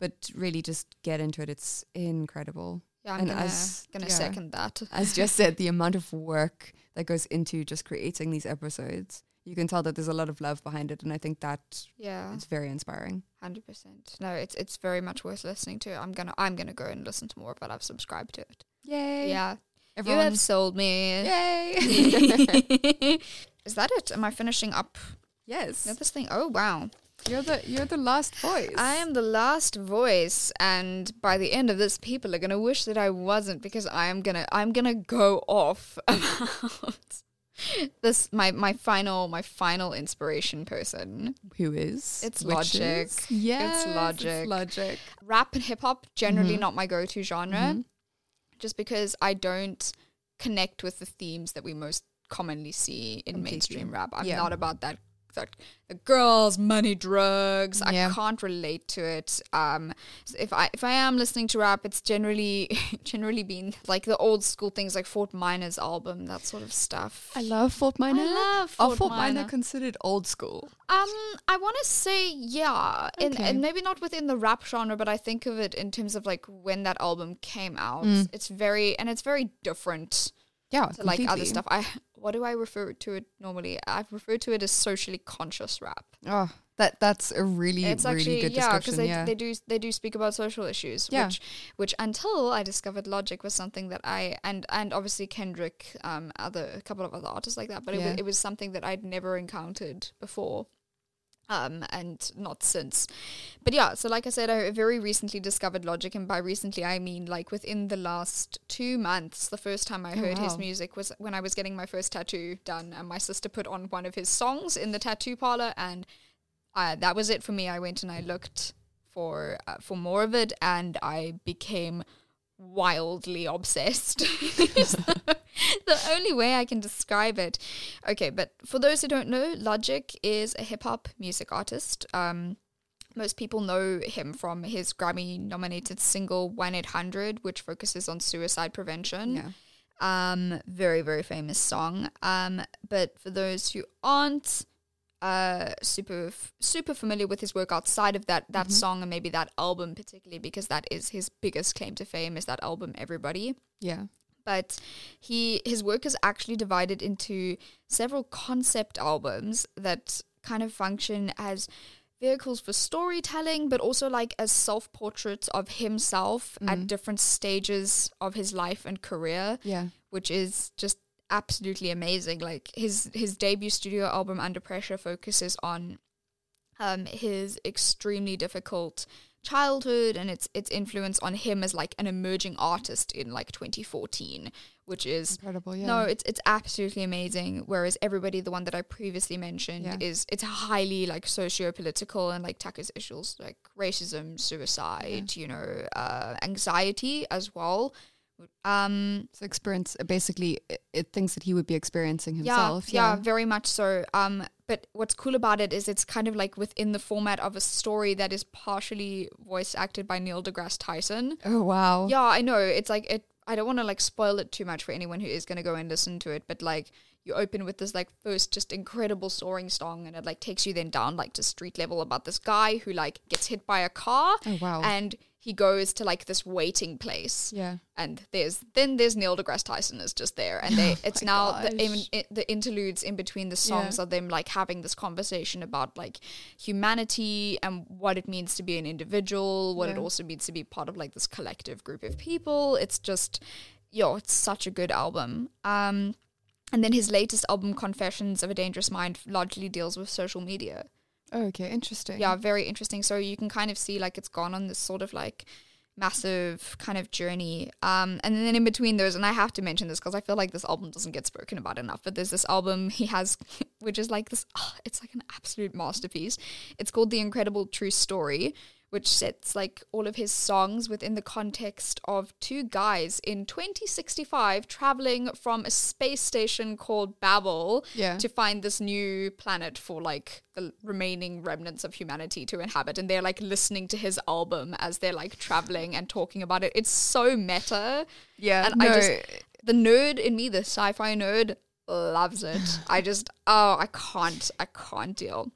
but 0.00 0.12
really 0.34 0.62
just 0.62 0.96
get 1.02 1.20
into 1.20 1.42
it. 1.42 1.48
It's 1.50 1.84
incredible. 1.94 2.82
yeah 3.04 3.14
i'm 3.14 3.20
and 3.20 3.28
gonna 3.30 3.40
as- 3.42 3.86
gonna 3.92 4.06
yeah. 4.06 4.14
second 4.26 4.52
that 4.52 4.82
As 4.92 5.12
Jess 5.14 5.32
said, 5.32 5.56
the 5.56 5.68
amount 5.68 5.94
of 5.96 6.12
work 6.12 6.72
that 6.94 7.06
goes 7.06 7.26
into 7.26 7.64
just 7.64 7.84
creating 7.84 8.30
these 8.30 8.46
episodes, 8.46 9.22
you 9.46 9.54
can 9.54 9.68
tell 9.68 9.82
that 9.84 9.94
there's 9.94 10.08
a 10.08 10.12
lot 10.12 10.28
of 10.28 10.40
love 10.40 10.62
behind 10.64 10.90
it, 10.90 11.02
and 11.04 11.12
I 11.12 11.18
think 11.18 11.40
that 11.40 11.86
yeah. 11.96 12.34
it's 12.34 12.44
very 12.46 12.68
inspiring. 12.68 13.22
100% 13.44 14.20
no 14.20 14.30
it's 14.30 14.56
it's 14.56 14.76
very 14.76 15.00
much 15.00 15.22
worth 15.22 15.44
listening 15.44 15.78
to. 15.78 15.94
I'm 15.94 16.12
gonna 16.12 16.34
i'm 16.36 16.56
gonna 16.56 16.72
go 16.72 16.86
and 16.86 17.06
listen 17.06 17.28
to 17.28 17.38
more 17.38 17.52
of 17.52 17.58
it. 17.62 17.70
I've 17.70 17.82
subscribed 17.82 18.34
to 18.34 18.40
it. 18.42 18.64
Yay! 18.82 19.28
yeah. 19.28 19.56
Everyone. 19.96 20.18
you 20.18 20.24
have 20.24 20.38
sold 20.38 20.76
me. 20.76 21.22
Yay! 21.22 21.74
is 23.64 23.74
that 23.76 23.90
it? 23.92 24.10
Am 24.12 24.24
i 24.24 24.30
finishing 24.30 24.74
up? 24.74 24.98
Yes, 25.46 25.84
this 25.84 26.10
thing. 26.10 26.26
Oh 26.30 26.48
wow. 26.48 26.90
You're 27.28 27.42
the 27.42 27.60
you're 27.64 27.86
the 27.86 27.96
last 27.96 28.34
voice. 28.36 28.74
I 28.76 28.96
am 28.96 29.12
the 29.12 29.22
last 29.22 29.76
voice, 29.76 30.52
and 30.60 31.10
by 31.20 31.38
the 31.38 31.52
end 31.52 31.70
of 31.70 31.78
this, 31.78 31.98
people 31.98 32.34
are 32.34 32.38
gonna 32.38 32.58
wish 32.58 32.84
that 32.84 32.98
I 32.98 33.10
wasn't 33.10 33.62
because 33.62 33.86
I 33.86 34.06
am 34.06 34.22
gonna 34.22 34.46
I'm 34.52 34.72
gonna 34.72 34.94
go 34.94 35.42
off 35.48 35.98
about 36.08 37.22
this 38.02 38.32
my 38.32 38.50
my 38.52 38.72
final 38.72 39.28
my 39.28 39.42
final 39.42 39.92
inspiration 39.92 40.64
person. 40.64 41.34
Who 41.56 41.72
is? 41.72 42.22
It's 42.24 42.42
Which 42.44 42.54
Logic. 42.54 43.06
is? 43.06 43.30
Yes, 43.30 43.86
Logic. 43.86 44.46
Logic. 44.46 44.98
Rap 45.24 45.54
and 45.54 45.62
hip 45.62 45.80
hop 45.80 46.06
generally 46.14 46.56
Mhm. 46.56 46.60
not 46.60 46.74
my 46.74 46.86
go 46.86 47.06
to 47.06 47.22
genre, 47.22 47.58
Mhm. 47.74 47.84
just 48.58 48.76
because 48.76 49.14
I 49.20 49.34
don't 49.34 49.92
connect 50.38 50.82
with 50.82 50.98
the 50.98 51.06
themes 51.06 51.52
that 51.52 51.64
we 51.64 51.72
most 51.74 52.04
commonly 52.28 52.72
see 52.72 53.22
in 53.26 53.34
Completely. 53.34 53.50
mainstream 53.56 53.90
rap. 53.90 54.10
I'm 54.12 54.26
Yeah. 54.26 54.36
not 54.36 54.52
about 54.52 54.80
that. 54.82 54.98
That 55.36 55.56
the 55.88 55.94
girls, 55.94 56.58
money, 56.58 56.96
drugs. 56.96 57.80
Yeah. 57.92 58.08
I 58.10 58.12
can't 58.12 58.42
relate 58.42 58.88
to 58.88 59.04
it. 59.04 59.40
Um, 59.52 59.92
so 60.24 60.36
if 60.38 60.52
I 60.52 60.68
if 60.74 60.82
I 60.82 60.90
am 60.92 61.16
listening 61.16 61.46
to 61.48 61.58
rap, 61.60 61.82
it's 61.84 62.00
generally 62.00 62.76
generally 63.04 63.44
been 63.44 63.72
like 63.86 64.04
the 64.04 64.16
old 64.16 64.42
school 64.42 64.70
things 64.70 64.94
like 64.96 65.06
Fort 65.06 65.32
Minor's 65.32 65.78
album, 65.78 66.26
that 66.26 66.44
sort 66.44 66.62
of 66.64 66.72
stuff. 66.72 67.30
I 67.36 67.42
love 67.42 67.72
Fort 67.72 67.98
Minor. 67.98 68.22
I 68.22 68.24
love 68.24 68.74
Are 68.78 68.88
Fort 68.88 68.98
Fort 68.98 69.10
Minor 69.12 69.34
Minor. 69.34 69.48
considered 69.48 69.96
old 70.00 70.26
school? 70.26 70.70
Um, 70.88 71.08
I 71.48 71.56
want 71.56 71.76
to 71.82 71.84
say 71.88 72.32
yeah, 72.32 73.08
and, 73.20 73.34
Okay. 73.34 73.44
and 73.48 73.60
maybe 73.60 73.80
not 73.80 74.00
within 74.00 74.26
the 74.26 74.36
rap 74.36 74.64
genre, 74.64 74.96
but 74.96 75.08
I 75.08 75.16
think 75.16 75.46
of 75.46 75.58
it 75.58 75.74
in 75.74 75.90
terms 75.90 76.14
of 76.16 76.26
like 76.26 76.46
when 76.48 76.82
that 76.82 76.96
album 77.00 77.36
came 77.42 77.76
out. 77.76 78.04
Mm. 78.04 78.28
It's 78.32 78.48
very 78.48 78.98
and 78.98 79.08
it's 79.08 79.22
very 79.22 79.50
different 79.62 80.32
Yeah, 80.70 80.86
to 80.86 81.04
like 81.04 81.20
other 81.28 81.44
stuff. 81.44 81.66
I 81.68 81.86
what 82.14 82.32
do 82.32 82.42
I 82.44 82.52
refer 82.52 82.92
to 82.92 83.12
it 83.14 83.26
normally? 83.38 83.78
I 83.86 84.04
refer 84.10 84.36
to 84.38 84.52
it 84.52 84.62
as 84.62 84.70
socially 84.72 85.18
conscious 85.18 85.80
rap. 85.80 86.04
Oh, 86.26 86.50
that 86.76 86.98
that's 86.98 87.30
a 87.30 87.44
really 87.44 87.84
It's 87.84 88.04
really 88.04 88.16
actually 88.16 88.40
good 88.40 88.52
yeah, 88.52 88.76
because 88.78 88.96
they 88.96 89.06
yeah, 89.06 89.24
they 89.24 89.34
do 89.36 89.54
they 89.68 89.78
do 89.78 89.92
speak 89.92 90.14
about 90.16 90.34
social 90.34 90.64
issues, 90.64 91.08
Yeah. 91.12 91.26
which 91.26 91.40
which 91.76 91.94
until 92.00 92.50
I 92.52 92.62
discovered 92.64 93.06
Logic 93.06 93.42
was 93.44 93.54
something 93.54 93.90
that 93.90 94.00
I 94.02 94.38
and 94.42 94.66
and 94.68 94.92
obviously 94.92 95.26
Kendrick, 95.28 95.96
um, 96.02 96.32
other 96.36 96.68
a 96.74 96.82
couple 96.82 97.04
of 97.04 97.14
other 97.14 97.28
artists 97.28 97.56
like 97.56 97.68
that, 97.68 97.84
but 97.84 97.94
it 97.94 98.00
Yeah. 98.00 98.10
was 98.10 98.18
it 98.18 98.24
was 98.24 98.38
something 98.38 98.72
that 98.72 98.84
I'd 98.84 99.04
never 99.04 99.36
encountered 99.38 100.08
before. 100.20 100.66
Um, 101.48 101.84
and 101.90 102.32
not 102.36 102.64
since. 102.64 103.06
But 103.62 103.72
yeah, 103.72 103.94
so 103.94 104.08
like 104.08 104.26
I 104.26 104.30
said, 104.30 104.50
I 104.50 104.68
very 104.72 104.98
recently 104.98 105.38
discovered 105.38 105.84
Logic, 105.84 106.12
and 106.16 106.26
by 106.26 106.38
recently 106.38 106.84
I 106.84 106.98
mean 106.98 107.26
like 107.26 107.52
within 107.52 107.86
the 107.86 107.96
last 107.96 108.58
two 108.66 108.98
months. 108.98 109.46
The 109.48 109.56
first 109.56 109.86
time 109.86 110.04
I 110.04 110.14
Oh, 110.14 110.18
heard 110.18 110.38
his 110.38 110.58
music 110.58 110.96
was 110.96 111.12
when 111.18 111.34
I 111.34 111.40
was 111.40 111.54
getting 111.54 111.76
my 111.76 111.86
first 111.86 112.10
tattoo 112.12 112.58
done, 112.64 112.92
and 112.92 113.06
my 113.06 113.18
sister 113.18 113.48
put 113.48 113.68
on 113.68 113.84
one 113.90 114.06
of 114.06 114.16
his 114.16 114.28
songs 114.28 114.76
in 114.76 114.90
the 114.90 114.98
tattoo 114.98 115.36
parlor, 115.36 115.72
and 115.76 116.04
uh, 116.74 116.96
that 116.96 117.14
was 117.14 117.30
it 117.30 117.44
for 117.44 117.52
me. 117.52 117.68
I 117.68 117.78
went 117.78 118.02
and 118.02 118.10
I 118.10 118.22
looked 118.22 118.74
for 119.14 119.58
uh, 119.68 119.76
for 119.80 119.96
more 119.96 120.24
of 120.24 120.34
it, 120.34 120.52
and 120.60 120.98
I 121.00 121.34
became 121.44 122.02
wildly 122.58 123.46
obsessed. 123.46 124.18
the 125.86 125.98
only 126.10 126.32
way 126.32 126.54
I 126.54 126.64
can 126.64 126.80
describe 126.80 127.38
it. 127.38 127.58
Okay, 128.08 128.30
but 128.30 128.52
for 128.64 128.78
those 128.78 129.02
who 129.02 129.08
don't 129.08 129.28
know, 129.28 129.54
Logic 129.56 130.14
is 130.22 130.54
a 130.58 130.62
hip 130.62 130.82
hop 130.82 131.08
music 131.18 131.52
artist. 131.52 132.06
Um, 132.14 132.56
most 133.14 133.36
people 133.36 133.60
know 133.60 134.00
him 134.04 134.34
from 134.34 134.62
his 134.62 134.92
Grammy 134.92 135.40
nominated 135.40 135.98
single 136.00 136.50
1 136.50 136.74
800, 136.74 137.42
which 137.42 137.62
focuses 137.62 138.08
on 138.08 138.20
suicide 138.20 138.74
prevention. 138.74 139.36
yeah. 139.36 139.50
Um, 139.98 140.60
very, 140.66 141.00
very 141.00 141.22
famous 141.22 141.58
song. 141.58 142.10
Um, 142.22 142.62
but 142.86 143.18
for 143.18 143.30
those 143.30 143.70
who 143.70 143.84
aren't 144.02 144.66
uh 145.22 145.72
super 145.82 146.26
f- 146.28 146.52
super 146.60 146.92
familiar 146.94 147.26
with 147.26 147.40
his 147.40 147.54
work 147.54 147.72
outside 147.72 148.14
of 148.16 148.26
that 148.26 148.44
that 148.50 148.68
Mhm. 148.68 148.72
song 148.72 149.02
and 149.02 149.08
maybe 149.10 149.30
that 149.30 149.50
album 149.56 149.94
particularly 149.94 150.38
because 150.38 150.66
that 150.68 150.86
is 150.90 151.08
his 151.08 151.28
biggest 151.28 151.74
claim 151.74 151.94
to 151.94 152.04
fame 152.04 152.36
is 152.36 152.44
that 152.44 152.62
album 152.62 152.92
everybody 152.96 153.54
yeah. 153.80 154.04
but 154.44 154.78
he 155.18 155.62
his 155.64 155.82
work 155.82 156.04
is 156.04 156.16
actually 156.22 156.56
divided 156.56 157.00
into 157.02 157.56
several 157.88 158.24
concept 158.24 158.98
albums 158.98 159.66
that 159.76 160.20
kind 160.42 160.62
of 160.62 160.72
function 160.72 161.32
as 161.38 161.66
vehicles 162.20 162.60
for 162.60 162.72
storytelling 162.74 163.68
but 163.68 163.80
also 163.80 164.08
like 164.08 164.34
as 164.38 164.50
self-portraits 164.52 165.48
of 165.48 165.68
himself 165.68 166.58
at 166.66 166.78
Mhm. 166.78 166.86
different 166.86 167.20
stages 167.20 168.10
of 168.20 168.34
his 168.34 168.52
life 168.52 168.84
and 168.84 169.00
career 169.02 169.58
Yeah. 169.62 169.88
which 170.10 170.30
is 170.30 170.70
just 170.76 170.98
absolutely 171.30 171.90
amazing 171.90 172.38
like 172.38 172.70
his 172.74 173.10
his 173.14 173.36
debut 173.36 173.70
studio 173.70 174.06
album 174.06 174.38
under 174.40 174.60
pressure 174.60 174.96
focuses 174.98 175.56
on 175.62 175.98
um 176.78 177.06
his 177.06 177.58
extremely 177.64 178.36
difficult 178.36 179.06
childhood 179.42 180.16
and 180.16 180.28
its 180.30 180.48
its 180.54 180.70
influence 180.70 181.18
on 181.20 181.34
him 181.34 181.62
as 181.62 181.72
like 181.72 181.94
an 181.98 182.06
emerging 182.06 182.56
artist 182.58 183.12
in 183.12 183.32
like 183.32 183.52
2014 183.52 184.50
which 184.86 185.04
is 185.04 185.32
Incredible. 185.36 185.74
Yeah. 185.74 185.86
no, 185.86 186.00
it's 186.02 186.22
it's 186.26 186.38
absolutely 186.46 187.02
amazing. 187.02 187.64
Whereas 187.66 187.98
everybody, 188.00 188.40
the 188.40 188.52
one 188.52 188.62
that 188.64 188.74
I 188.74 188.82
previously 188.82 189.36
mentioned, 189.36 189.84
Yeah. 189.84 189.96
is 189.98 190.24
it's 190.30 190.44
highly 190.44 191.06
like 191.06 191.26
socio-political 191.26 192.30
and 192.30 192.44
like 192.44 192.60
tackles 192.60 192.92
issues 192.94 193.34
like 193.40 193.56
racism, 193.76 194.38
suicide, 194.38 195.34
you 195.34 195.48
know, 195.48 195.82
uh, 195.96 196.36
anxiety 196.40 197.26
as 197.32 197.52
well, 197.52 197.94
Um, 198.64 199.28
So 199.32 199.44
experience 199.44 199.96
basically 200.06 200.60
it, 200.68 200.82
it 200.92 201.12
thinks 201.12 201.34
that 201.34 201.44
he 201.44 201.54
would 201.54 201.66
be 201.66 201.74
experiencing 201.74 202.34
himself. 202.36 202.92
Yeah, 202.92 203.14
yeah, 203.14 203.20
very 203.20 203.44
much 203.44 203.66
so. 203.66 204.04
Um, 204.12 204.44
but 204.66 204.86
what's 204.92 205.14
cool 205.14 205.34
about 205.34 205.60
it 205.60 205.72
is 205.72 205.88
it's 205.88 206.04
kind 206.04 206.28
of 206.28 206.34
like 206.34 206.56
within 206.56 206.92
the 206.92 206.98
format 206.98 207.40
of 207.40 207.56
a 207.56 207.60
story 207.60 208.14
that 208.14 208.32
is 208.32 208.44
partially 208.44 209.28
voice 209.38 209.74
acted 209.74 210.06
by 210.06 210.18
Neil 210.18 210.42
deGrasse 210.42 210.78
Tyson. 210.78 211.38
Oh 211.44 211.62
wow. 211.62 212.08
Yeah, 212.08 212.22
I 212.22 212.42
know. 212.42 212.58
It's 212.58 212.90
like 212.90 213.10
it. 213.10 213.24
I 213.46 213.54
don't 213.54 213.66
want 213.66 213.78
to 213.78 213.84
like 213.84 214.00
spoil 214.00 214.40
it 214.40 214.50
too 214.50 214.64
much 214.64 214.82
for 214.82 214.92
anyone 214.92 215.20
who 215.20 215.28
is 215.28 215.46
going 215.46 215.56
to 215.56 215.62
go 215.62 215.76
and 215.76 215.88
listen 215.88 216.18
to 216.20 216.30
it, 216.30 216.44
but 216.48 216.62
like 216.62 216.90
you 217.24 217.34
open 217.34 217.64
with 217.64 217.78
this 217.78 217.94
like 217.94 218.08
first 218.22 218.52
just 218.52 218.72
incredible 218.72 219.30
soaring 219.30 219.68
song, 219.68 220.06
and 220.06 220.16
it 220.16 220.24
like 220.26 220.40
takes 220.40 220.66
you 220.66 220.72
then 220.72 220.90
down 220.90 221.16
like 221.16 221.32
to 221.34 221.42
street 221.42 221.78
level 221.78 222.00
about 222.00 222.24
this 222.24 222.38
guy 222.38 222.78
who 222.78 222.92
like 222.92 223.20
gets 223.28 223.46
hit 223.46 223.66
by 223.66 223.80
a 223.80 223.88
car. 223.88 224.36
Oh, 224.46 224.58
wow. 224.60 224.82
And 224.82 225.14
he 225.46 225.52
goes 225.52 225.92
to 225.92 226.02
like 226.02 226.24
this 226.24 226.44
waiting 226.44 226.98
place 226.98 227.52
Yeah. 227.54 227.76
and 227.96 228.20
there's 228.32 228.56
then 228.74 228.96
there's 228.96 229.14
Neil 229.16 229.36
deGrasse 229.36 229.62
Tyson 229.62 230.00
is 230.00 230.12
just 230.12 230.34
there, 230.34 230.58
and 230.64 230.76
they 230.76 230.96
it's 231.04 231.22
my 231.22 231.26
now 231.32 231.42
the 231.62 231.70
gosh. 231.70 231.80
in, 231.86 231.92
i- 232.18 232.24
the 232.38 232.44
interludes 232.50 233.02
in 233.04 233.14
between 233.14 233.48
the 233.50 233.56
songs 233.56 233.96
Yeah. 233.96 234.02
are 234.02 234.06
them 234.14 234.28
like 234.28 234.48
having 234.48 234.82
this 234.82 234.96
conversation 234.96 235.62
about 235.62 235.96
like 235.96 236.16
humanity 236.58 237.58
and 237.62 237.86
what 237.88 238.18
it 238.18 238.26
means 238.28 238.54
to 238.56 238.62
be 238.62 238.76
an 238.76 238.86
individual, 238.86 239.76
what 239.76 239.88
it 239.88 239.96
also 239.98 240.24
means 240.24 240.44
to 240.46 240.52
be 240.52 240.64
part 240.64 240.88
of 240.88 240.96
like 240.96 241.14
this 241.14 241.26
collective 241.28 241.84
group 241.84 242.02
of 242.02 242.18
people. 242.18 242.76
It's 242.76 242.98
just 242.98 243.42
yo, 243.92 244.16
it's 244.16 244.32
such 244.34 244.66
a 244.66 244.70
good 244.70 244.90
album. 244.90 245.48
Um, 245.64 246.16
and 246.72 246.82
then 246.82 246.92
his 246.92 247.10
latest 247.10 247.44
album, 247.48 247.72
Confessions 247.74 248.42
of 248.42 248.50
a 248.50 248.54
Dangerous 248.54 248.90
Mind, 248.90 249.20
largely 249.26 249.68
deals 249.68 249.96
with 249.96 250.08
social 250.10 250.40
media 250.40 250.86
Oh, 251.36 251.46
okay. 251.48 251.70
Interesting. 251.70 252.18
yeah 252.18 252.34
very 252.34 252.62
interesting 252.62 253.02
so 253.02 253.16
you 253.16 253.36
can 253.36 253.50
kind 253.50 253.70
of 253.70 253.76
see 253.76 253.98
like 253.98 254.16
it's 254.16 254.28
gone 254.28 254.54
on 254.54 254.68
this 254.68 254.78
sort 254.78 255.02
of 255.02 255.12
like 255.12 255.44
massive 255.98 256.76
kind 256.78 256.96
of 256.98 257.10
journey 257.10 257.70
um 257.82 258.20
and 258.22 258.34
then 258.34 258.54
in 258.56 258.64
between 258.64 258.96
those 258.96 259.14
and 259.14 259.24
i 259.24 259.32
have 259.32 259.52
to 259.52 259.62
mention 259.62 259.88
this 259.88 259.98
because 259.98 260.14
i 260.14 260.20
feel 260.20 260.36
like 260.36 260.50
this 260.52 260.64
album 260.66 260.90
doesn't 260.90 261.12
get 261.12 261.26
spoken 261.26 261.56
about 261.58 261.78
enough 261.78 262.00
but 262.02 262.14
there's 262.14 262.30
this 262.30 262.44
album 262.50 262.90
he 262.90 263.06
has 263.06 263.36
which 263.80 263.98
is 263.98 264.10
like 264.10 264.28
this 264.30 264.44
ah, 264.56 264.74
it's 264.84 265.02
like 265.02 265.12
an 265.14 265.22
absolute 265.34 265.74
masterpiece 265.74 266.38
it's 266.78 266.90
called 266.90 267.10
the 267.10 267.20
incredible 267.20 267.66
true 267.66 267.90
story 267.90 268.54
which 268.96 269.08
sets 269.08 269.54
like 269.54 269.82
all 269.92 270.06
of 270.06 270.16
his 270.16 270.32
songs 270.32 270.88
within 270.88 271.14
the 271.16 271.22
context 271.36 272.00
of 272.16 272.32
two 272.40 272.62
guys 272.82 273.12
in 273.32 273.44
2065 273.44 274.66
traveling 274.66 275.28
from 275.44 275.64
a 275.64 275.70
space 275.70 276.20
station 276.32 276.76
called 276.76 277.10
Babel 277.20 277.84
Yeah. 277.94 278.16
to 278.18 278.28
find 278.28 278.62
this 278.62 278.80
new 278.80 279.30
planet 279.42 279.76
for 279.86 280.00
like 280.00 280.42
the 280.54 280.72
remaining 280.82 281.42
remnants 281.42 281.84
of 281.84 281.94
humanity 281.94 282.46
to 282.46 282.60
inhabit. 282.60 282.96
And 282.98 283.08
they're 283.10 283.22
like 283.30 283.40
listening 283.40 283.86
to 283.88 283.96
his 283.96 284.18
album 284.26 284.74
as 284.78 284.98
they're 284.98 285.12
like 285.24 285.36
traveling 285.48 285.94
and 285.96 286.08
talking 286.08 286.42
about 286.42 286.64
it. 286.64 286.72
It's 286.74 286.90
so 286.90 287.36
meta. 287.36 288.06
Yeah. 288.38 288.66
and 288.66 288.74
no, 288.76 288.86
i 288.86 288.94
just 288.94 289.10
the 289.62 289.72
nerd 289.74 290.18
in 290.18 290.36
me 290.36 290.48
the 290.48 290.64
sci-fi 290.74 291.14
nerd 291.14 291.56
loves 291.88 292.42
it. 292.54 292.66
I 292.88 293.00
just 293.00 293.28
oh 293.46 293.76
i 293.78 293.88
can't 293.92 294.50
i 294.58 294.66
can't 294.66 295.16
deal 295.16 295.52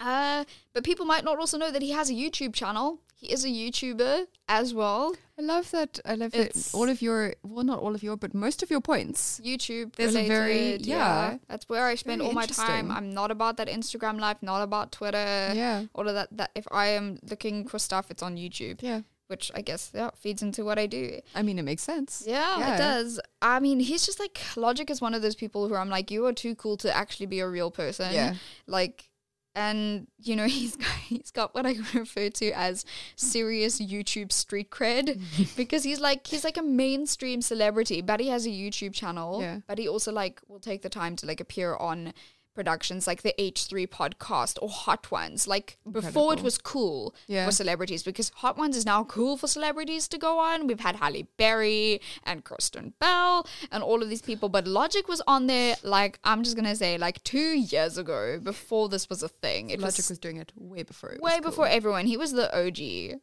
uh 0.00 0.44
but 0.72 0.82
people 0.84 1.04
might 1.06 1.24
not 1.24 1.38
also 1.38 1.58
know 1.58 1.70
that 1.70 1.82
he 1.82 1.90
has 1.90 2.10
a 2.10 2.14
youtube 2.14 2.54
channel 2.54 3.00
he 3.14 3.26
is 3.32 3.44
a 3.44 3.48
youtuber 3.48 4.26
as 4.48 4.72
well 4.74 5.14
I 5.38 5.42
love 5.42 5.70
that. 5.70 5.98
I 6.04 6.16
love 6.16 6.32
that 6.32 6.70
all 6.74 6.90
of 6.90 7.00
your, 7.00 7.32
well, 7.42 7.64
not 7.64 7.78
all 7.78 7.94
of 7.94 8.02
your, 8.02 8.14
but 8.18 8.34
most 8.34 8.62
of 8.62 8.68
your 8.70 8.82
points. 8.82 9.40
YouTube. 9.42 9.94
There's 9.96 10.14
a 10.14 10.28
very- 10.28 10.50
related, 10.52 10.84
yeah. 10.84 11.38
That's 11.48 11.66
where 11.66 11.86
I 11.86 11.94
spend 11.94 12.20
all 12.20 12.32
my 12.32 12.44
time. 12.44 12.90
I'm 12.90 13.14
not 13.14 13.30
about 13.30 13.56
that 13.56 13.66
Instagram 13.66 14.20
life, 14.20 14.36
not 14.42 14.60
about 14.60 14.92
Twitter. 14.92 15.16
Yeah. 15.54 15.84
All 15.94 16.06
of 16.08 16.14
that. 16.14 16.28
That 16.36 16.50
if 16.54 16.66
I 16.70 16.88
am 16.88 17.20
looking 17.30 17.66
for 17.66 17.78
stuff, 17.78 18.10
it's 18.10 18.22
on 18.22 18.36
YouTube, 18.36 18.82
Yeah. 18.82 19.00
which 19.28 19.50
I 19.54 19.62
guess 19.62 19.92
yeah 19.94 20.10
feeds 20.14 20.42
into 20.42 20.62
what 20.62 20.78
I 20.78 20.84
do. 20.86 21.20
I 21.34 21.40
mean, 21.40 21.58
it 21.58 21.62
makes 21.64 21.82
sense. 21.84 22.22
Yeah, 22.26 22.58
Yeah. 22.58 22.74
it 22.74 22.78
does. 22.78 23.18
I 23.40 23.60
mean, 23.60 23.80
he's 23.80 24.04
just 24.04 24.20
like 24.20 24.38
Logic 24.56 24.90
is 24.90 25.00
one 25.00 25.14
of 25.14 25.22
those 25.22 25.36
people 25.36 25.68
who 25.68 25.74
I'm 25.74 25.88
like, 25.88 26.10
you 26.10 26.26
are 26.26 26.34
too 26.34 26.54
cool 26.54 26.76
to 26.78 26.94
actually 26.94 27.26
be 27.26 27.40
a 27.40 27.48
real 27.48 27.70
person. 27.70 28.12
Yeah. 28.12 28.34
Like, 28.66 29.08
and 29.54 30.06
you 30.22 30.36
know, 30.36 30.46
he's 30.46 30.76
got, 30.76 30.94
he's 31.08 31.30
got 31.30 31.54
what 31.54 31.66
I 31.66 31.76
refer 31.94 32.30
to 32.30 32.50
as 32.52 32.84
serious 33.16 33.80
YouTube 33.80 34.32
street 34.32 34.70
cred 34.70 35.20
because 35.56 35.84
he's 35.84 36.00
like 36.00 36.26
he's 36.26 36.44
like 36.44 36.56
a 36.56 36.62
mainstream 36.62 37.42
celebrity, 37.42 38.00
but 38.02 38.20
he 38.20 38.28
has 38.28 38.46
a 38.46 38.50
YouTube 38.50 38.94
channel. 38.94 39.40
Yeah. 39.40 39.58
But 39.66 39.78
he 39.78 39.88
also 39.88 40.12
like 40.12 40.40
will 40.48 40.60
take 40.60 40.82
the 40.82 40.88
time 40.88 41.16
to 41.16 41.26
like 41.26 41.40
appear 41.40 41.76
on 41.76 42.12
productions 42.54 43.06
like 43.06 43.22
the 43.22 43.34
H3 43.38 43.86
podcast 43.88 44.58
or 44.60 44.68
Hot 44.68 45.10
Ones. 45.10 45.46
Like 45.46 45.78
before 45.90 46.32
it 46.34 46.42
was 46.42 46.58
cool 46.58 47.14
Yeah. 47.26 47.46
for 47.46 47.52
celebrities 47.52 48.02
because 48.02 48.30
Hot 48.36 48.58
Ones 48.58 48.76
is 48.76 48.84
now 48.84 49.04
cool 49.04 49.36
for 49.36 49.46
celebrities 49.46 50.08
to 50.08 50.18
go 50.18 50.38
on. 50.38 50.66
We've 50.66 50.80
had 50.80 50.96
Halle 50.96 51.26
Berry 51.36 52.00
and 52.24 52.44
Kristen 52.44 52.94
Bell 52.98 53.46
and 53.70 53.82
all 53.82 54.02
of 54.02 54.08
these 54.10 54.22
people, 54.22 54.48
but 54.48 54.66
Logic 54.66 55.06
was 55.08 55.22
on 55.26 55.46
there 55.46 55.76
like 55.82 56.18
I'm 56.24 56.42
just 56.42 56.56
gonna 56.56 56.76
say 56.76 56.98
like 56.98 57.22
two 57.24 57.38
years 57.58 57.96
ago 57.98 58.38
before 58.42 58.88
this 58.88 59.08
was 59.08 59.22
a 59.22 59.28
thing. 59.28 59.70
It 59.70 59.80
Logic 59.80 59.98
was 59.98 60.10
was 60.10 60.18
doing 60.18 60.36
it 60.38 60.52
way 60.56 60.82
before. 60.82 61.10
It 61.10 61.20
way 61.22 61.40
before 61.40 61.66
everyone. 61.68 62.06
He 62.06 62.16
was 62.16 62.32
the 62.32 62.48
OG. 62.56 63.20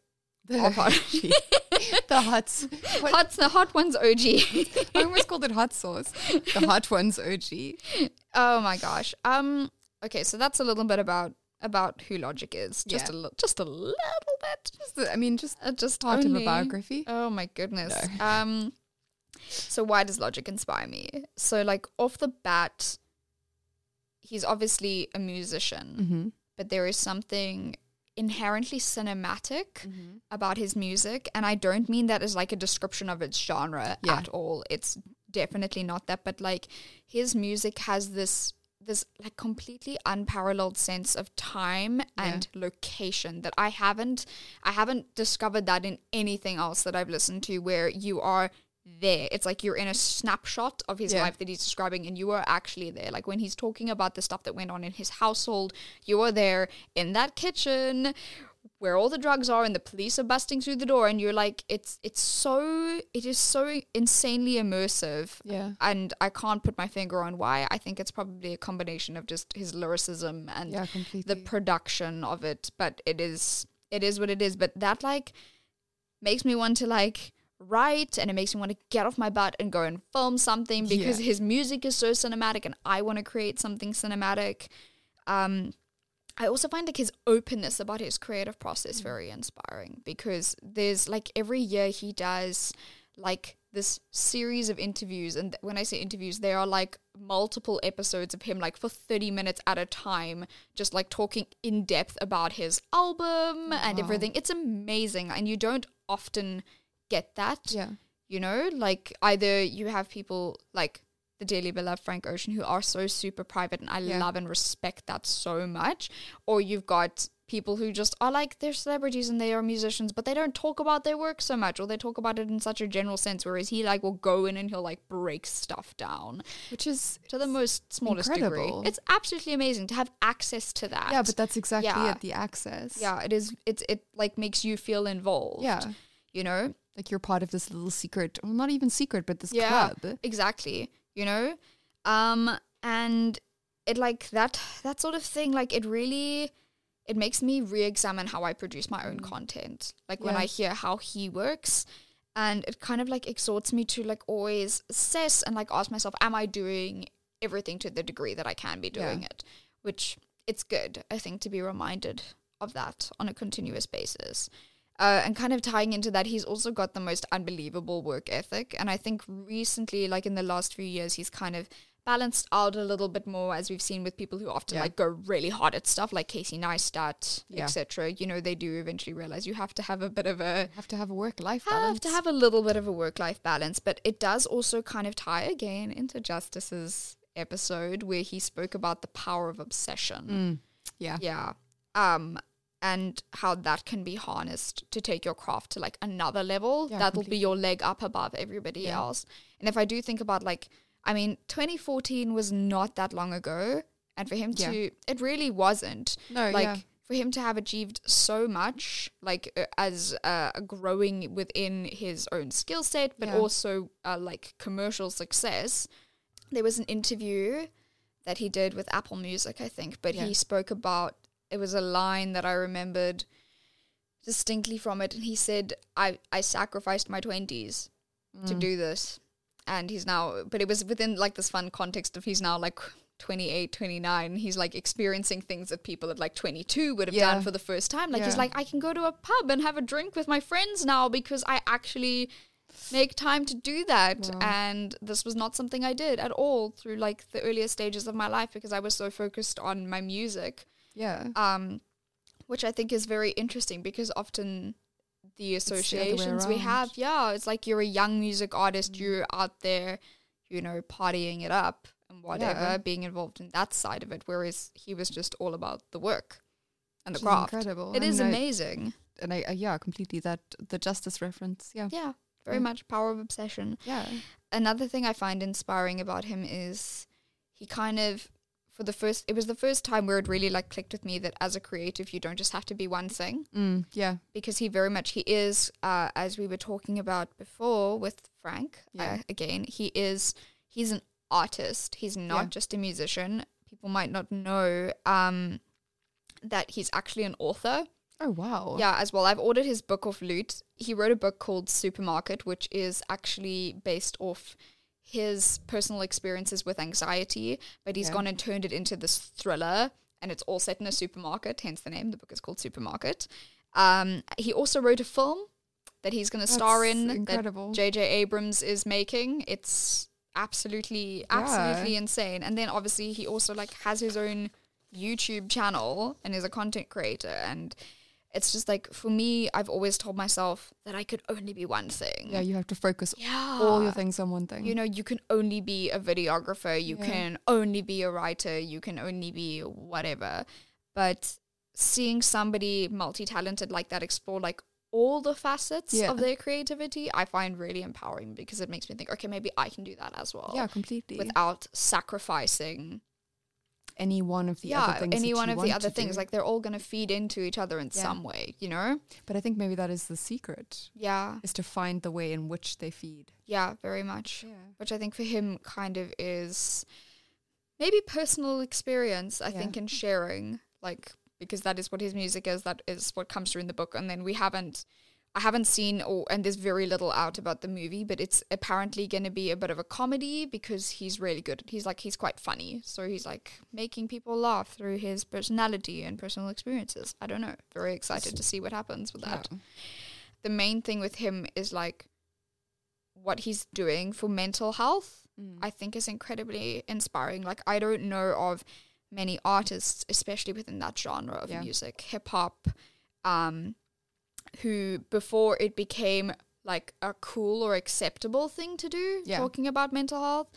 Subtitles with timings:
[0.49, 0.93] The, Hot-
[2.07, 2.65] the hot.
[3.01, 4.85] What, Hot, the Hot Ones OG.
[4.95, 6.13] I almost called it hot sauce.
[6.53, 7.75] The hot ones OG.
[8.37, 9.13] Oh my gosh.
[9.25, 9.69] Um.
[10.05, 12.83] Okay, so that's a little bit about about who Logic is.
[12.85, 13.15] Just Yeah.
[13.15, 14.71] a li- just a little bit.
[14.77, 17.03] Just the- I mean, just Uh, just part of a biography.
[17.07, 17.93] Oh my goodness.
[18.21, 18.73] Um
[19.49, 21.09] so why does Logic inspire me?
[21.35, 22.97] So like off the bat
[24.21, 26.27] he's obviously a musician, Mm-hmm.
[26.57, 27.75] but there is something
[28.15, 30.17] inherently cinematic Mm-hmm.
[30.31, 33.97] about his music and I don't mean that as like a description of its genre
[34.03, 34.17] Yeah.
[34.17, 34.63] at all.
[34.69, 34.97] It's
[35.29, 36.67] definitely not that, but like
[37.05, 43.67] his music has this this like completely unparalleled sense of time and location that I
[43.69, 44.25] haven't
[44.63, 48.49] I haven't discovered that in anything else that I've listened to where you are
[49.01, 49.27] there.
[49.33, 51.23] It's like you're in a snapshot of his Yeah.
[51.23, 53.11] life that he's describing and you are actually there.
[53.11, 55.73] Like when he's talking about the stuff that went on in his household,
[56.05, 58.13] you are there in that kitchen
[58.79, 61.33] where all the drugs are and the police are busting through the door and you're
[61.33, 65.71] like it's it's so it is so insanely immersive Yeah.
[65.81, 67.67] and I can't put my finger on why.
[67.71, 70.85] I think it's probably a combination of just his lyricism and Yeah,
[71.25, 74.55] the production of it, but it is it is what it is.
[74.55, 75.33] But that like
[76.21, 79.29] makes me want to like write and it makes me want to get off my
[79.29, 81.25] butt and go and film something because Yeah.
[81.25, 84.67] his music is so cinematic and I want to create something cinematic.
[85.25, 85.73] Um
[86.37, 89.03] I also find like his openness about his creative process mm.
[89.03, 92.73] very inspiring because there's like every year he does
[93.17, 97.79] like this series of interviews and th- when I say interviews they are like multiple
[97.83, 100.45] episodes of him like for 30 minutes at a time
[100.75, 104.31] just like talking in depth about his album and everything.
[104.35, 106.63] It's amazing and you don't often
[107.09, 107.89] get that yeah.
[108.27, 108.69] you know?
[108.73, 111.01] Like either you have people like
[111.39, 114.19] the dearly beloved frank ocean who are so super private and i Yeah.
[114.19, 116.09] love and respect that so much
[116.45, 120.25] or you've got people who just are like they're celebrities and they are musicians but
[120.25, 122.81] they don't talk about their work so much or they talk about it in such
[122.81, 126.41] a general sense whereas he like will go in and he'll like break stuff down
[126.71, 128.77] Which is to the most smallest incredible.
[128.79, 132.11] degree it's absolutely amazing to have access to that yeah, but that's exactly Yeah.
[132.11, 132.19] it.
[132.19, 132.99] The access.
[132.99, 135.93] yeah it is it's it like makes you feel involved Yeah.
[136.33, 139.53] you know Like you're part of this little secret, well, not even secret, but this
[139.53, 139.91] Yeah.
[139.93, 140.17] club.
[140.23, 141.55] exactly you know?
[142.05, 142.41] Um
[142.83, 143.39] and
[143.85, 146.51] it like that that sort of thing like it really
[147.05, 149.93] it makes me re-examine how i produce my own content.
[150.09, 150.43] Like when Mm.
[150.43, 151.85] I hear how he works
[152.35, 156.13] and it kind of like exhorts me to like always assess and like ask myself
[156.21, 157.05] am i doing
[157.41, 159.01] everything to the degree that i can be Yeah.
[159.05, 159.43] doing it?
[159.81, 162.21] Which it's good i think to be reminded
[162.61, 164.49] of that on a continuous basis
[164.99, 168.75] uh, and kind of tying into that, he's also got the most unbelievable work ethic.
[168.79, 171.69] And I think recently, like in the last few years, he's kind of
[172.05, 174.83] balanced out a little bit more, as we've seen with people who often Yeah.
[174.83, 177.65] like go really hard at stuff, like Casey Neistat, Yeah.
[177.65, 178.11] etc.
[178.13, 180.87] You know, they do eventually realize you have to have a bit of a Have
[180.87, 181.99] to have a work life have balance.
[181.99, 185.05] to have a little bit of a work life balance, but it does also kind
[185.05, 190.61] of tie again into Justice's episode where he spoke about the power of obsession.
[190.97, 191.17] yeah.
[191.21, 191.53] Yeah.
[191.93, 192.39] Um
[192.81, 196.87] and how that can be harnessed to take your craft to like another level.
[196.91, 198.97] Yeah, That'll be your leg up above everybody Yeah.
[198.97, 199.25] else.
[199.59, 200.69] And if I do think about like
[201.03, 203.81] I mean 2014 was not that long ago
[204.15, 204.71] and for him Yeah.
[204.71, 206.17] to it really wasn't.
[206.29, 211.85] No, like for him to have achieved so much like uh, as uh, growing within
[211.85, 215.87] his own skill set but also uh, like commercial success
[216.51, 217.67] there was an interview
[218.25, 221.15] that he did with apple music i think but he spoke about
[221.51, 223.23] it was a line that i remembered
[224.23, 227.89] distinctly from it and he said i i sacrificed my 20s
[228.45, 228.59] to Mm.
[228.59, 229.19] do this
[229.65, 232.77] and he's now but it was within like this fun context of he's now like
[233.19, 237.33] 28 29 he's like experiencing things that people at like 22 would have Yeah.
[237.33, 239.61] done for the first time like he's like i can go to a pub and
[239.61, 242.29] have a drink with my friends now because i actually
[242.91, 244.39] make time to do that Wow.
[244.41, 248.13] and this was not something i did at all through like the earlier stages of
[248.13, 250.67] my life because i was so focused on my music
[250.97, 251.27] Yeah.
[251.35, 251.81] um,
[252.47, 254.75] which I think is very interesting because often
[255.23, 259.59] the the associations we have, yeah, it's like you're a young music artist, you're out
[259.61, 259.99] there,
[260.49, 262.77] you know, partying it up and whatever, Yeah.
[262.77, 266.41] being involved in that side of it, whereas he was just all about the work
[267.05, 267.53] and the Which is craft.
[267.53, 267.95] incredible.
[267.95, 268.93] It is I- amazing.
[269.21, 271.71] And I, uh, yeah, completely that the justice reference.
[271.75, 271.89] Yeah.
[271.91, 272.13] Yeah,
[272.45, 272.61] very Yeah.
[272.69, 273.77] much power of obsession.
[273.85, 274.05] Yeah.
[274.51, 277.05] another thing I find inspiring about him is
[277.53, 278.29] he kind of
[278.77, 281.17] for the first it was the first time where it really like clicked with me
[281.19, 284.17] that as a creative you don't just have to be one thing Mm, yeah.
[284.33, 288.79] because he very much he is uh, as we were talking about before with Frank
[288.93, 289.15] Yeah.
[289.15, 290.33] uh, again he is
[290.67, 291.01] he's an
[291.31, 292.49] artist he's not Yeah.
[292.49, 295.59] just a musician people might not know um
[296.43, 297.85] that he's actually an author
[298.19, 298.77] Oh wow.
[298.79, 299.25] yeah, as well.
[299.27, 300.63] I've ordered his book off Loot.
[300.75, 304.55] He wrote a book called Supermarket, which is actually based off
[305.07, 308.13] his personal experiences with anxiety, but he's Yeah.
[308.15, 311.81] gone and turned it into this thriller, and it's all set in a supermarket, hence
[311.81, 312.11] the name.
[312.11, 313.27] The book is called Supermarket.
[313.73, 315.39] Um, he also wrote a film
[316.03, 317.69] that he's going to star in incredible.
[317.69, 318.01] that J.J.
[318.01, 319.43] Abrams is making.
[319.47, 322.43] It's absolutely, absolutely insane.
[322.43, 324.51] And then obviously he also like has his own
[324.95, 327.27] YouTube channel and is a content creator.
[327.29, 327.75] And
[328.33, 331.89] it's just like for me, I've always told myself that I could only be one
[331.89, 332.29] thing.
[332.29, 333.59] Yeah, you have to focus Yeah.
[333.61, 334.65] all your things on one thing.
[334.65, 337.05] You know, you can only be a videographer, you Yeah.
[337.05, 340.45] can only be a writer, you can only be whatever.
[340.95, 341.37] But
[341.73, 346.09] seeing somebody multi talented like that explore like all the facets Yeah.
[346.11, 349.69] of their creativity, I find really empowering because it makes me think, okay, maybe I
[349.69, 350.53] can do that as well.
[350.55, 351.17] yeah, completely.
[351.17, 353.01] Without sacrificing
[353.99, 355.15] any one of the yeah, other things.
[355.15, 356.11] any one of the other things.
[356.15, 356.17] do.
[356.17, 358.01] Like they're all gonna feed into each other in Yeah.
[358.01, 358.99] some way, you know?
[359.25, 361.39] but I think maybe that is the secret Yeah.
[361.43, 363.31] is to find the way in which they feed.
[363.45, 364.43] Yeah, very much.
[364.47, 364.55] Yeah.
[364.77, 366.85] which I think for him kind of is
[367.79, 369.59] maybe personal experience, I Yeah.
[369.59, 373.51] think, in sharing, like, because that is what his music is, that is what comes
[373.51, 373.93] through in the book.
[373.95, 374.85] And then we haven't,
[375.35, 379.05] I haven't seen, or, and there's very little out about the movie, but it's apparently
[379.05, 381.61] going to be a bit of a comedy because he's really good.
[381.67, 382.81] He's like, he's quite funny.
[382.83, 387.13] So he's like making people laugh through his personality and personal experiences.
[387.21, 387.55] I don't know.
[387.73, 389.57] Very excited to see what happens with that Yeah.
[390.41, 392.05] the main thing with him is like
[393.13, 395.59] what he's doing for mental health Mm.
[395.61, 398.63] i think is incredibly inspiring like i don't know of
[399.11, 401.61] many artists especially within that genre of Yeah.
[401.61, 402.67] music hip hop
[403.23, 403.75] um
[404.61, 406.31] who before it became
[406.63, 409.37] like a cool or acceptable thing to do Yeah.
[409.39, 410.49] talking about mental health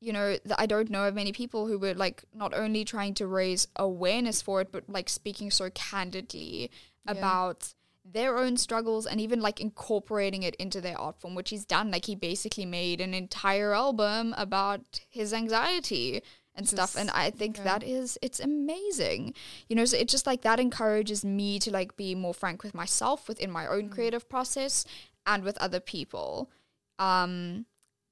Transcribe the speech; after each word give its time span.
you 0.00 0.12
know 0.12 0.30
th- 0.30 0.54
i 0.58 0.66
don't 0.66 0.90
know 0.90 1.04
of 1.06 1.14
many 1.14 1.30
people 1.32 1.66
who 1.68 1.78
were 1.78 1.94
like 1.94 2.24
not 2.34 2.52
only 2.54 2.84
trying 2.84 3.14
to 3.14 3.26
raise 3.26 3.68
awareness 3.76 4.42
for 4.42 4.60
it 4.60 4.72
but 4.72 4.82
like 4.88 5.08
speaking 5.08 5.50
so 5.50 5.70
candidly 5.70 6.70
Yeah. 7.06 7.12
about 7.12 7.74
their 8.04 8.36
own 8.36 8.56
struggles 8.56 9.06
and 9.06 9.20
even 9.20 9.40
like 9.40 9.60
incorporating 9.60 10.42
it 10.42 10.56
into 10.56 10.80
their 10.80 10.98
art 11.00 11.20
form 11.20 11.36
which 11.36 11.50
he's 11.50 11.64
done 11.64 11.92
like 11.92 12.06
he 12.06 12.16
basically 12.16 12.66
made 12.66 13.00
an 13.00 13.14
entire 13.14 13.72
album 13.72 14.34
about 14.36 15.00
his 15.08 15.32
anxiety 15.32 16.20
and 16.54 16.68
stuff 16.68 16.96
and 16.96 17.10
i 17.10 17.30
think 17.30 17.56
yeah. 17.56 17.64
that 17.64 17.82
is 17.82 18.18
it's 18.20 18.38
amazing 18.38 19.32
you 19.68 19.76
know 19.76 19.86
so 19.86 19.96
it 19.96 20.06
just 20.06 20.26
like 20.26 20.42
that 20.42 20.60
encourages 20.60 21.24
me 21.24 21.58
to 21.58 21.70
like 21.70 21.96
be 21.96 22.14
more 22.14 22.34
frank 22.34 22.62
with 22.62 22.74
myself 22.74 23.26
within 23.26 23.50
my 23.50 23.66
own 23.66 23.88
creative 23.88 24.28
process 24.28 24.84
and 25.26 25.44
with 25.44 25.58
other 25.58 25.80
people. 25.80 26.50
Um, 26.98 27.66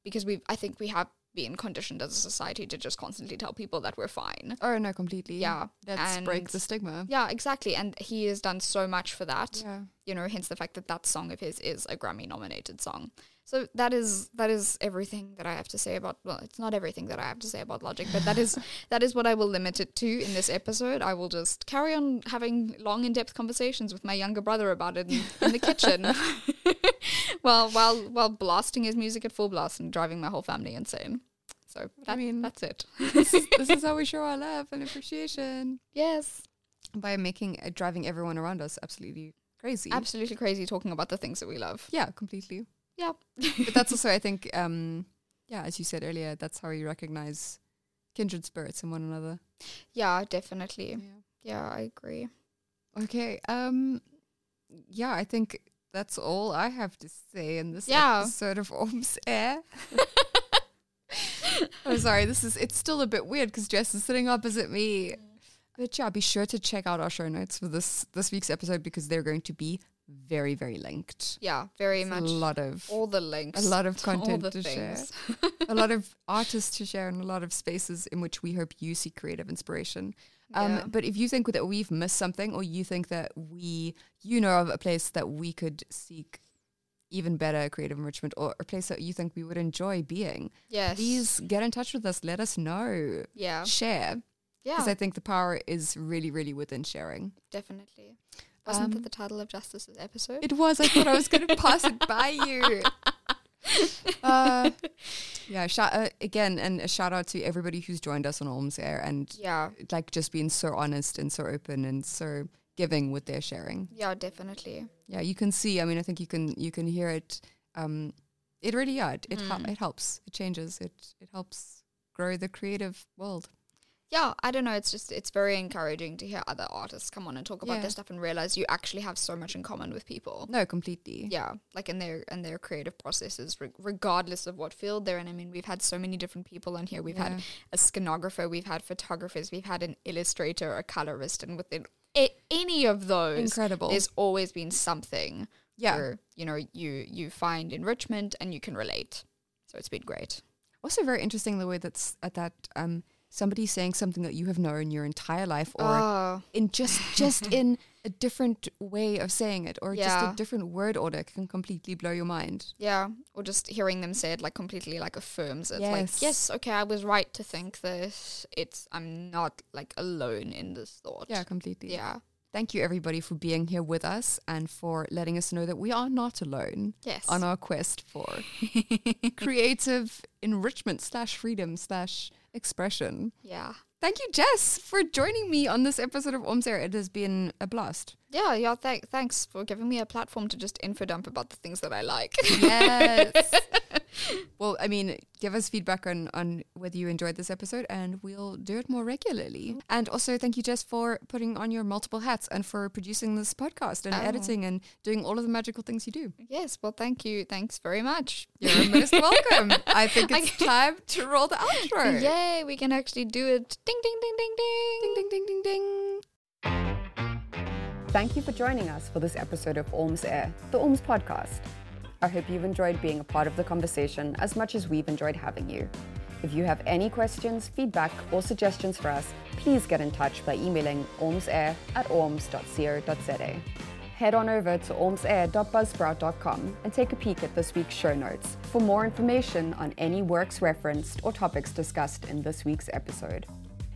because 0.04 0.24
we, 0.24 0.40
I 0.48 0.56
think 0.56 0.80
we 0.80 0.88
have 0.88 1.08
been 1.34 1.56
conditioned 1.56 2.02
as 2.02 2.10
a 2.10 2.20
society 2.20 2.66
to 2.66 2.76
just 2.76 2.98
constantly 2.98 3.36
tell 3.36 3.52
people 3.52 3.80
that 3.82 3.96
we're 3.96 4.08
fine. 4.08 4.56
Oh 4.60 4.78
no, 4.78 4.92
completely. 4.92 5.36
Yeah, 5.36 5.68
Let's 5.86 6.18
break 6.18 6.48
the 6.48 6.58
stigma. 6.58 7.06
Yeah, 7.08 7.28
exactly. 7.28 7.76
And 7.76 7.96
he 7.98 8.26
has 8.26 8.40
done 8.40 8.60
so 8.60 8.88
much 8.88 9.14
for 9.14 9.24
that. 9.26 9.62
Yeah. 9.64 9.80
You 10.06 10.14
know, 10.14 10.26
hence 10.26 10.48
the 10.48 10.56
fact 10.56 10.74
that 10.74 10.88
that 10.88 11.06
song 11.06 11.30
of 11.30 11.40
his 11.40 11.60
is 11.60 11.86
a 11.88 11.96
Grammy 11.96 12.26
nominated 12.26 12.80
song. 12.80 13.12
So 13.50 13.66
that 13.74 13.92
is 13.92 14.28
that 14.34 14.48
is 14.48 14.78
everything 14.80 15.34
that 15.36 15.44
I 15.44 15.54
have 15.54 15.66
to 15.68 15.78
say 15.78 15.96
about 15.96 16.18
well, 16.24 16.38
it's 16.40 16.60
not 16.60 16.72
everything 16.72 17.06
that 17.06 17.18
I 17.18 17.24
have 17.24 17.40
to 17.40 17.48
say 17.48 17.60
about 17.60 17.82
Logic, 17.82 18.06
but 18.12 18.24
that 18.24 18.38
is 18.38 18.56
that 18.90 19.02
is 19.02 19.12
what 19.12 19.26
I 19.26 19.34
will 19.34 19.48
limit 19.48 19.80
it 19.80 19.96
to 19.96 20.06
in 20.06 20.34
this 20.34 20.48
episode. 20.48 21.02
I 21.02 21.14
will 21.14 21.28
just 21.28 21.66
carry 21.66 21.92
on 21.92 22.22
having 22.26 22.76
long 22.78 23.04
in-depth 23.04 23.34
conversations 23.34 23.92
with 23.92 24.04
my 24.04 24.14
younger 24.14 24.40
brother 24.40 24.70
about 24.70 24.96
it 24.96 25.10
in, 25.10 25.22
in 25.40 25.50
the 25.50 25.58
kitchen. 25.58 26.06
while 27.42 27.68
while 27.70 27.96
while 27.96 28.28
blasting 28.28 28.84
his 28.84 28.94
music 28.94 29.24
at 29.24 29.32
full 29.32 29.48
blast 29.48 29.80
and 29.80 29.92
driving 29.92 30.20
my 30.20 30.28
whole 30.28 30.42
family 30.42 30.76
insane. 30.76 31.20
So 31.66 31.90
that, 32.06 32.18
mean- 32.18 32.42
that's 32.42 32.62
it. 32.62 32.84
this, 33.00 33.34
is, 33.34 33.48
this 33.58 33.68
is 33.68 33.84
how 33.84 33.96
we 33.96 34.04
show 34.04 34.22
our 34.22 34.36
love 34.36 34.68
and 34.70 34.82
appreciation 34.84 35.80
yes. 35.92 36.42
by 36.94 37.16
making 37.16 37.58
uh, 37.64 37.70
driving 37.74 38.06
everyone 38.06 38.38
around 38.38 38.60
us 38.62 38.78
absolutely 38.80 39.34
crazy. 39.58 39.90
Absolutely 39.90 40.36
crazy 40.36 40.66
talking 40.66 40.92
about 40.92 41.08
the 41.08 41.16
things 41.16 41.40
that 41.40 41.48
we 41.48 41.58
love. 41.58 41.88
yeah, 41.90 42.10
completely. 42.14 42.66
Yeah. 43.00 43.12
But 43.64 43.74
that's 43.74 43.92
also, 43.92 44.10
I 44.10 44.18
think, 44.18 44.48
um, 44.52 45.06
yeah, 45.48 45.62
as 45.62 45.78
you 45.78 45.84
said 45.84 46.04
earlier, 46.04 46.34
that's 46.36 46.60
how 46.60 46.70
you 46.70 46.86
recognize 46.86 47.58
kindred 48.14 48.44
spirits 48.44 48.82
in 48.82 48.90
one 48.90 49.02
another. 49.02 49.38
Yeah, 49.92 50.24
definitely. 50.28 50.98
Yeah, 51.42 51.66
I 51.68 51.90
agree. 51.96 52.28
Okay. 53.02 53.40
Um, 53.48 54.02
yeah, 54.88 55.12
I 55.14 55.24
think 55.24 55.58
that's 55.92 56.18
all 56.18 56.52
I 56.52 56.68
have 56.68 56.96
to 56.98 57.08
say 57.32 57.58
in 57.58 57.72
this 57.72 57.88
Yeah. 57.88 58.20
episode 58.20 58.58
of 58.58 58.68
Orms 58.68 59.16
Air. 59.26 59.58
I'm 61.86 61.98
sorry, 62.08 62.24
this 62.26 62.44
is 62.44 62.56
it's 62.56 62.76
still 62.76 63.00
a 63.00 63.06
bit 63.06 63.26
weird 63.26 63.48
because 63.48 63.66
Jess 63.68 63.94
is 63.94 64.04
sitting 64.04 64.28
opposite 64.28 64.70
me. 64.70 65.14
But 65.78 65.98
yeah, 65.98 66.10
be 66.10 66.20
sure 66.20 66.46
to 66.46 66.58
check 66.58 66.86
out 66.86 67.00
our 67.00 67.10
show 67.10 67.28
notes 67.28 67.58
for 67.58 67.66
this 67.68 68.04
this 68.12 68.30
week's 68.30 68.50
episode 68.50 68.82
because 68.82 69.08
they're 69.08 69.22
going 69.22 69.40
to 69.42 69.52
be 69.52 69.80
very, 70.28 70.54
very 70.54 70.78
linked. 70.78 71.38
Yeah, 71.40 71.68
very 71.78 72.02
It's 72.02 72.10
much. 72.10 72.22
a 72.22 72.26
lot 72.26 72.58
of 72.58 72.86
all 72.90 73.06
the 73.06 73.20
links. 73.20 73.64
a 73.64 73.68
lot 73.68 73.86
of 73.86 74.02
content 74.02 74.50
to 74.52 74.62
share. 74.62 74.96
a 75.68 75.74
lot 75.74 75.90
of 75.90 76.14
artists 76.28 76.76
to 76.78 76.84
share 76.86 77.08
and 77.08 77.20
a 77.22 77.26
lot 77.26 77.42
of 77.42 77.52
spaces 77.52 78.06
in 78.08 78.20
which 78.20 78.42
we 78.42 78.52
hope 78.54 78.74
you 78.78 78.94
see 78.94 79.10
creative 79.10 79.48
inspiration. 79.48 80.14
Um, 80.54 80.72
Yeah. 80.72 80.84
But 80.88 81.04
if 81.04 81.16
you 81.16 81.28
think 81.28 81.52
that 81.52 81.66
we've 81.66 81.90
missed 81.90 82.16
something 82.16 82.54
or 82.54 82.62
you 82.62 82.84
think 82.84 83.08
that 83.08 83.32
we, 83.36 83.94
you 84.22 84.40
know 84.40 84.58
of 84.60 84.68
a 84.68 84.78
place 84.78 85.10
that 85.10 85.28
we 85.28 85.52
could 85.52 85.84
seek 85.90 86.40
even 87.12 87.36
better 87.36 87.68
creative 87.68 87.98
enrichment 87.98 88.32
or 88.36 88.54
a 88.60 88.64
place 88.64 88.86
that 88.88 89.00
you 89.00 89.12
think 89.12 89.34
we 89.34 89.42
would 89.42 89.58
enjoy 89.58 90.00
being, 90.02 90.50
Yes. 90.68 90.94
please 90.96 91.40
get 91.40 91.62
in 91.62 91.70
touch 91.72 91.92
with 91.92 92.06
us. 92.06 92.22
Let 92.22 92.38
us 92.40 92.56
know. 92.56 93.24
Yeah. 93.34 93.64
Share. 93.64 94.22
Yeah. 94.62 94.74
Because 94.74 94.88
I 94.88 94.94
think 94.94 95.14
the 95.14 95.20
power 95.20 95.60
is 95.66 95.96
really, 95.96 96.30
really 96.30 96.52
within 96.52 96.84
sharing. 96.84 97.32
definitely. 97.50 98.16
Wasn't 98.66 98.84
Um, 98.86 98.90
that 98.92 99.02
the 99.02 99.08
title 99.10 99.40
of 99.40 99.48
Justice's 99.48 99.96
episode? 99.98 100.38
It 100.42 100.52
was. 100.52 100.80
I 100.80 100.86
thought 100.86 101.06
I 101.08 101.14
was 101.14 101.28
going 101.28 101.46
to 101.48 101.56
pass 101.56 101.84
it 101.84 101.98
by 102.06 102.28
you. 102.28 102.82
Uh, 104.22 104.70
yeah. 105.48 105.66
Shout, 105.66 105.92
uh, 105.92 106.08
again, 106.20 106.58
and 106.58 106.80
a 106.80 106.88
shout 106.88 107.12
out 107.12 107.26
to 107.28 107.42
everybody 107.42 107.80
who's 107.80 108.00
joined 108.00 108.26
us 108.26 108.40
on 108.40 108.48
Orms 108.48 108.78
Air 108.82 109.00
and 109.04 109.32
yeah. 109.38 109.70
like 109.92 110.10
just 110.10 110.32
being 110.32 110.48
so 110.48 110.74
honest 110.74 111.18
and 111.18 111.30
so 111.32 111.44
open 111.46 111.84
and 111.84 112.04
so 112.04 112.48
giving 112.76 113.12
with 113.12 113.26
their 113.26 113.40
sharing. 113.40 113.88
Yeah, 113.92 114.14
definitely. 114.14 114.86
Yeah, 115.06 115.20
you 115.20 115.34
can 115.34 115.52
see. 115.52 115.80
I 115.80 115.84
mean, 115.84 115.98
I 115.98 116.02
think 116.02 116.20
you 116.20 116.26
can 116.26 116.54
you 116.56 116.70
can 116.70 116.86
hear 116.86 117.10
it. 117.10 117.40
Um, 117.74 118.12
it 118.62 118.74
really 118.74 118.92
yeah, 118.92 119.12
it 119.12 119.26
it, 119.30 119.38
Mm. 119.40 119.68
it 119.68 119.78
helps. 119.78 120.20
It 120.26 120.32
changes. 120.32 120.78
It 120.80 120.92
it 121.20 121.28
helps 121.32 121.82
grow 122.14 122.36
the 122.36 122.48
creative 122.48 123.06
world. 123.16 123.48
Yeah, 124.10 124.34
I 124.42 124.50
don't 124.50 124.64
know. 124.64 124.72
It's 124.72 124.90
just 124.90 125.12
it's 125.12 125.30
very 125.30 125.56
encouraging 125.56 126.16
to 126.16 126.26
hear 126.26 126.42
other 126.48 126.66
artists 126.68 127.10
come 127.10 127.28
on 127.28 127.36
and 127.36 127.46
talk 127.46 127.62
about 127.62 127.74
Yeah. 127.74 127.80
their 127.82 127.90
stuff 127.90 128.10
and 128.10 128.20
realize 128.20 128.56
you 128.56 128.64
actually 128.68 129.02
have 129.02 129.16
so 129.16 129.36
much 129.36 129.54
in 129.54 129.62
common 129.62 129.92
with 129.92 130.04
people. 130.04 130.46
No, 130.50 130.66
completely. 130.66 131.28
Yeah, 131.30 131.54
like 131.74 131.88
in 131.88 132.00
their 132.00 132.22
in 132.30 132.42
their 132.42 132.58
creative 132.58 132.98
processes, 132.98 133.60
re- 133.60 133.70
regardless 133.78 134.48
of 134.48 134.56
what 134.58 134.74
field 134.74 135.04
they're 135.04 135.18
in. 135.18 135.28
I 135.28 135.32
mean, 135.32 135.52
we've 135.52 135.64
had 135.64 135.80
so 135.80 135.96
many 135.96 136.16
different 136.16 136.48
people 136.48 136.76
on 136.76 136.86
here. 136.88 137.02
We've 137.02 137.16
Yeah. 137.16 137.28
had 137.30 137.42
a 137.72 137.76
scenographer, 137.76 138.50
we've 138.50 138.66
had 138.66 138.82
photographers, 138.82 139.52
we've 139.52 139.64
had 139.66 139.82
an 139.84 139.94
illustrator, 140.04 140.76
a 140.76 140.82
colorist, 140.82 141.44
and 141.44 141.56
within 141.56 141.86
a- 142.16 142.34
any 142.50 142.86
of 142.86 143.06
those, 143.06 143.38
Incredible. 143.38 143.90
there's 143.90 144.08
always 144.16 144.50
been 144.50 144.72
something 144.72 145.46
Yeah. 145.76 145.94
where 145.96 146.18
you 146.34 146.44
know 146.44 146.56
you 146.72 147.06
you 147.08 147.30
find 147.30 147.72
enrichment 147.72 148.34
and 148.40 148.52
you 148.52 148.58
can 148.60 148.76
relate. 148.76 149.22
So 149.66 149.78
it's 149.78 149.88
been 149.88 150.02
great. 150.02 150.42
Also, 150.82 151.04
very 151.04 151.22
interesting 151.22 151.58
the 151.60 151.66
way 151.68 151.78
that's 151.78 152.16
at 152.24 152.34
that 152.34 152.54
um 152.74 153.04
somebody 153.30 153.64
saying 153.64 153.94
something 153.94 154.22
that 154.24 154.34
you 154.34 154.46
have 154.46 154.58
known 154.58 154.90
your 154.90 155.04
entire 155.06 155.46
life, 155.46 155.70
or 155.76 155.84
Oh, 155.86 156.42
in 156.52 156.68
just 156.70 157.00
just 157.16 157.46
in 157.52 157.78
a 158.04 158.08
different 158.08 158.68
way 158.80 159.18
of 159.18 159.30
saying 159.30 159.66
it, 159.66 159.78
or 159.82 159.94
just 159.94 160.24
a 160.26 160.34
different 160.36 160.66
word 160.68 160.96
order 160.96 161.22
can 161.22 161.46
completely 161.46 161.94
blow 161.94 162.10
your 162.10 162.24
mind. 162.24 162.74
yeah, 162.78 163.08
or 163.34 163.42
just 163.42 163.68
hearing 163.68 164.00
them 164.00 164.14
say 164.14 164.32
it 164.32 164.40
like 164.42 164.54
completely 164.54 164.98
like 164.98 165.16
affirms 165.16 165.70
it. 165.70 165.80
Yes. 165.80 165.92
Like, 165.92 166.22
yes, 166.22 166.50
okay, 166.50 166.72
I 166.72 166.82
was 166.84 167.04
right 167.04 167.32
to 167.34 167.42
think 167.44 167.80
this. 167.80 168.46
It's 168.56 168.88
I'm 168.92 169.30
not 169.30 169.62
like 169.72 169.94
alone 169.96 170.52
in 170.52 170.74
this 170.74 171.00
thought. 171.04 171.26
Yeah, 171.28 171.44
completely. 171.44 171.92
Yeah. 171.92 172.16
Thank 172.52 172.74
you, 172.74 172.82
everybody, 172.82 173.20
for 173.20 173.36
being 173.36 173.68
here 173.68 173.82
with 173.84 174.04
us 174.04 174.40
and 174.48 174.68
for 174.68 175.06
letting 175.12 175.38
us 175.38 175.52
know 175.52 175.64
that 175.66 175.78
we 175.78 175.92
are 175.92 176.10
not 176.10 176.40
alone 176.42 176.94
Yes. 177.04 177.24
on 177.28 177.44
our 177.44 177.56
quest 177.56 178.02
for 178.10 178.26
creative 179.36 180.20
enrichment 180.42 181.00
slash 181.00 181.36
freedom 181.36 181.76
slash 181.76 182.30
expression. 182.54 183.32
yeah. 183.42 183.74
Thank 184.00 184.18
you, 184.18 184.28
Jess, 184.32 184.78
for 184.78 185.02
joining 185.02 185.50
me 185.50 185.68
on 185.68 185.82
this 185.82 185.98
episode 185.98 186.32
of 186.32 186.40
Orms 186.40 186.66
Air. 186.66 186.78
It 186.78 186.94
has 186.94 187.10
been 187.10 187.52
a 187.60 187.66
blast. 187.66 188.16
Yeah, 188.30 188.54
yeah. 188.54 188.74
Th- 188.80 189.02
thanks 189.10 189.44
for 189.46 189.64
giving 189.64 189.88
me 189.88 189.98
a 189.98 190.06
platform 190.06 190.46
to 190.48 190.56
just 190.56 190.78
info 190.82 191.04
dump 191.04 191.26
about 191.26 191.50
the 191.50 191.56
things 191.56 191.80
that 191.80 191.92
I 191.92 192.02
like. 192.02 192.34
Yes. 192.60 193.32
well, 194.58 194.76
I 194.80 194.86
mean, 194.86 195.18
give 195.40 195.54
us 195.54 195.68
feedback 195.68 196.06
on, 196.06 196.28
on 196.32 196.62
whether 196.74 196.96
you 196.96 197.08
enjoyed 197.08 197.34
this 197.34 197.50
episode 197.50 197.86
and 197.90 198.22
we'll 198.22 198.54
do 198.56 198.78
it 198.78 198.88
more 198.88 199.02
regularly. 199.04 199.76
And 199.88 200.08
also, 200.08 200.38
thank 200.38 200.56
you, 200.56 200.62
Jess, 200.62 200.82
for 200.82 201.18
putting 201.28 201.56
on 201.56 201.72
your 201.72 201.82
multiple 201.82 202.20
hats 202.20 202.46
and 202.48 202.64
for 202.64 202.88
producing 202.88 203.34
this 203.36 203.52
podcast 203.52 204.06
and 204.06 204.14
Oh. 204.14 204.18
editing 204.20 204.64
and 204.64 204.80
doing 205.02 205.24
all 205.24 205.36
of 205.36 205.42
the 205.44 205.50
magical 205.50 205.82
things 205.82 206.06
you 206.06 206.12
do. 206.12 206.32
yes. 206.48 206.78
Well, 206.80 206.92
thank 206.92 207.24
you. 207.24 207.44
Thanks 207.44 207.78
very 207.82 208.02
much. 208.02 208.46
You're 208.60 208.90
most 208.90 209.12
welcome. 209.12 209.72
I 209.88 210.06
think 210.06 210.30
it's 210.34 210.56
time 210.56 210.96
to 211.08 211.26
roll 211.26 211.48
the 211.48 211.56
outro. 211.56 212.22
Yay! 212.22 212.62
We 212.64 212.76
can 212.76 212.92
actually 212.92 213.24
do 213.24 213.46
it. 213.48 213.76
Ding, 213.84 214.00
ding, 214.02 214.18
ding, 214.20 214.34
ding, 214.38 214.54
ding. 214.56 215.00
Ding, 215.02 215.14
ding, 215.14 215.28
ding, 215.30 215.46
ding, 215.46 215.62
ding. 215.64 216.20
Thank 218.10 218.34
you 218.34 218.42
for 218.42 218.50
joining 218.50 218.88
us 218.88 219.08
for 219.08 219.20
this 219.20 219.36
episode 219.36 219.76
of 219.76 219.88
Orms 219.92 220.28
Air, 220.28 220.52
the 220.72 220.78
Orms 220.80 221.00
podcast. 221.00 221.60
I 222.20 222.26
hope 222.26 222.50
you've 222.50 222.64
enjoyed 222.64 223.00
being 223.00 223.20
a 223.20 223.24
part 223.24 223.46
of 223.46 223.54
the 223.54 223.62
conversation 223.62 224.34
as 224.40 224.56
much 224.56 224.74
as 224.74 224.88
we've 224.88 225.06
enjoyed 225.06 225.36
having 225.36 225.70
you. 225.70 225.88
If 226.42 226.52
you 226.52 226.64
have 226.64 226.82
any 226.86 227.08
questions, 227.08 227.68
feedback, 227.68 228.10
or 228.32 228.42
suggestions 228.42 228.96
for 228.96 229.10
us, 229.10 229.32
please 229.58 229.86
get 229.86 230.00
in 230.00 230.10
touch 230.10 230.44
by 230.44 230.56
emailing 230.56 231.06
ormsair 231.20 231.76
at 231.94 232.08
orms.co.za. 232.08 233.56
Head 234.16 234.34
on 234.34 234.48
over 234.48 234.76
to 234.76 234.92
ormsair.buzzsprout.com 234.92 236.76
and 236.82 236.92
take 236.92 237.12
a 237.12 237.16
peek 237.16 237.44
at 237.44 237.54
this 237.54 237.76
week's 237.76 237.94
show 237.94 238.12
notes 238.12 238.56
for 238.62 238.80
more 238.80 239.04
information 239.04 239.72
on 239.74 239.94
any 239.98 240.22
works 240.22 240.60
referenced 240.60 241.20
or 241.22 241.30
topics 241.30 241.70
discussed 241.70 242.24
in 242.24 242.42
this 242.42 242.64
week's 242.64 242.90
episode. 242.92 243.46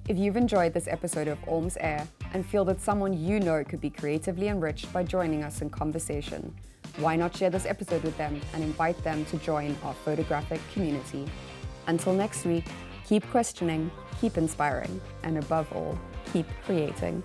If 0.06 0.18
you've 0.18 0.36
enjoyed 0.36 0.72
this 0.72 0.86
episode 0.86 1.26
of 1.26 1.40
Orms 1.46 1.76
Air 1.80 2.06
and 2.34 2.44
feel 2.44 2.64
that 2.66 2.80
someone 2.80 3.12
you 3.12 3.40
know 3.40 3.64
could 3.64 3.80
be 3.80 3.88
creatively 3.88 4.48
enriched 4.48 4.92
by 4.92 5.04
joining 5.04 5.44
us 5.44 5.62
in 5.62 5.70
conversation, 5.70 6.54
why 6.98 7.16
not 7.16 7.34
share 7.34 7.48
this 7.48 7.64
episode 7.64 8.02
with 8.02 8.16
them 8.18 8.40
and 8.52 8.62
invite 8.62 9.02
them 9.02 9.24
to 9.26 9.38
join 9.38 9.74
our 9.84 9.94
photographic 9.94 10.60
community? 10.72 11.24
Until 11.86 12.12
next 12.12 12.44
week, 12.44 12.64
keep 13.06 13.28
questioning, 13.30 13.90
keep 14.20 14.36
inspiring, 14.36 15.00
and 15.22 15.38
above 15.38 15.72
all, 15.72 15.98
keep 16.32 16.46
creating. 16.66 17.22